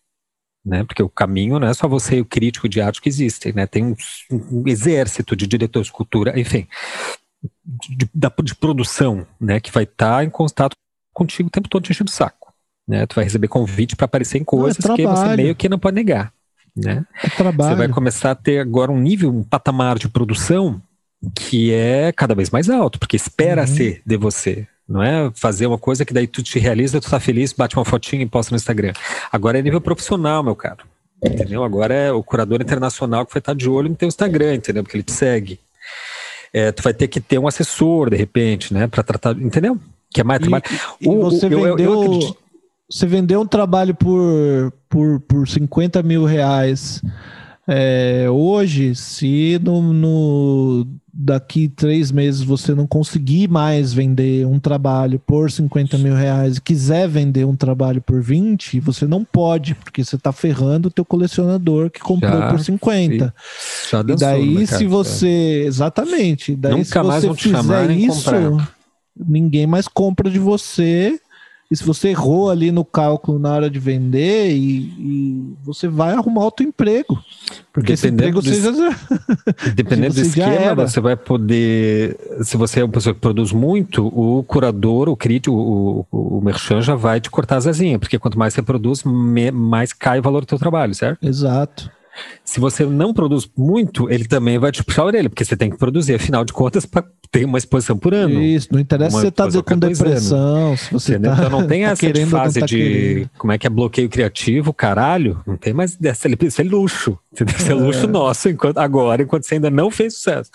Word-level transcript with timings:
Né? 0.65 0.85
Porque 0.85 1.03
o 1.03 1.09
caminho 1.09 1.59
não 1.59 1.69
é 1.69 1.74
só 1.74 1.87
você 1.87 2.16
e 2.16 2.20
o 2.20 2.24
crítico 2.24 2.69
de 2.69 2.81
arte 2.81 3.01
que 3.01 3.09
existem, 3.09 3.53
né? 3.53 3.66
Tem 3.66 3.85
um, 3.85 3.97
um 4.31 4.62
exército 4.66 5.37
de 5.37 5.47
diretores 5.47 5.87
de 5.87 5.93
cultura, 5.93 6.39
enfim, 6.39 6.66
de, 7.65 8.09
de, 8.12 8.43
de 8.45 8.55
produção, 8.55 9.27
né? 9.41 9.61
Que 9.61 9.70
vai 9.70 9.85
estar 9.85 10.19
tá 10.19 10.24
em 10.24 10.31
contato 10.31 10.77
contigo 11.12 11.49
o 11.49 11.53
tempo 11.53 11.69
todo 11.69 11.85
te 11.85 11.93
enchendo 11.93 12.11
o 12.11 12.15
saco. 12.15 12.53
Né? 12.87 13.05
Tu 13.07 13.15
vai 13.15 13.24
receber 13.24 13.49
convite 13.49 13.97
para 13.97 14.05
aparecer 14.05 14.39
em 14.39 14.45
coisas 14.45 14.85
não, 14.85 14.95
é 14.95 14.97
que 14.97 15.07
você 15.07 15.37
meio 15.37 15.57
que 15.57 15.69
não 15.69 15.78
pode 15.78 15.97
negar. 15.97 16.33
Né? 16.77 17.05
É 17.23 17.28
trabalho. 17.31 17.70
Você 17.70 17.77
vai 17.77 17.89
começar 17.89 18.32
a 18.32 18.35
ter 18.35 18.59
agora 18.59 18.93
um 18.93 19.01
nível, 19.01 19.31
um 19.31 19.43
patamar 19.43 19.98
de 19.98 20.09
produção 20.09 20.81
que 21.35 21.73
é 21.73 22.12
cada 22.12 22.35
vez 22.35 22.51
mais 22.51 22.69
alto, 22.69 22.98
porque 22.98 23.16
espera 23.16 23.62
uhum. 23.62 23.66
ser 23.66 24.03
de 24.05 24.16
você. 24.16 24.66
Não 24.89 25.03
é 25.03 25.31
fazer 25.35 25.66
uma 25.66 25.78
coisa 25.78 26.05
que 26.05 26.15
daí 26.15 26.27
tu 26.27 26.43
te 26.43 26.59
realiza, 26.59 27.01
tu 27.01 27.11
tá 27.11 27.19
feliz, 27.19 27.53
bate 27.53 27.77
uma 27.77 27.85
fotinha 27.85 28.23
e 28.23 28.27
posta 28.27 28.53
no 28.53 28.57
Instagram. 28.57 28.93
Agora 29.32 29.59
é 29.59 29.62
nível 29.62 29.81
profissional, 29.81 30.43
meu 30.43 30.55
caro. 30.55 30.85
Entendeu? 31.24 31.65
Agora 31.65 31.94
é 31.94 32.12
o 32.12 32.23
curador 32.23 32.61
internacional 32.61 33.27
que 33.27 33.32
vai 33.32 33.40
estar 33.40 33.55
de 33.55 33.69
olho 33.69 33.89
no 33.89 33.97
teu 33.97 34.07
Instagram, 34.07 34.55
entendeu? 34.55 34.82
Porque 34.82 34.97
ele 34.97 35.03
te 35.03 35.12
segue. 35.12 35.59
É, 36.53 36.70
tu 36.70 36.82
vai 36.82 36.94
ter 36.94 37.09
que 37.09 37.20
ter 37.20 37.39
um 37.39 37.48
assessor, 37.48 38.11
de 38.11 38.16
repente, 38.16 38.73
né? 38.73 38.86
Para 38.86 39.03
tratar, 39.03 39.32
entendeu? 39.32 39.78
Que 40.11 40.20
é 40.20 40.24
mais 40.24 40.40
trabalho. 40.40 40.62
E, 41.01 41.09
o, 41.09 41.20
você, 41.20 41.48
vendeu, 41.48 41.78
eu, 41.78 41.78
eu 41.78 42.36
você 42.88 43.06
vendeu 43.06 43.40
um 43.40 43.46
trabalho 43.46 43.94
por, 43.94 44.72
por, 44.88 45.20
por 45.20 45.48
50 45.48 46.02
mil 46.02 46.24
reais. 46.24 47.02
É, 47.68 48.26
hoje, 48.30 48.94
se 48.94 49.58
no, 49.60 49.92
no, 49.92 50.86
daqui 51.12 51.66
três 51.66 52.12
meses 52.12 52.40
você 52.40 52.76
não 52.76 52.86
conseguir 52.86 53.48
mais 53.48 53.92
vender 53.92 54.46
um 54.46 54.60
trabalho 54.60 55.18
por 55.18 55.50
50 55.50 55.98
mil 55.98 56.14
reais 56.14 56.58
e 56.58 56.60
quiser 56.60 57.08
vender 57.08 57.44
um 57.44 57.56
trabalho 57.56 58.00
por 58.00 58.22
20, 58.22 58.78
você 58.78 59.04
não 59.04 59.24
pode, 59.24 59.74
porque 59.74 60.04
você 60.04 60.14
está 60.14 60.30
ferrando 60.30 60.86
o 60.86 60.90
teu 60.92 61.04
colecionador 61.04 61.90
que 61.90 61.98
comprou 61.98 62.38
já, 62.38 62.50
por 62.50 62.60
50. 62.60 63.34
Já 63.90 64.00
e 64.00 64.14
daí, 64.14 64.66
se 64.66 64.86
você. 64.86 65.64
Exatamente. 65.66 66.54
Daí, 66.54 66.70
Nunca 66.70 66.84
se 66.84 67.26
você 67.26 67.34
fizer 67.34 67.90
isso, 67.90 68.30
ninguém 69.16 69.66
mais 69.66 69.88
compra 69.88 70.30
de 70.30 70.38
você. 70.38 71.18
E 71.70 71.76
se 71.76 71.82
você 71.82 72.10
errou 72.10 72.48
ali 72.48 72.70
no 72.70 72.84
cálculo 72.84 73.38
na 73.38 73.52
hora 73.52 73.68
de 73.68 73.78
vender, 73.78 74.52
e, 74.52 74.76
e 74.98 75.55
você 75.64 75.88
vai 75.88 76.12
arrumar 76.12 76.44
outro 76.44 76.64
emprego. 76.64 77.20
Porque 77.72 77.94
dependendo 77.94 78.38
esse 78.38 78.51
emprego 78.51 78.72
do, 78.72 78.72
seja, 78.74 79.72
dependendo 79.74 80.14
do 80.14 80.20
esquema, 80.20 80.86
você 80.86 81.01
vai 81.01 81.16
poder. 81.16 82.16
Se 82.43 82.56
você 82.56 82.80
é 82.80 82.84
uma 82.84 82.93
pessoa 82.93 83.14
que 83.14 83.20
produz 83.20 83.52
muito, 83.52 84.06
o 84.06 84.44
curador, 84.44 85.09
o 85.09 85.16
crítico, 85.16 85.56
o, 85.56 86.06
o, 86.10 86.38
o 86.38 86.40
merchan 86.40 86.80
já 86.80 86.94
vai 86.94 87.20
te 87.20 87.30
cortar 87.30 87.56
as 87.56 87.66
asinhas, 87.66 87.98
porque 87.98 88.18
quanto 88.18 88.38
mais 88.38 88.55
você 88.55 88.62
produz, 88.62 89.02
mais 89.05 89.93
cai 89.93 90.20
o 90.20 90.22
valor 90.22 90.43
do 90.43 90.47
teu 90.47 90.59
trabalho, 90.59 90.94
certo? 90.94 91.26
Exato. 91.26 91.90
Se 92.44 92.60
você 92.60 92.84
não 92.84 93.12
produz 93.12 93.48
muito, 93.56 94.10
ele 94.10 94.24
também 94.24 94.59
vai 94.59 94.72
te 94.72 94.82
puxar 94.82 95.02
a 95.02 95.06
orelha, 95.06 95.28
porque 95.28 95.44
você 95.44 95.56
tem 95.56 95.70
que 95.70 95.76
produzir, 95.76 96.14
afinal 96.14 96.44
de 96.44 96.52
contas, 96.52 96.86
para 96.86 97.05
ter 97.30 97.44
uma 97.44 97.59
exposição 97.59 97.97
por 97.97 98.14
ano. 98.14 98.40
Isso, 98.40 98.68
não 98.72 98.80
interessa 98.80 99.16
se 99.16 99.22
você 99.22 99.28
está 99.28 99.62
com 99.62 99.78
depressão, 99.78 100.76
se 100.76 100.93
você 100.93 101.18
tá, 101.18 101.32
Então 101.32 101.51
não 101.51 101.66
tem 101.66 101.82
tá 101.82 101.90
essa 101.90 102.01
querendo, 102.01 102.30
fase 102.30 102.60
tá 102.60 102.66
de 102.66 102.76
querendo. 102.76 103.30
como 103.38 103.52
é 103.52 103.59
que 103.59 103.66
é 103.66 103.70
bloqueio 103.70 104.09
criativo, 104.09 104.72
caralho, 104.72 105.40
não 105.47 105.56
tem 105.56 105.72
mais 105.72 105.97
dessa, 105.97 106.28
isso 106.28 106.60
é 106.60 106.64
luxo, 106.64 107.18
isso 107.59 107.70
é. 107.70 107.74
luxo 107.74 108.06
nosso 108.06 108.48
enquanto, 108.48 108.78
agora, 108.78 109.22
enquanto 109.22 109.44
você 109.44 109.55
ainda 109.55 109.70
não 109.70 109.90
fez 109.90 110.14
sucesso. 110.14 110.51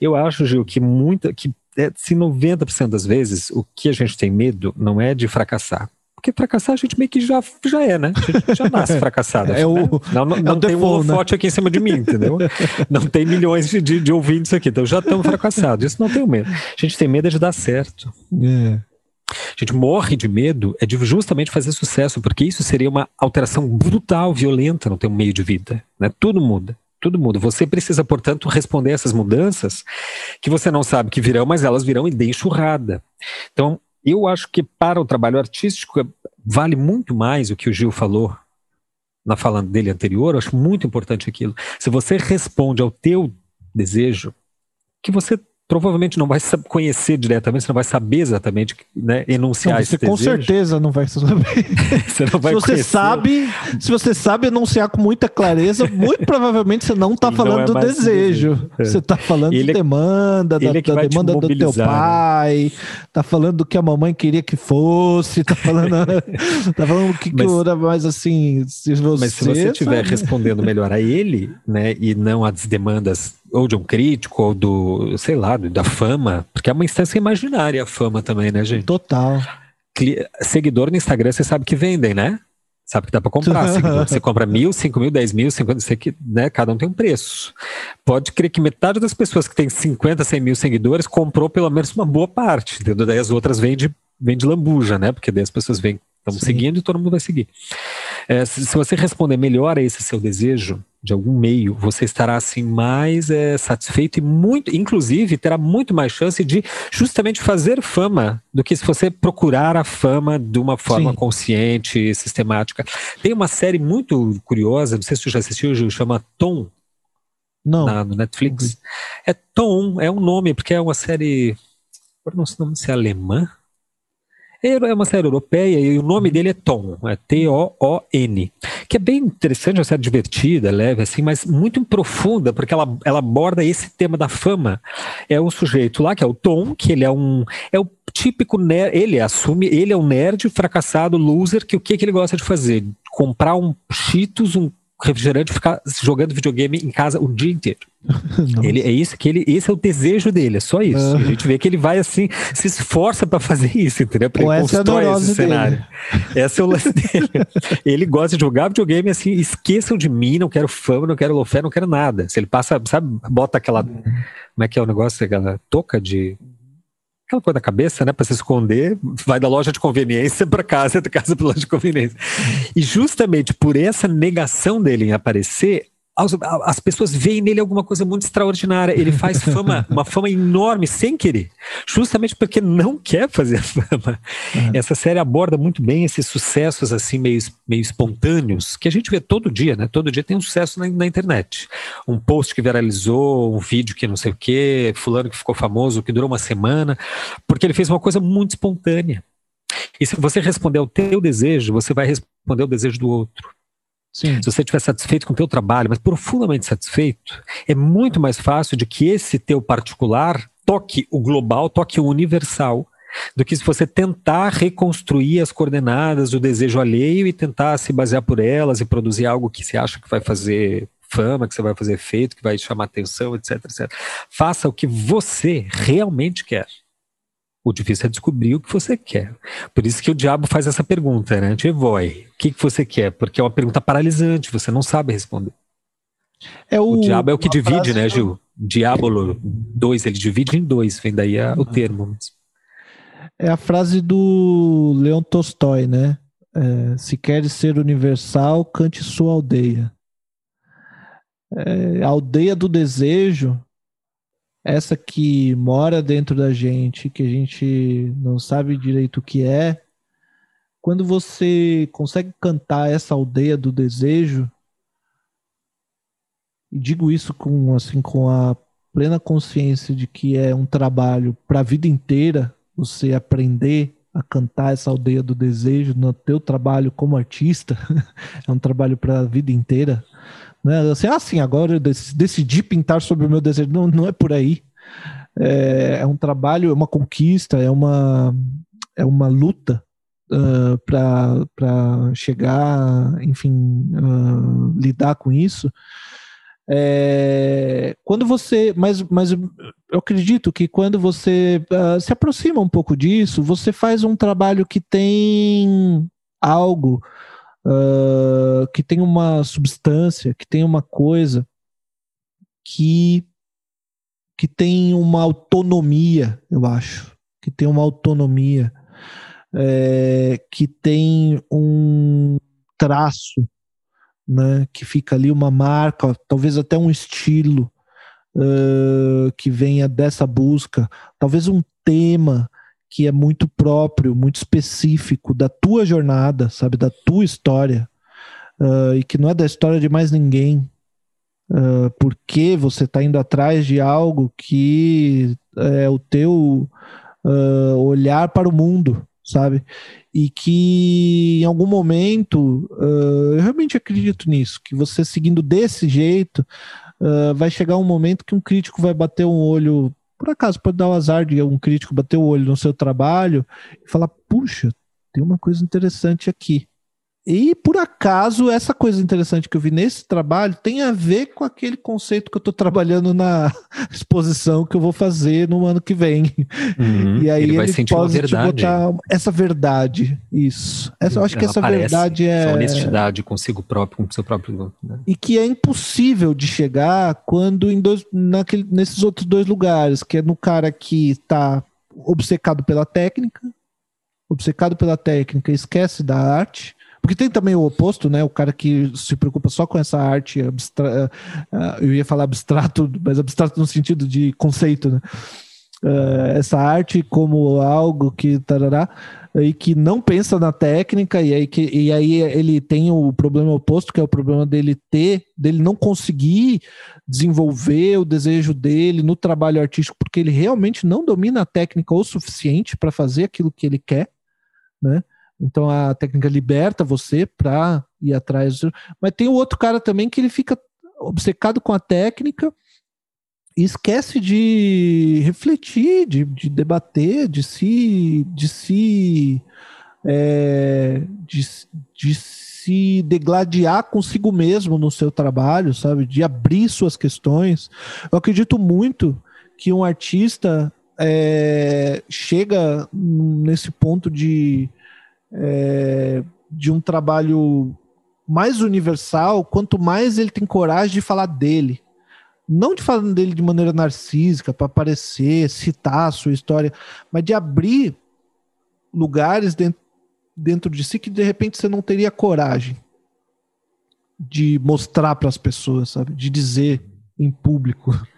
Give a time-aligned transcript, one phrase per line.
[0.00, 4.16] Eu acho, Gil, que muita, que é, se 90% das vezes o que a gente
[4.16, 7.98] tem medo não é de fracassar, porque fracassar a gente meio que já, já é,
[7.98, 8.12] né?
[8.16, 9.52] A gente já nasce fracassado.
[9.52, 9.88] é o, né?
[10.12, 11.36] Não, não, é não tem default, um holofote né?
[11.36, 12.38] aqui em cima de mim, entendeu?
[12.88, 15.84] não tem milhões de, de, de ouvintes aqui, então já estamos fracassados.
[15.84, 16.50] Isso não tem medo.
[16.50, 18.10] A gente tem medo de dar certo.
[18.42, 18.80] É.
[19.30, 23.68] A gente morre de medo é de justamente fazer sucesso, porque isso seria uma alteração
[23.68, 25.82] brutal, violenta no teu meio de vida.
[26.00, 26.10] Né?
[26.18, 26.76] Tudo muda.
[27.00, 27.38] Tudo muda.
[27.38, 29.84] Você precisa, portanto, responder a essas mudanças
[30.40, 33.02] que você não sabe que virão, mas elas virão e de enxurrada.
[33.52, 36.08] Então, eu acho que para o trabalho artístico
[36.44, 38.36] vale muito mais o que o Gil falou
[39.24, 41.52] na fala dele anterior, eu acho muito importante aquilo.
[41.80, 43.34] Se você responde ao teu
[43.74, 44.32] desejo,
[45.02, 45.38] que você
[45.68, 46.38] provavelmente não vai
[46.68, 50.30] conhecer diretamente, você não vai saber exatamente né, enunciar não, você com desejo.
[50.30, 51.66] certeza não vai saber.
[52.06, 52.84] você não vai se você conhecer.
[52.84, 53.48] sabe,
[53.80, 57.84] se você sabe enunciar com muita clareza, muito provavelmente você não está falando não é
[57.84, 58.54] do desejo.
[58.54, 58.70] desejo.
[58.78, 58.84] É.
[58.84, 61.84] Você está falando ele, de é demanda, da, é da demanda do teu né?
[61.84, 62.72] pai,
[63.04, 65.90] está falando do que a mamãe queria que fosse, está falando,
[66.76, 70.04] tá falando o que, mas, que era mais assim, se você Mas se você estiver
[70.04, 75.18] respondendo melhor a ele, né, e não às demandas ou de um crítico, ou do,
[75.18, 78.84] sei lá, da fama, porque é uma instância imaginária a fama também, né, gente?
[78.84, 79.40] Total.
[80.40, 82.38] Seguidor no Instagram, você sabe que vendem, né?
[82.84, 83.66] Sabe que dá para comprar.
[83.72, 84.06] Seguidor.
[84.06, 86.48] Você compra mil, cinco mil, dez mil, cinquenta, você que, né?
[86.50, 87.52] Cada um tem um preço.
[88.04, 91.94] Pode crer que metade das pessoas que tem 50, 100 mil seguidores comprou pelo menos
[91.94, 93.06] uma boa parte, entendeu?
[93.06, 93.90] Daí as outras vêm de,
[94.20, 95.10] vêm de lambuja, né?
[95.10, 97.46] Porque daí as pessoas vêm Estamos seguindo e todo mundo vai seguir.
[98.26, 102.34] É, se, se, você responder melhor a esse seu desejo, de algum meio, você estará
[102.34, 108.42] assim mais é, satisfeito e muito, inclusive, terá muito mais chance de justamente fazer fama
[108.52, 111.16] do que se você procurar a fama de uma forma Sim.
[111.16, 112.84] consciente, sistemática.
[113.22, 116.66] Tem uma série muito curiosa, não sei se você já assistiu, Gil, chama Tom.
[117.64, 117.86] Não.
[117.86, 118.76] Na, no Netflix.
[119.24, 121.56] É Tom, é um nome, porque é uma série.
[122.24, 123.48] Agora não sei se é alemã
[124.62, 128.52] É uma série europeia e o nome dele é Tom, é T-O-O-N,
[128.88, 133.18] que é bem interessante, uma série divertida, leve, assim, mas muito profunda, porque ela, ela
[133.18, 134.80] aborda esse tema da fama.
[135.28, 137.44] É um sujeito lá, que é o Tom, que ele é um.
[137.70, 141.96] É o típico nerd, ele assume, ele é um nerd fracassado, loser, que o que,
[141.96, 142.84] que ele gosta de fazer?
[143.10, 144.70] Comprar um Cheetos, um
[145.02, 147.80] refrigerante ficar jogando videogame em casa o dia inteiro.
[148.62, 151.16] ele é isso que ele, esse é o desejo dele, é só isso.
[151.16, 154.30] A gente vê que ele vai assim, se esforça para fazer isso, entendeu?
[154.30, 155.84] Pra ele constrói esse cenário.
[156.34, 157.28] Esse é o lance dele.
[157.84, 161.60] ele gosta de jogar videogame assim, esqueçam de mim, não quero fama, não quero lofé,
[161.60, 162.28] não quero nada.
[162.28, 164.02] Se ele passa, sabe, bota aquela, uhum.
[164.02, 166.38] como é que é o negócio, aquela touca de
[167.26, 168.96] aquela coisa da cabeça, né, para se esconder,
[169.26, 172.16] vai da loja de conveniência para casa, da casa para loja de conveniência.
[172.74, 176.34] E justamente por essa negação dele em aparecer, as,
[176.64, 178.98] as, pessoas veem nele alguma coisa muito extraordinária.
[178.98, 181.50] Ele faz fama, uma fama enorme sem querer,
[181.86, 184.18] justamente porque não quer fazer fama.
[184.54, 184.70] Uhum.
[184.72, 187.38] Essa série aborda muito bem esses sucessos assim meio,
[187.68, 189.86] meio espontâneos que a gente vê todo dia, né?
[189.86, 191.68] Todo dia tem um sucesso na, na internet.
[192.08, 196.02] Um post que viralizou, um vídeo que não sei o quê, fulano que ficou famoso,
[196.02, 196.96] que durou uma semana,
[197.46, 199.22] porque ele fez uma coisa muito espontânea.
[200.00, 203.55] E se você responder ao teu desejo, você vai responder ao desejo do outro.
[204.16, 204.40] Sim.
[204.42, 207.38] Se você estiver satisfeito com o teu trabalho, mas profundamente satisfeito,
[207.68, 212.88] é muito mais fácil de que esse teu particular toque o global, toque o universal,
[213.36, 218.22] do que se você tentar reconstruir as coordenadas do desejo alheio e tentar se basear
[218.22, 221.74] por elas e produzir algo que você acha que vai fazer fama, que você vai
[221.74, 223.92] fazer efeito, que vai chamar atenção, etc, etc.
[224.30, 226.66] Faça o que você realmente quer.
[227.66, 229.34] O difícil é descobrir o que você quer.
[229.74, 231.56] Por isso que o diabo faz essa pergunta, né?
[231.74, 233.10] Voi, o que, que você quer?
[233.10, 235.52] Porque é uma pergunta paralisante, você não sabe responder.
[236.70, 238.38] É o, o diabo é o que divide, né, Gil?
[238.56, 242.16] Diabolo, dois, ele divide em dois, vem daí a, o termo.
[243.36, 246.18] É a frase do Leon Tolstói, né?
[246.54, 249.92] É, se queres ser universal, cante sua aldeia.
[251.52, 253.60] É, a aldeia do desejo
[254.66, 259.80] essa que mora dentro da gente, que a gente não sabe direito o que é,
[260.82, 264.50] quando você consegue cantar essa aldeia do desejo,
[266.70, 268.56] e digo isso com assim com a
[268.92, 274.72] plena consciência de que é um trabalho para a vida inteira, você aprender a cantar
[274.72, 277.78] essa aldeia do desejo no teu trabalho como artista,
[278.48, 280.04] é um trabalho para a vida inteira.
[280.66, 280.90] Né?
[280.90, 283.70] Assim, assim, agora eu decidi pintar sobre o meu desejo.
[283.70, 284.64] Não, não é por aí.
[285.38, 288.34] É, é um trabalho, é uma conquista, é uma,
[288.96, 289.80] é uma luta
[290.32, 293.52] uh, para chegar, enfim,
[293.94, 295.70] uh, lidar com isso.
[296.68, 302.96] É, quando você, mas, mas eu acredito que quando você uh, se aproxima um pouco
[302.96, 306.10] disso, você faz um trabalho que tem
[306.40, 307.00] algo
[307.66, 311.46] uh, que tem uma substância, que tem uma coisa
[312.64, 313.26] que,
[314.38, 318.72] que tem uma autonomia, eu acho, que tem uma autonomia,
[319.54, 322.38] é, que tem um
[322.78, 323.48] traço,
[324.26, 327.70] né, que fica ali uma marca, talvez até um estilo
[328.34, 330.88] uh, que venha dessa busca,
[331.18, 332.50] talvez um tema
[332.88, 337.88] que é muito próprio, muito específico da tua jornada, sabe, da tua história,
[338.60, 340.68] uh, e que não é da história de mais ninguém,
[341.50, 346.68] uh, porque você está indo atrás de algo que é o teu
[347.24, 349.64] uh, olhar para o mundo, sabe?
[350.14, 356.46] E que em algum momento, eu realmente acredito nisso, que você seguindo desse jeito,
[357.34, 360.88] vai chegar um momento que um crítico vai bater um olho por acaso pode dar
[360.88, 363.46] o azar de um crítico bater o olho no seu trabalho
[363.84, 364.70] e falar: puxa,
[365.12, 366.68] tem uma coisa interessante aqui.
[367.26, 371.42] E por acaso, essa coisa interessante que eu vi nesse trabalho tem a ver com
[371.42, 373.52] aquele conceito que eu estou trabalhando na
[373.90, 376.32] exposição que eu vou fazer no ano que vem.
[376.78, 380.16] Uhum, e aí ele, ele pode te botar essa verdade.
[380.30, 380.92] Isso.
[381.00, 382.44] Essa, eu acho que essa verdade é.
[382.44, 384.72] Essa honestidade consigo próprio, com o seu próprio.
[384.80, 385.00] Né?
[385.04, 390.18] E que é impossível de chegar quando em dois, naquele, nesses outros dois lugares, que
[390.18, 393.40] é no cara que está obcecado pela técnica,
[394.28, 396.75] obcecado pela técnica, esquece da arte
[397.06, 398.24] porque tem também o oposto, né?
[398.24, 401.08] O cara que se preocupa só com essa arte abstrata.
[401.52, 405.00] Eh, eu ia falar abstrato, mas abstrato no sentido de conceito, né?
[405.84, 408.88] Uh, essa arte como algo que tarará,
[409.36, 413.52] e que não pensa na técnica e aí, que, e aí ele tem o problema
[413.52, 416.62] oposto que é o problema dele ter dele não conseguir
[417.06, 422.02] desenvolver o desejo dele no trabalho artístico porque ele realmente não domina a técnica o
[422.02, 424.08] suficiente para fazer aquilo que ele quer
[424.82, 425.04] né?
[425.40, 428.60] Então a técnica liberta você para ir atrás.
[429.00, 430.58] Mas tem o outro cara também que ele fica
[430.98, 432.52] obcecado com a técnica
[433.56, 439.42] e esquece de refletir, de, de debater, de se, de se,
[440.04, 441.48] é, de,
[441.94, 446.04] de se degladiar consigo mesmo no seu trabalho, sabe?
[446.04, 447.70] De abrir suas questões.
[448.12, 449.16] Eu acredito muito
[449.56, 454.68] que um artista é, chega nesse ponto de,
[455.32, 457.76] é, de um trabalho
[458.26, 461.80] mais universal, quanto mais ele tem coragem de falar dele.
[462.48, 466.72] Não de falar dele de maneira narcísica, para aparecer, citar a sua história,
[467.10, 467.96] mas de abrir
[468.92, 469.80] lugares dentro,
[470.36, 472.76] dentro de si que de repente você não teria coragem
[474.18, 476.14] de mostrar para as pessoas, sabe?
[476.14, 476.82] De dizer
[477.18, 477.92] em público.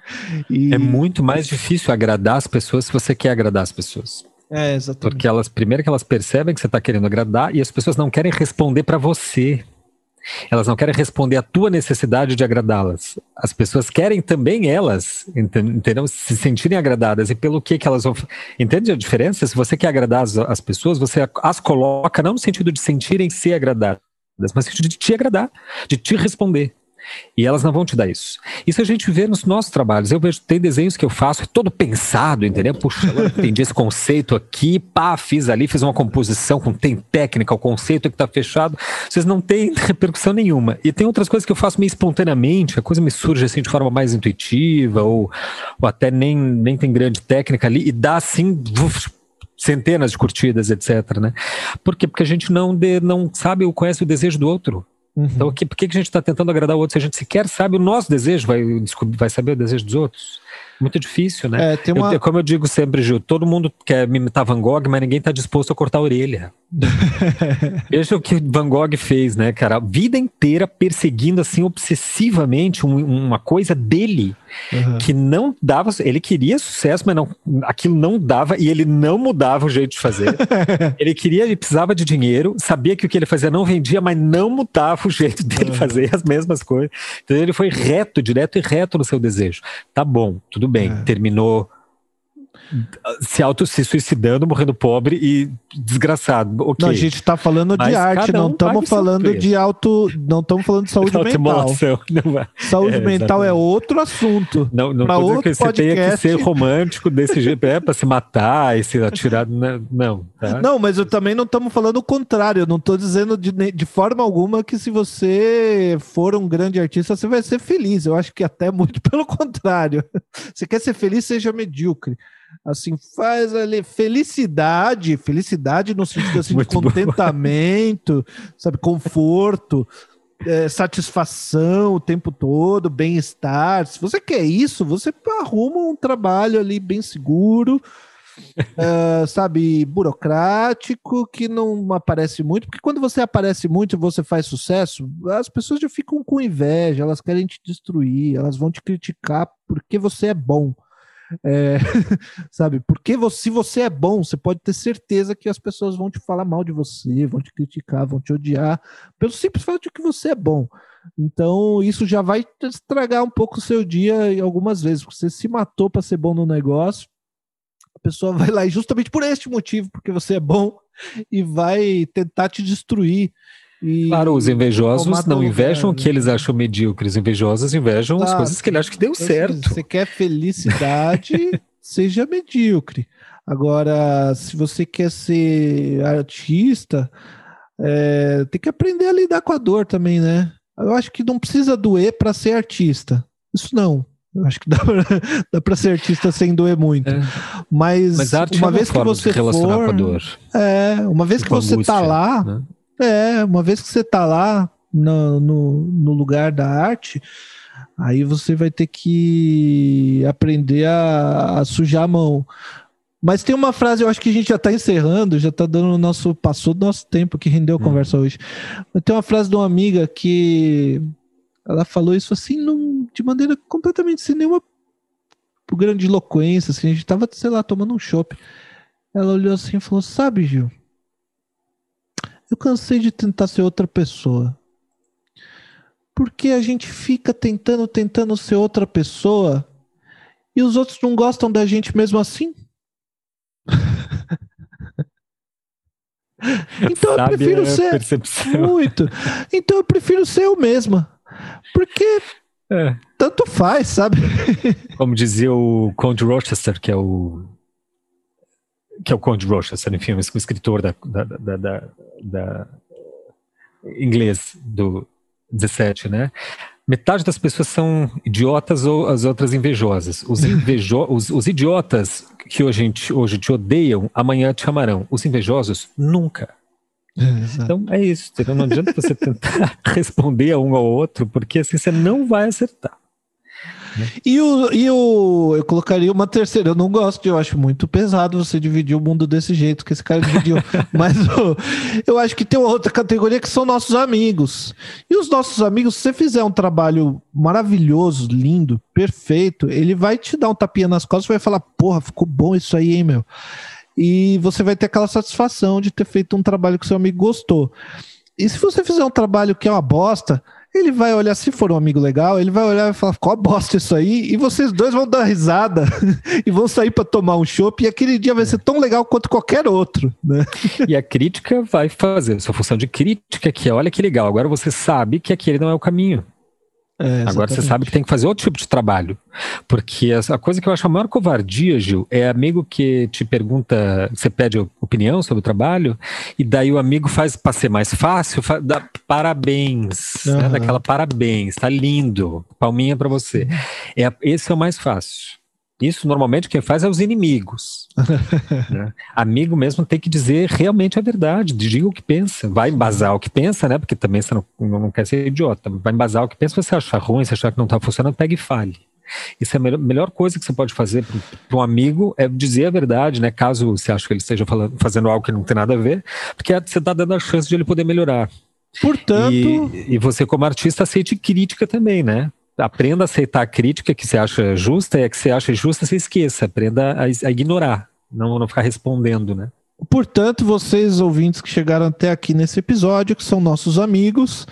[0.48, 0.72] E...
[0.72, 4.24] É muito mais difícil agradar as pessoas se você quer agradar as pessoas.
[4.50, 5.00] É, exatamente.
[5.00, 8.10] Porque elas, primeiro que elas percebem que você está querendo agradar e as pessoas não
[8.10, 9.64] querem responder para você.
[10.50, 13.18] Elas não querem responder à tua necessidade de agradá-las.
[13.36, 16.06] As pessoas querem também elas, entendeu?
[16.06, 17.30] Se sentirem agradadas.
[17.30, 18.14] E pelo que que elas vão.
[18.58, 19.46] Entende a diferença?
[19.46, 23.30] Se você quer agradar as, as pessoas, você as coloca não no sentido de sentirem
[23.30, 24.00] ser agradadas,
[24.38, 25.50] mas no sentido de te agradar,
[25.86, 26.74] de te responder.
[27.36, 28.38] E elas não vão te dar isso.
[28.66, 30.10] Isso a gente vê nos nossos trabalhos.
[30.10, 32.74] Eu vejo, tem desenhos que eu faço, todo pensado, entendeu?
[32.74, 37.54] Puxa, agora entendi esse conceito aqui, pá, fiz ali, fiz uma composição com tem técnica,
[37.54, 38.76] o conceito que está fechado.
[39.08, 40.78] Vocês não têm repercussão nenhuma.
[40.82, 43.70] E tem outras coisas que eu faço meio espontaneamente, a coisa me surge assim de
[43.70, 45.30] forma mais intuitiva, ou,
[45.80, 48.62] ou até nem, nem tem grande técnica ali, e dá assim.
[49.56, 51.18] centenas de curtidas, etc.
[51.20, 51.32] Né?
[51.82, 52.06] Por quê?
[52.06, 54.86] Porque a gente não, de, não sabe ou conhece o desejo do outro.
[55.16, 55.24] Uhum.
[55.26, 57.48] Então, que, por que a gente está tentando agradar o outro se a gente sequer
[57.48, 58.62] sabe o nosso desejo, vai,
[59.16, 60.40] vai saber o desejo dos outros?
[60.80, 61.74] Muito difícil, né?
[61.74, 62.12] É, uma...
[62.12, 65.32] eu, como eu digo sempre, Gil, todo mundo quer imitar Van Gogh, mas ninguém está
[65.32, 66.52] disposto a cortar a orelha.
[67.90, 69.76] Veja o que Van Gogh fez, né, cara?
[69.76, 74.36] A vida inteira perseguindo, assim, obsessivamente um, uma coisa dele
[74.72, 74.98] uhum.
[74.98, 75.90] que não dava.
[76.00, 77.28] Ele queria sucesso, mas não,
[77.62, 80.36] aquilo não dava e ele não mudava o jeito de fazer.
[80.98, 84.16] ele queria, ele precisava de dinheiro, sabia que o que ele fazia não vendia, mas
[84.16, 85.76] não mudava o jeito dele uhum.
[85.76, 86.90] fazer as mesmas coisas.
[87.24, 89.62] Então ele foi reto, direto e reto no seu desejo.
[89.94, 91.02] Tá bom, tudo tudo bem, é.
[91.02, 91.70] terminou
[93.20, 96.62] se auto se suicidando, morrendo pobre e desgraçado.
[96.62, 96.86] Okay.
[96.86, 100.66] Não, a gente está falando Mas de arte, não estamos falando de auto, não estamos
[100.66, 101.68] falando de saúde mental.
[102.56, 104.68] Saúde é, mental é outro assunto.
[104.72, 105.94] Não, não tô dizendo que você podcast...
[105.94, 109.80] tenha que ser romântico desse jeito, é para se matar e se atirar, né?
[109.90, 110.26] não.
[110.38, 110.60] Tá?
[110.60, 112.60] Não, mas eu também não estamos falando o contrário.
[112.62, 117.16] Eu não estou dizendo de, de forma alguma que se você for um grande artista
[117.16, 118.06] você vai ser feliz.
[118.06, 120.04] Eu acho que até muito pelo contrário.
[120.54, 122.16] Você quer ser feliz, seja medíocre
[122.64, 128.24] assim, faz ali felicidade, felicidade no sentido assim, de contentamento,
[128.56, 129.86] sabe, conforto,
[130.46, 133.86] é, satisfação o tempo todo, bem-estar.
[133.86, 137.80] Se você quer isso, você arruma um trabalho ali bem seguro,
[138.76, 144.46] uh, sabe, burocrático, que não aparece muito, porque quando você aparece muito e você faz
[144.46, 149.48] sucesso, as pessoas já ficam com inveja, elas querem te destruir, elas vão te criticar
[149.66, 150.74] porque você é bom.
[151.44, 151.78] É,
[152.50, 152.80] sabe?
[152.80, 156.18] Porque você, se você é bom, você pode ter certeza que as pessoas vão te
[156.18, 158.80] falar mal de você, vão te criticar, vão te odiar,
[159.18, 160.68] pelo simples fato de que você é bom.
[161.16, 165.04] Então, isso já vai estragar um pouco o seu dia algumas vezes.
[165.04, 167.08] Você se matou para ser bom no negócio,
[167.94, 170.78] a pessoa vai lá e justamente por este motivo, porque você é bom,
[171.30, 173.32] e vai tentar te destruir.
[173.82, 176.10] E claro, os invejosos não invejam o que né?
[176.10, 179.68] eles acham medíocres, invejosos invejam as coisas que ele acha que deu certo.
[179.68, 183.06] Você quer felicidade, seja medíocre.
[183.46, 187.10] Agora, se você quer ser artista,
[187.80, 190.52] é, tem que aprender a lidar com a dor também, né?
[190.76, 193.24] Eu acho que não precisa doer para ser artista.
[193.54, 194.04] Isso não.
[194.34, 197.08] Eu acho que dá para ser artista sem doer muito.
[197.08, 197.20] É.
[197.70, 199.54] Mas, Mas uma, é vez que você for,
[200.54, 202.62] É, uma vez que você tá lá, né?
[203.00, 207.22] É, uma vez que você tá lá no, no, no lugar da arte,
[207.96, 212.46] aí você vai ter que aprender a, a, sujar a mão.
[213.20, 215.94] Mas tem uma frase, eu acho que a gente já está encerrando, já está dando
[215.94, 216.34] o nosso.
[216.34, 217.82] Passou do nosso tempo que rendeu a hum.
[217.82, 218.38] conversa hoje.
[218.94, 221.02] Mas tem uma frase de uma amiga que
[221.68, 224.62] ela falou isso assim, num, de maneira completamente sem nenhuma
[225.72, 226.70] grande eloquência.
[226.70, 228.36] Assim, a gente estava, sei lá, tomando um chopp.
[229.14, 230.70] Ela olhou assim e falou: Sabe, Gil,
[232.50, 234.58] eu cansei de tentar ser outra pessoa.
[236.14, 239.66] Porque a gente fica tentando, tentando ser outra pessoa
[240.56, 242.54] e os outros não gostam da gente mesmo assim?
[246.90, 247.90] Então eu prefiro ser.
[247.90, 248.60] Percepção.
[248.60, 249.08] Muito.
[249.52, 251.10] Então eu prefiro ser eu mesma.
[251.74, 252.22] Porque
[252.70, 252.96] é.
[253.16, 254.18] tanto faz, sabe?
[254.96, 257.44] Como dizia o Conde Rochester, que é o.
[259.04, 261.82] Que é o Conde Rochester, enfim, o escritor da, da, da, da,
[262.22, 262.66] da
[263.96, 265.06] inglês do
[265.50, 266.30] 17, né?
[266.86, 270.22] Metade das pessoas são idiotas ou as outras invejosas.
[270.22, 275.06] Os, invejo os, os idiotas que hoje, hoje te odeiam, amanhã te amarão.
[275.10, 276.54] Os invejosos, nunca.
[277.18, 281.76] É, então é isso, não adianta você tentar responder a um ao outro, porque assim
[281.76, 282.96] você não vai acertar.
[284.24, 285.54] E o, e o.
[285.56, 286.70] Eu colocaria uma terceira.
[286.70, 290.02] Eu não gosto, eu acho muito pesado você dividir o mundo desse jeito que esse
[290.02, 290.56] cara dividiu.
[290.92, 291.56] Mas o,
[292.06, 294.74] eu acho que tem uma outra categoria que são nossos amigos.
[295.08, 300.36] E os nossos amigos, se você fizer um trabalho maravilhoso, lindo, perfeito, ele vai te
[300.36, 303.24] dar um tapinha nas costas e vai falar: porra, ficou bom isso aí, hein, meu?
[303.96, 307.72] E você vai ter aquela satisfação de ter feito um trabalho que seu amigo gostou.
[308.38, 310.40] E se você fizer um trabalho que é uma bosta,
[310.74, 313.76] ele vai olhar, se for um amigo legal, ele vai olhar e falar, qual bosta
[313.76, 314.32] isso aí?
[314.32, 315.84] E vocês dois vão dar risada
[316.44, 319.28] e vão sair para tomar um chopp e aquele dia vai ser tão legal quanto
[319.28, 320.44] qualquer outro, né?
[320.86, 324.48] E a crítica vai fazer sua função de crítica, que é, olha que legal, agora
[324.48, 326.24] você sabe que aquele não é o caminho.
[327.00, 329.16] É, Agora você sabe que tem que fazer outro tipo de trabalho.
[329.68, 334.10] Porque a coisa que eu acho a maior covardia, Gil, é amigo que te pergunta,
[334.12, 335.96] você pede opinião sobre o trabalho,
[336.36, 340.38] e daí o amigo faz para ser mais fácil, faz, dá parabéns, uhum.
[340.38, 343.46] né, daquela parabéns, tá lindo, palminha para você.
[343.96, 345.38] É, esse é o mais fácil.
[345.80, 347.88] Isso normalmente quem faz é os inimigos.
[348.70, 348.92] né?
[349.14, 353.20] Amigo mesmo tem que dizer realmente a verdade, diga o que pensa, vai embasar o
[353.20, 353.78] que pensa, né?
[353.78, 356.98] Porque também você não, não quer ser idiota, vai embasar o que pensa, você achar
[356.98, 358.76] ruim, se achar que não está funcionando, pega e fale.
[359.40, 361.04] Isso é a melhor, melhor coisa que você pode fazer
[361.48, 363.30] para um amigo é dizer a verdade, né?
[363.30, 366.04] Caso você ache que ele esteja falando, fazendo algo que não tem nada a ver,
[366.36, 368.28] porque você está dando a chance de ele poder melhorar.
[368.80, 369.32] Portanto.
[369.32, 372.30] E, e, você, como artista, aceite crítica também, né?
[372.58, 375.86] Aprenda a aceitar a crítica que você acha justa e a que você acha justa
[375.86, 379.50] você esqueça, aprenda a, a ignorar, não, não ficar respondendo, né?
[379.88, 384.44] Portanto, vocês ouvintes que chegaram até aqui nesse episódio, que são nossos amigos,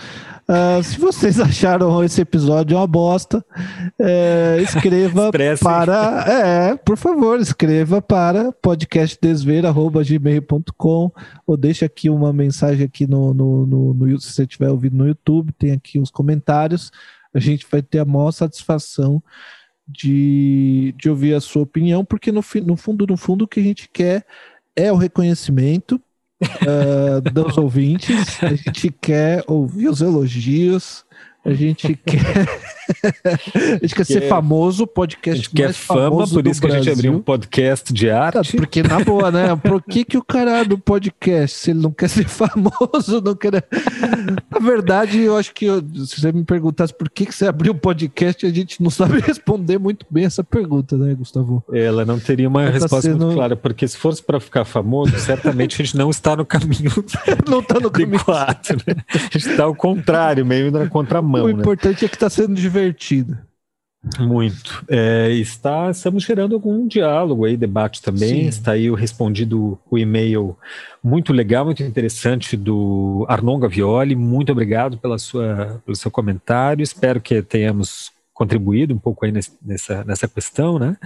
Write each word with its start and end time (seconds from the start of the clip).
uh, 0.48 0.80
se 0.84 1.00
vocês 1.00 1.40
acharam 1.42 2.04
esse 2.04 2.20
episódio 2.20 2.76
uma 2.76 2.86
bosta, 2.86 3.44
é, 3.98 4.60
escreva 4.62 5.32
para. 5.60 6.24
É, 6.28 6.76
por 6.76 6.96
favor, 6.96 7.40
escreva 7.40 8.00
para 8.00 8.52
podcastdesver.gmail.com 8.52 11.10
ou 11.44 11.56
deixe 11.56 11.84
aqui 11.84 12.08
uma 12.08 12.32
mensagem 12.32 12.86
aqui 12.86 13.04
no, 13.04 13.34
no, 13.34 13.66
no, 13.66 13.94
no 13.94 14.20
se 14.20 14.30
você 14.30 14.44
estiver 14.44 14.70
ouvindo 14.70 14.96
no 14.96 15.08
YouTube, 15.08 15.52
tem 15.58 15.72
aqui 15.72 15.98
os 15.98 16.10
comentários 16.10 16.92
a 17.36 17.40
gente 17.40 17.66
vai 17.70 17.82
ter 17.82 18.00
a 18.00 18.04
maior 18.04 18.32
satisfação 18.32 19.22
de, 19.86 20.94
de 20.98 21.08
ouvir 21.08 21.34
a 21.34 21.40
sua 21.40 21.62
opinião, 21.62 22.04
porque 22.04 22.32
no, 22.32 22.42
no 22.64 22.76
fundo, 22.76 23.06
no 23.06 23.16
fundo, 23.16 23.44
o 23.44 23.48
que 23.48 23.60
a 23.60 23.62
gente 23.62 23.88
quer 23.88 24.26
é 24.74 24.90
o 24.90 24.96
reconhecimento 24.96 26.00
uh, 26.42 27.20
dos 27.32 27.56
ouvintes, 27.56 28.42
a 28.42 28.54
gente 28.54 28.90
quer 28.90 29.44
ouvir 29.46 29.88
os 29.88 30.00
elogios, 30.00 31.05
a 31.46 31.54
gente 31.54 31.94
quer. 32.04 32.48
a 33.24 33.78
gente 33.80 33.94
quer 33.94 34.04
ser 34.04 34.28
famoso, 34.28 34.84
podcast 34.84 35.40
a 35.40 35.42
gente 35.44 35.54
quer 35.54 35.72
fama, 35.72 36.26
por 36.26 36.46
isso 36.46 36.60
que 36.60 36.66
Brasil. 36.66 36.80
a 36.80 36.82
gente 36.82 36.92
abriu 36.92 37.12
um 37.12 37.22
podcast 37.22 37.92
de 37.92 38.10
arte. 38.10 38.56
Porque, 38.56 38.82
na 38.82 38.98
boa, 38.98 39.30
né? 39.30 39.54
Por 39.62 39.80
que, 39.80 40.04
que 40.04 40.18
o 40.18 40.24
cara 40.24 40.64
do 40.64 40.76
podcast, 40.76 41.56
se 41.56 41.70
ele 41.70 41.80
não 41.80 41.92
quer 41.92 42.08
ser 42.08 42.26
famoso, 42.28 43.20
não 43.24 43.34
quer. 43.34 43.64
Na 44.50 44.58
verdade, 44.58 45.20
eu 45.20 45.36
acho 45.36 45.54
que 45.54 45.66
eu, 45.66 45.80
se 46.04 46.20
você 46.20 46.32
me 46.32 46.44
perguntasse 46.44 46.92
por 46.92 47.08
que, 47.08 47.26
que 47.26 47.34
você 47.34 47.46
abriu 47.46 47.72
um 47.72 47.78
podcast, 47.78 48.44
a 48.44 48.50
gente 48.50 48.82
não 48.82 48.90
sabe 48.90 49.20
responder 49.20 49.78
muito 49.78 50.04
bem 50.10 50.24
essa 50.24 50.42
pergunta, 50.42 50.96
né, 50.96 51.14
Gustavo? 51.14 51.62
Ela 51.72 52.04
não 52.04 52.18
teria 52.18 52.48
uma 52.48 52.62
Ela 52.62 52.72
tá 52.72 52.78
resposta 52.78 52.96
tá 52.96 53.12
sendo... 53.12 53.26
muito 53.26 53.36
clara, 53.36 53.56
porque 53.56 53.86
se 53.86 53.96
fosse 53.96 54.22
para 54.22 54.40
ficar 54.40 54.64
famoso, 54.64 55.16
certamente 55.18 55.80
a 55.80 55.84
gente 55.84 55.96
não 55.96 56.10
está 56.10 56.34
no 56.34 56.44
caminho. 56.44 56.92
não 57.48 57.60
está 57.60 57.78
no 57.78 57.90
caminho. 57.90 58.24
Quatro, 58.24 58.76
né? 58.86 58.94
A 59.14 59.18
gente 59.18 59.48
está 59.50 59.64
ao 59.64 59.74
contrário, 59.74 60.44
meio 60.44 60.70
na 60.70 60.88
contramão 60.88 61.35
o 61.42 61.48
né? 61.48 61.52
importante 61.52 62.04
é 62.04 62.08
que 62.08 62.16
está 62.16 62.28
sendo 62.28 62.54
divertido. 62.54 63.38
Muito. 64.20 64.84
É, 64.88 65.30
está, 65.32 65.90
estamos 65.90 66.22
gerando 66.22 66.54
algum 66.54 66.86
diálogo 66.86 67.44
aí, 67.44 67.56
debate 67.56 68.00
também. 68.00 68.42
Sim. 68.42 68.48
Está 68.48 68.72
aí 68.72 68.90
o 68.90 68.94
respondido 68.94 69.78
o 69.90 69.98
e-mail 69.98 70.56
muito 71.02 71.32
legal, 71.32 71.64
muito 71.64 71.82
interessante 71.82 72.56
do 72.56 73.26
Arnon 73.28 73.58
Gavioli. 73.58 74.14
Muito 74.14 74.52
obrigado 74.52 74.96
pela 74.98 75.18
sua, 75.18 75.82
pelo 75.84 75.96
seu 75.96 76.10
comentário. 76.10 76.82
Espero 76.82 77.20
que 77.20 77.42
tenhamos 77.42 78.12
contribuído 78.32 78.94
um 78.94 78.98
pouco 78.98 79.24
aí 79.24 79.32
nessa, 79.32 80.04
nessa 80.04 80.28
questão, 80.28 80.78
né? 80.78 80.96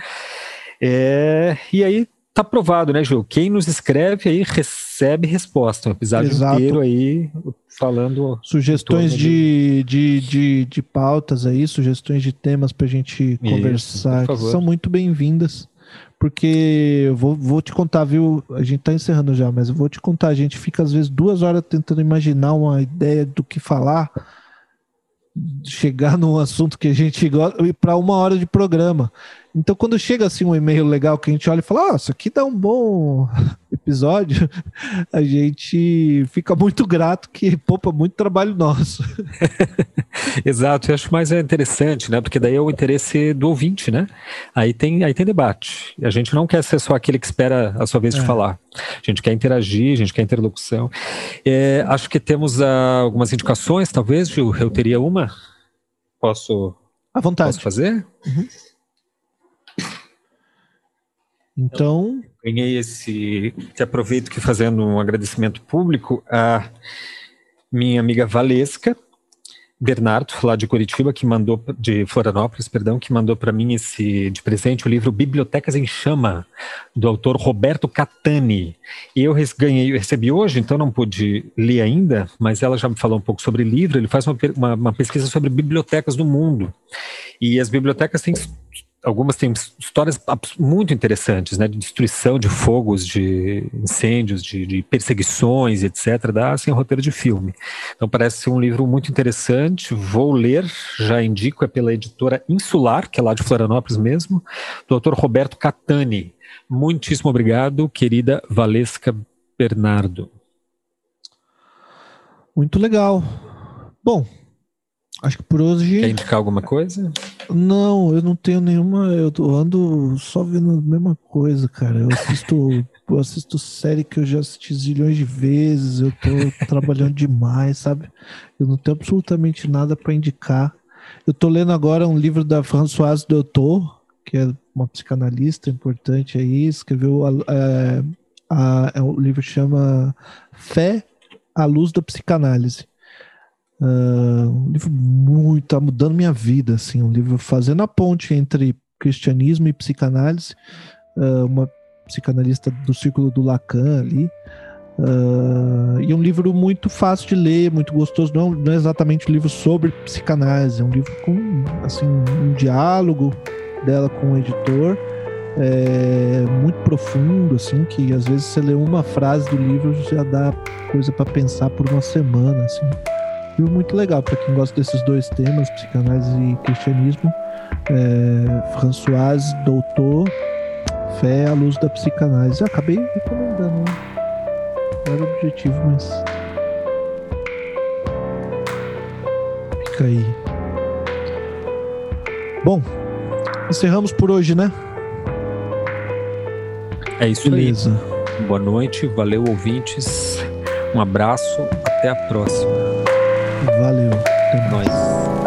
É, 0.81 1.57
e 1.73 1.85
aí 1.85 2.07
tá 2.33 2.45
provado, 2.45 2.93
né, 2.93 3.03
Gil? 3.05 3.25
Quem 3.25 3.51
nos 3.51 3.67
escreve 3.67 4.31
aí 4.31 4.43
recebe 4.43 5.27
resposta. 5.27 5.89
Um 5.89 5.93
episódio 5.93 6.31
Exato. 6.31 6.57
inteiro 6.57 6.81
aí 6.81 7.31
falando. 7.79 8.39
Sugestões 8.43 9.13
de, 9.13 9.83
de, 9.85 10.21
de, 10.21 10.65
de, 10.67 10.83
pautas 10.83 11.47
aí, 11.47 11.67
sugestões 11.67 12.23
de 12.23 12.33
temas 12.33 12.73
pra 12.73 12.87
gente 12.87 13.39
Isso, 13.43 13.55
conversar, 13.55 14.27
que 14.27 14.37
são 14.37 14.61
muito 14.61 14.89
bem-vindas. 14.89 15.69
Porque 16.19 17.05
eu 17.07 17.17
vou, 17.17 17.35
vou 17.35 17.63
te 17.63 17.73
contar, 17.73 18.05
viu? 18.05 18.45
A 18.51 18.63
gente 18.63 18.81
tá 18.81 18.93
encerrando 18.93 19.35
já, 19.35 19.51
mas 19.51 19.71
eu 19.71 19.75
vou 19.75 19.89
te 19.89 19.99
contar. 19.99 20.29
A 20.29 20.35
gente 20.35 20.59
fica 20.59 20.83
às 20.83 20.93
vezes 20.93 21.09
duas 21.09 21.41
horas 21.41 21.63
tentando 21.67 22.01
imaginar 22.01 22.53
uma 22.53 22.83
ideia 22.83 23.25
do 23.25 23.43
que 23.43 23.59
falar 23.59 24.11
chegar 25.65 26.19
num 26.19 26.39
assunto 26.39 26.79
que 26.79 26.89
a 26.89 26.93
gente 26.93 27.29
gosta 27.29 27.63
e 27.67 27.73
para 27.73 27.97
uma 27.97 28.17
hora 28.17 28.39
de 28.39 28.47
programa. 28.47 29.13
Então, 29.55 29.75
quando 29.75 29.99
chega 29.99 30.27
assim 30.27 30.45
um 30.45 30.55
e-mail 30.55 30.87
legal 30.87 31.19
que 31.19 31.29
a 31.29 31.33
gente 31.33 31.51
olha 31.51 31.59
e 31.59 31.63
fala, 31.63 31.93
ah, 31.93 31.97
isso 31.97 32.13
aqui 32.13 32.31
dá 32.31 32.45
um 32.45 32.55
bom 32.55 33.29
episódio, 33.73 34.49
a 35.13 35.23
gente 35.23 36.25
fica 36.29 36.55
muito 36.55 36.87
grato 36.87 37.29
que 37.31 37.57
poupa 37.57 37.91
muito 37.91 38.15
trabalho 38.15 38.55
nosso. 38.55 39.03
Exato, 40.45 40.91
eu 40.91 40.95
acho 40.95 41.13
mais 41.13 41.33
interessante, 41.33 42.11
né? 42.11 42.21
Porque 42.21 42.39
daí 42.39 42.55
é 42.55 42.61
o 42.61 42.71
interesse 42.71 43.35
do 43.35 43.49
ouvinte, 43.49 43.91
né? 43.91 44.07
Aí 44.55 44.73
tem, 44.73 45.03
aí 45.03 45.13
tem 45.13 45.27
debate. 45.27 45.95
A 46.01 46.11
gente 46.11 46.33
não 46.33 46.47
quer 46.47 46.63
ser 46.63 46.79
só 46.79 46.95
aquele 46.95 47.19
que 47.19 47.27
espera 47.27 47.75
a 47.79 47.87
sua 47.87 48.01
vez 48.01 48.15
de 48.15 48.21
é. 48.21 48.25
falar. 48.25 48.59
A 48.77 49.03
gente 49.03 49.21
quer 49.21 49.33
interagir, 49.33 49.93
a 49.93 49.97
gente 49.97 50.15
quer 50.15 50.23
interlocução. 50.23 50.89
É, 51.45 51.85
acho 51.89 52.09
que 52.09 52.21
temos 52.21 52.61
uh, 52.61 52.65
algumas 53.03 53.33
indicações, 53.33 53.91
talvez, 53.91 54.29
Gil. 54.29 54.55
Eu 54.57 54.71
teria 54.71 55.01
uma. 55.01 55.29
Posso, 56.21 56.75
à 57.13 57.21
vontade. 57.21 57.51
Posso 57.51 57.63
fazer? 57.63 58.07
Uhum. 58.25 58.47
Então. 61.57 62.23
ganhei 62.45 62.79
esse. 62.79 63.55
Te 63.75 63.83
aproveito 63.83 64.31
que 64.31 64.41
fazendo 64.41 64.85
um 64.85 64.99
agradecimento 64.99 65.61
público 65.63 66.23
a 66.31 66.71
minha 67.71 68.01
amiga 68.01 68.27
Valesca, 68.27 68.97
Bernardo, 69.81 70.35
lá 70.43 70.57
de 70.57 70.67
Curitiba, 70.67 71.11
que 71.11 71.25
mandou 71.25 71.65
de 71.79 72.05
Florianópolis, 72.05 72.69
perdão, 72.69 72.99
que 72.99 73.13
mandou 73.15 73.35
para 73.35 73.51
mim 73.51 73.73
esse 73.73 74.29
de 74.29 74.43
presente 74.43 74.87
o 74.87 74.91
livro 74.91 75.11
Bibliotecas 75.11 75.75
em 75.75 75.87
Chama, 75.87 76.47
do 76.95 77.09
autor 77.09 77.37
Roberto 77.37 77.89
Catani. 77.89 78.77
E 79.17 79.25
eu 79.25 79.35
ganhei, 79.59 79.91
recebi 79.93 80.31
hoje, 80.31 80.61
então 80.61 80.77
não 80.77 80.91
pude 80.91 81.51
ler 81.57 81.81
ainda, 81.81 82.29
mas 82.39 82.63
ela 82.63 82.77
já 82.77 82.91
me 82.91 82.97
falou 82.97 83.17
um 83.17 83.23
pouco 83.23 83.41
sobre 83.41 83.65
livro. 83.65 83.99
Ele 83.99 84.09
faz 84.09 84.27
uma, 84.27 84.37
uma, 84.55 84.75
uma 84.75 84.93
pesquisa 84.93 85.27
sobre 85.27 85.49
bibliotecas 85.49 86.15
do 86.15 86.27
mundo. 86.27 86.75
E 87.41 87.59
as 87.59 87.71
bibliotecas 87.71 88.21
têm 88.21 88.35
algumas 89.03 89.37
têm 89.37 89.53
histórias 89.79 90.21
muito 90.59 90.93
interessantes, 90.93 91.57
né, 91.57 91.67
de 91.67 91.79
destruição 91.79 92.39
de 92.39 92.49
fogos, 92.49 93.07
de 93.07 93.65
incêndios, 93.73 94.43
de, 94.43 94.67
de 94.67 94.83
perseguições, 94.83 95.83
etc. 95.83 96.31
Dá 96.33 96.53
assim 96.53 96.71
um 96.71 96.75
roteiro 96.75 97.03
de 97.03 97.11
filme. 97.11 97.55
Então 97.97 98.09
parece 98.09 98.39
ser 98.39 98.51
um 98.51 98.61
livro 98.61 98.87
muito 98.87 99.11
interessante. 99.11 99.95
Vou 99.95 100.33
ler, 100.33 100.65
já 100.99 101.23
indico, 101.23 101.65
é 101.65 101.69
pela 101.69 101.95
editora 101.95 102.45
Insular, 102.49 103.09
que 103.11 103.19
é 103.19 103.23
lá 103.23 103.35
de 103.35 103.43
Florianópolis 103.43 103.97
mesmo, 103.97 104.43
do 104.87 104.95
autor 104.95 105.15
Roberto 105.15 105.57
Catani. 105.57 106.35
Muitíssimo 106.69 107.31
obrigado, 107.31 107.89
querida 107.89 108.43
Valesca 108.49 109.15
Bernardo. 109.59 110.31
Muito 112.55 112.79
legal. 112.79 113.23
Bom, 114.03 114.27
Acho 115.23 115.37
que 115.37 115.43
por 115.43 115.61
hoje. 115.61 116.01
Quer 116.01 116.09
indicar 116.09 116.39
alguma 116.39 116.63
coisa? 116.63 117.13
Não, 117.51 118.15
eu 118.15 118.23
não 118.23 118.35
tenho 118.35 118.61
nenhuma. 118.61 119.09
Eu 119.09 119.31
ando 119.55 120.19
só 120.19 120.43
vendo 120.43 120.71
a 120.71 120.81
mesma 120.81 121.15
coisa, 121.29 121.69
cara. 121.69 121.99
Eu 121.99 122.09
assisto, 122.11 122.87
eu 123.09 123.19
assisto 123.19 123.59
série 123.59 124.03
que 124.03 124.19
eu 124.19 124.25
já 124.25 124.39
assisti 124.39 124.75
zilhões 124.75 125.17
de 125.17 125.25
vezes. 125.25 126.01
Eu 126.01 126.13
tô 126.13 126.67
trabalhando 126.67 127.13
demais, 127.13 127.77
sabe? 127.77 128.11
Eu 128.59 128.67
não 128.67 128.79
tenho 128.79 128.97
absolutamente 128.97 129.69
nada 129.69 129.95
para 129.95 130.15
indicar. 130.15 130.75
Eu 131.27 131.35
tô 131.35 131.49
lendo 131.49 131.73
agora 131.73 132.09
um 132.09 132.17
livro 132.17 132.43
da 132.43 132.63
Françoise 132.63 133.27
Doutor, 133.29 134.01
que 134.25 134.39
é 134.39 134.49
uma 134.75 134.89
psicanalista 134.89 135.69
importante 135.69 136.39
aí. 136.39 136.67
Escreveu. 136.67 137.27
É, 137.47 138.03
a, 138.49 138.99
a, 138.99 139.05
o 139.05 139.21
livro 139.21 139.43
chama 139.43 140.17
Fé 140.53 141.05
à 141.55 141.67
Luz 141.67 141.93
da 141.93 142.01
Psicanálise. 142.01 142.90
Uh, 143.81 144.51
um 144.51 144.73
livro 144.73 144.91
muito, 144.91 145.69
tá 145.69 145.81
mudando 145.81 146.15
minha 146.15 146.33
vida, 146.33 146.75
assim, 146.75 147.03
um 147.03 147.11
livro 147.11 147.39
fazendo 147.39 147.83
a 147.83 147.89
ponte 147.89 148.35
entre 148.35 148.77
cristianismo 148.99 149.69
e 149.69 149.73
psicanálise, 149.73 150.55
uh, 151.17 151.47
uma 151.47 151.67
psicanalista 152.07 152.71
do 152.85 152.93
círculo 152.93 153.31
do 153.31 153.41
Lacan 153.41 154.01
ali, 154.01 154.31
uh, 154.99 155.99
e 155.99 156.13
um 156.13 156.21
livro 156.21 156.53
muito 156.53 156.91
fácil 156.91 157.29
de 157.29 157.35
ler, 157.35 157.71
muito 157.71 157.95
gostoso, 157.95 158.31
não, 158.35 158.51
não 158.51 158.71
é 158.71 158.77
exatamente 158.77 159.31
um 159.31 159.33
livro 159.33 159.49
sobre 159.49 159.91
psicanálise, 160.05 160.83
é 160.83 160.85
um 160.85 160.91
livro 160.91 161.13
com, 161.25 161.65
assim, 161.83 162.05
um 162.05 162.53
diálogo 162.53 163.33
dela 163.87 164.11
com 164.11 164.33
o 164.33 164.37
editor, 164.37 164.99
é, 165.57 166.45
muito 166.63 166.79
profundo, 166.85 167.57
assim, 167.57 167.85
que 167.85 168.13
às 168.13 168.29
vezes 168.29 168.45
você 168.45 168.61
lê 168.61 168.75
uma 168.75 169.03
frase 169.03 169.49
do 169.49 169.57
livro 169.57 169.95
já 170.05 170.23
dá 170.23 170.53
coisa 170.93 171.11
para 171.11 171.25
pensar 171.25 171.71
por 171.71 171.91
uma 171.91 172.03
semana, 172.03 172.65
assim 172.65 172.87
livro 173.59 173.73
muito 173.73 173.97
legal 173.97 174.23
para 174.23 174.37
quem 174.37 174.55
gosta 174.55 174.75
desses 174.77 175.03
dois 175.03 175.29
temas, 175.31 175.69
psicanálise 175.71 176.31
e 176.41 176.57
cristianismo. 176.65 177.33
É, 177.91 178.79
Françoise 178.79 179.55
Doutor, 179.65 180.29
Fé 181.21 181.47
à 181.47 181.53
Luz 181.53 181.77
da 181.79 181.89
Psicanálise. 181.89 182.61
Eu 182.61 182.67
acabei 182.67 182.99
recomendando, 183.15 183.79
né? 183.79 183.85
Não 185.07 185.15
era 185.15 185.25
objetivo, 185.25 185.75
mas. 185.87 186.11
Fica 189.91 190.05
aí. 190.05 190.25
Bom, 192.65 192.83
encerramos 193.69 194.13
por 194.13 194.31
hoje, 194.31 194.55
né? 194.55 194.71
É 197.19 197.29
isso 197.29 197.51
Beleza. 197.51 197.91
aí. 198.39 198.47
Boa 198.47 198.61
noite, 198.61 199.07
valeu 199.07 199.45
ouvintes. 199.47 200.39
Um 200.95 201.01
abraço, 201.01 201.61
até 201.85 202.09
a 202.09 202.15
próxima. 202.15 203.00
Valeu. 203.79 204.11
Até 204.13 204.69
mais. 204.71 205.40